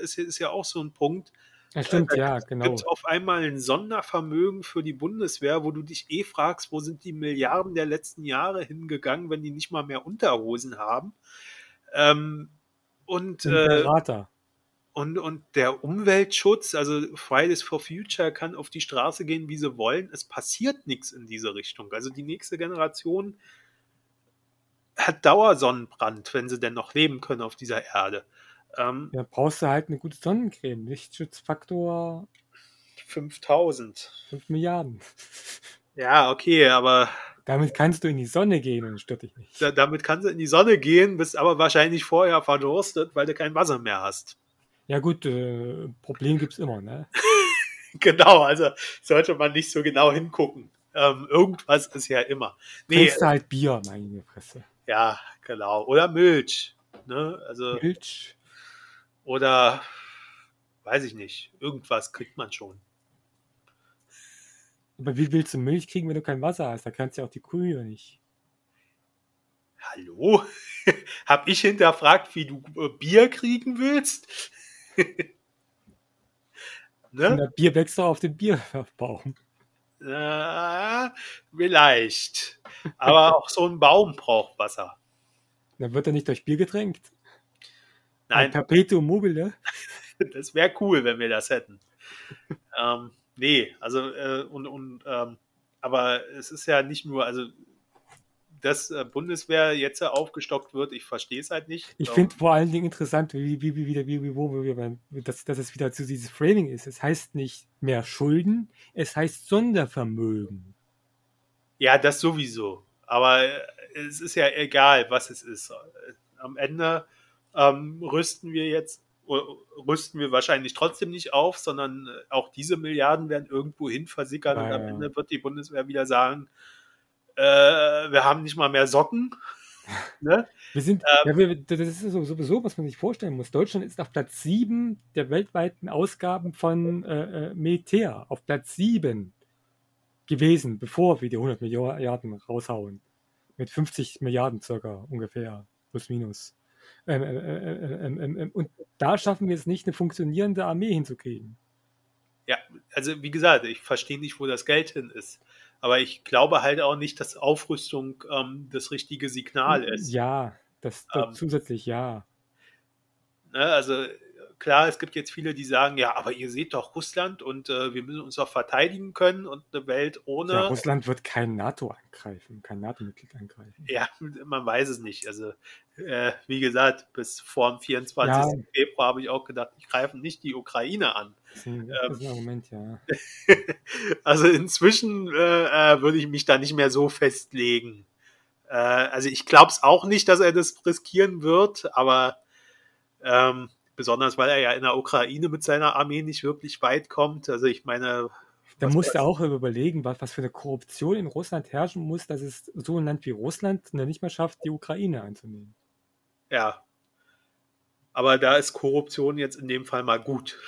Ist, 0.00 0.18
ist 0.18 0.38
ja 0.38 0.50
auch 0.50 0.64
so 0.64 0.80
ein 0.80 0.92
Punkt. 0.92 1.32
Ja, 1.74 1.82
stimmt, 1.84 2.12
Äh, 2.12 2.18
ja, 2.18 2.36
Es 2.36 2.46
genau. 2.46 2.64
gibt 2.76 2.86
auf 2.86 3.04
einmal 3.04 3.42
ein 3.44 3.58
Sondervermögen 3.60 4.62
für 4.62 4.82
die 4.82 4.92
Bundeswehr, 4.94 5.64
wo 5.64 5.70
du 5.70 5.82
dich 5.82 6.06
eh 6.10 6.24
fragst, 6.24 6.72
wo 6.72 6.80
sind 6.80 7.04
die 7.04 7.12
Milliarden 7.12 7.74
der 7.74 7.86
letzten 7.86 8.24
Jahre 8.24 8.64
hingegangen, 8.64 9.30
wenn 9.30 9.42
die 9.42 9.50
nicht 9.50 9.70
mal 9.70 9.84
mehr 9.84 10.06
Unterhosen 10.06 10.78
haben. 10.78 11.14
Ähm, 11.94 12.50
und, 13.06 13.44
äh, 13.46 13.84
und, 14.92 15.18
und 15.18 15.44
der 15.54 15.84
Umweltschutz, 15.84 16.74
also 16.74 17.02
Fridays 17.16 17.62
for 17.62 17.78
Future 17.80 18.32
kann 18.32 18.56
auf 18.56 18.68
die 18.70 18.80
Straße 18.80 19.24
gehen, 19.24 19.48
wie 19.48 19.56
sie 19.56 19.76
wollen. 19.78 20.10
Es 20.12 20.24
passiert 20.24 20.86
nichts 20.86 21.12
in 21.12 21.26
diese 21.26 21.54
Richtung. 21.54 21.92
Also 21.92 22.10
die 22.10 22.24
nächste 22.24 22.58
Generation 22.58 23.38
hat 24.96 25.24
Dauersonnenbrand, 25.24 26.34
wenn 26.34 26.48
sie 26.48 26.58
denn 26.58 26.74
noch 26.74 26.94
leben 26.94 27.20
können 27.20 27.42
auf 27.42 27.56
dieser 27.56 27.84
Erde. 27.94 28.24
Ähm, 28.78 29.10
Ja, 29.12 29.26
brauchst 29.28 29.60
du 29.62 29.66
halt 29.66 29.88
eine 29.88 29.98
gute 29.98 30.16
Sonnencreme. 30.16 30.86
Lichtschutzfaktor 30.86 32.26
5000. 33.06 34.10
5 34.30 34.48
Milliarden. 34.48 35.00
Ja, 35.96 36.30
okay, 36.30 36.68
aber 36.68 37.08
Damit 37.44 37.74
kannst 37.74 38.04
du 38.04 38.08
in 38.08 38.16
die 38.18 38.26
Sonne 38.26 38.60
gehen 38.60 38.84
und 38.84 39.00
stört 39.00 39.22
dich 39.22 39.36
nicht. 39.36 39.60
da, 39.60 39.70
damit 39.70 40.04
kannst 40.04 40.26
du 40.26 40.30
in 40.30 40.38
die 40.38 40.46
Sonne 40.46 40.78
gehen, 40.78 41.16
bist 41.16 41.36
aber 41.36 41.58
wahrscheinlich 41.58 42.04
vorher 42.04 42.42
verdurstet, 42.42 43.10
weil 43.14 43.26
du 43.26 43.34
kein 43.34 43.54
Wasser 43.54 43.78
mehr 43.78 44.00
hast. 44.02 44.36
Ja 44.86 45.00
gut, 45.00 45.26
äh, 45.26 45.88
Problem 46.02 46.38
gibt's 46.38 46.58
immer, 46.58 46.80
ne? 46.80 47.08
Genau, 48.00 48.42
also 48.42 48.68
sollte 49.00 49.34
man 49.34 49.52
nicht 49.52 49.72
so 49.72 49.82
genau 49.82 50.12
hingucken. 50.12 50.70
Ähm, 50.94 51.26
irgendwas 51.30 51.86
ist 51.86 52.08
ja 52.08 52.20
immer. 52.20 52.54
Nee, 52.86 52.96
Trinkst 52.96 53.22
du 53.22 53.26
halt 53.26 53.48
Bier, 53.48 53.80
meine 53.86 54.22
Fresse. 54.22 54.62
ja, 54.86 55.18
genau. 55.42 55.84
Oder 55.86 56.06
Milch. 56.06 56.76
Ne? 57.06 57.40
Also, 57.48 57.78
Milch. 57.80 58.36
Oder 59.28 59.82
weiß 60.84 61.04
ich 61.04 61.12
nicht. 61.14 61.52
Irgendwas 61.60 62.14
kriegt 62.14 62.38
man 62.38 62.50
schon. 62.50 62.80
Aber 64.98 65.18
wie 65.18 65.30
willst 65.30 65.52
du 65.52 65.58
Milch 65.58 65.86
kriegen, 65.86 66.08
wenn 66.08 66.14
du 66.14 66.22
kein 66.22 66.40
Wasser 66.40 66.70
hast? 66.70 66.86
Da 66.86 66.90
kannst 66.90 67.18
du 67.18 67.22
ja 67.22 67.28
auch 67.28 67.30
die 67.30 67.42
Kühe 67.42 67.84
nicht. 67.84 68.20
Hallo? 69.78 70.42
Hab 71.26 71.46
ich 71.46 71.60
hinterfragt, 71.60 72.34
wie 72.34 72.46
du 72.46 72.62
äh, 72.76 72.88
Bier 72.88 73.28
kriegen 73.28 73.78
willst? 73.78 74.50
Ne? 77.10 77.50
Bier 77.56 77.74
wächst 77.74 77.96
doch 77.96 78.04
auf 78.04 78.20
dem 78.20 78.36
Bierbaum. 78.36 79.34
Äh, 79.98 81.08
vielleicht. 81.56 82.60
Aber 82.98 83.34
auch 83.34 83.48
so 83.48 83.66
ein 83.66 83.80
Baum 83.80 84.14
braucht 84.14 84.58
Wasser. 84.58 84.98
Dann 85.78 85.94
wird 85.94 86.06
er 86.06 86.12
nicht 86.12 86.28
durch 86.28 86.44
Bier 86.44 86.58
getränkt. 86.58 87.10
Ein 88.28 88.44
Nein, 88.44 88.50
Perpetuum 88.50 89.06
mobile. 89.06 89.54
das 90.32 90.54
wäre 90.54 90.72
cool, 90.80 91.04
wenn 91.04 91.18
wir 91.18 91.28
das 91.28 91.50
hätten. 91.50 91.80
ähm, 92.80 93.10
nee, 93.36 93.74
also 93.80 94.10
äh, 94.12 94.42
und, 94.42 94.66
und 94.66 95.02
ähm, 95.06 95.38
aber 95.80 96.28
es 96.30 96.50
ist 96.50 96.66
ja 96.66 96.82
nicht 96.82 97.06
nur, 97.06 97.24
also 97.24 97.46
dass 98.60 98.90
äh, 98.90 99.04
Bundeswehr 99.04 99.76
jetzt 99.76 100.02
aufgestockt 100.02 100.74
wird, 100.74 100.92
ich 100.92 101.04
verstehe 101.04 101.40
es 101.40 101.50
halt 101.50 101.68
nicht. 101.68 101.94
Ich 101.98 102.08
Ähm, 102.08 102.14
finde 102.14 102.34
vor 102.36 102.52
allen 102.54 102.72
Dingen 102.72 102.86
interessant, 102.86 103.32
wie, 103.34 103.60
wie, 103.60 103.76
wie, 103.76 103.86
wie, 103.86 104.06
wie, 104.06 104.22
wie, 104.22 104.34
wo 104.34 104.62
wir 104.62 104.74
beim, 104.74 104.98
dass, 105.10 105.44
dass 105.44 105.58
es 105.58 105.74
wieder 105.74 105.92
zu 105.92 106.06
dieses 106.06 106.30
Framing 106.30 106.68
ist. 106.68 106.86
Es 106.86 107.02
heißt 107.02 107.34
nicht 107.34 107.68
mehr 107.80 108.02
Schulden, 108.02 108.68
es 108.94 109.16
heißt 109.16 109.46
Sondervermögen. 109.46 110.74
Ja, 111.78 111.98
das 111.98 112.20
sowieso. 112.20 112.84
Aber 113.06 113.44
äh, 113.44 113.60
es 113.94 114.20
ist 114.20 114.34
ja 114.34 114.48
egal, 114.48 115.06
was 115.08 115.30
es 115.30 115.42
ist. 115.42 115.72
Am 116.38 116.56
Ende 116.56 117.06
ähm, 117.58 118.00
rüsten 118.02 118.52
wir 118.52 118.66
jetzt, 118.68 119.02
äh, 119.28 119.32
rüsten 119.86 120.20
wir 120.20 120.30
wahrscheinlich 120.32 120.72
trotzdem 120.74 121.10
nicht 121.10 121.34
auf, 121.34 121.58
sondern 121.58 122.06
äh, 122.06 122.10
auch 122.30 122.48
diese 122.50 122.76
Milliarden 122.78 123.28
werden 123.28 123.48
irgendwo 123.50 123.90
hin 123.90 124.06
versickern 124.06 124.56
und 124.58 124.68
Ja, 124.70 124.76
am 124.76 124.82
ja. 124.82 124.88
Ende 124.88 125.14
wird 125.16 125.30
die 125.30 125.38
Bundeswehr 125.38 125.88
wieder 125.88 126.06
sagen, 126.06 126.48
äh, 127.36 127.42
wir 127.42 128.24
haben 128.24 128.42
nicht 128.42 128.56
mal 128.56 128.68
mehr 128.70 128.86
Socken. 128.86 129.34
ne? 130.20 130.46
Wir 130.74 130.82
sind, 130.82 131.02
Ähm, 131.24 131.30
ja, 131.30 131.36
wir, 131.36 131.56
das 131.56 131.80
ist 131.80 132.00
so- 132.02 132.24
sowieso, 132.24 132.62
was 132.62 132.76
man 132.76 132.86
sich 132.86 132.96
vorstellen 132.96 133.34
muss. 133.36 133.50
Deutschland 133.50 133.84
ist 133.86 134.00
auf 134.00 134.12
Platz 134.12 134.42
7 134.42 135.00
der 135.14 135.30
weltweiten 135.30 135.88
Ausgaben 135.88 136.52
von 136.52 137.04
äh, 137.04 137.48
äh, 137.50 137.54
Militär. 137.54 138.26
Auf 138.28 138.44
Platz 138.44 138.76
7 138.76 139.32
gewesen, 140.26 140.78
bevor 140.78 141.22
wir 141.22 141.30
die 141.30 141.36
100 141.38 141.60
Milliarden 141.62 142.34
raushauen. 142.34 143.00
Mit 143.56 143.70
50 143.70 144.20
Milliarden 144.20 144.60
circa 144.60 145.06
ungefähr, 145.08 145.66
plus 145.90 146.10
minus. 146.10 146.54
Ähm, 147.06 147.22
äh, 147.22 147.36
äh, 147.36 148.06
ähm, 148.06 148.20
ähm, 148.20 148.38
ähm, 148.38 148.50
und 148.52 148.70
da 148.98 149.16
schaffen 149.18 149.48
wir 149.48 149.54
es 149.54 149.66
nicht, 149.66 149.86
eine 149.86 149.92
funktionierende 149.92 150.64
Armee 150.64 150.92
hinzukriegen. 150.92 151.56
Ja, 152.46 152.58
also 152.94 153.22
wie 153.22 153.30
gesagt, 153.30 153.64
ich 153.66 153.80
verstehe 153.80 154.18
nicht, 154.18 154.40
wo 154.40 154.46
das 154.46 154.64
Geld 154.64 154.90
hin 154.90 155.10
ist. 155.10 155.40
Aber 155.80 156.00
ich 156.00 156.24
glaube 156.24 156.62
halt 156.62 156.80
auch 156.80 156.96
nicht, 156.96 157.20
dass 157.20 157.36
Aufrüstung 157.36 158.24
ähm, 158.30 158.68
das 158.72 158.90
richtige 158.90 159.28
Signal 159.28 159.84
ist. 159.84 160.10
Ja, 160.10 160.56
das, 160.80 161.06
das 161.12 161.26
Ähm, 161.26 161.32
zusätzlich 161.34 161.86
ja. 161.86 162.26
Ne? 163.52 163.64
Also 163.64 164.06
klar, 164.58 164.88
es 164.88 164.98
gibt 164.98 165.14
jetzt 165.14 165.32
viele, 165.32 165.54
die 165.54 165.64
sagen, 165.64 165.98
ja, 165.98 166.16
aber 166.16 166.32
ihr 166.32 166.50
seht 166.50 166.74
doch 166.74 166.94
Russland 166.94 167.42
und 167.42 167.68
äh, 167.68 167.94
wir 167.94 168.02
müssen 168.02 168.20
uns 168.20 168.36
doch 168.36 168.48
verteidigen 168.48 169.14
können 169.14 169.46
und 169.46 169.64
eine 169.72 169.86
Welt 169.86 170.20
ohne. 170.24 170.52
ja. 170.52 170.66
Russland 170.66 171.06
wird 171.06 171.24
kein 171.24 171.56
NATO 171.56 171.88
angreifen, 171.88 172.62
kein 172.62 172.80
NATO-Mitglied 172.80 173.34
angreifen. 173.34 173.84
Ja, 173.88 174.08
man 174.44 174.66
weiß 174.66 174.88
es 174.88 174.98
nicht. 174.98 175.26
Also, 175.26 175.52
äh, 175.96 176.32
wie 176.46 176.60
gesagt, 176.60 177.12
bis 177.12 177.40
vor 177.40 177.70
dem 177.70 177.80
24. 177.80 178.26
Ja. 178.26 178.64
Februar 178.74 179.08
habe 179.08 179.22
ich 179.22 179.28
auch 179.28 179.44
gedacht, 179.44 179.70
die 179.78 179.86
greifen 179.86 180.20
nicht 180.20 180.42
die 180.42 180.54
Ukraine 180.54 181.14
an. 181.16 181.34
Das 181.50 181.60
ist 181.60 181.66
ein, 181.66 181.80
Ähm, 181.80 181.88
das 182.08 182.18
ist 182.18 182.22
ein 182.22 182.30
Argument, 182.30 182.70
ja. 182.70 183.00
Also 184.24 184.48
inzwischen 184.48 185.28
äh, 185.28 185.94
äh, 185.94 186.02
würde 186.02 186.18
ich 186.18 186.28
mich 186.28 186.44
da 186.44 186.58
nicht 186.58 186.74
mehr 186.74 186.90
so 186.90 187.08
festlegen. 187.08 188.06
Äh, 188.68 188.74
also 188.76 189.28
ich 189.28 189.46
glaube 189.46 189.70
es 189.70 189.82
auch 189.82 190.04
nicht, 190.04 190.28
dass 190.28 190.40
er 190.40 190.52
das 190.52 190.84
riskieren 190.84 191.42
wird, 191.42 191.94
aber 191.96 192.38
ähm, 193.22 193.70
besonders 193.98 194.38
weil 194.38 194.48
er 194.48 194.58
ja 194.58 194.72
in 194.72 194.82
der 194.82 194.96
Ukraine 194.96 195.48
mit 195.48 195.64
seiner 195.64 195.96
Armee 195.96 196.22
nicht 196.22 196.44
wirklich 196.44 196.80
weit 196.80 197.10
kommt. 197.10 197.50
Also 197.50 197.66
ich 197.66 197.84
meine, 197.84 198.30
Da 198.78 198.88
musst 198.88 199.14
du 199.14 199.20
auch 199.20 199.40
überlegen, 199.40 200.04
was, 200.04 200.20
was 200.22 200.32
für 200.32 200.40
eine 200.40 200.50
Korruption 200.50 201.16
in 201.16 201.26
Russland 201.26 201.72
herrschen 201.72 202.02
muss, 202.02 202.28
dass 202.28 202.40
es 202.40 202.70
so 202.74 202.98
ein 202.98 203.04
Land 203.04 203.26
wie 203.26 203.32
Russland 203.32 203.92
noch 203.92 204.06
nicht 204.06 204.22
mehr 204.22 204.30
schafft, 204.30 204.60
die 204.64 204.70
Ukraine 204.70 205.22
einzunehmen. 205.22 205.74
ja. 206.50 206.82
Aber 208.12 208.36
da 208.36 208.56
ist 208.56 208.72
Korruption 208.72 209.38
jetzt 209.38 209.56
in 209.56 209.68
dem 209.68 209.84
Fall 209.84 210.02
mal 210.02 210.18
gut. 210.18 210.58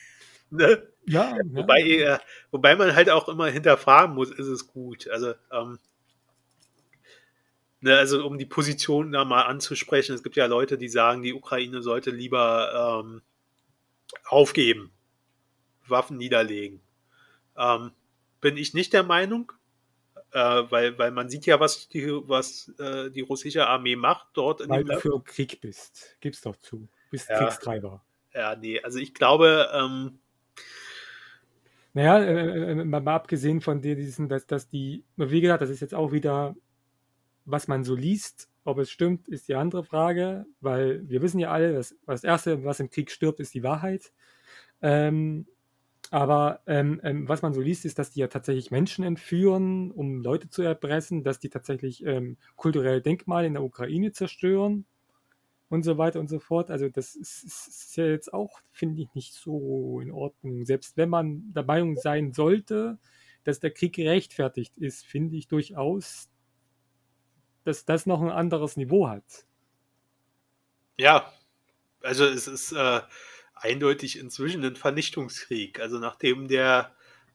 ne? 0.50 0.86
Ja, 1.06 1.36
Wobei, 1.44 1.80
äh, 1.80 2.18
wobei 2.52 2.76
man 2.76 2.94
halt 2.94 3.10
auch 3.10 3.28
immer 3.28 3.46
hinterfragen 3.48 4.14
muss, 4.14 4.30
ist 4.30 4.46
es 4.46 4.68
gut. 4.68 5.08
Also, 5.08 5.34
ähm, 5.50 5.78
ne, 7.80 7.96
also 7.96 8.26
um 8.26 8.38
die 8.38 8.46
Position 8.46 9.12
da 9.12 9.24
mal 9.24 9.42
anzusprechen, 9.42 10.14
es 10.14 10.22
gibt 10.22 10.36
ja 10.36 10.46
Leute, 10.46 10.78
die 10.78 10.88
sagen, 10.88 11.22
die 11.22 11.34
Ukraine 11.34 11.82
sollte 11.82 12.10
lieber 12.10 13.02
ähm, 13.04 13.22
aufgeben, 14.26 14.90
Waffen 15.86 16.16
niederlegen. 16.16 16.80
Ähm, 17.56 17.92
bin 18.40 18.56
ich 18.56 18.74
nicht 18.74 18.92
der 18.92 19.02
Meinung, 19.02 19.52
äh, 20.32 20.38
weil, 20.38 20.98
weil 20.98 21.10
man 21.10 21.28
sieht 21.28 21.46
ja, 21.46 21.60
was 21.60 21.88
die, 21.88 22.06
was 22.06 22.72
äh, 22.78 23.10
die 23.10 23.20
russische 23.20 23.66
Armee 23.66 23.96
macht 23.96 24.28
dort 24.34 24.60
in 24.60 24.70
weil 24.70 24.84
du 24.84 24.98
für 25.00 25.22
Krieg 25.22 25.60
bist. 25.60 26.16
Gib's 26.20 26.40
doch 26.40 26.56
zu. 26.56 26.88
Bist 27.10 27.28
Ja. 27.28 27.38
Kriegstreiber. 27.38 28.04
Ja, 28.32 28.54
nee, 28.54 28.80
also 28.80 28.98
ich 28.98 29.12
glaube, 29.12 29.68
ähm, 29.74 30.20
Naja, 31.92 32.20
äh, 32.20 32.70
äh, 32.70 32.84
mal, 32.84 33.00
mal 33.00 33.16
abgesehen 33.16 33.60
von 33.60 33.80
dir, 33.80 33.96
diesen, 33.96 34.28
dass, 34.28 34.46
dass 34.46 34.68
die, 34.68 35.04
wie 35.16 35.40
gesagt, 35.40 35.62
das 35.62 35.70
ist 35.70 35.80
jetzt 35.80 35.94
auch 35.94 36.12
wieder, 36.12 36.54
was 37.50 37.68
man 37.68 37.84
so 37.84 37.94
liest, 37.94 38.48
ob 38.64 38.78
es 38.78 38.90
stimmt, 38.90 39.28
ist 39.28 39.48
die 39.48 39.54
andere 39.54 39.84
Frage, 39.84 40.46
weil 40.60 41.08
wir 41.08 41.22
wissen 41.22 41.38
ja 41.38 41.50
alle, 41.50 41.72
dass 41.72 41.96
das 42.06 42.24
Erste, 42.24 42.64
was 42.64 42.80
im 42.80 42.90
Krieg 42.90 43.10
stirbt, 43.10 43.40
ist 43.40 43.54
die 43.54 43.62
Wahrheit. 43.62 44.12
Ähm, 44.82 45.46
aber 46.10 46.60
ähm, 46.66 47.00
ähm, 47.04 47.28
was 47.28 47.42
man 47.42 47.52
so 47.54 47.60
liest, 47.60 47.84
ist, 47.84 47.98
dass 47.98 48.10
die 48.10 48.20
ja 48.20 48.26
tatsächlich 48.26 48.70
Menschen 48.70 49.04
entführen, 49.04 49.92
um 49.92 50.20
Leute 50.20 50.48
zu 50.48 50.62
erpressen, 50.62 51.22
dass 51.22 51.38
die 51.38 51.50
tatsächlich 51.50 52.04
ähm, 52.04 52.36
kulturelle 52.56 53.00
Denkmale 53.00 53.46
in 53.46 53.54
der 53.54 53.62
Ukraine 53.62 54.10
zerstören 54.10 54.86
und 55.68 55.84
so 55.84 55.98
weiter 55.98 56.18
und 56.18 56.28
so 56.28 56.40
fort. 56.40 56.70
Also 56.70 56.88
das 56.88 57.14
ist, 57.14 57.44
ist, 57.44 57.96
ja 57.96 58.06
jetzt 58.06 58.34
auch, 58.34 58.60
finde 58.72 59.02
ich, 59.02 59.14
nicht 59.14 59.34
so 59.34 60.00
in 60.00 60.10
Ordnung. 60.10 60.64
Selbst 60.66 60.96
wenn 60.96 61.08
man 61.08 61.52
der 61.52 61.64
Meinung 61.64 61.96
sein 61.96 62.32
sollte, 62.32 62.98
dass 63.44 63.60
der 63.60 63.70
Krieg 63.70 63.94
gerechtfertigt 63.94 64.76
ist, 64.78 65.06
finde 65.06 65.36
ich 65.36 65.46
durchaus, 65.46 66.28
dass 67.64 67.84
das 67.84 68.06
noch 68.06 68.20
ein 68.20 68.30
anderes 68.30 68.76
Niveau 68.76 69.08
hat. 69.08 69.44
Ja, 70.96 71.32
also 72.02 72.24
es 72.24 72.46
ist 72.46 72.72
äh, 72.72 73.00
eindeutig 73.54 74.18
inzwischen 74.18 74.64
ein 74.64 74.76
Vernichtungskrieg. 74.76 75.80
Also 75.80 75.98
nachdem 75.98 76.48
der 76.48 76.94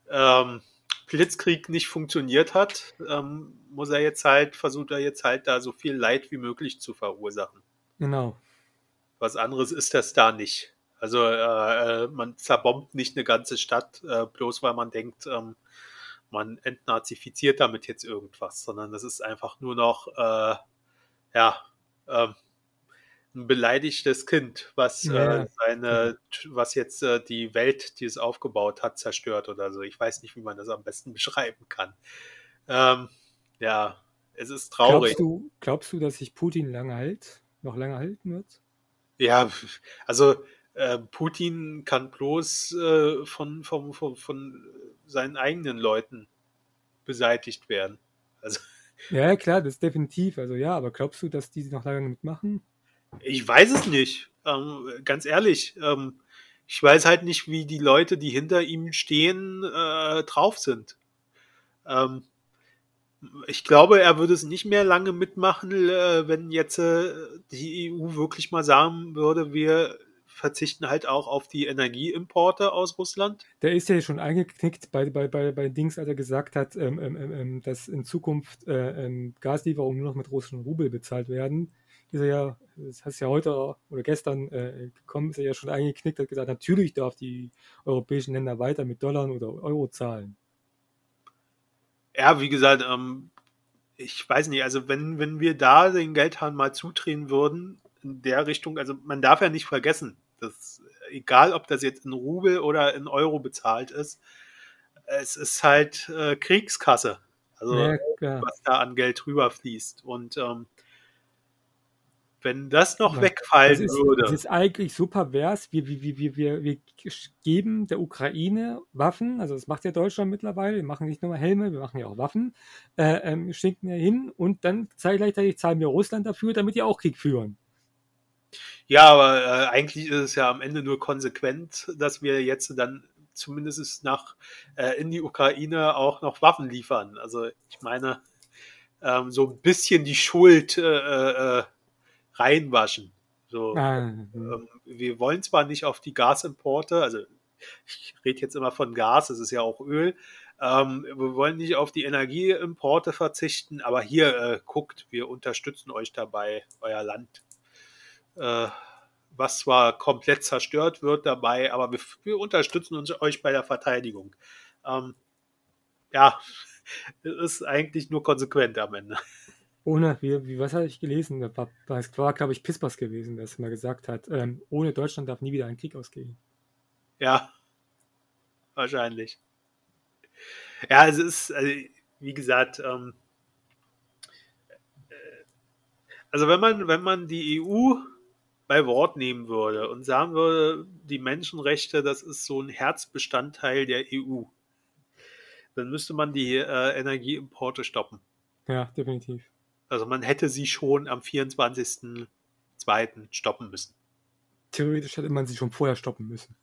ähm, 0.09 0.61
Blitzkrieg 1.07 1.69
nicht 1.69 1.87
funktioniert 1.87 2.53
hat, 2.53 2.95
ähm, 3.07 3.59
muss 3.69 3.89
er 3.89 4.01
jetzt 4.01 4.25
halt, 4.25 4.55
versucht 4.55 4.91
er 4.91 4.99
jetzt 4.99 5.23
halt 5.23 5.47
da 5.47 5.61
so 5.61 5.71
viel 5.71 5.95
Leid 5.95 6.31
wie 6.31 6.37
möglich 6.37 6.79
zu 6.79 6.93
verursachen. 6.93 7.61
Genau. 7.99 8.37
Was 9.19 9.35
anderes 9.35 9.71
ist 9.71 9.93
das 9.93 10.13
da 10.13 10.31
nicht. 10.31 10.73
Also 10.99 11.23
äh, 11.23 12.03
äh 12.03 12.07
man 12.07 12.37
zerbombt 12.37 12.95
nicht 12.95 13.15
eine 13.15 13.23
ganze 13.23 13.57
Stadt, 13.57 14.03
äh, 14.03 14.25
bloß 14.25 14.63
weil 14.63 14.73
man 14.73 14.91
denkt, 14.91 15.27
ähm, 15.27 15.55
man 16.35 16.59
entnazifiziert 16.59 17.59
damit 17.59 17.87
jetzt 17.87 18.03
irgendwas, 18.03 18.63
sondern 18.63 18.91
das 18.91 19.03
ist 19.03 19.21
einfach 19.21 19.59
nur 19.59 19.75
noch, 19.75 20.07
äh, 20.09 20.55
ja, 21.33 21.61
ähm, 22.07 22.35
ein 23.33 23.47
beleidigtes 23.47 24.25
Kind, 24.25 24.71
was 24.75 25.03
ja. 25.03 25.41
äh, 25.41 25.47
seine, 25.65 26.17
was 26.49 26.73
jetzt 26.75 27.03
äh, 27.03 27.21
die 27.23 27.53
Welt, 27.53 27.99
die 27.99 28.05
es 28.05 28.17
aufgebaut 28.17 28.81
hat, 28.81 28.97
zerstört 28.97 29.49
oder 29.49 29.73
so. 29.73 29.81
Ich 29.81 29.99
weiß 29.99 30.21
nicht, 30.21 30.35
wie 30.35 30.41
man 30.41 30.57
das 30.57 30.69
am 30.69 30.83
besten 30.83 31.13
beschreiben 31.13 31.65
kann. 31.67 31.93
Ähm, 32.67 33.09
ja, 33.59 34.01
es 34.33 34.49
ist 34.49 34.71
traurig. 34.71 35.15
Glaubst 35.15 35.19
du, 35.19 35.51
glaubst 35.59 35.93
du, 35.93 35.99
dass 35.99 36.17
sich 36.17 36.33
Putin 36.33 36.71
lange 36.71 36.95
hält, 36.95 37.41
noch 37.61 37.75
lange 37.75 37.95
halten 37.95 38.35
wird? 38.35 38.61
Ja, 39.17 39.49
also 40.05 40.35
äh, 40.75 40.99
Putin 40.99 41.83
kann 41.85 42.11
bloß 42.11 42.73
äh, 42.73 43.25
von, 43.25 43.63
von, 43.63 43.93
von, 43.93 44.15
von 44.15 44.63
seinen 45.05 45.37
eigenen 45.37 45.77
Leuten 45.77 46.27
beseitigt 47.05 47.69
werden. 47.69 47.97
Also 48.41 48.59
ja, 49.09 49.35
klar, 49.35 49.61
das 49.61 49.75
ist 49.75 49.83
definitiv. 49.83 50.37
Also 50.37 50.55
ja, 50.55 50.75
aber 50.75 50.91
glaubst 50.91 51.21
du, 51.21 51.29
dass 51.29 51.51
die 51.51 51.63
noch 51.63 51.85
lange 51.85 52.01
mitmachen? 52.01 52.61
Ich 53.21 53.47
weiß 53.47 53.71
es 53.71 53.87
nicht. 53.87 54.29
Ähm, 54.45 54.89
ganz 55.03 55.25
ehrlich. 55.25 55.75
Ähm, 55.81 56.19
ich 56.67 56.81
weiß 56.81 57.05
halt 57.05 57.23
nicht, 57.23 57.47
wie 57.47 57.65
die 57.65 57.77
Leute, 57.77 58.17
die 58.17 58.29
hinter 58.29 58.61
ihm 58.61 58.91
stehen, 58.91 59.63
äh, 59.63 60.23
drauf 60.23 60.57
sind. 60.57 60.97
Ähm, 61.85 62.23
ich 63.47 63.63
glaube, 63.63 64.01
er 64.01 64.17
würde 64.17 64.33
es 64.33 64.43
nicht 64.43 64.65
mehr 64.65 64.83
lange 64.83 65.11
mitmachen, 65.11 65.71
äh, 65.71 66.27
wenn 66.27 66.51
jetzt 66.51 66.79
äh, 66.79 67.13
die 67.51 67.91
EU 67.91 68.15
wirklich 68.15 68.51
mal 68.51 68.63
sagen 68.63 69.15
würde, 69.15 69.53
wir 69.53 69.97
verzichten 70.35 70.89
halt 70.89 71.07
auch 71.07 71.27
auf 71.27 71.47
die 71.47 71.65
Energieimporte 71.65 72.73
aus 72.73 72.97
Russland. 72.97 73.45
Der 73.61 73.73
ist 73.73 73.87
ja 73.87 74.01
schon 74.01 74.19
eingeknickt 74.19 74.91
bei, 74.91 75.09
bei, 75.09 75.27
bei, 75.27 75.51
bei 75.51 75.69
Dings, 75.69 75.97
als 75.97 76.07
er 76.07 76.15
gesagt 76.15 76.55
hat, 76.55 76.75
ähm, 76.75 76.99
ähm, 76.99 77.15
ähm, 77.15 77.31
ähm 77.31 77.61
dass 77.61 77.87
in 77.87 78.03
Zukunft 78.03 78.67
äh, 78.67 79.05
ähm, 79.05 79.33
Gaslieferungen 79.39 79.99
nur 79.99 80.09
noch 80.09 80.15
mit 80.15 80.31
russischen 80.31 80.61
Rubel 80.61 80.89
bezahlt 80.89 81.29
werden 81.29 81.71
ist 82.11 82.21
er 82.21 82.27
ja, 82.27 82.57
das 82.77 83.03
heißt 83.03 83.19
ja 83.19 83.27
heute 83.27 83.75
oder 83.89 84.03
gestern 84.03 84.47
äh, 84.49 84.89
gekommen, 84.93 85.31
ist 85.31 85.37
er 85.37 85.45
ja 85.45 85.53
schon 85.53 85.69
eingeknickt, 85.69 86.19
hat 86.19 86.29
gesagt, 86.29 86.47
natürlich 86.47 86.93
darf 86.93 87.15
die 87.15 87.51
europäischen 87.83 88.33
Länder 88.33 88.57
weiter 88.57 88.85
mit 88.85 89.03
Dollar 89.03 89.29
oder 89.29 89.47
Euro 89.63 89.87
zahlen. 89.87 90.37
Ja, 92.15 92.39
wie 92.39 92.49
gesagt, 92.49 92.85
ähm, 92.87 93.31
ich 93.97 94.27
weiß 94.27 94.47
nicht, 94.47 94.63
also 94.63 94.87
wenn, 94.87 95.19
wenn 95.19 95.39
wir 95.39 95.57
da 95.57 95.89
den 95.89 96.13
Geldhahn 96.13 96.55
mal 96.55 96.73
zudrehen 96.73 97.29
würden, 97.29 97.81
in 98.01 98.21
der 98.21 98.47
Richtung, 98.47 98.77
also 98.77 98.93
man 99.03 99.21
darf 99.21 99.41
ja 99.41 99.49
nicht 99.49 99.65
vergessen, 99.65 100.15
dass 100.45 100.81
egal 101.09 101.53
ob 101.53 101.67
das 101.67 101.81
jetzt 101.81 102.05
in 102.05 102.13
Rubel 102.13 102.59
oder 102.59 102.93
in 102.93 103.07
Euro 103.07 103.39
bezahlt 103.39 103.91
ist, 103.91 104.19
es 105.05 105.35
ist 105.35 105.63
halt 105.63 106.09
äh, 106.09 106.35
Kriegskasse. 106.35 107.19
Also 107.57 107.77
ja, 108.21 108.41
was 108.41 108.61
da 108.63 108.79
an 108.79 108.95
Geld 108.95 109.25
rüberfließt. 109.27 110.03
Und 110.03 110.37
ähm, 110.37 110.67
wenn 112.45 112.69
das 112.69 112.99
noch 112.99 113.15
ja, 113.15 113.23
wegfallen 113.23 113.71
das 113.71 113.91
ist, 113.91 113.97
würde. 113.97 114.21
Das 114.21 114.31
ist 114.31 114.45
eigentlich 114.45 114.93
so 114.93 115.07
pervers. 115.07 115.71
Wir, 115.71 115.87
wir, 115.87 116.01
wir, 116.01 116.35
wir, 116.35 116.63
wir 116.63 116.77
geben 117.43 117.87
der 117.87 117.99
Ukraine 117.99 118.81
Waffen, 118.93 119.41
also 119.41 119.55
das 119.55 119.67
macht 119.67 119.83
ja 119.83 119.91
Deutschland 119.91 120.29
mittlerweile. 120.29 120.75
Wir 120.75 120.83
machen 120.83 121.07
nicht 121.07 121.23
nur 121.23 121.35
Helme, 121.35 121.71
wir 121.71 121.79
machen 121.79 121.99
ja 121.99 122.05
auch 122.05 122.17
Waffen. 122.17 122.55
Äh, 122.97 123.15
ähm, 123.23 123.51
schicken 123.51 123.87
ja 123.87 123.95
hin 123.95 124.31
und 124.35 124.63
dann 124.63 124.89
gleichzeitig 125.01 125.57
zahlen 125.57 125.79
wir 125.79 125.87
Russland 125.87 126.27
dafür, 126.27 126.53
damit 126.53 126.75
die 126.75 126.83
auch 126.83 126.99
Krieg 126.99 127.17
führen. 127.17 127.57
Ja, 128.87 129.09
aber 129.09 129.43
äh, 129.43 129.67
eigentlich 129.67 130.07
ist 130.07 130.21
es 130.21 130.35
ja 130.35 130.49
am 130.49 130.61
Ende 130.61 130.83
nur 130.83 130.99
konsequent, 130.99 131.91
dass 131.97 132.21
wir 132.21 132.43
jetzt 132.43 132.73
dann 132.77 133.03
zumindest 133.33 134.03
nach 134.03 134.35
äh, 134.75 134.99
in 134.99 135.11
die 135.11 135.21
Ukraine 135.21 135.95
auch 135.95 136.21
noch 136.21 136.41
Waffen 136.41 136.69
liefern. 136.69 137.17
Also 137.17 137.47
ich 137.69 137.81
meine, 137.81 138.21
ähm, 139.01 139.31
so 139.31 139.47
ein 139.47 139.61
bisschen 139.61 140.05
die 140.05 140.15
Schuld 140.15 140.77
äh, 140.77 141.59
äh, 141.59 141.63
reinwaschen. 142.33 143.11
So, 143.47 143.75
ah, 143.75 143.97
ähm, 143.97 144.67
wir 144.85 145.19
wollen 145.19 145.43
zwar 145.43 145.65
nicht 145.65 145.85
auf 145.85 145.99
die 145.99 146.13
Gasimporte, 146.13 147.01
also 147.01 147.19
ich 147.85 148.13
rede 148.25 148.41
jetzt 148.41 148.55
immer 148.55 148.71
von 148.71 148.93
Gas, 148.93 149.29
es 149.29 149.39
ist 149.39 149.51
ja 149.51 149.61
auch 149.61 149.79
Öl. 149.79 150.15
Ähm, 150.59 151.05
wir 151.05 151.35
wollen 151.35 151.57
nicht 151.57 151.75
auf 151.75 151.91
die 151.91 152.03
Energieimporte 152.03 153.13
verzichten, 153.13 153.81
aber 153.81 154.01
hier 154.01 154.37
äh, 154.37 154.59
guckt, 154.65 155.07
wir 155.09 155.27
unterstützen 155.29 155.91
euch 155.91 156.13
dabei, 156.13 156.63
euer 156.81 157.03
Land. 157.03 157.43
Äh, 158.35 158.67
was 159.37 159.59
zwar 159.59 159.97
komplett 159.97 160.43
zerstört 160.43 161.01
wird 161.01 161.25
dabei, 161.25 161.73
aber 161.73 161.91
wir, 161.91 161.99
wir 162.23 162.37
unterstützen 162.37 162.95
uns, 162.95 163.11
euch 163.21 163.41
bei 163.41 163.51
der 163.51 163.63
Verteidigung. 163.63 164.35
Ähm, 164.85 165.15
ja, 166.11 166.39
es 167.23 167.33
ist 167.33 167.63
eigentlich 167.63 168.09
nur 168.09 168.23
konsequent 168.23 168.77
am 168.77 168.93
Ende. 168.93 169.17
Ohne, 169.83 170.17
wie, 170.21 170.45
wie 170.47 170.57
was 170.57 170.73
hatte 170.73 170.85
ich 170.85 170.99
gelesen? 170.99 171.41
Das 171.87 172.17
war, 172.17 172.33
glaube 172.33 172.53
ich, 172.53 172.63
Pispas 172.63 172.97
gewesen, 172.97 173.35
der 173.35 173.45
es 173.45 173.59
mal 173.59 173.69
gesagt 173.69 174.07
hat. 174.07 174.27
Ähm, 174.29 174.61
ohne 174.69 174.93
Deutschland 174.93 175.29
darf 175.29 175.41
nie 175.41 175.51
wieder 175.51 175.67
ein 175.67 175.77
Krieg 175.77 175.95
ausgehen. 175.95 176.37
Ja, 177.19 177.53
wahrscheinlich. 178.73 179.39
Ja, 180.89 181.07
es 181.07 181.19
ist, 181.19 181.51
also, 181.51 181.71
wie 182.19 182.33
gesagt, 182.33 182.79
ähm, 182.79 183.13
äh, 185.09 185.13
also 186.31 186.47
wenn 186.47 186.59
man, 186.59 186.87
wenn 186.87 187.01
man 187.01 187.27
die 187.27 187.61
EU 187.61 187.95
bei 188.67 188.85
Wort 188.85 189.17
nehmen 189.17 189.47
würde 189.47 189.89
und 189.89 190.03
sagen 190.03 190.33
würde, 190.33 190.87
die 191.03 191.19
Menschenrechte, 191.19 192.01
das 192.03 192.23
ist 192.23 192.45
so 192.45 192.61
ein 192.61 192.69
Herzbestandteil 192.69 193.85
der 193.85 194.05
EU, 194.13 194.43
dann 195.75 195.89
müsste 195.89 196.13
man 196.13 196.33
die 196.33 196.55
äh, 196.55 196.99
Energieimporte 196.99 197.83
stoppen. 197.83 198.19
Ja, 198.67 198.85
definitiv. 198.97 199.43
Also 199.89 200.05
man 200.05 200.23
hätte 200.23 200.49
sie 200.49 200.65
schon 200.65 201.07
am 201.07 201.19
24.02. 201.19 202.27
stoppen 203.29 203.69
müssen. 203.69 203.93
Theoretisch 204.71 205.17
hätte 205.17 205.29
man 205.29 205.45
sie 205.45 205.55
schon 205.55 205.71
vorher 205.71 205.95
stoppen 205.95 206.27
müssen. 206.27 206.55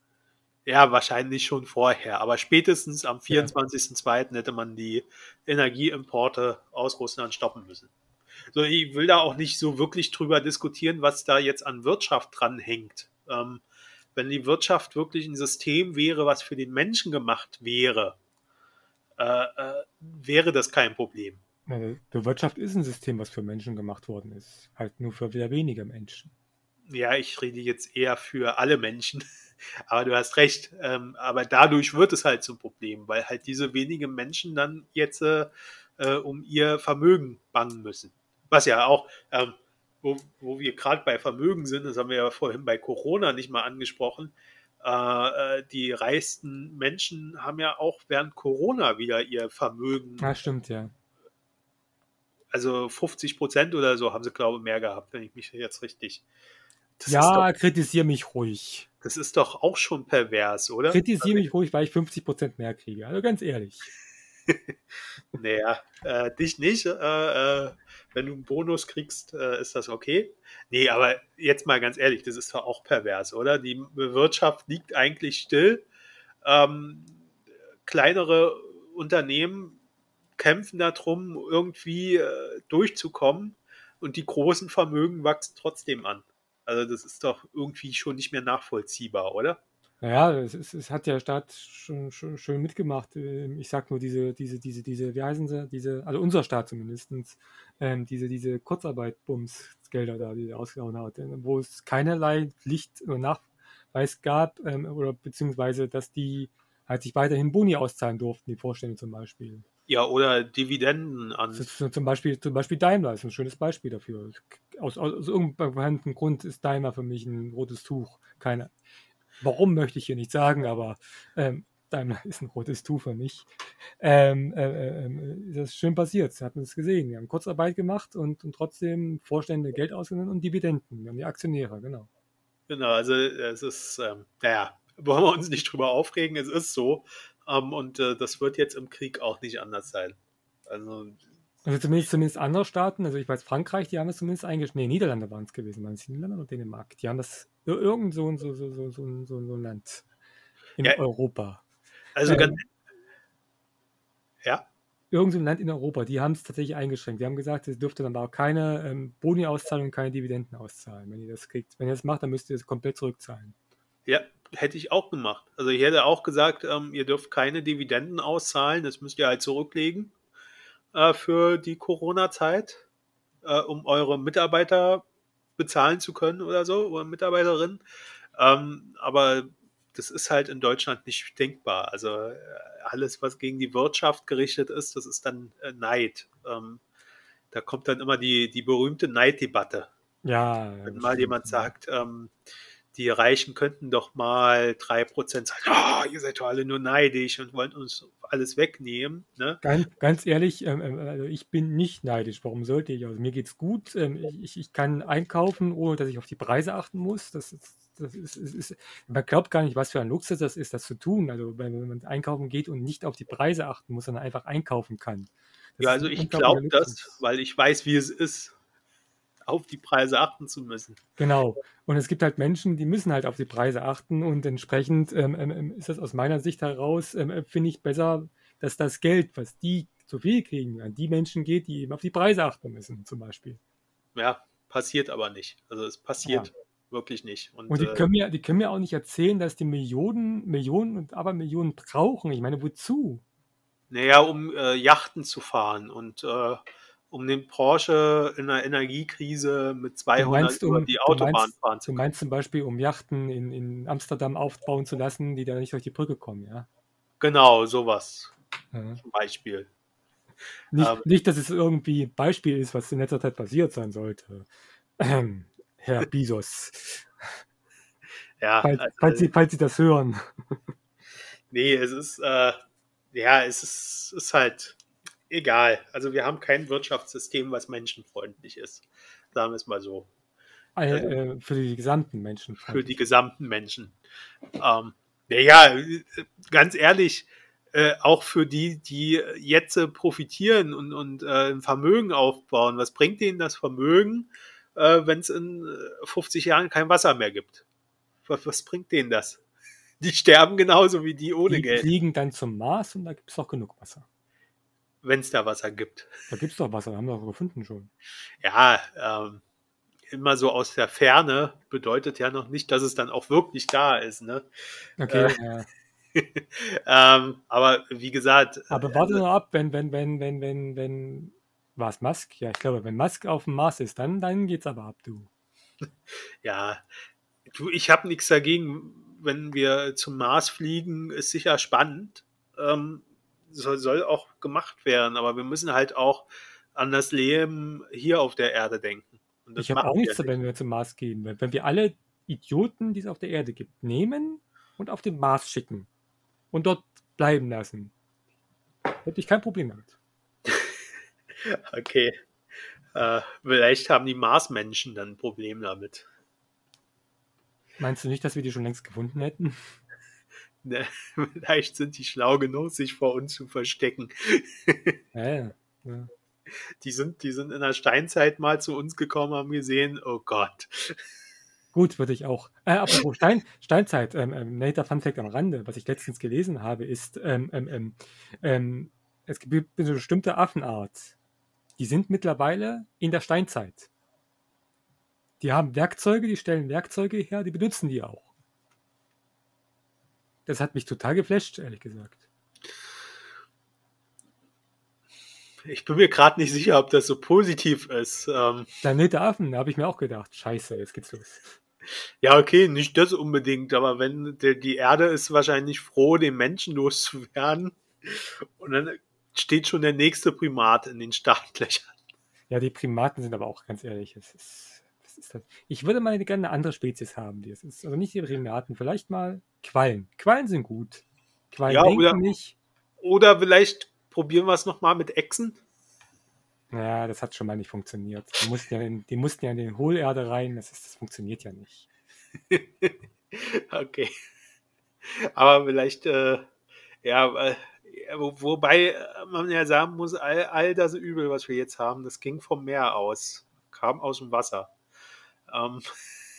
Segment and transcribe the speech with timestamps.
[0.64, 2.20] Ja, wahrscheinlich schon vorher.
[2.20, 4.06] Aber spätestens am 24.02.
[4.06, 4.38] Ja.
[4.38, 5.04] hätte man die
[5.46, 7.88] Energieimporte aus Russland stoppen müssen.
[8.52, 12.30] So, ich will da auch nicht so wirklich drüber diskutieren, was da jetzt an Wirtschaft
[12.38, 13.08] dran hängt.
[13.28, 13.60] Ähm,
[14.14, 18.16] wenn die Wirtschaft wirklich ein System wäre, was für den Menschen gemacht wäre,
[19.18, 21.38] äh, äh, wäre das kein Problem.
[21.66, 24.68] Die Wirtschaft ist ein System, was für Menschen gemacht worden ist.
[24.74, 26.30] Halt nur für wieder weniger Menschen.
[26.90, 29.24] Ja, ich rede jetzt eher für alle Menschen.
[29.86, 30.74] Aber du hast recht.
[30.80, 35.22] Ähm, aber dadurch wird es halt zum Problem, weil halt diese wenigen Menschen dann jetzt
[35.22, 35.46] äh,
[35.98, 38.12] äh, um ihr Vermögen bangen müssen.
[38.52, 39.54] Was ja auch, ähm,
[40.02, 43.50] wo, wo wir gerade bei Vermögen sind, das haben wir ja vorhin bei Corona nicht
[43.50, 44.32] mal angesprochen.
[44.84, 50.16] Äh, äh die reichsten Menschen haben ja auch während Corona wieder ihr Vermögen.
[50.20, 50.90] Ja, stimmt, ja
[52.52, 55.82] also 50 Prozent oder so haben sie, glaube ich, mehr gehabt, wenn ich mich jetzt
[55.82, 56.22] richtig.
[56.98, 58.88] Das ja, kritisiere mich ruhig.
[59.02, 60.92] Das ist doch auch schon pervers, oder?
[60.92, 63.08] Kritisiere mich ruhig, weil ich 50 Prozent mehr kriege.
[63.08, 63.80] Also ganz ehrlich.
[65.32, 66.86] naja, äh, dich nicht.
[66.86, 67.72] Äh, äh,
[68.14, 70.34] wenn du einen Bonus kriegst, äh, ist das okay.
[70.70, 73.58] Nee, aber jetzt mal ganz ehrlich, das ist doch auch pervers, oder?
[73.58, 75.84] Die Wirtschaft liegt eigentlich still.
[76.44, 77.04] Ähm,
[77.86, 78.54] kleinere
[78.94, 79.80] Unternehmen
[80.36, 83.56] kämpfen darum, irgendwie äh, durchzukommen
[84.00, 86.22] und die großen Vermögen wachsen trotzdem an.
[86.64, 89.62] Also das ist doch irgendwie schon nicht mehr nachvollziehbar, oder?
[90.02, 93.14] Naja, es, es, es hat der Staat schon, schon schön mitgemacht.
[93.14, 96.68] Ähm, Ich sag nur diese, diese, diese, diese, wie heißen sie, diese, also unser Staat
[96.68, 97.12] zumindest,
[97.78, 103.18] ähm, diese, diese Kurzarbeit-Bums-Gelder da, die er ausgehauen hat, äh, wo es keinerlei Pflicht oder
[103.18, 106.50] Nachweis gab, ähm, oder beziehungsweise, dass die
[106.88, 109.62] halt sich weiterhin Boni auszahlen durften, die Vorstände zum Beispiel.
[109.86, 111.52] Ja, oder Dividenden an.
[111.52, 114.32] Zum Beispiel, zum Beispiel Daimler ist ein schönes Beispiel dafür.
[114.80, 118.18] Aus, aus, aus irgendeinem Grund ist Daimler für mich ein rotes Tuch.
[118.40, 118.70] Keine,
[119.44, 120.96] warum möchte ich hier nicht sagen, aber
[121.36, 123.44] ähm, Daimler ist ein rotes Tuch für mich.
[124.00, 125.10] Ähm, äh, äh,
[125.54, 127.10] das ist schön passiert, hat man es gesehen.
[127.10, 131.02] Wir haben Kurzarbeit gemacht und, und trotzdem Vorstände Geld ausgenommen und Dividenden.
[131.02, 132.08] Wir haben die Aktionäre, genau.
[132.68, 137.04] Genau, also es ist, ähm, naja, wollen wir uns nicht drüber aufregen, es ist so.
[137.48, 140.14] Ähm, und äh, das wird jetzt im Krieg auch nicht anders sein.
[140.66, 141.06] Also,
[141.64, 144.76] Also zumindest, zumindest andere Staaten, also ich weiß, Frankreich, die haben es zumindest eingeschränkt.
[144.76, 145.84] Nee, Niederlande waren es gewesen.
[145.84, 146.96] Waren es Niederlande oder Dänemark?
[146.98, 150.04] Die haben das ir- irgend so, ein- so, so, so, so, so, so ein Land
[150.76, 150.98] in Ja.
[150.98, 151.62] Europa.
[152.14, 152.60] also Ähm, ganz,
[154.44, 154.66] ja,
[155.10, 157.20] Irgend so ein Land in Europa, die haben es tatsächlich eingeschränkt.
[157.20, 161.10] Die haben gesagt, es dürfte dann aber auch keine ähm, Boni-Auszahlung, keine Dividenden auszahlen.
[161.10, 163.54] Wenn ihr das kriegt, wenn ihr das macht, dann müsst ihr es komplett zurückzahlen.
[164.06, 164.20] ja,
[164.54, 165.46] hätte ich auch gemacht.
[165.56, 169.42] Also ich hätte auch gesagt, ähm, ihr dürft keine Dividenden auszahlen, das müsst ihr halt
[169.42, 170.12] zurücklegen
[170.94, 172.76] äh, für die Corona-Zeit,
[173.42, 175.04] äh, um eure Mitarbeiter
[175.56, 177.82] bezahlen zu können oder so, oder Mitarbeiterinnen.
[178.38, 179.44] Ähm, aber
[179.94, 181.92] das ist halt in Deutschland nicht denkbar.
[181.92, 182.36] Also äh,
[182.84, 186.28] alles, was gegen die Wirtschaft gerichtet ist, das ist dann äh, Neid.
[186.46, 186.80] Ähm,
[187.50, 189.88] da kommt dann immer die, die berühmte Neiddebatte.
[190.22, 190.72] Ja.
[190.84, 191.20] Wenn mal stimmt.
[191.20, 192.30] jemand sagt, ähm,
[192.96, 197.54] die Reichen könnten doch mal 3% sagen, oh, ihr seid doch alle nur neidisch und
[197.54, 199.24] wollt uns alles wegnehmen.
[199.36, 199.58] Ne?
[199.62, 202.44] Ganz, ganz ehrlich, ähm, ähm, also ich bin nicht neidisch.
[202.44, 203.06] Warum sollte ich?
[203.06, 203.94] Also mir geht's gut.
[203.94, 207.30] Ähm, ich, ich kann einkaufen, ohne dass ich auf die Preise achten muss.
[207.30, 210.56] Das ist, das ist, ist, ist, man glaubt gar nicht, was für ein Luxus das
[210.56, 211.30] ist, das zu tun.
[211.30, 214.98] Also wenn, man einkaufen geht und nicht auf die Preise achten muss, sondern einfach einkaufen
[214.98, 215.28] kann.
[215.78, 218.54] Das Ja, also ich glaube das, weil ich weiß, wie es ist,
[219.52, 220.96] auf die Preise achten zu müssen.
[221.16, 221.56] Genau.
[221.84, 225.34] Und es gibt halt Menschen, die müssen halt auf die Preise achten und entsprechend ähm,
[225.38, 229.36] ähm, ist das aus meiner Sicht heraus, ähm, äh, finde ich besser, dass das Geld,
[229.36, 232.72] was die zu viel kriegen, an die Menschen geht, die eben auf die Preise achten
[232.72, 233.58] müssen, zum Beispiel.
[234.14, 235.58] Ja, passiert aber nicht.
[235.68, 236.52] Also es passiert
[236.90, 237.54] wirklich nicht.
[237.54, 240.46] Und, Und die äh, können mir, die können mir auch nicht erzählen, dass die Millionen,
[240.46, 242.32] Millionen und aber Millionen brauchen.
[242.32, 243.22] Ich meine, wozu?
[243.92, 246.56] naja, um äh, Yachten zu fahren und äh,
[247.12, 251.80] um den Porsche in einer Energiekrise mit 200 meinst, über um- die Autobahn meinst- fahren
[251.80, 255.54] zu Du meinst zum Beispiel, um Yachten in, in Amsterdam aufbauen zu lassen, die da
[255.56, 256.66] nicht durch die Brücke kommen, ja?
[257.18, 258.32] Genau, sowas
[258.72, 258.80] ja.
[258.96, 259.68] zum Beispiel.
[260.70, 261.02] Nicht, Ähm.
[261.04, 264.44] nicht, dass es irgendwie ein Beispiel ist, was in letzter Zeit passiert sein sollte.
[264.98, 265.44] Ähm,
[265.76, 266.72] Herr Bisos,
[268.40, 270.18] Ja, falls, also, falls, Sie, falls Sie das hören.
[271.50, 272.52] nee, es ist, äh,
[273.12, 274.76] ja, es ist, ist halt
[275.32, 275.80] egal.
[275.92, 278.88] Also wir haben kein Wirtschaftssystem, was menschenfreundlich ist.
[279.32, 280.06] Sagen wir es mal so.
[280.76, 282.56] Äh, äh, für die gesamten Menschen.
[282.56, 283.92] Für die gesamten Menschen.
[284.54, 284.94] Ähm,
[285.28, 286.02] naja, äh,
[286.50, 287.26] ganz ehrlich,
[287.72, 292.76] äh, auch für die, die jetzt äh, profitieren und, und äh, ein Vermögen aufbauen.
[292.76, 294.30] Was bringt denen das Vermögen,
[294.74, 297.64] äh, wenn es in äh, 50 Jahren kein Wasser mehr gibt?
[298.26, 299.40] Was, was bringt denen das?
[300.00, 303.30] Die sterben genauso wie die ohne die Geld, fliegen dann zum Mars und da gibt
[303.30, 304.08] es doch genug Wasser.
[305.02, 306.06] Wenn es da Wasser gibt.
[306.30, 307.90] Da gibt es doch Wasser, haben wir doch gefunden schon.
[308.42, 309.42] Ja, ähm,
[310.10, 313.96] immer so aus der Ferne bedeutet ja noch nicht, dass es dann auch wirklich da
[313.96, 314.22] ist.
[314.22, 314.44] Ne?
[314.98, 315.64] Okay, Äh, ja.
[316.86, 321.32] ähm, aber wie gesagt, Aber warte noch ab, wenn, wenn, wenn, wenn, wenn, wenn,
[321.74, 322.38] war es Musk?
[322.38, 325.26] Ja, ich glaube, wenn Musk auf dem Mars ist, dann, dann geht's aber ab, du.
[326.42, 326.78] ja,
[327.54, 332.24] du, ich habe nichts dagegen, wenn wir zum Mars fliegen, ist sicher spannend.
[332.58, 333.02] Ähm,
[333.52, 336.26] soll, soll auch gemacht werden, aber wir müssen halt auch
[336.74, 339.20] an das Leben hier auf der Erde denken.
[339.56, 341.24] Ich habe nichts, wir wenn wir zum Mars gehen.
[341.24, 341.94] Wenn, wenn wir alle
[342.26, 344.40] Idioten, die es auf der Erde gibt, nehmen
[344.78, 345.86] und auf den Mars schicken
[346.50, 346.84] und dort
[347.16, 347.92] bleiben lassen,
[349.04, 349.98] hätte ich kein Problem damit.
[351.72, 352.12] Okay.
[352.94, 356.06] Äh, vielleicht haben die Marsmenschen dann ein Problem damit.
[357.80, 359.56] Meinst du nicht, dass wir die schon längst gefunden hätten?
[360.64, 360.86] Ne?
[361.32, 364.08] Vielleicht sind die schlau genug, sich vor uns zu verstecken.
[365.14, 365.54] Ja, ja.
[365.84, 366.08] ja.
[366.82, 370.68] Die sind, die sind in der Steinzeit mal zu uns gekommen, haben gesehen, oh Gott.
[371.72, 372.50] Gut, würde ich auch.
[372.64, 376.84] Äh, apropos Stein, Steinzeit, ähm, ähm, netter Funfact am Rande, was ich letztens gelesen habe,
[376.84, 377.94] ist, ähm, ähm, ähm,
[378.42, 378.90] ähm,
[379.24, 381.16] es gibt eine bestimmte Affenart,
[381.78, 383.90] die sind mittlerweile in der Steinzeit.
[385.40, 388.31] Die haben Werkzeuge, die stellen Werkzeuge her, die benutzen die auch.
[390.44, 392.28] Das hat mich total geflasht, ehrlich gesagt.
[395.64, 398.28] Ich bin mir gerade nicht sicher, ob das so positiv ist.
[398.28, 401.60] Ähm, Planet der Affen, da habe ich mir auch gedacht, scheiße, jetzt geht's los.
[402.20, 406.74] ja, okay, nicht das unbedingt, aber wenn der, die Erde ist wahrscheinlich froh, den Menschen
[406.74, 407.72] loszuwerden.
[408.58, 408.98] Und dann
[409.34, 411.94] steht schon der nächste Primat in den Startlöchern.
[412.48, 414.71] Ja, die Primaten sind aber auch ganz ehrlich, es ist,
[415.12, 415.42] was ist das?
[415.68, 417.84] Ich würde mal gerne eine andere Spezies haben, die es ist.
[417.84, 420.08] Also nicht die Primaten, vielleicht mal Quallen.
[420.18, 421.04] Quallen sind gut.
[421.50, 422.56] Quallen Ja, denken oder- nicht.
[422.96, 425.58] Oder vielleicht probieren wir es nochmal mit Echsen.
[426.72, 428.24] Ja, das hat schon mal nicht funktioniert.
[428.42, 431.44] Die mussten ja in, die mussten ja in den Hohlerde rein, das, ist, das funktioniert
[431.44, 431.88] ja nicht.
[433.70, 434.08] Okay.
[435.34, 436.38] Aber vielleicht, äh,
[437.02, 437.54] ja, äh,
[438.16, 438.94] wo, wobei
[439.30, 442.64] man ja sagen muss, all, all das Übel, was wir jetzt haben, das ging vom
[442.64, 444.68] Meer aus, kam aus dem Wasser.
[445.52, 445.80] Ähm,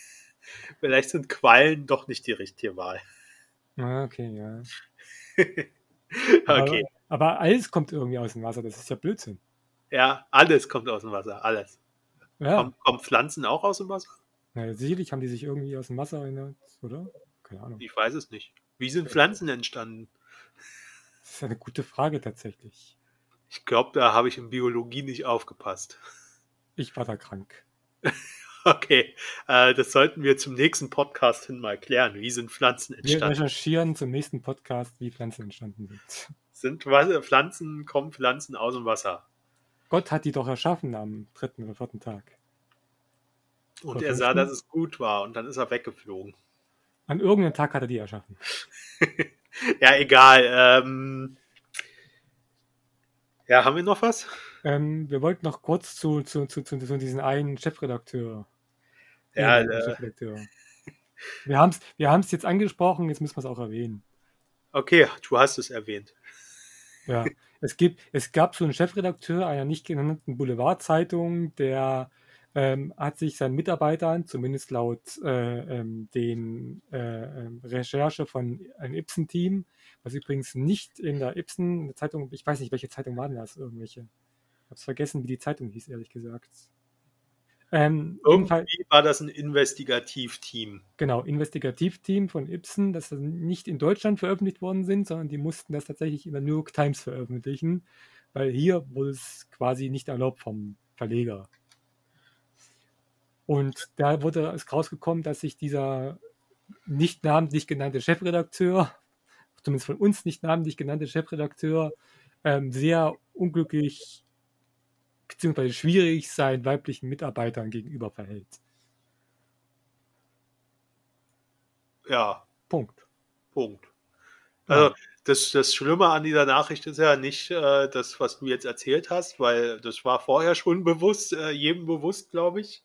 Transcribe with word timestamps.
vielleicht 0.80 1.10
sind 1.10 1.28
Quallen 1.28 1.86
doch 1.86 2.08
nicht 2.08 2.26
die 2.26 2.32
richtige 2.32 2.76
Wahl. 2.76 3.00
Ja, 3.76 4.04
okay, 4.04 4.36
ja. 4.36 4.62
Okay. 6.46 6.84
Aber, 7.08 7.32
aber 7.32 7.40
alles 7.40 7.72
kommt 7.72 7.90
irgendwie 7.90 8.18
aus 8.18 8.34
dem 8.34 8.42
Wasser, 8.44 8.62
das 8.62 8.76
ist 8.76 8.88
ja 8.88 8.94
Blödsinn. 8.94 9.40
Ja, 9.90 10.26
alles 10.30 10.68
kommt 10.68 10.88
aus 10.88 11.02
dem 11.02 11.10
Wasser, 11.10 11.44
alles. 11.44 11.80
Ja, 12.38 12.56
Kommen, 12.56 12.74
kommen 12.78 13.00
Pflanzen 13.00 13.44
auch 13.44 13.64
aus 13.64 13.78
dem 13.78 13.88
Wasser? 13.88 14.10
na, 14.54 14.72
sicherlich 14.74 15.12
haben 15.12 15.20
die 15.20 15.28
sich 15.28 15.42
irgendwie 15.42 15.76
aus 15.76 15.88
dem 15.88 15.96
Wasser 15.96 16.20
erinnert, 16.22 16.56
oder? 16.82 17.10
Keine 17.42 17.62
Ahnung. 17.62 17.80
Ich 17.80 17.94
weiß 17.94 18.14
es 18.14 18.30
nicht. 18.30 18.52
Wie 18.78 18.90
sind 18.90 19.10
Pflanzen 19.10 19.48
entstanden? 19.48 20.08
Das 21.22 21.34
ist 21.34 21.42
eine 21.42 21.56
gute 21.56 21.82
Frage 21.82 22.20
tatsächlich. 22.20 22.96
Ich 23.48 23.64
glaube, 23.64 23.90
da 23.92 24.12
habe 24.12 24.28
ich 24.28 24.38
in 24.38 24.50
Biologie 24.50 25.02
nicht 25.02 25.24
aufgepasst. 25.26 25.98
Ich 26.76 26.96
war 26.96 27.04
da 27.04 27.16
krank. 27.16 27.64
Okay, 28.66 29.14
äh, 29.46 29.74
das 29.74 29.92
sollten 29.92 30.22
wir 30.22 30.36
zum 30.38 30.54
nächsten 30.54 30.88
Podcast 30.88 31.44
hin 31.46 31.58
mal 31.58 31.76
klären. 31.78 32.14
Wie 32.14 32.30
sind 32.30 32.50
Pflanzen 32.50 32.94
Wir 32.94 33.00
entstanden? 33.00 33.26
recherchieren 33.28 33.94
zum 33.94 34.10
nächsten 34.10 34.40
Podcast, 34.40 34.94
wie 35.00 35.10
Pflanzen 35.10 35.42
entstanden 35.42 35.86
sind. 35.86 36.00
Sind 36.52 36.86
Wa- 36.86 37.20
Pflanzen, 37.20 37.84
kommen 37.84 38.12
Pflanzen 38.12 38.56
aus 38.56 38.74
dem 38.74 38.84
Wasser? 38.86 39.26
Gott 39.90 40.10
hat 40.10 40.24
die 40.24 40.32
doch 40.32 40.48
erschaffen 40.48 40.94
am 40.94 41.26
dritten 41.34 41.64
oder 41.64 41.74
vierten 41.74 42.00
Tag. 42.00 42.38
Und 43.82 43.96
Oder 43.96 44.06
er 44.06 44.14
sah, 44.14 44.32
dass 44.32 44.50
es 44.50 44.66
gut 44.66 44.98
war 44.98 45.22
und 45.22 45.34
dann 45.36 45.46
ist 45.46 45.58
er 45.58 45.70
weggeflogen. 45.70 46.34
An 47.06 47.20
irgendeinem 47.20 47.52
Tag 47.54 47.74
hat 47.74 47.82
er 47.82 47.88
die 47.88 47.98
erschaffen. 47.98 48.36
Ja, 49.80 49.94
egal. 49.96 50.44
Ähm, 50.50 51.36
ja, 53.46 53.64
haben 53.64 53.76
wir 53.76 53.84
noch 53.84 54.02
was? 54.02 54.26
Ähm, 54.64 55.08
wir 55.10 55.22
wollten 55.22 55.46
noch 55.46 55.62
kurz 55.62 55.94
zu, 55.94 56.22
zu, 56.22 56.46
zu, 56.46 56.62
zu, 56.62 56.76
zu 56.78 56.98
diesen 56.98 57.20
einen 57.20 57.56
Chefredakteur. 57.56 58.48
Ja, 59.34 59.62
Chefredakteur. 59.62 60.38
Wir 61.44 61.58
haben 61.58 61.70
es 61.70 61.80
wir 61.96 62.10
haben's 62.10 62.30
jetzt 62.32 62.44
angesprochen, 62.44 63.08
jetzt 63.08 63.20
müssen 63.20 63.36
wir 63.36 63.40
es 63.40 63.46
auch 63.46 63.58
erwähnen. 63.58 64.02
okay, 64.72 65.06
du 65.28 65.38
hast 65.38 65.58
es 65.58 65.70
erwähnt. 65.70 66.14
Ja, 67.06 67.24
es, 67.60 67.76
gibt, 67.76 68.00
es 68.12 68.32
gab 68.32 68.54
so 68.54 68.64
einen 68.64 68.74
Chefredakteur 68.74 69.46
einer 69.46 69.64
nicht 69.64 69.86
genannten 69.86 70.36
Boulevardzeitung, 70.36 71.54
der 71.56 72.10
ähm, 72.54 72.94
hat 72.96 73.18
sich 73.18 73.36
seinen 73.36 73.54
Mitarbeitern, 73.54 74.26
zumindest 74.26 74.70
laut 74.70 75.18
äh, 75.24 75.80
ähm, 75.80 76.08
den 76.14 76.82
äh, 76.92 77.46
ähm, 77.46 77.60
Recherche 77.64 78.26
von 78.26 78.60
einem 78.78 78.94
Ibsen-Team, 78.94 79.66
was 80.02 80.14
übrigens 80.14 80.54
nicht 80.54 80.98
in 81.00 81.18
der 81.18 81.36
Ibsen-Zeitung, 81.36 82.28
ich 82.30 82.46
weiß 82.46 82.60
nicht, 82.60 82.70
welche 82.70 82.88
Zeitung 82.88 83.16
waren 83.16 83.34
das, 83.34 83.56
irgendwelche. 83.56 84.06
Ich 84.66 84.70
habe 84.70 84.80
vergessen, 84.80 85.22
wie 85.24 85.28
die 85.28 85.38
Zeitung 85.38 85.68
hieß, 85.68 85.88
ehrlich 85.88 86.10
gesagt. 86.10 86.50
Ähm, 87.74 88.20
Irgendwie 88.24 88.86
war 88.88 89.02
das 89.02 89.20
ein 89.20 89.28
Investigativteam. 89.28 90.82
genau, 90.96 91.22
Investigativteam 91.22 92.28
von 92.28 92.48
Ibsen, 92.48 92.92
das 92.92 93.10
nicht 93.10 93.66
in 93.66 93.78
Deutschland 93.78 94.20
veröffentlicht 94.20 94.62
worden 94.62 94.84
sind, 94.84 95.08
sondern 95.08 95.28
die 95.28 95.38
mussten 95.38 95.72
das 95.72 95.86
tatsächlich 95.86 96.24
in 96.24 96.32
der 96.32 96.40
New 96.40 96.54
York 96.54 96.72
Times 96.72 97.00
veröffentlichen, 97.00 97.84
weil 98.32 98.52
hier 98.52 98.86
wurde 98.90 99.10
es 99.10 99.48
quasi 99.50 99.90
nicht 99.90 100.06
erlaubt 100.08 100.38
vom 100.38 100.76
Verleger. 100.94 101.48
Und 103.46 103.88
da 103.96 104.22
wurde 104.22 104.52
es 104.54 104.72
rausgekommen, 104.72 105.22
dass 105.22 105.40
sich 105.40 105.56
dieser 105.56 106.18
nicht 106.86 107.24
namentlich 107.24 107.66
genannte 107.66 108.00
Chefredakteur, 108.00 108.94
zumindest 109.62 109.86
von 109.86 109.96
uns 109.96 110.24
nicht 110.24 110.42
namentlich 110.42 110.76
genannte 110.76 111.06
Chefredakteur, 111.06 111.92
ähm, 112.44 112.72
sehr 112.72 113.14
unglücklich 113.32 114.23
beziehungsweise 115.34 115.72
schwierig 115.72 116.30
seinen 116.30 116.64
weiblichen 116.64 117.08
Mitarbeitern 117.08 117.70
gegenüber 117.70 118.10
verhält. 118.10 118.60
Ja, 122.08 122.46
Punkt. 122.68 123.06
Punkt. 123.52 123.86
Ja. 124.68 124.74
Also 124.74 124.94
das, 125.24 125.50
das 125.52 125.74
Schlimme 125.74 126.08
an 126.08 126.22
dieser 126.22 126.44
Nachricht 126.44 126.86
ist 126.86 126.98
ja 126.98 127.16
nicht 127.16 127.50
äh, 127.50 127.88
das, 127.88 128.20
was 128.20 128.38
du 128.38 128.46
jetzt 128.46 128.66
erzählt 128.66 129.10
hast, 129.10 129.40
weil 129.40 129.80
das 129.80 130.04
war 130.04 130.20
vorher 130.20 130.54
schon 130.54 130.84
bewusst, 130.84 131.32
äh, 131.32 131.50
jedem 131.50 131.86
bewusst, 131.86 132.30
glaube 132.30 132.60
ich, 132.60 132.84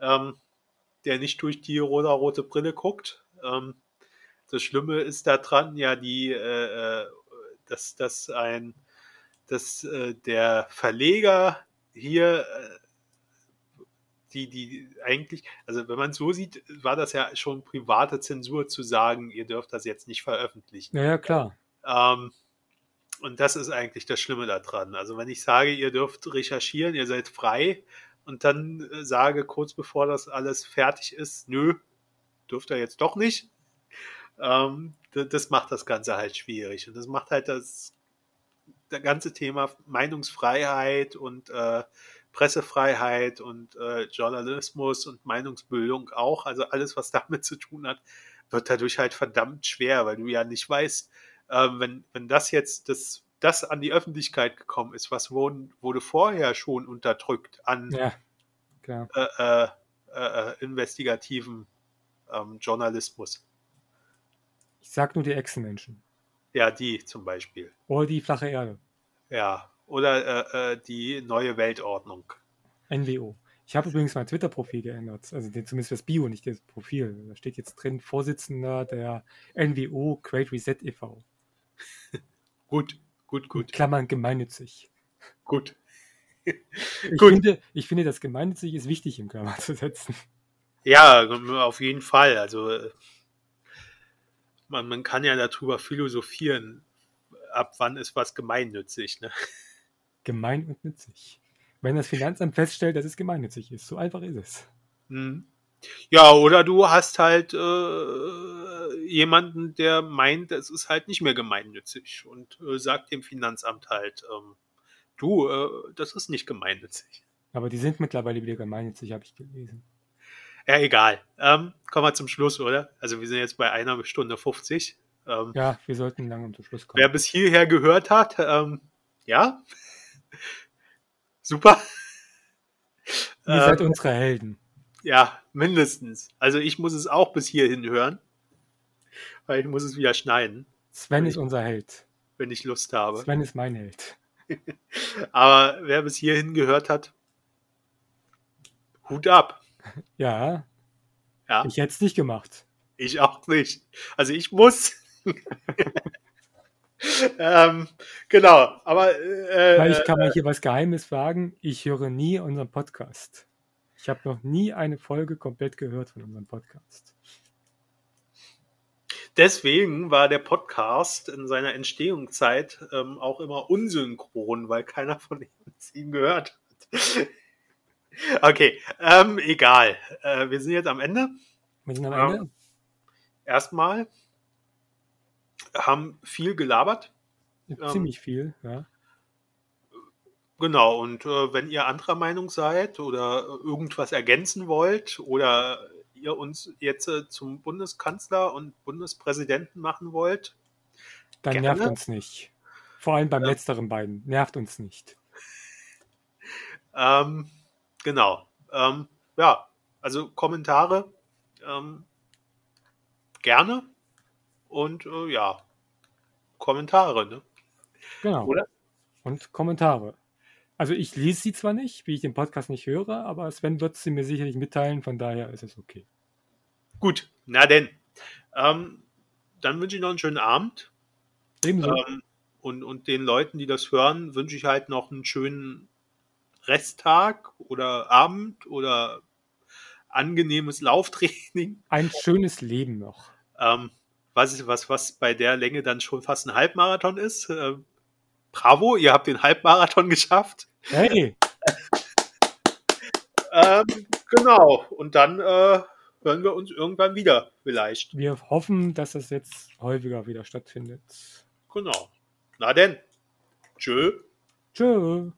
ähm, 0.00 0.36
der 1.04 1.18
nicht 1.18 1.42
durch 1.42 1.60
die 1.60 1.78
rosa-rote 1.78 2.44
Brille 2.44 2.72
guckt. 2.72 3.24
Ähm, 3.42 3.74
das 4.50 4.62
Schlimme 4.62 5.00
ist 5.00 5.26
daran 5.26 5.76
ja 5.76 5.96
die, 5.96 6.32
äh, 6.32 7.02
äh, 7.02 7.06
dass, 7.66 7.96
dass 7.96 8.30
ein, 8.30 8.74
dass 9.46 9.82
äh, 9.82 10.14
der 10.14 10.68
Verleger 10.70 11.58
hier 11.94 12.40
äh, 12.40 13.84
die, 14.34 14.48
die 14.48 14.88
eigentlich, 15.04 15.44
also 15.66 15.88
wenn 15.88 15.96
man 15.96 16.10
es 16.10 16.16
so 16.16 16.32
sieht, 16.32 16.62
war 16.82 16.96
das 16.96 17.12
ja 17.12 17.34
schon 17.34 17.62
private 17.62 18.20
Zensur 18.20 18.68
zu 18.68 18.82
sagen, 18.82 19.30
ihr 19.30 19.46
dürft 19.46 19.72
das 19.72 19.84
jetzt 19.84 20.08
nicht 20.08 20.22
veröffentlichen. 20.22 20.96
Ja, 20.96 21.04
ja, 21.04 21.18
klar. 21.18 21.56
Ähm, 21.86 22.32
und 23.20 23.40
das 23.40 23.56
ist 23.56 23.70
eigentlich 23.70 24.06
das 24.06 24.20
Schlimme 24.20 24.46
daran. 24.46 24.94
Also 24.94 25.16
wenn 25.16 25.28
ich 25.28 25.42
sage, 25.42 25.72
ihr 25.72 25.92
dürft 25.92 26.32
recherchieren, 26.34 26.94
ihr 26.94 27.06
seid 27.06 27.28
frei 27.28 27.84
und 28.24 28.44
dann 28.44 28.88
äh, 28.92 29.04
sage 29.04 29.44
kurz 29.44 29.72
bevor 29.72 30.06
das 30.06 30.28
alles 30.28 30.64
fertig 30.66 31.14
ist, 31.14 31.48
nö, 31.48 31.74
dürft 32.50 32.70
ihr 32.70 32.78
jetzt 32.78 33.00
doch 33.00 33.16
nicht, 33.16 33.48
ähm, 34.38 34.94
das 35.12 35.50
macht 35.50 35.70
das 35.70 35.86
Ganze 35.86 36.16
halt 36.16 36.36
schwierig. 36.36 36.88
Und 36.88 36.96
das 36.96 37.06
macht 37.06 37.30
halt 37.30 37.48
das, 37.48 37.93
das 38.88 39.02
ganze 39.02 39.32
Thema 39.32 39.70
Meinungsfreiheit 39.86 41.16
und 41.16 41.50
äh, 41.50 41.84
Pressefreiheit 42.32 43.40
und 43.40 43.76
äh, 43.76 44.02
Journalismus 44.04 45.06
und 45.06 45.24
Meinungsbildung 45.24 46.10
auch, 46.10 46.46
also 46.46 46.64
alles, 46.64 46.96
was 46.96 47.10
damit 47.10 47.44
zu 47.44 47.56
tun 47.56 47.86
hat, 47.86 48.02
wird 48.50 48.68
dadurch 48.68 48.98
halt 48.98 49.14
verdammt 49.14 49.66
schwer, 49.66 50.04
weil 50.04 50.16
du 50.16 50.26
ja 50.26 50.44
nicht 50.44 50.68
weißt, 50.68 51.10
äh, 51.48 51.68
wenn, 51.78 52.04
wenn 52.12 52.28
das 52.28 52.50
jetzt 52.50 52.88
das, 52.88 53.24
das 53.40 53.64
an 53.64 53.80
die 53.80 53.92
Öffentlichkeit 53.92 54.56
gekommen 54.56 54.94
ist, 54.94 55.10
was 55.10 55.30
wurden, 55.30 55.72
wurde 55.80 56.00
vorher 56.00 56.54
schon 56.54 56.86
unterdrückt 56.86 57.60
an 57.64 57.90
Ja, 58.86 59.08
äh, 59.14 59.26
äh, 59.38 59.68
äh, 60.14 60.54
investigativen 60.60 61.66
ähm, 62.32 62.58
Journalismus. 62.60 63.46
Ich 64.80 64.90
sag 64.90 65.14
nur 65.14 65.24
die 65.24 65.32
Echsenmenschen. 65.32 66.02
Ja, 66.54 66.70
die 66.70 67.04
zum 67.04 67.24
Beispiel. 67.24 67.72
Oder 67.88 68.06
die 68.06 68.20
flache 68.22 68.48
Erde. 68.48 68.78
Ja. 69.28 69.70
Oder 69.86 70.54
äh, 70.54 70.72
äh, 70.72 70.80
die 70.80 71.20
neue 71.20 71.56
Weltordnung. 71.58 72.24
NWO. 72.88 73.36
Ich 73.66 73.76
habe 73.76 73.88
übrigens 73.88 74.14
mein 74.14 74.26
Twitter-Profil 74.26 74.82
geändert. 74.82 75.32
Also 75.32 75.50
den, 75.50 75.66
zumindest 75.66 75.92
das 75.92 76.02
Bio, 76.02 76.28
nicht 76.28 76.46
das 76.46 76.60
Profil. 76.60 77.26
Da 77.28 77.36
steht 77.36 77.56
jetzt 77.56 77.74
drin 77.74 78.00
Vorsitzender 78.00 78.84
der 78.84 79.24
NWO 79.54 80.20
Great 80.22 80.52
Reset 80.52 80.76
e.V. 80.82 81.22
Gut, 82.66 82.98
gut, 83.26 83.42
In 83.44 83.48
gut, 83.48 83.72
Klammern 83.72 84.08
gemeinnützig. 84.08 84.90
gut. 85.44 85.76
Ich, 86.44 86.54
Gut. 87.18 87.32
Finde, 87.32 87.58
ich 87.72 87.88
finde, 87.88 88.04
das 88.04 88.20
gemeinnützig 88.20 88.74
ist 88.74 88.88
wichtig 88.88 89.18
im 89.18 89.28
Klammer 89.28 89.56
zu 89.58 89.74
setzen. 89.74 90.14
Ja, 90.84 91.26
auf 91.26 91.80
jeden 91.80 92.02
Fall. 92.02 92.36
Also 92.36 92.68
äh, 92.70 92.90
man, 94.74 94.88
man 94.88 95.02
kann 95.04 95.22
ja 95.22 95.36
darüber 95.36 95.78
philosophieren, 95.78 96.84
ab 97.52 97.74
wann 97.78 97.96
ist 97.96 98.16
was 98.16 98.34
gemeinnützig. 98.34 99.20
Ne? 99.20 99.30
Gemein 100.24 100.66
und 100.66 100.84
nützig. 100.84 101.40
Wenn 101.80 101.96
das 101.96 102.08
Finanzamt 102.08 102.54
feststellt, 102.54 102.96
dass 102.96 103.04
es 103.04 103.16
gemeinnützig 103.16 103.70
ist. 103.70 103.86
So 103.86 103.96
einfach 103.96 104.22
ist 104.22 104.36
es. 104.36 104.66
Hm. 105.08 105.46
Ja, 106.10 106.32
oder 106.32 106.64
du 106.64 106.88
hast 106.88 107.18
halt 107.18 107.52
äh, 107.54 109.06
jemanden, 109.06 109.74
der 109.74 110.02
meint, 110.02 110.50
es 110.50 110.70
ist 110.70 110.88
halt 110.88 111.08
nicht 111.08 111.20
mehr 111.20 111.34
gemeinnützig 111.34 112.24
und 112.26 112.58
äh, 112.60 112.78
sagt 112.78 113.12
dem 113.12 113.22
Finanzamt 113.22 113.90
halt, 113.90 114.24
ähm, 114.34 114.56
du, 115.18 115.48
äh, 115.48 115.68
das 115.94 116.14
ist 116.14 116.30
nicht 116.30 116.46
gemeinnützig. 116.46 117.22
Aber 117.52 117.68
die 117.68 117.76
sind 117.76 118.00
mittlerweile 118.00 118.42
wieder 118.42 118.56
gemeinnützig, 118.56 119.12
habe 119.12 119.24
ich 119.24 119.34
gelesen. 119.36 119.84
Ja, 120.66 120.78
egal. 120.78 121.20
Ähm, 121.38 121.74
kommen 121.90 122.06
wir 122.06 122.14
zum 122.14 122.28
Schluss, 122.28 122.58
oder? 122.60 122.90
Also 123.00 123.20
wir 123.20 123.28
sind 123.28 123.38
jetzt 123.38 123.56
bei 123.56 123.70
einer 123.70 124.02
Stunde 124.04 124.36
50. 124.36 124.96
Ähm, 125.26 125.52
Ja, 125.54 125.78
wir 125.86 125.94
sollten 125.96 126.28
langsam 126.28 126.54
zum 126.54 126.64
Schluss 126.64 126.86
kommen. 126.86 127.00
Wer 127.02 127.08
bis 127.08 127.24
hierher 127.24 127.66
gehört 127.66 128.10
hat, 128.10 128.36
ähm, 128.38 128.80
ja, 129.26 129.62
super. 131.42 131.80
Ihr 133.46 133.60
seid 133.60 133.80
Ähm, 133.80 133.86
unsere 133.88 134.12
Helden. 134.12 134.58
ja, 135.02 135.38
mindestens. 135.52 136.28
Also 136.38 136.58
ich 136.58 136.78
muss 136.78 136.92
es 136.94 137.06
auch 137.06 137.32
bis 137.34 137.46
hierhin 137.46 137.84
hören, 137.88 138.18
weil 139.46 139.60
ich 139.60 139.66
muss 139.66 139.82
es 139.82 139.96
wieder 139.96 140.14
schneiden, 140.14 140.66
Sven 140.92 141.26
ist 141.26 141.36
unser 141.36 141.60
Held. 141.62 142.06
wenn 142.38 142.50
ich 142.50 142.64
Lust 142.64 142.92
habe. 142.92 143.18
Sven 143.18 143.40
ist 143.42 143.54
mein 143.54 143.74
Held. 143.74 144.16
Aber 145.32 145.78
wer 145.82 146.02
bis 146.02 146.16
hierhin 146.16 146.54
gehört 146.54 146.88
hat, 146.88 147.12
Hut 149.10 149.26
ab. 149.26 149.60
Ja, 150.16 150.64
Ja, 151.48 151.64
ich 151.66 151.76
hätte 151.76 151.92
es 151.92 152.00
nicht 152.00 152.16
gemacht. 152.16 152.66
ich 152.96 153.20
auch 153.20 153.46
nicht. 153.46 153.82
Also 154.16 154.32
ich 154.32 154.52
muss. 154.52 154.94
ähm, 157.38 157.88
genau, 158.28 158.80
aber 158.84 159.18
äh, 159.20 159.78
Weil 159.78 159.92
ich 159.92 160.04
kann 160.04 160.18
mal 160.18 160.32
hier 160.32 160.44
was 160.44 160.60
Geheimes 160.60 161.04
fragen. 161.04 161.56
Ich 161.60 161.84
höre 161.84 162.10
nie 162.10 162.38
unseren 162.38 162.70
Podcast. 162.70 163.46
Ich 163.96 164.08
habe 164.08 164.20
noch 164.24 164.42
nie 164.42 164.72
eine 164.72 164.98
Folge 164.98 165.36
komplett 165.36 165.76
gehört 165.76 166.10
von 166.10 166.22
unserem 166.22 166.46
Podcast. 166.46 167.14
deswegen 169.36 170.10
war 170.10 170.28
der 170.28 170.38
Podcast 170.38 171.28
in 171.28 171.48
seiner 171.48 171.74
Entstehungszeit 171.74 172.78
ähm, 172.92 173.18
auch 173.18 173.40
immer 173.40 173.70
unsynchron, 173.70 174.68
weil 174.68 174.84
keiner 174.84 175.18
von 175.18 175.46
uns 175.66 175.94
ihn 175.94 176.12
gehört 176.12 176.58
hat. 176.92 177.28
Okay, 178.42 178.80
ähm, 179.00 179.38
egal. 179.38 179.96
Äh, 180.22 180.50
wir 180.50 180.60
sind 180.60 180.72
jetzt 180.72 180.86
am 180.86 181.00
Ende. 181.00 181.28
Wir 181.84 181.94
sind 181.96 182.06
am. 182.06 182.32
Ende. 182.34 182.50
Erstmal 183.44 184.06
haben 185.76 186.18
viel 186.22 186.54
gelabert. 186.54 187.12
Ziemlich 187.88 188.20
viel, 188.20 188.54
ja. 188.62 188.86
Genau, 190.58 191.00
und 191.00 191.26
äh, 191.26 191.52
wenn 191.52 191.70
ihr 191.70 191.86
anderer 191.86 192.14
Meinung 192.14 192.48
seid 192.48 193.00
oder 193.00 193.44
irgendwas 193.64 194.12
ergänzen 194.12 194.66
wollt 194.68 195.18
oder 195.18 195.90
ihr 196.14 196.36
uns 196.38 196.72
jetzt 196.78 197.08
äh, 197.08 197.28
zum 197.28 197.60
Bundeskanzler 197.60 198.54
und 198.54 198.72
Bundespräsidenten 198.84 199.80
machen 199.80 200.12
wollt, 200.12 200.54
Dann 201.42 201.54
Gerne. 201.54 201.68
nervt 201.68 201.86
uns 201.90 202.08
nicht. 202.08 202.52
Vor 202.98 203.16
allem 203.16 203.28
beim 203.28 203.42
Ja. 203.42 203.48
letzteren 203.50 203.88
beiden. 203.88 204.22
Nervt 204.24 204.56
uns 204.56 204.78
nicht. 204.78 205.16
ähm, 206.94 207.50
genau. 208.04 208.46
Ähm, 208.72 209.08
ja, 209.36 209.66
also 210.00 210.30
Kommentare 210.30 211.12
ähm, 211.66 212.04
gerne 213.42 213.82
und 214.68 215.06
äh, 215.06 215.32
ja, 215.32 215.58
Kommentare, 216.58 217.26
ne? 217.26 217.42
Genau. 218.22 218.46
Oder? 218.46 218.66
Und 219.24 219.52
Kommentare. 219.52 220.14
Also 220.76 220.92
ich 220.92 221.16
lese 221.16 221.42
sie 221.42 221.52
zwar 221.52 221.72
nicht, 221.72 222.06
wie 222.06 222.14
ich 222.14 222.20
den 222.20 222.34
Podcast 222.34 222.68
nicht 222.68 222.86
höre, 222.86 223.24
aber 223.24 223.50
Sven 223.50 223.80
wird 223.80 223.96
sie 223.96 224.10
mir 224.10 224.24
sicherlich 224.24 224.56
mitteilen, 224.56 225.02
von 225.02 225.18
daher 225.18 225.50
ist 225.50 225.62
es 225.62 225.78
okay. 225.78 226.06
Gut, 227.00 227.30
na 227.46 227.66
denn. 227.66 227.88
Ähm, 228.56 229.02
dann 229.60 229.80
wünsche 229.80 229.96
ich 229.96 230.02
noch 230.02 230.10
einen 230.10 230.18
schönen 230.18 230.38
Abend. 230.38 230.92
Ebenso. 231.64 231.94
Ähm, 231.94 232.22
und, 232.60 232.82
und 232.82 233.08
den 233.08 233.22
Leuten, 233.22 233.58
die 233.58 233.66
das 233.66 233.92
hören, 233.92 234.34
wünsche 234.34 234.56
ich 234.56 234.64
halt 234.64 234.88
noch 234.88 235.10
einen 235.10 235.24
schönen 235.24 235.88
Resttag 236.66 237.52
oder 237.58 238.10
Abend 238.10 238.66
oder 238.66 239.20
angenehmes 240.08 240.80
Lauftraining. 240.80 241.82
Ein 241.88 242.10
schönes 242.22 242.60
Leben 242.60 242.98
noch. 242.98 243.30
Ähm, 243.58 243.90
was, 244.32 244.52
ist, 244.52 244.66
was, 244.66 244.88
was 244.88 245.12
bei 245.12 245.34
der 245.34 245.56
Länge 245.56 245.82
dann 245.82 246.00
schon 246.00 246.22
fast 246.22 246.46
ein 246.46 246.54
Halbmarathon 246.54 247.16
ist. 247.18 247.50
Äh, 247.50 247.74
bravo, 248.52 248.96
ihr 248.96 249.12
habt 249.12 249.26
den 249.26 249.42
Halbmarathon 249.42 250.08
geschafft. 250.08 250.68
Hey, 250.82 251.36
Ähm, 253.54 253.86
genau, 254.30 254.84
und 254.90 255.14
dann 255.14 255.38
äh, 255.38 255.42
hören 256.22 256.42
wir 256.42 256.54
uns 256.54 256.72
irgendwann 256.72 257.14
wieder, 257.14 257.52
vielleicht. 257.62 258.16
wir 258.16 258.36
hoffen, 258.50 258.94
dass 258.94 259.14
es 259.14 259.30
jetzt 259.30 259.70
häufiger 259.80 260.26
wieder 260.26 260.44
stattfindet. 260.44 261.00
Genau. 261.72 262.10
Na 262.58 262.72
denn. 262.72 262.98
Tschö. 263.78 264.10
Tschö. 264.74 265.30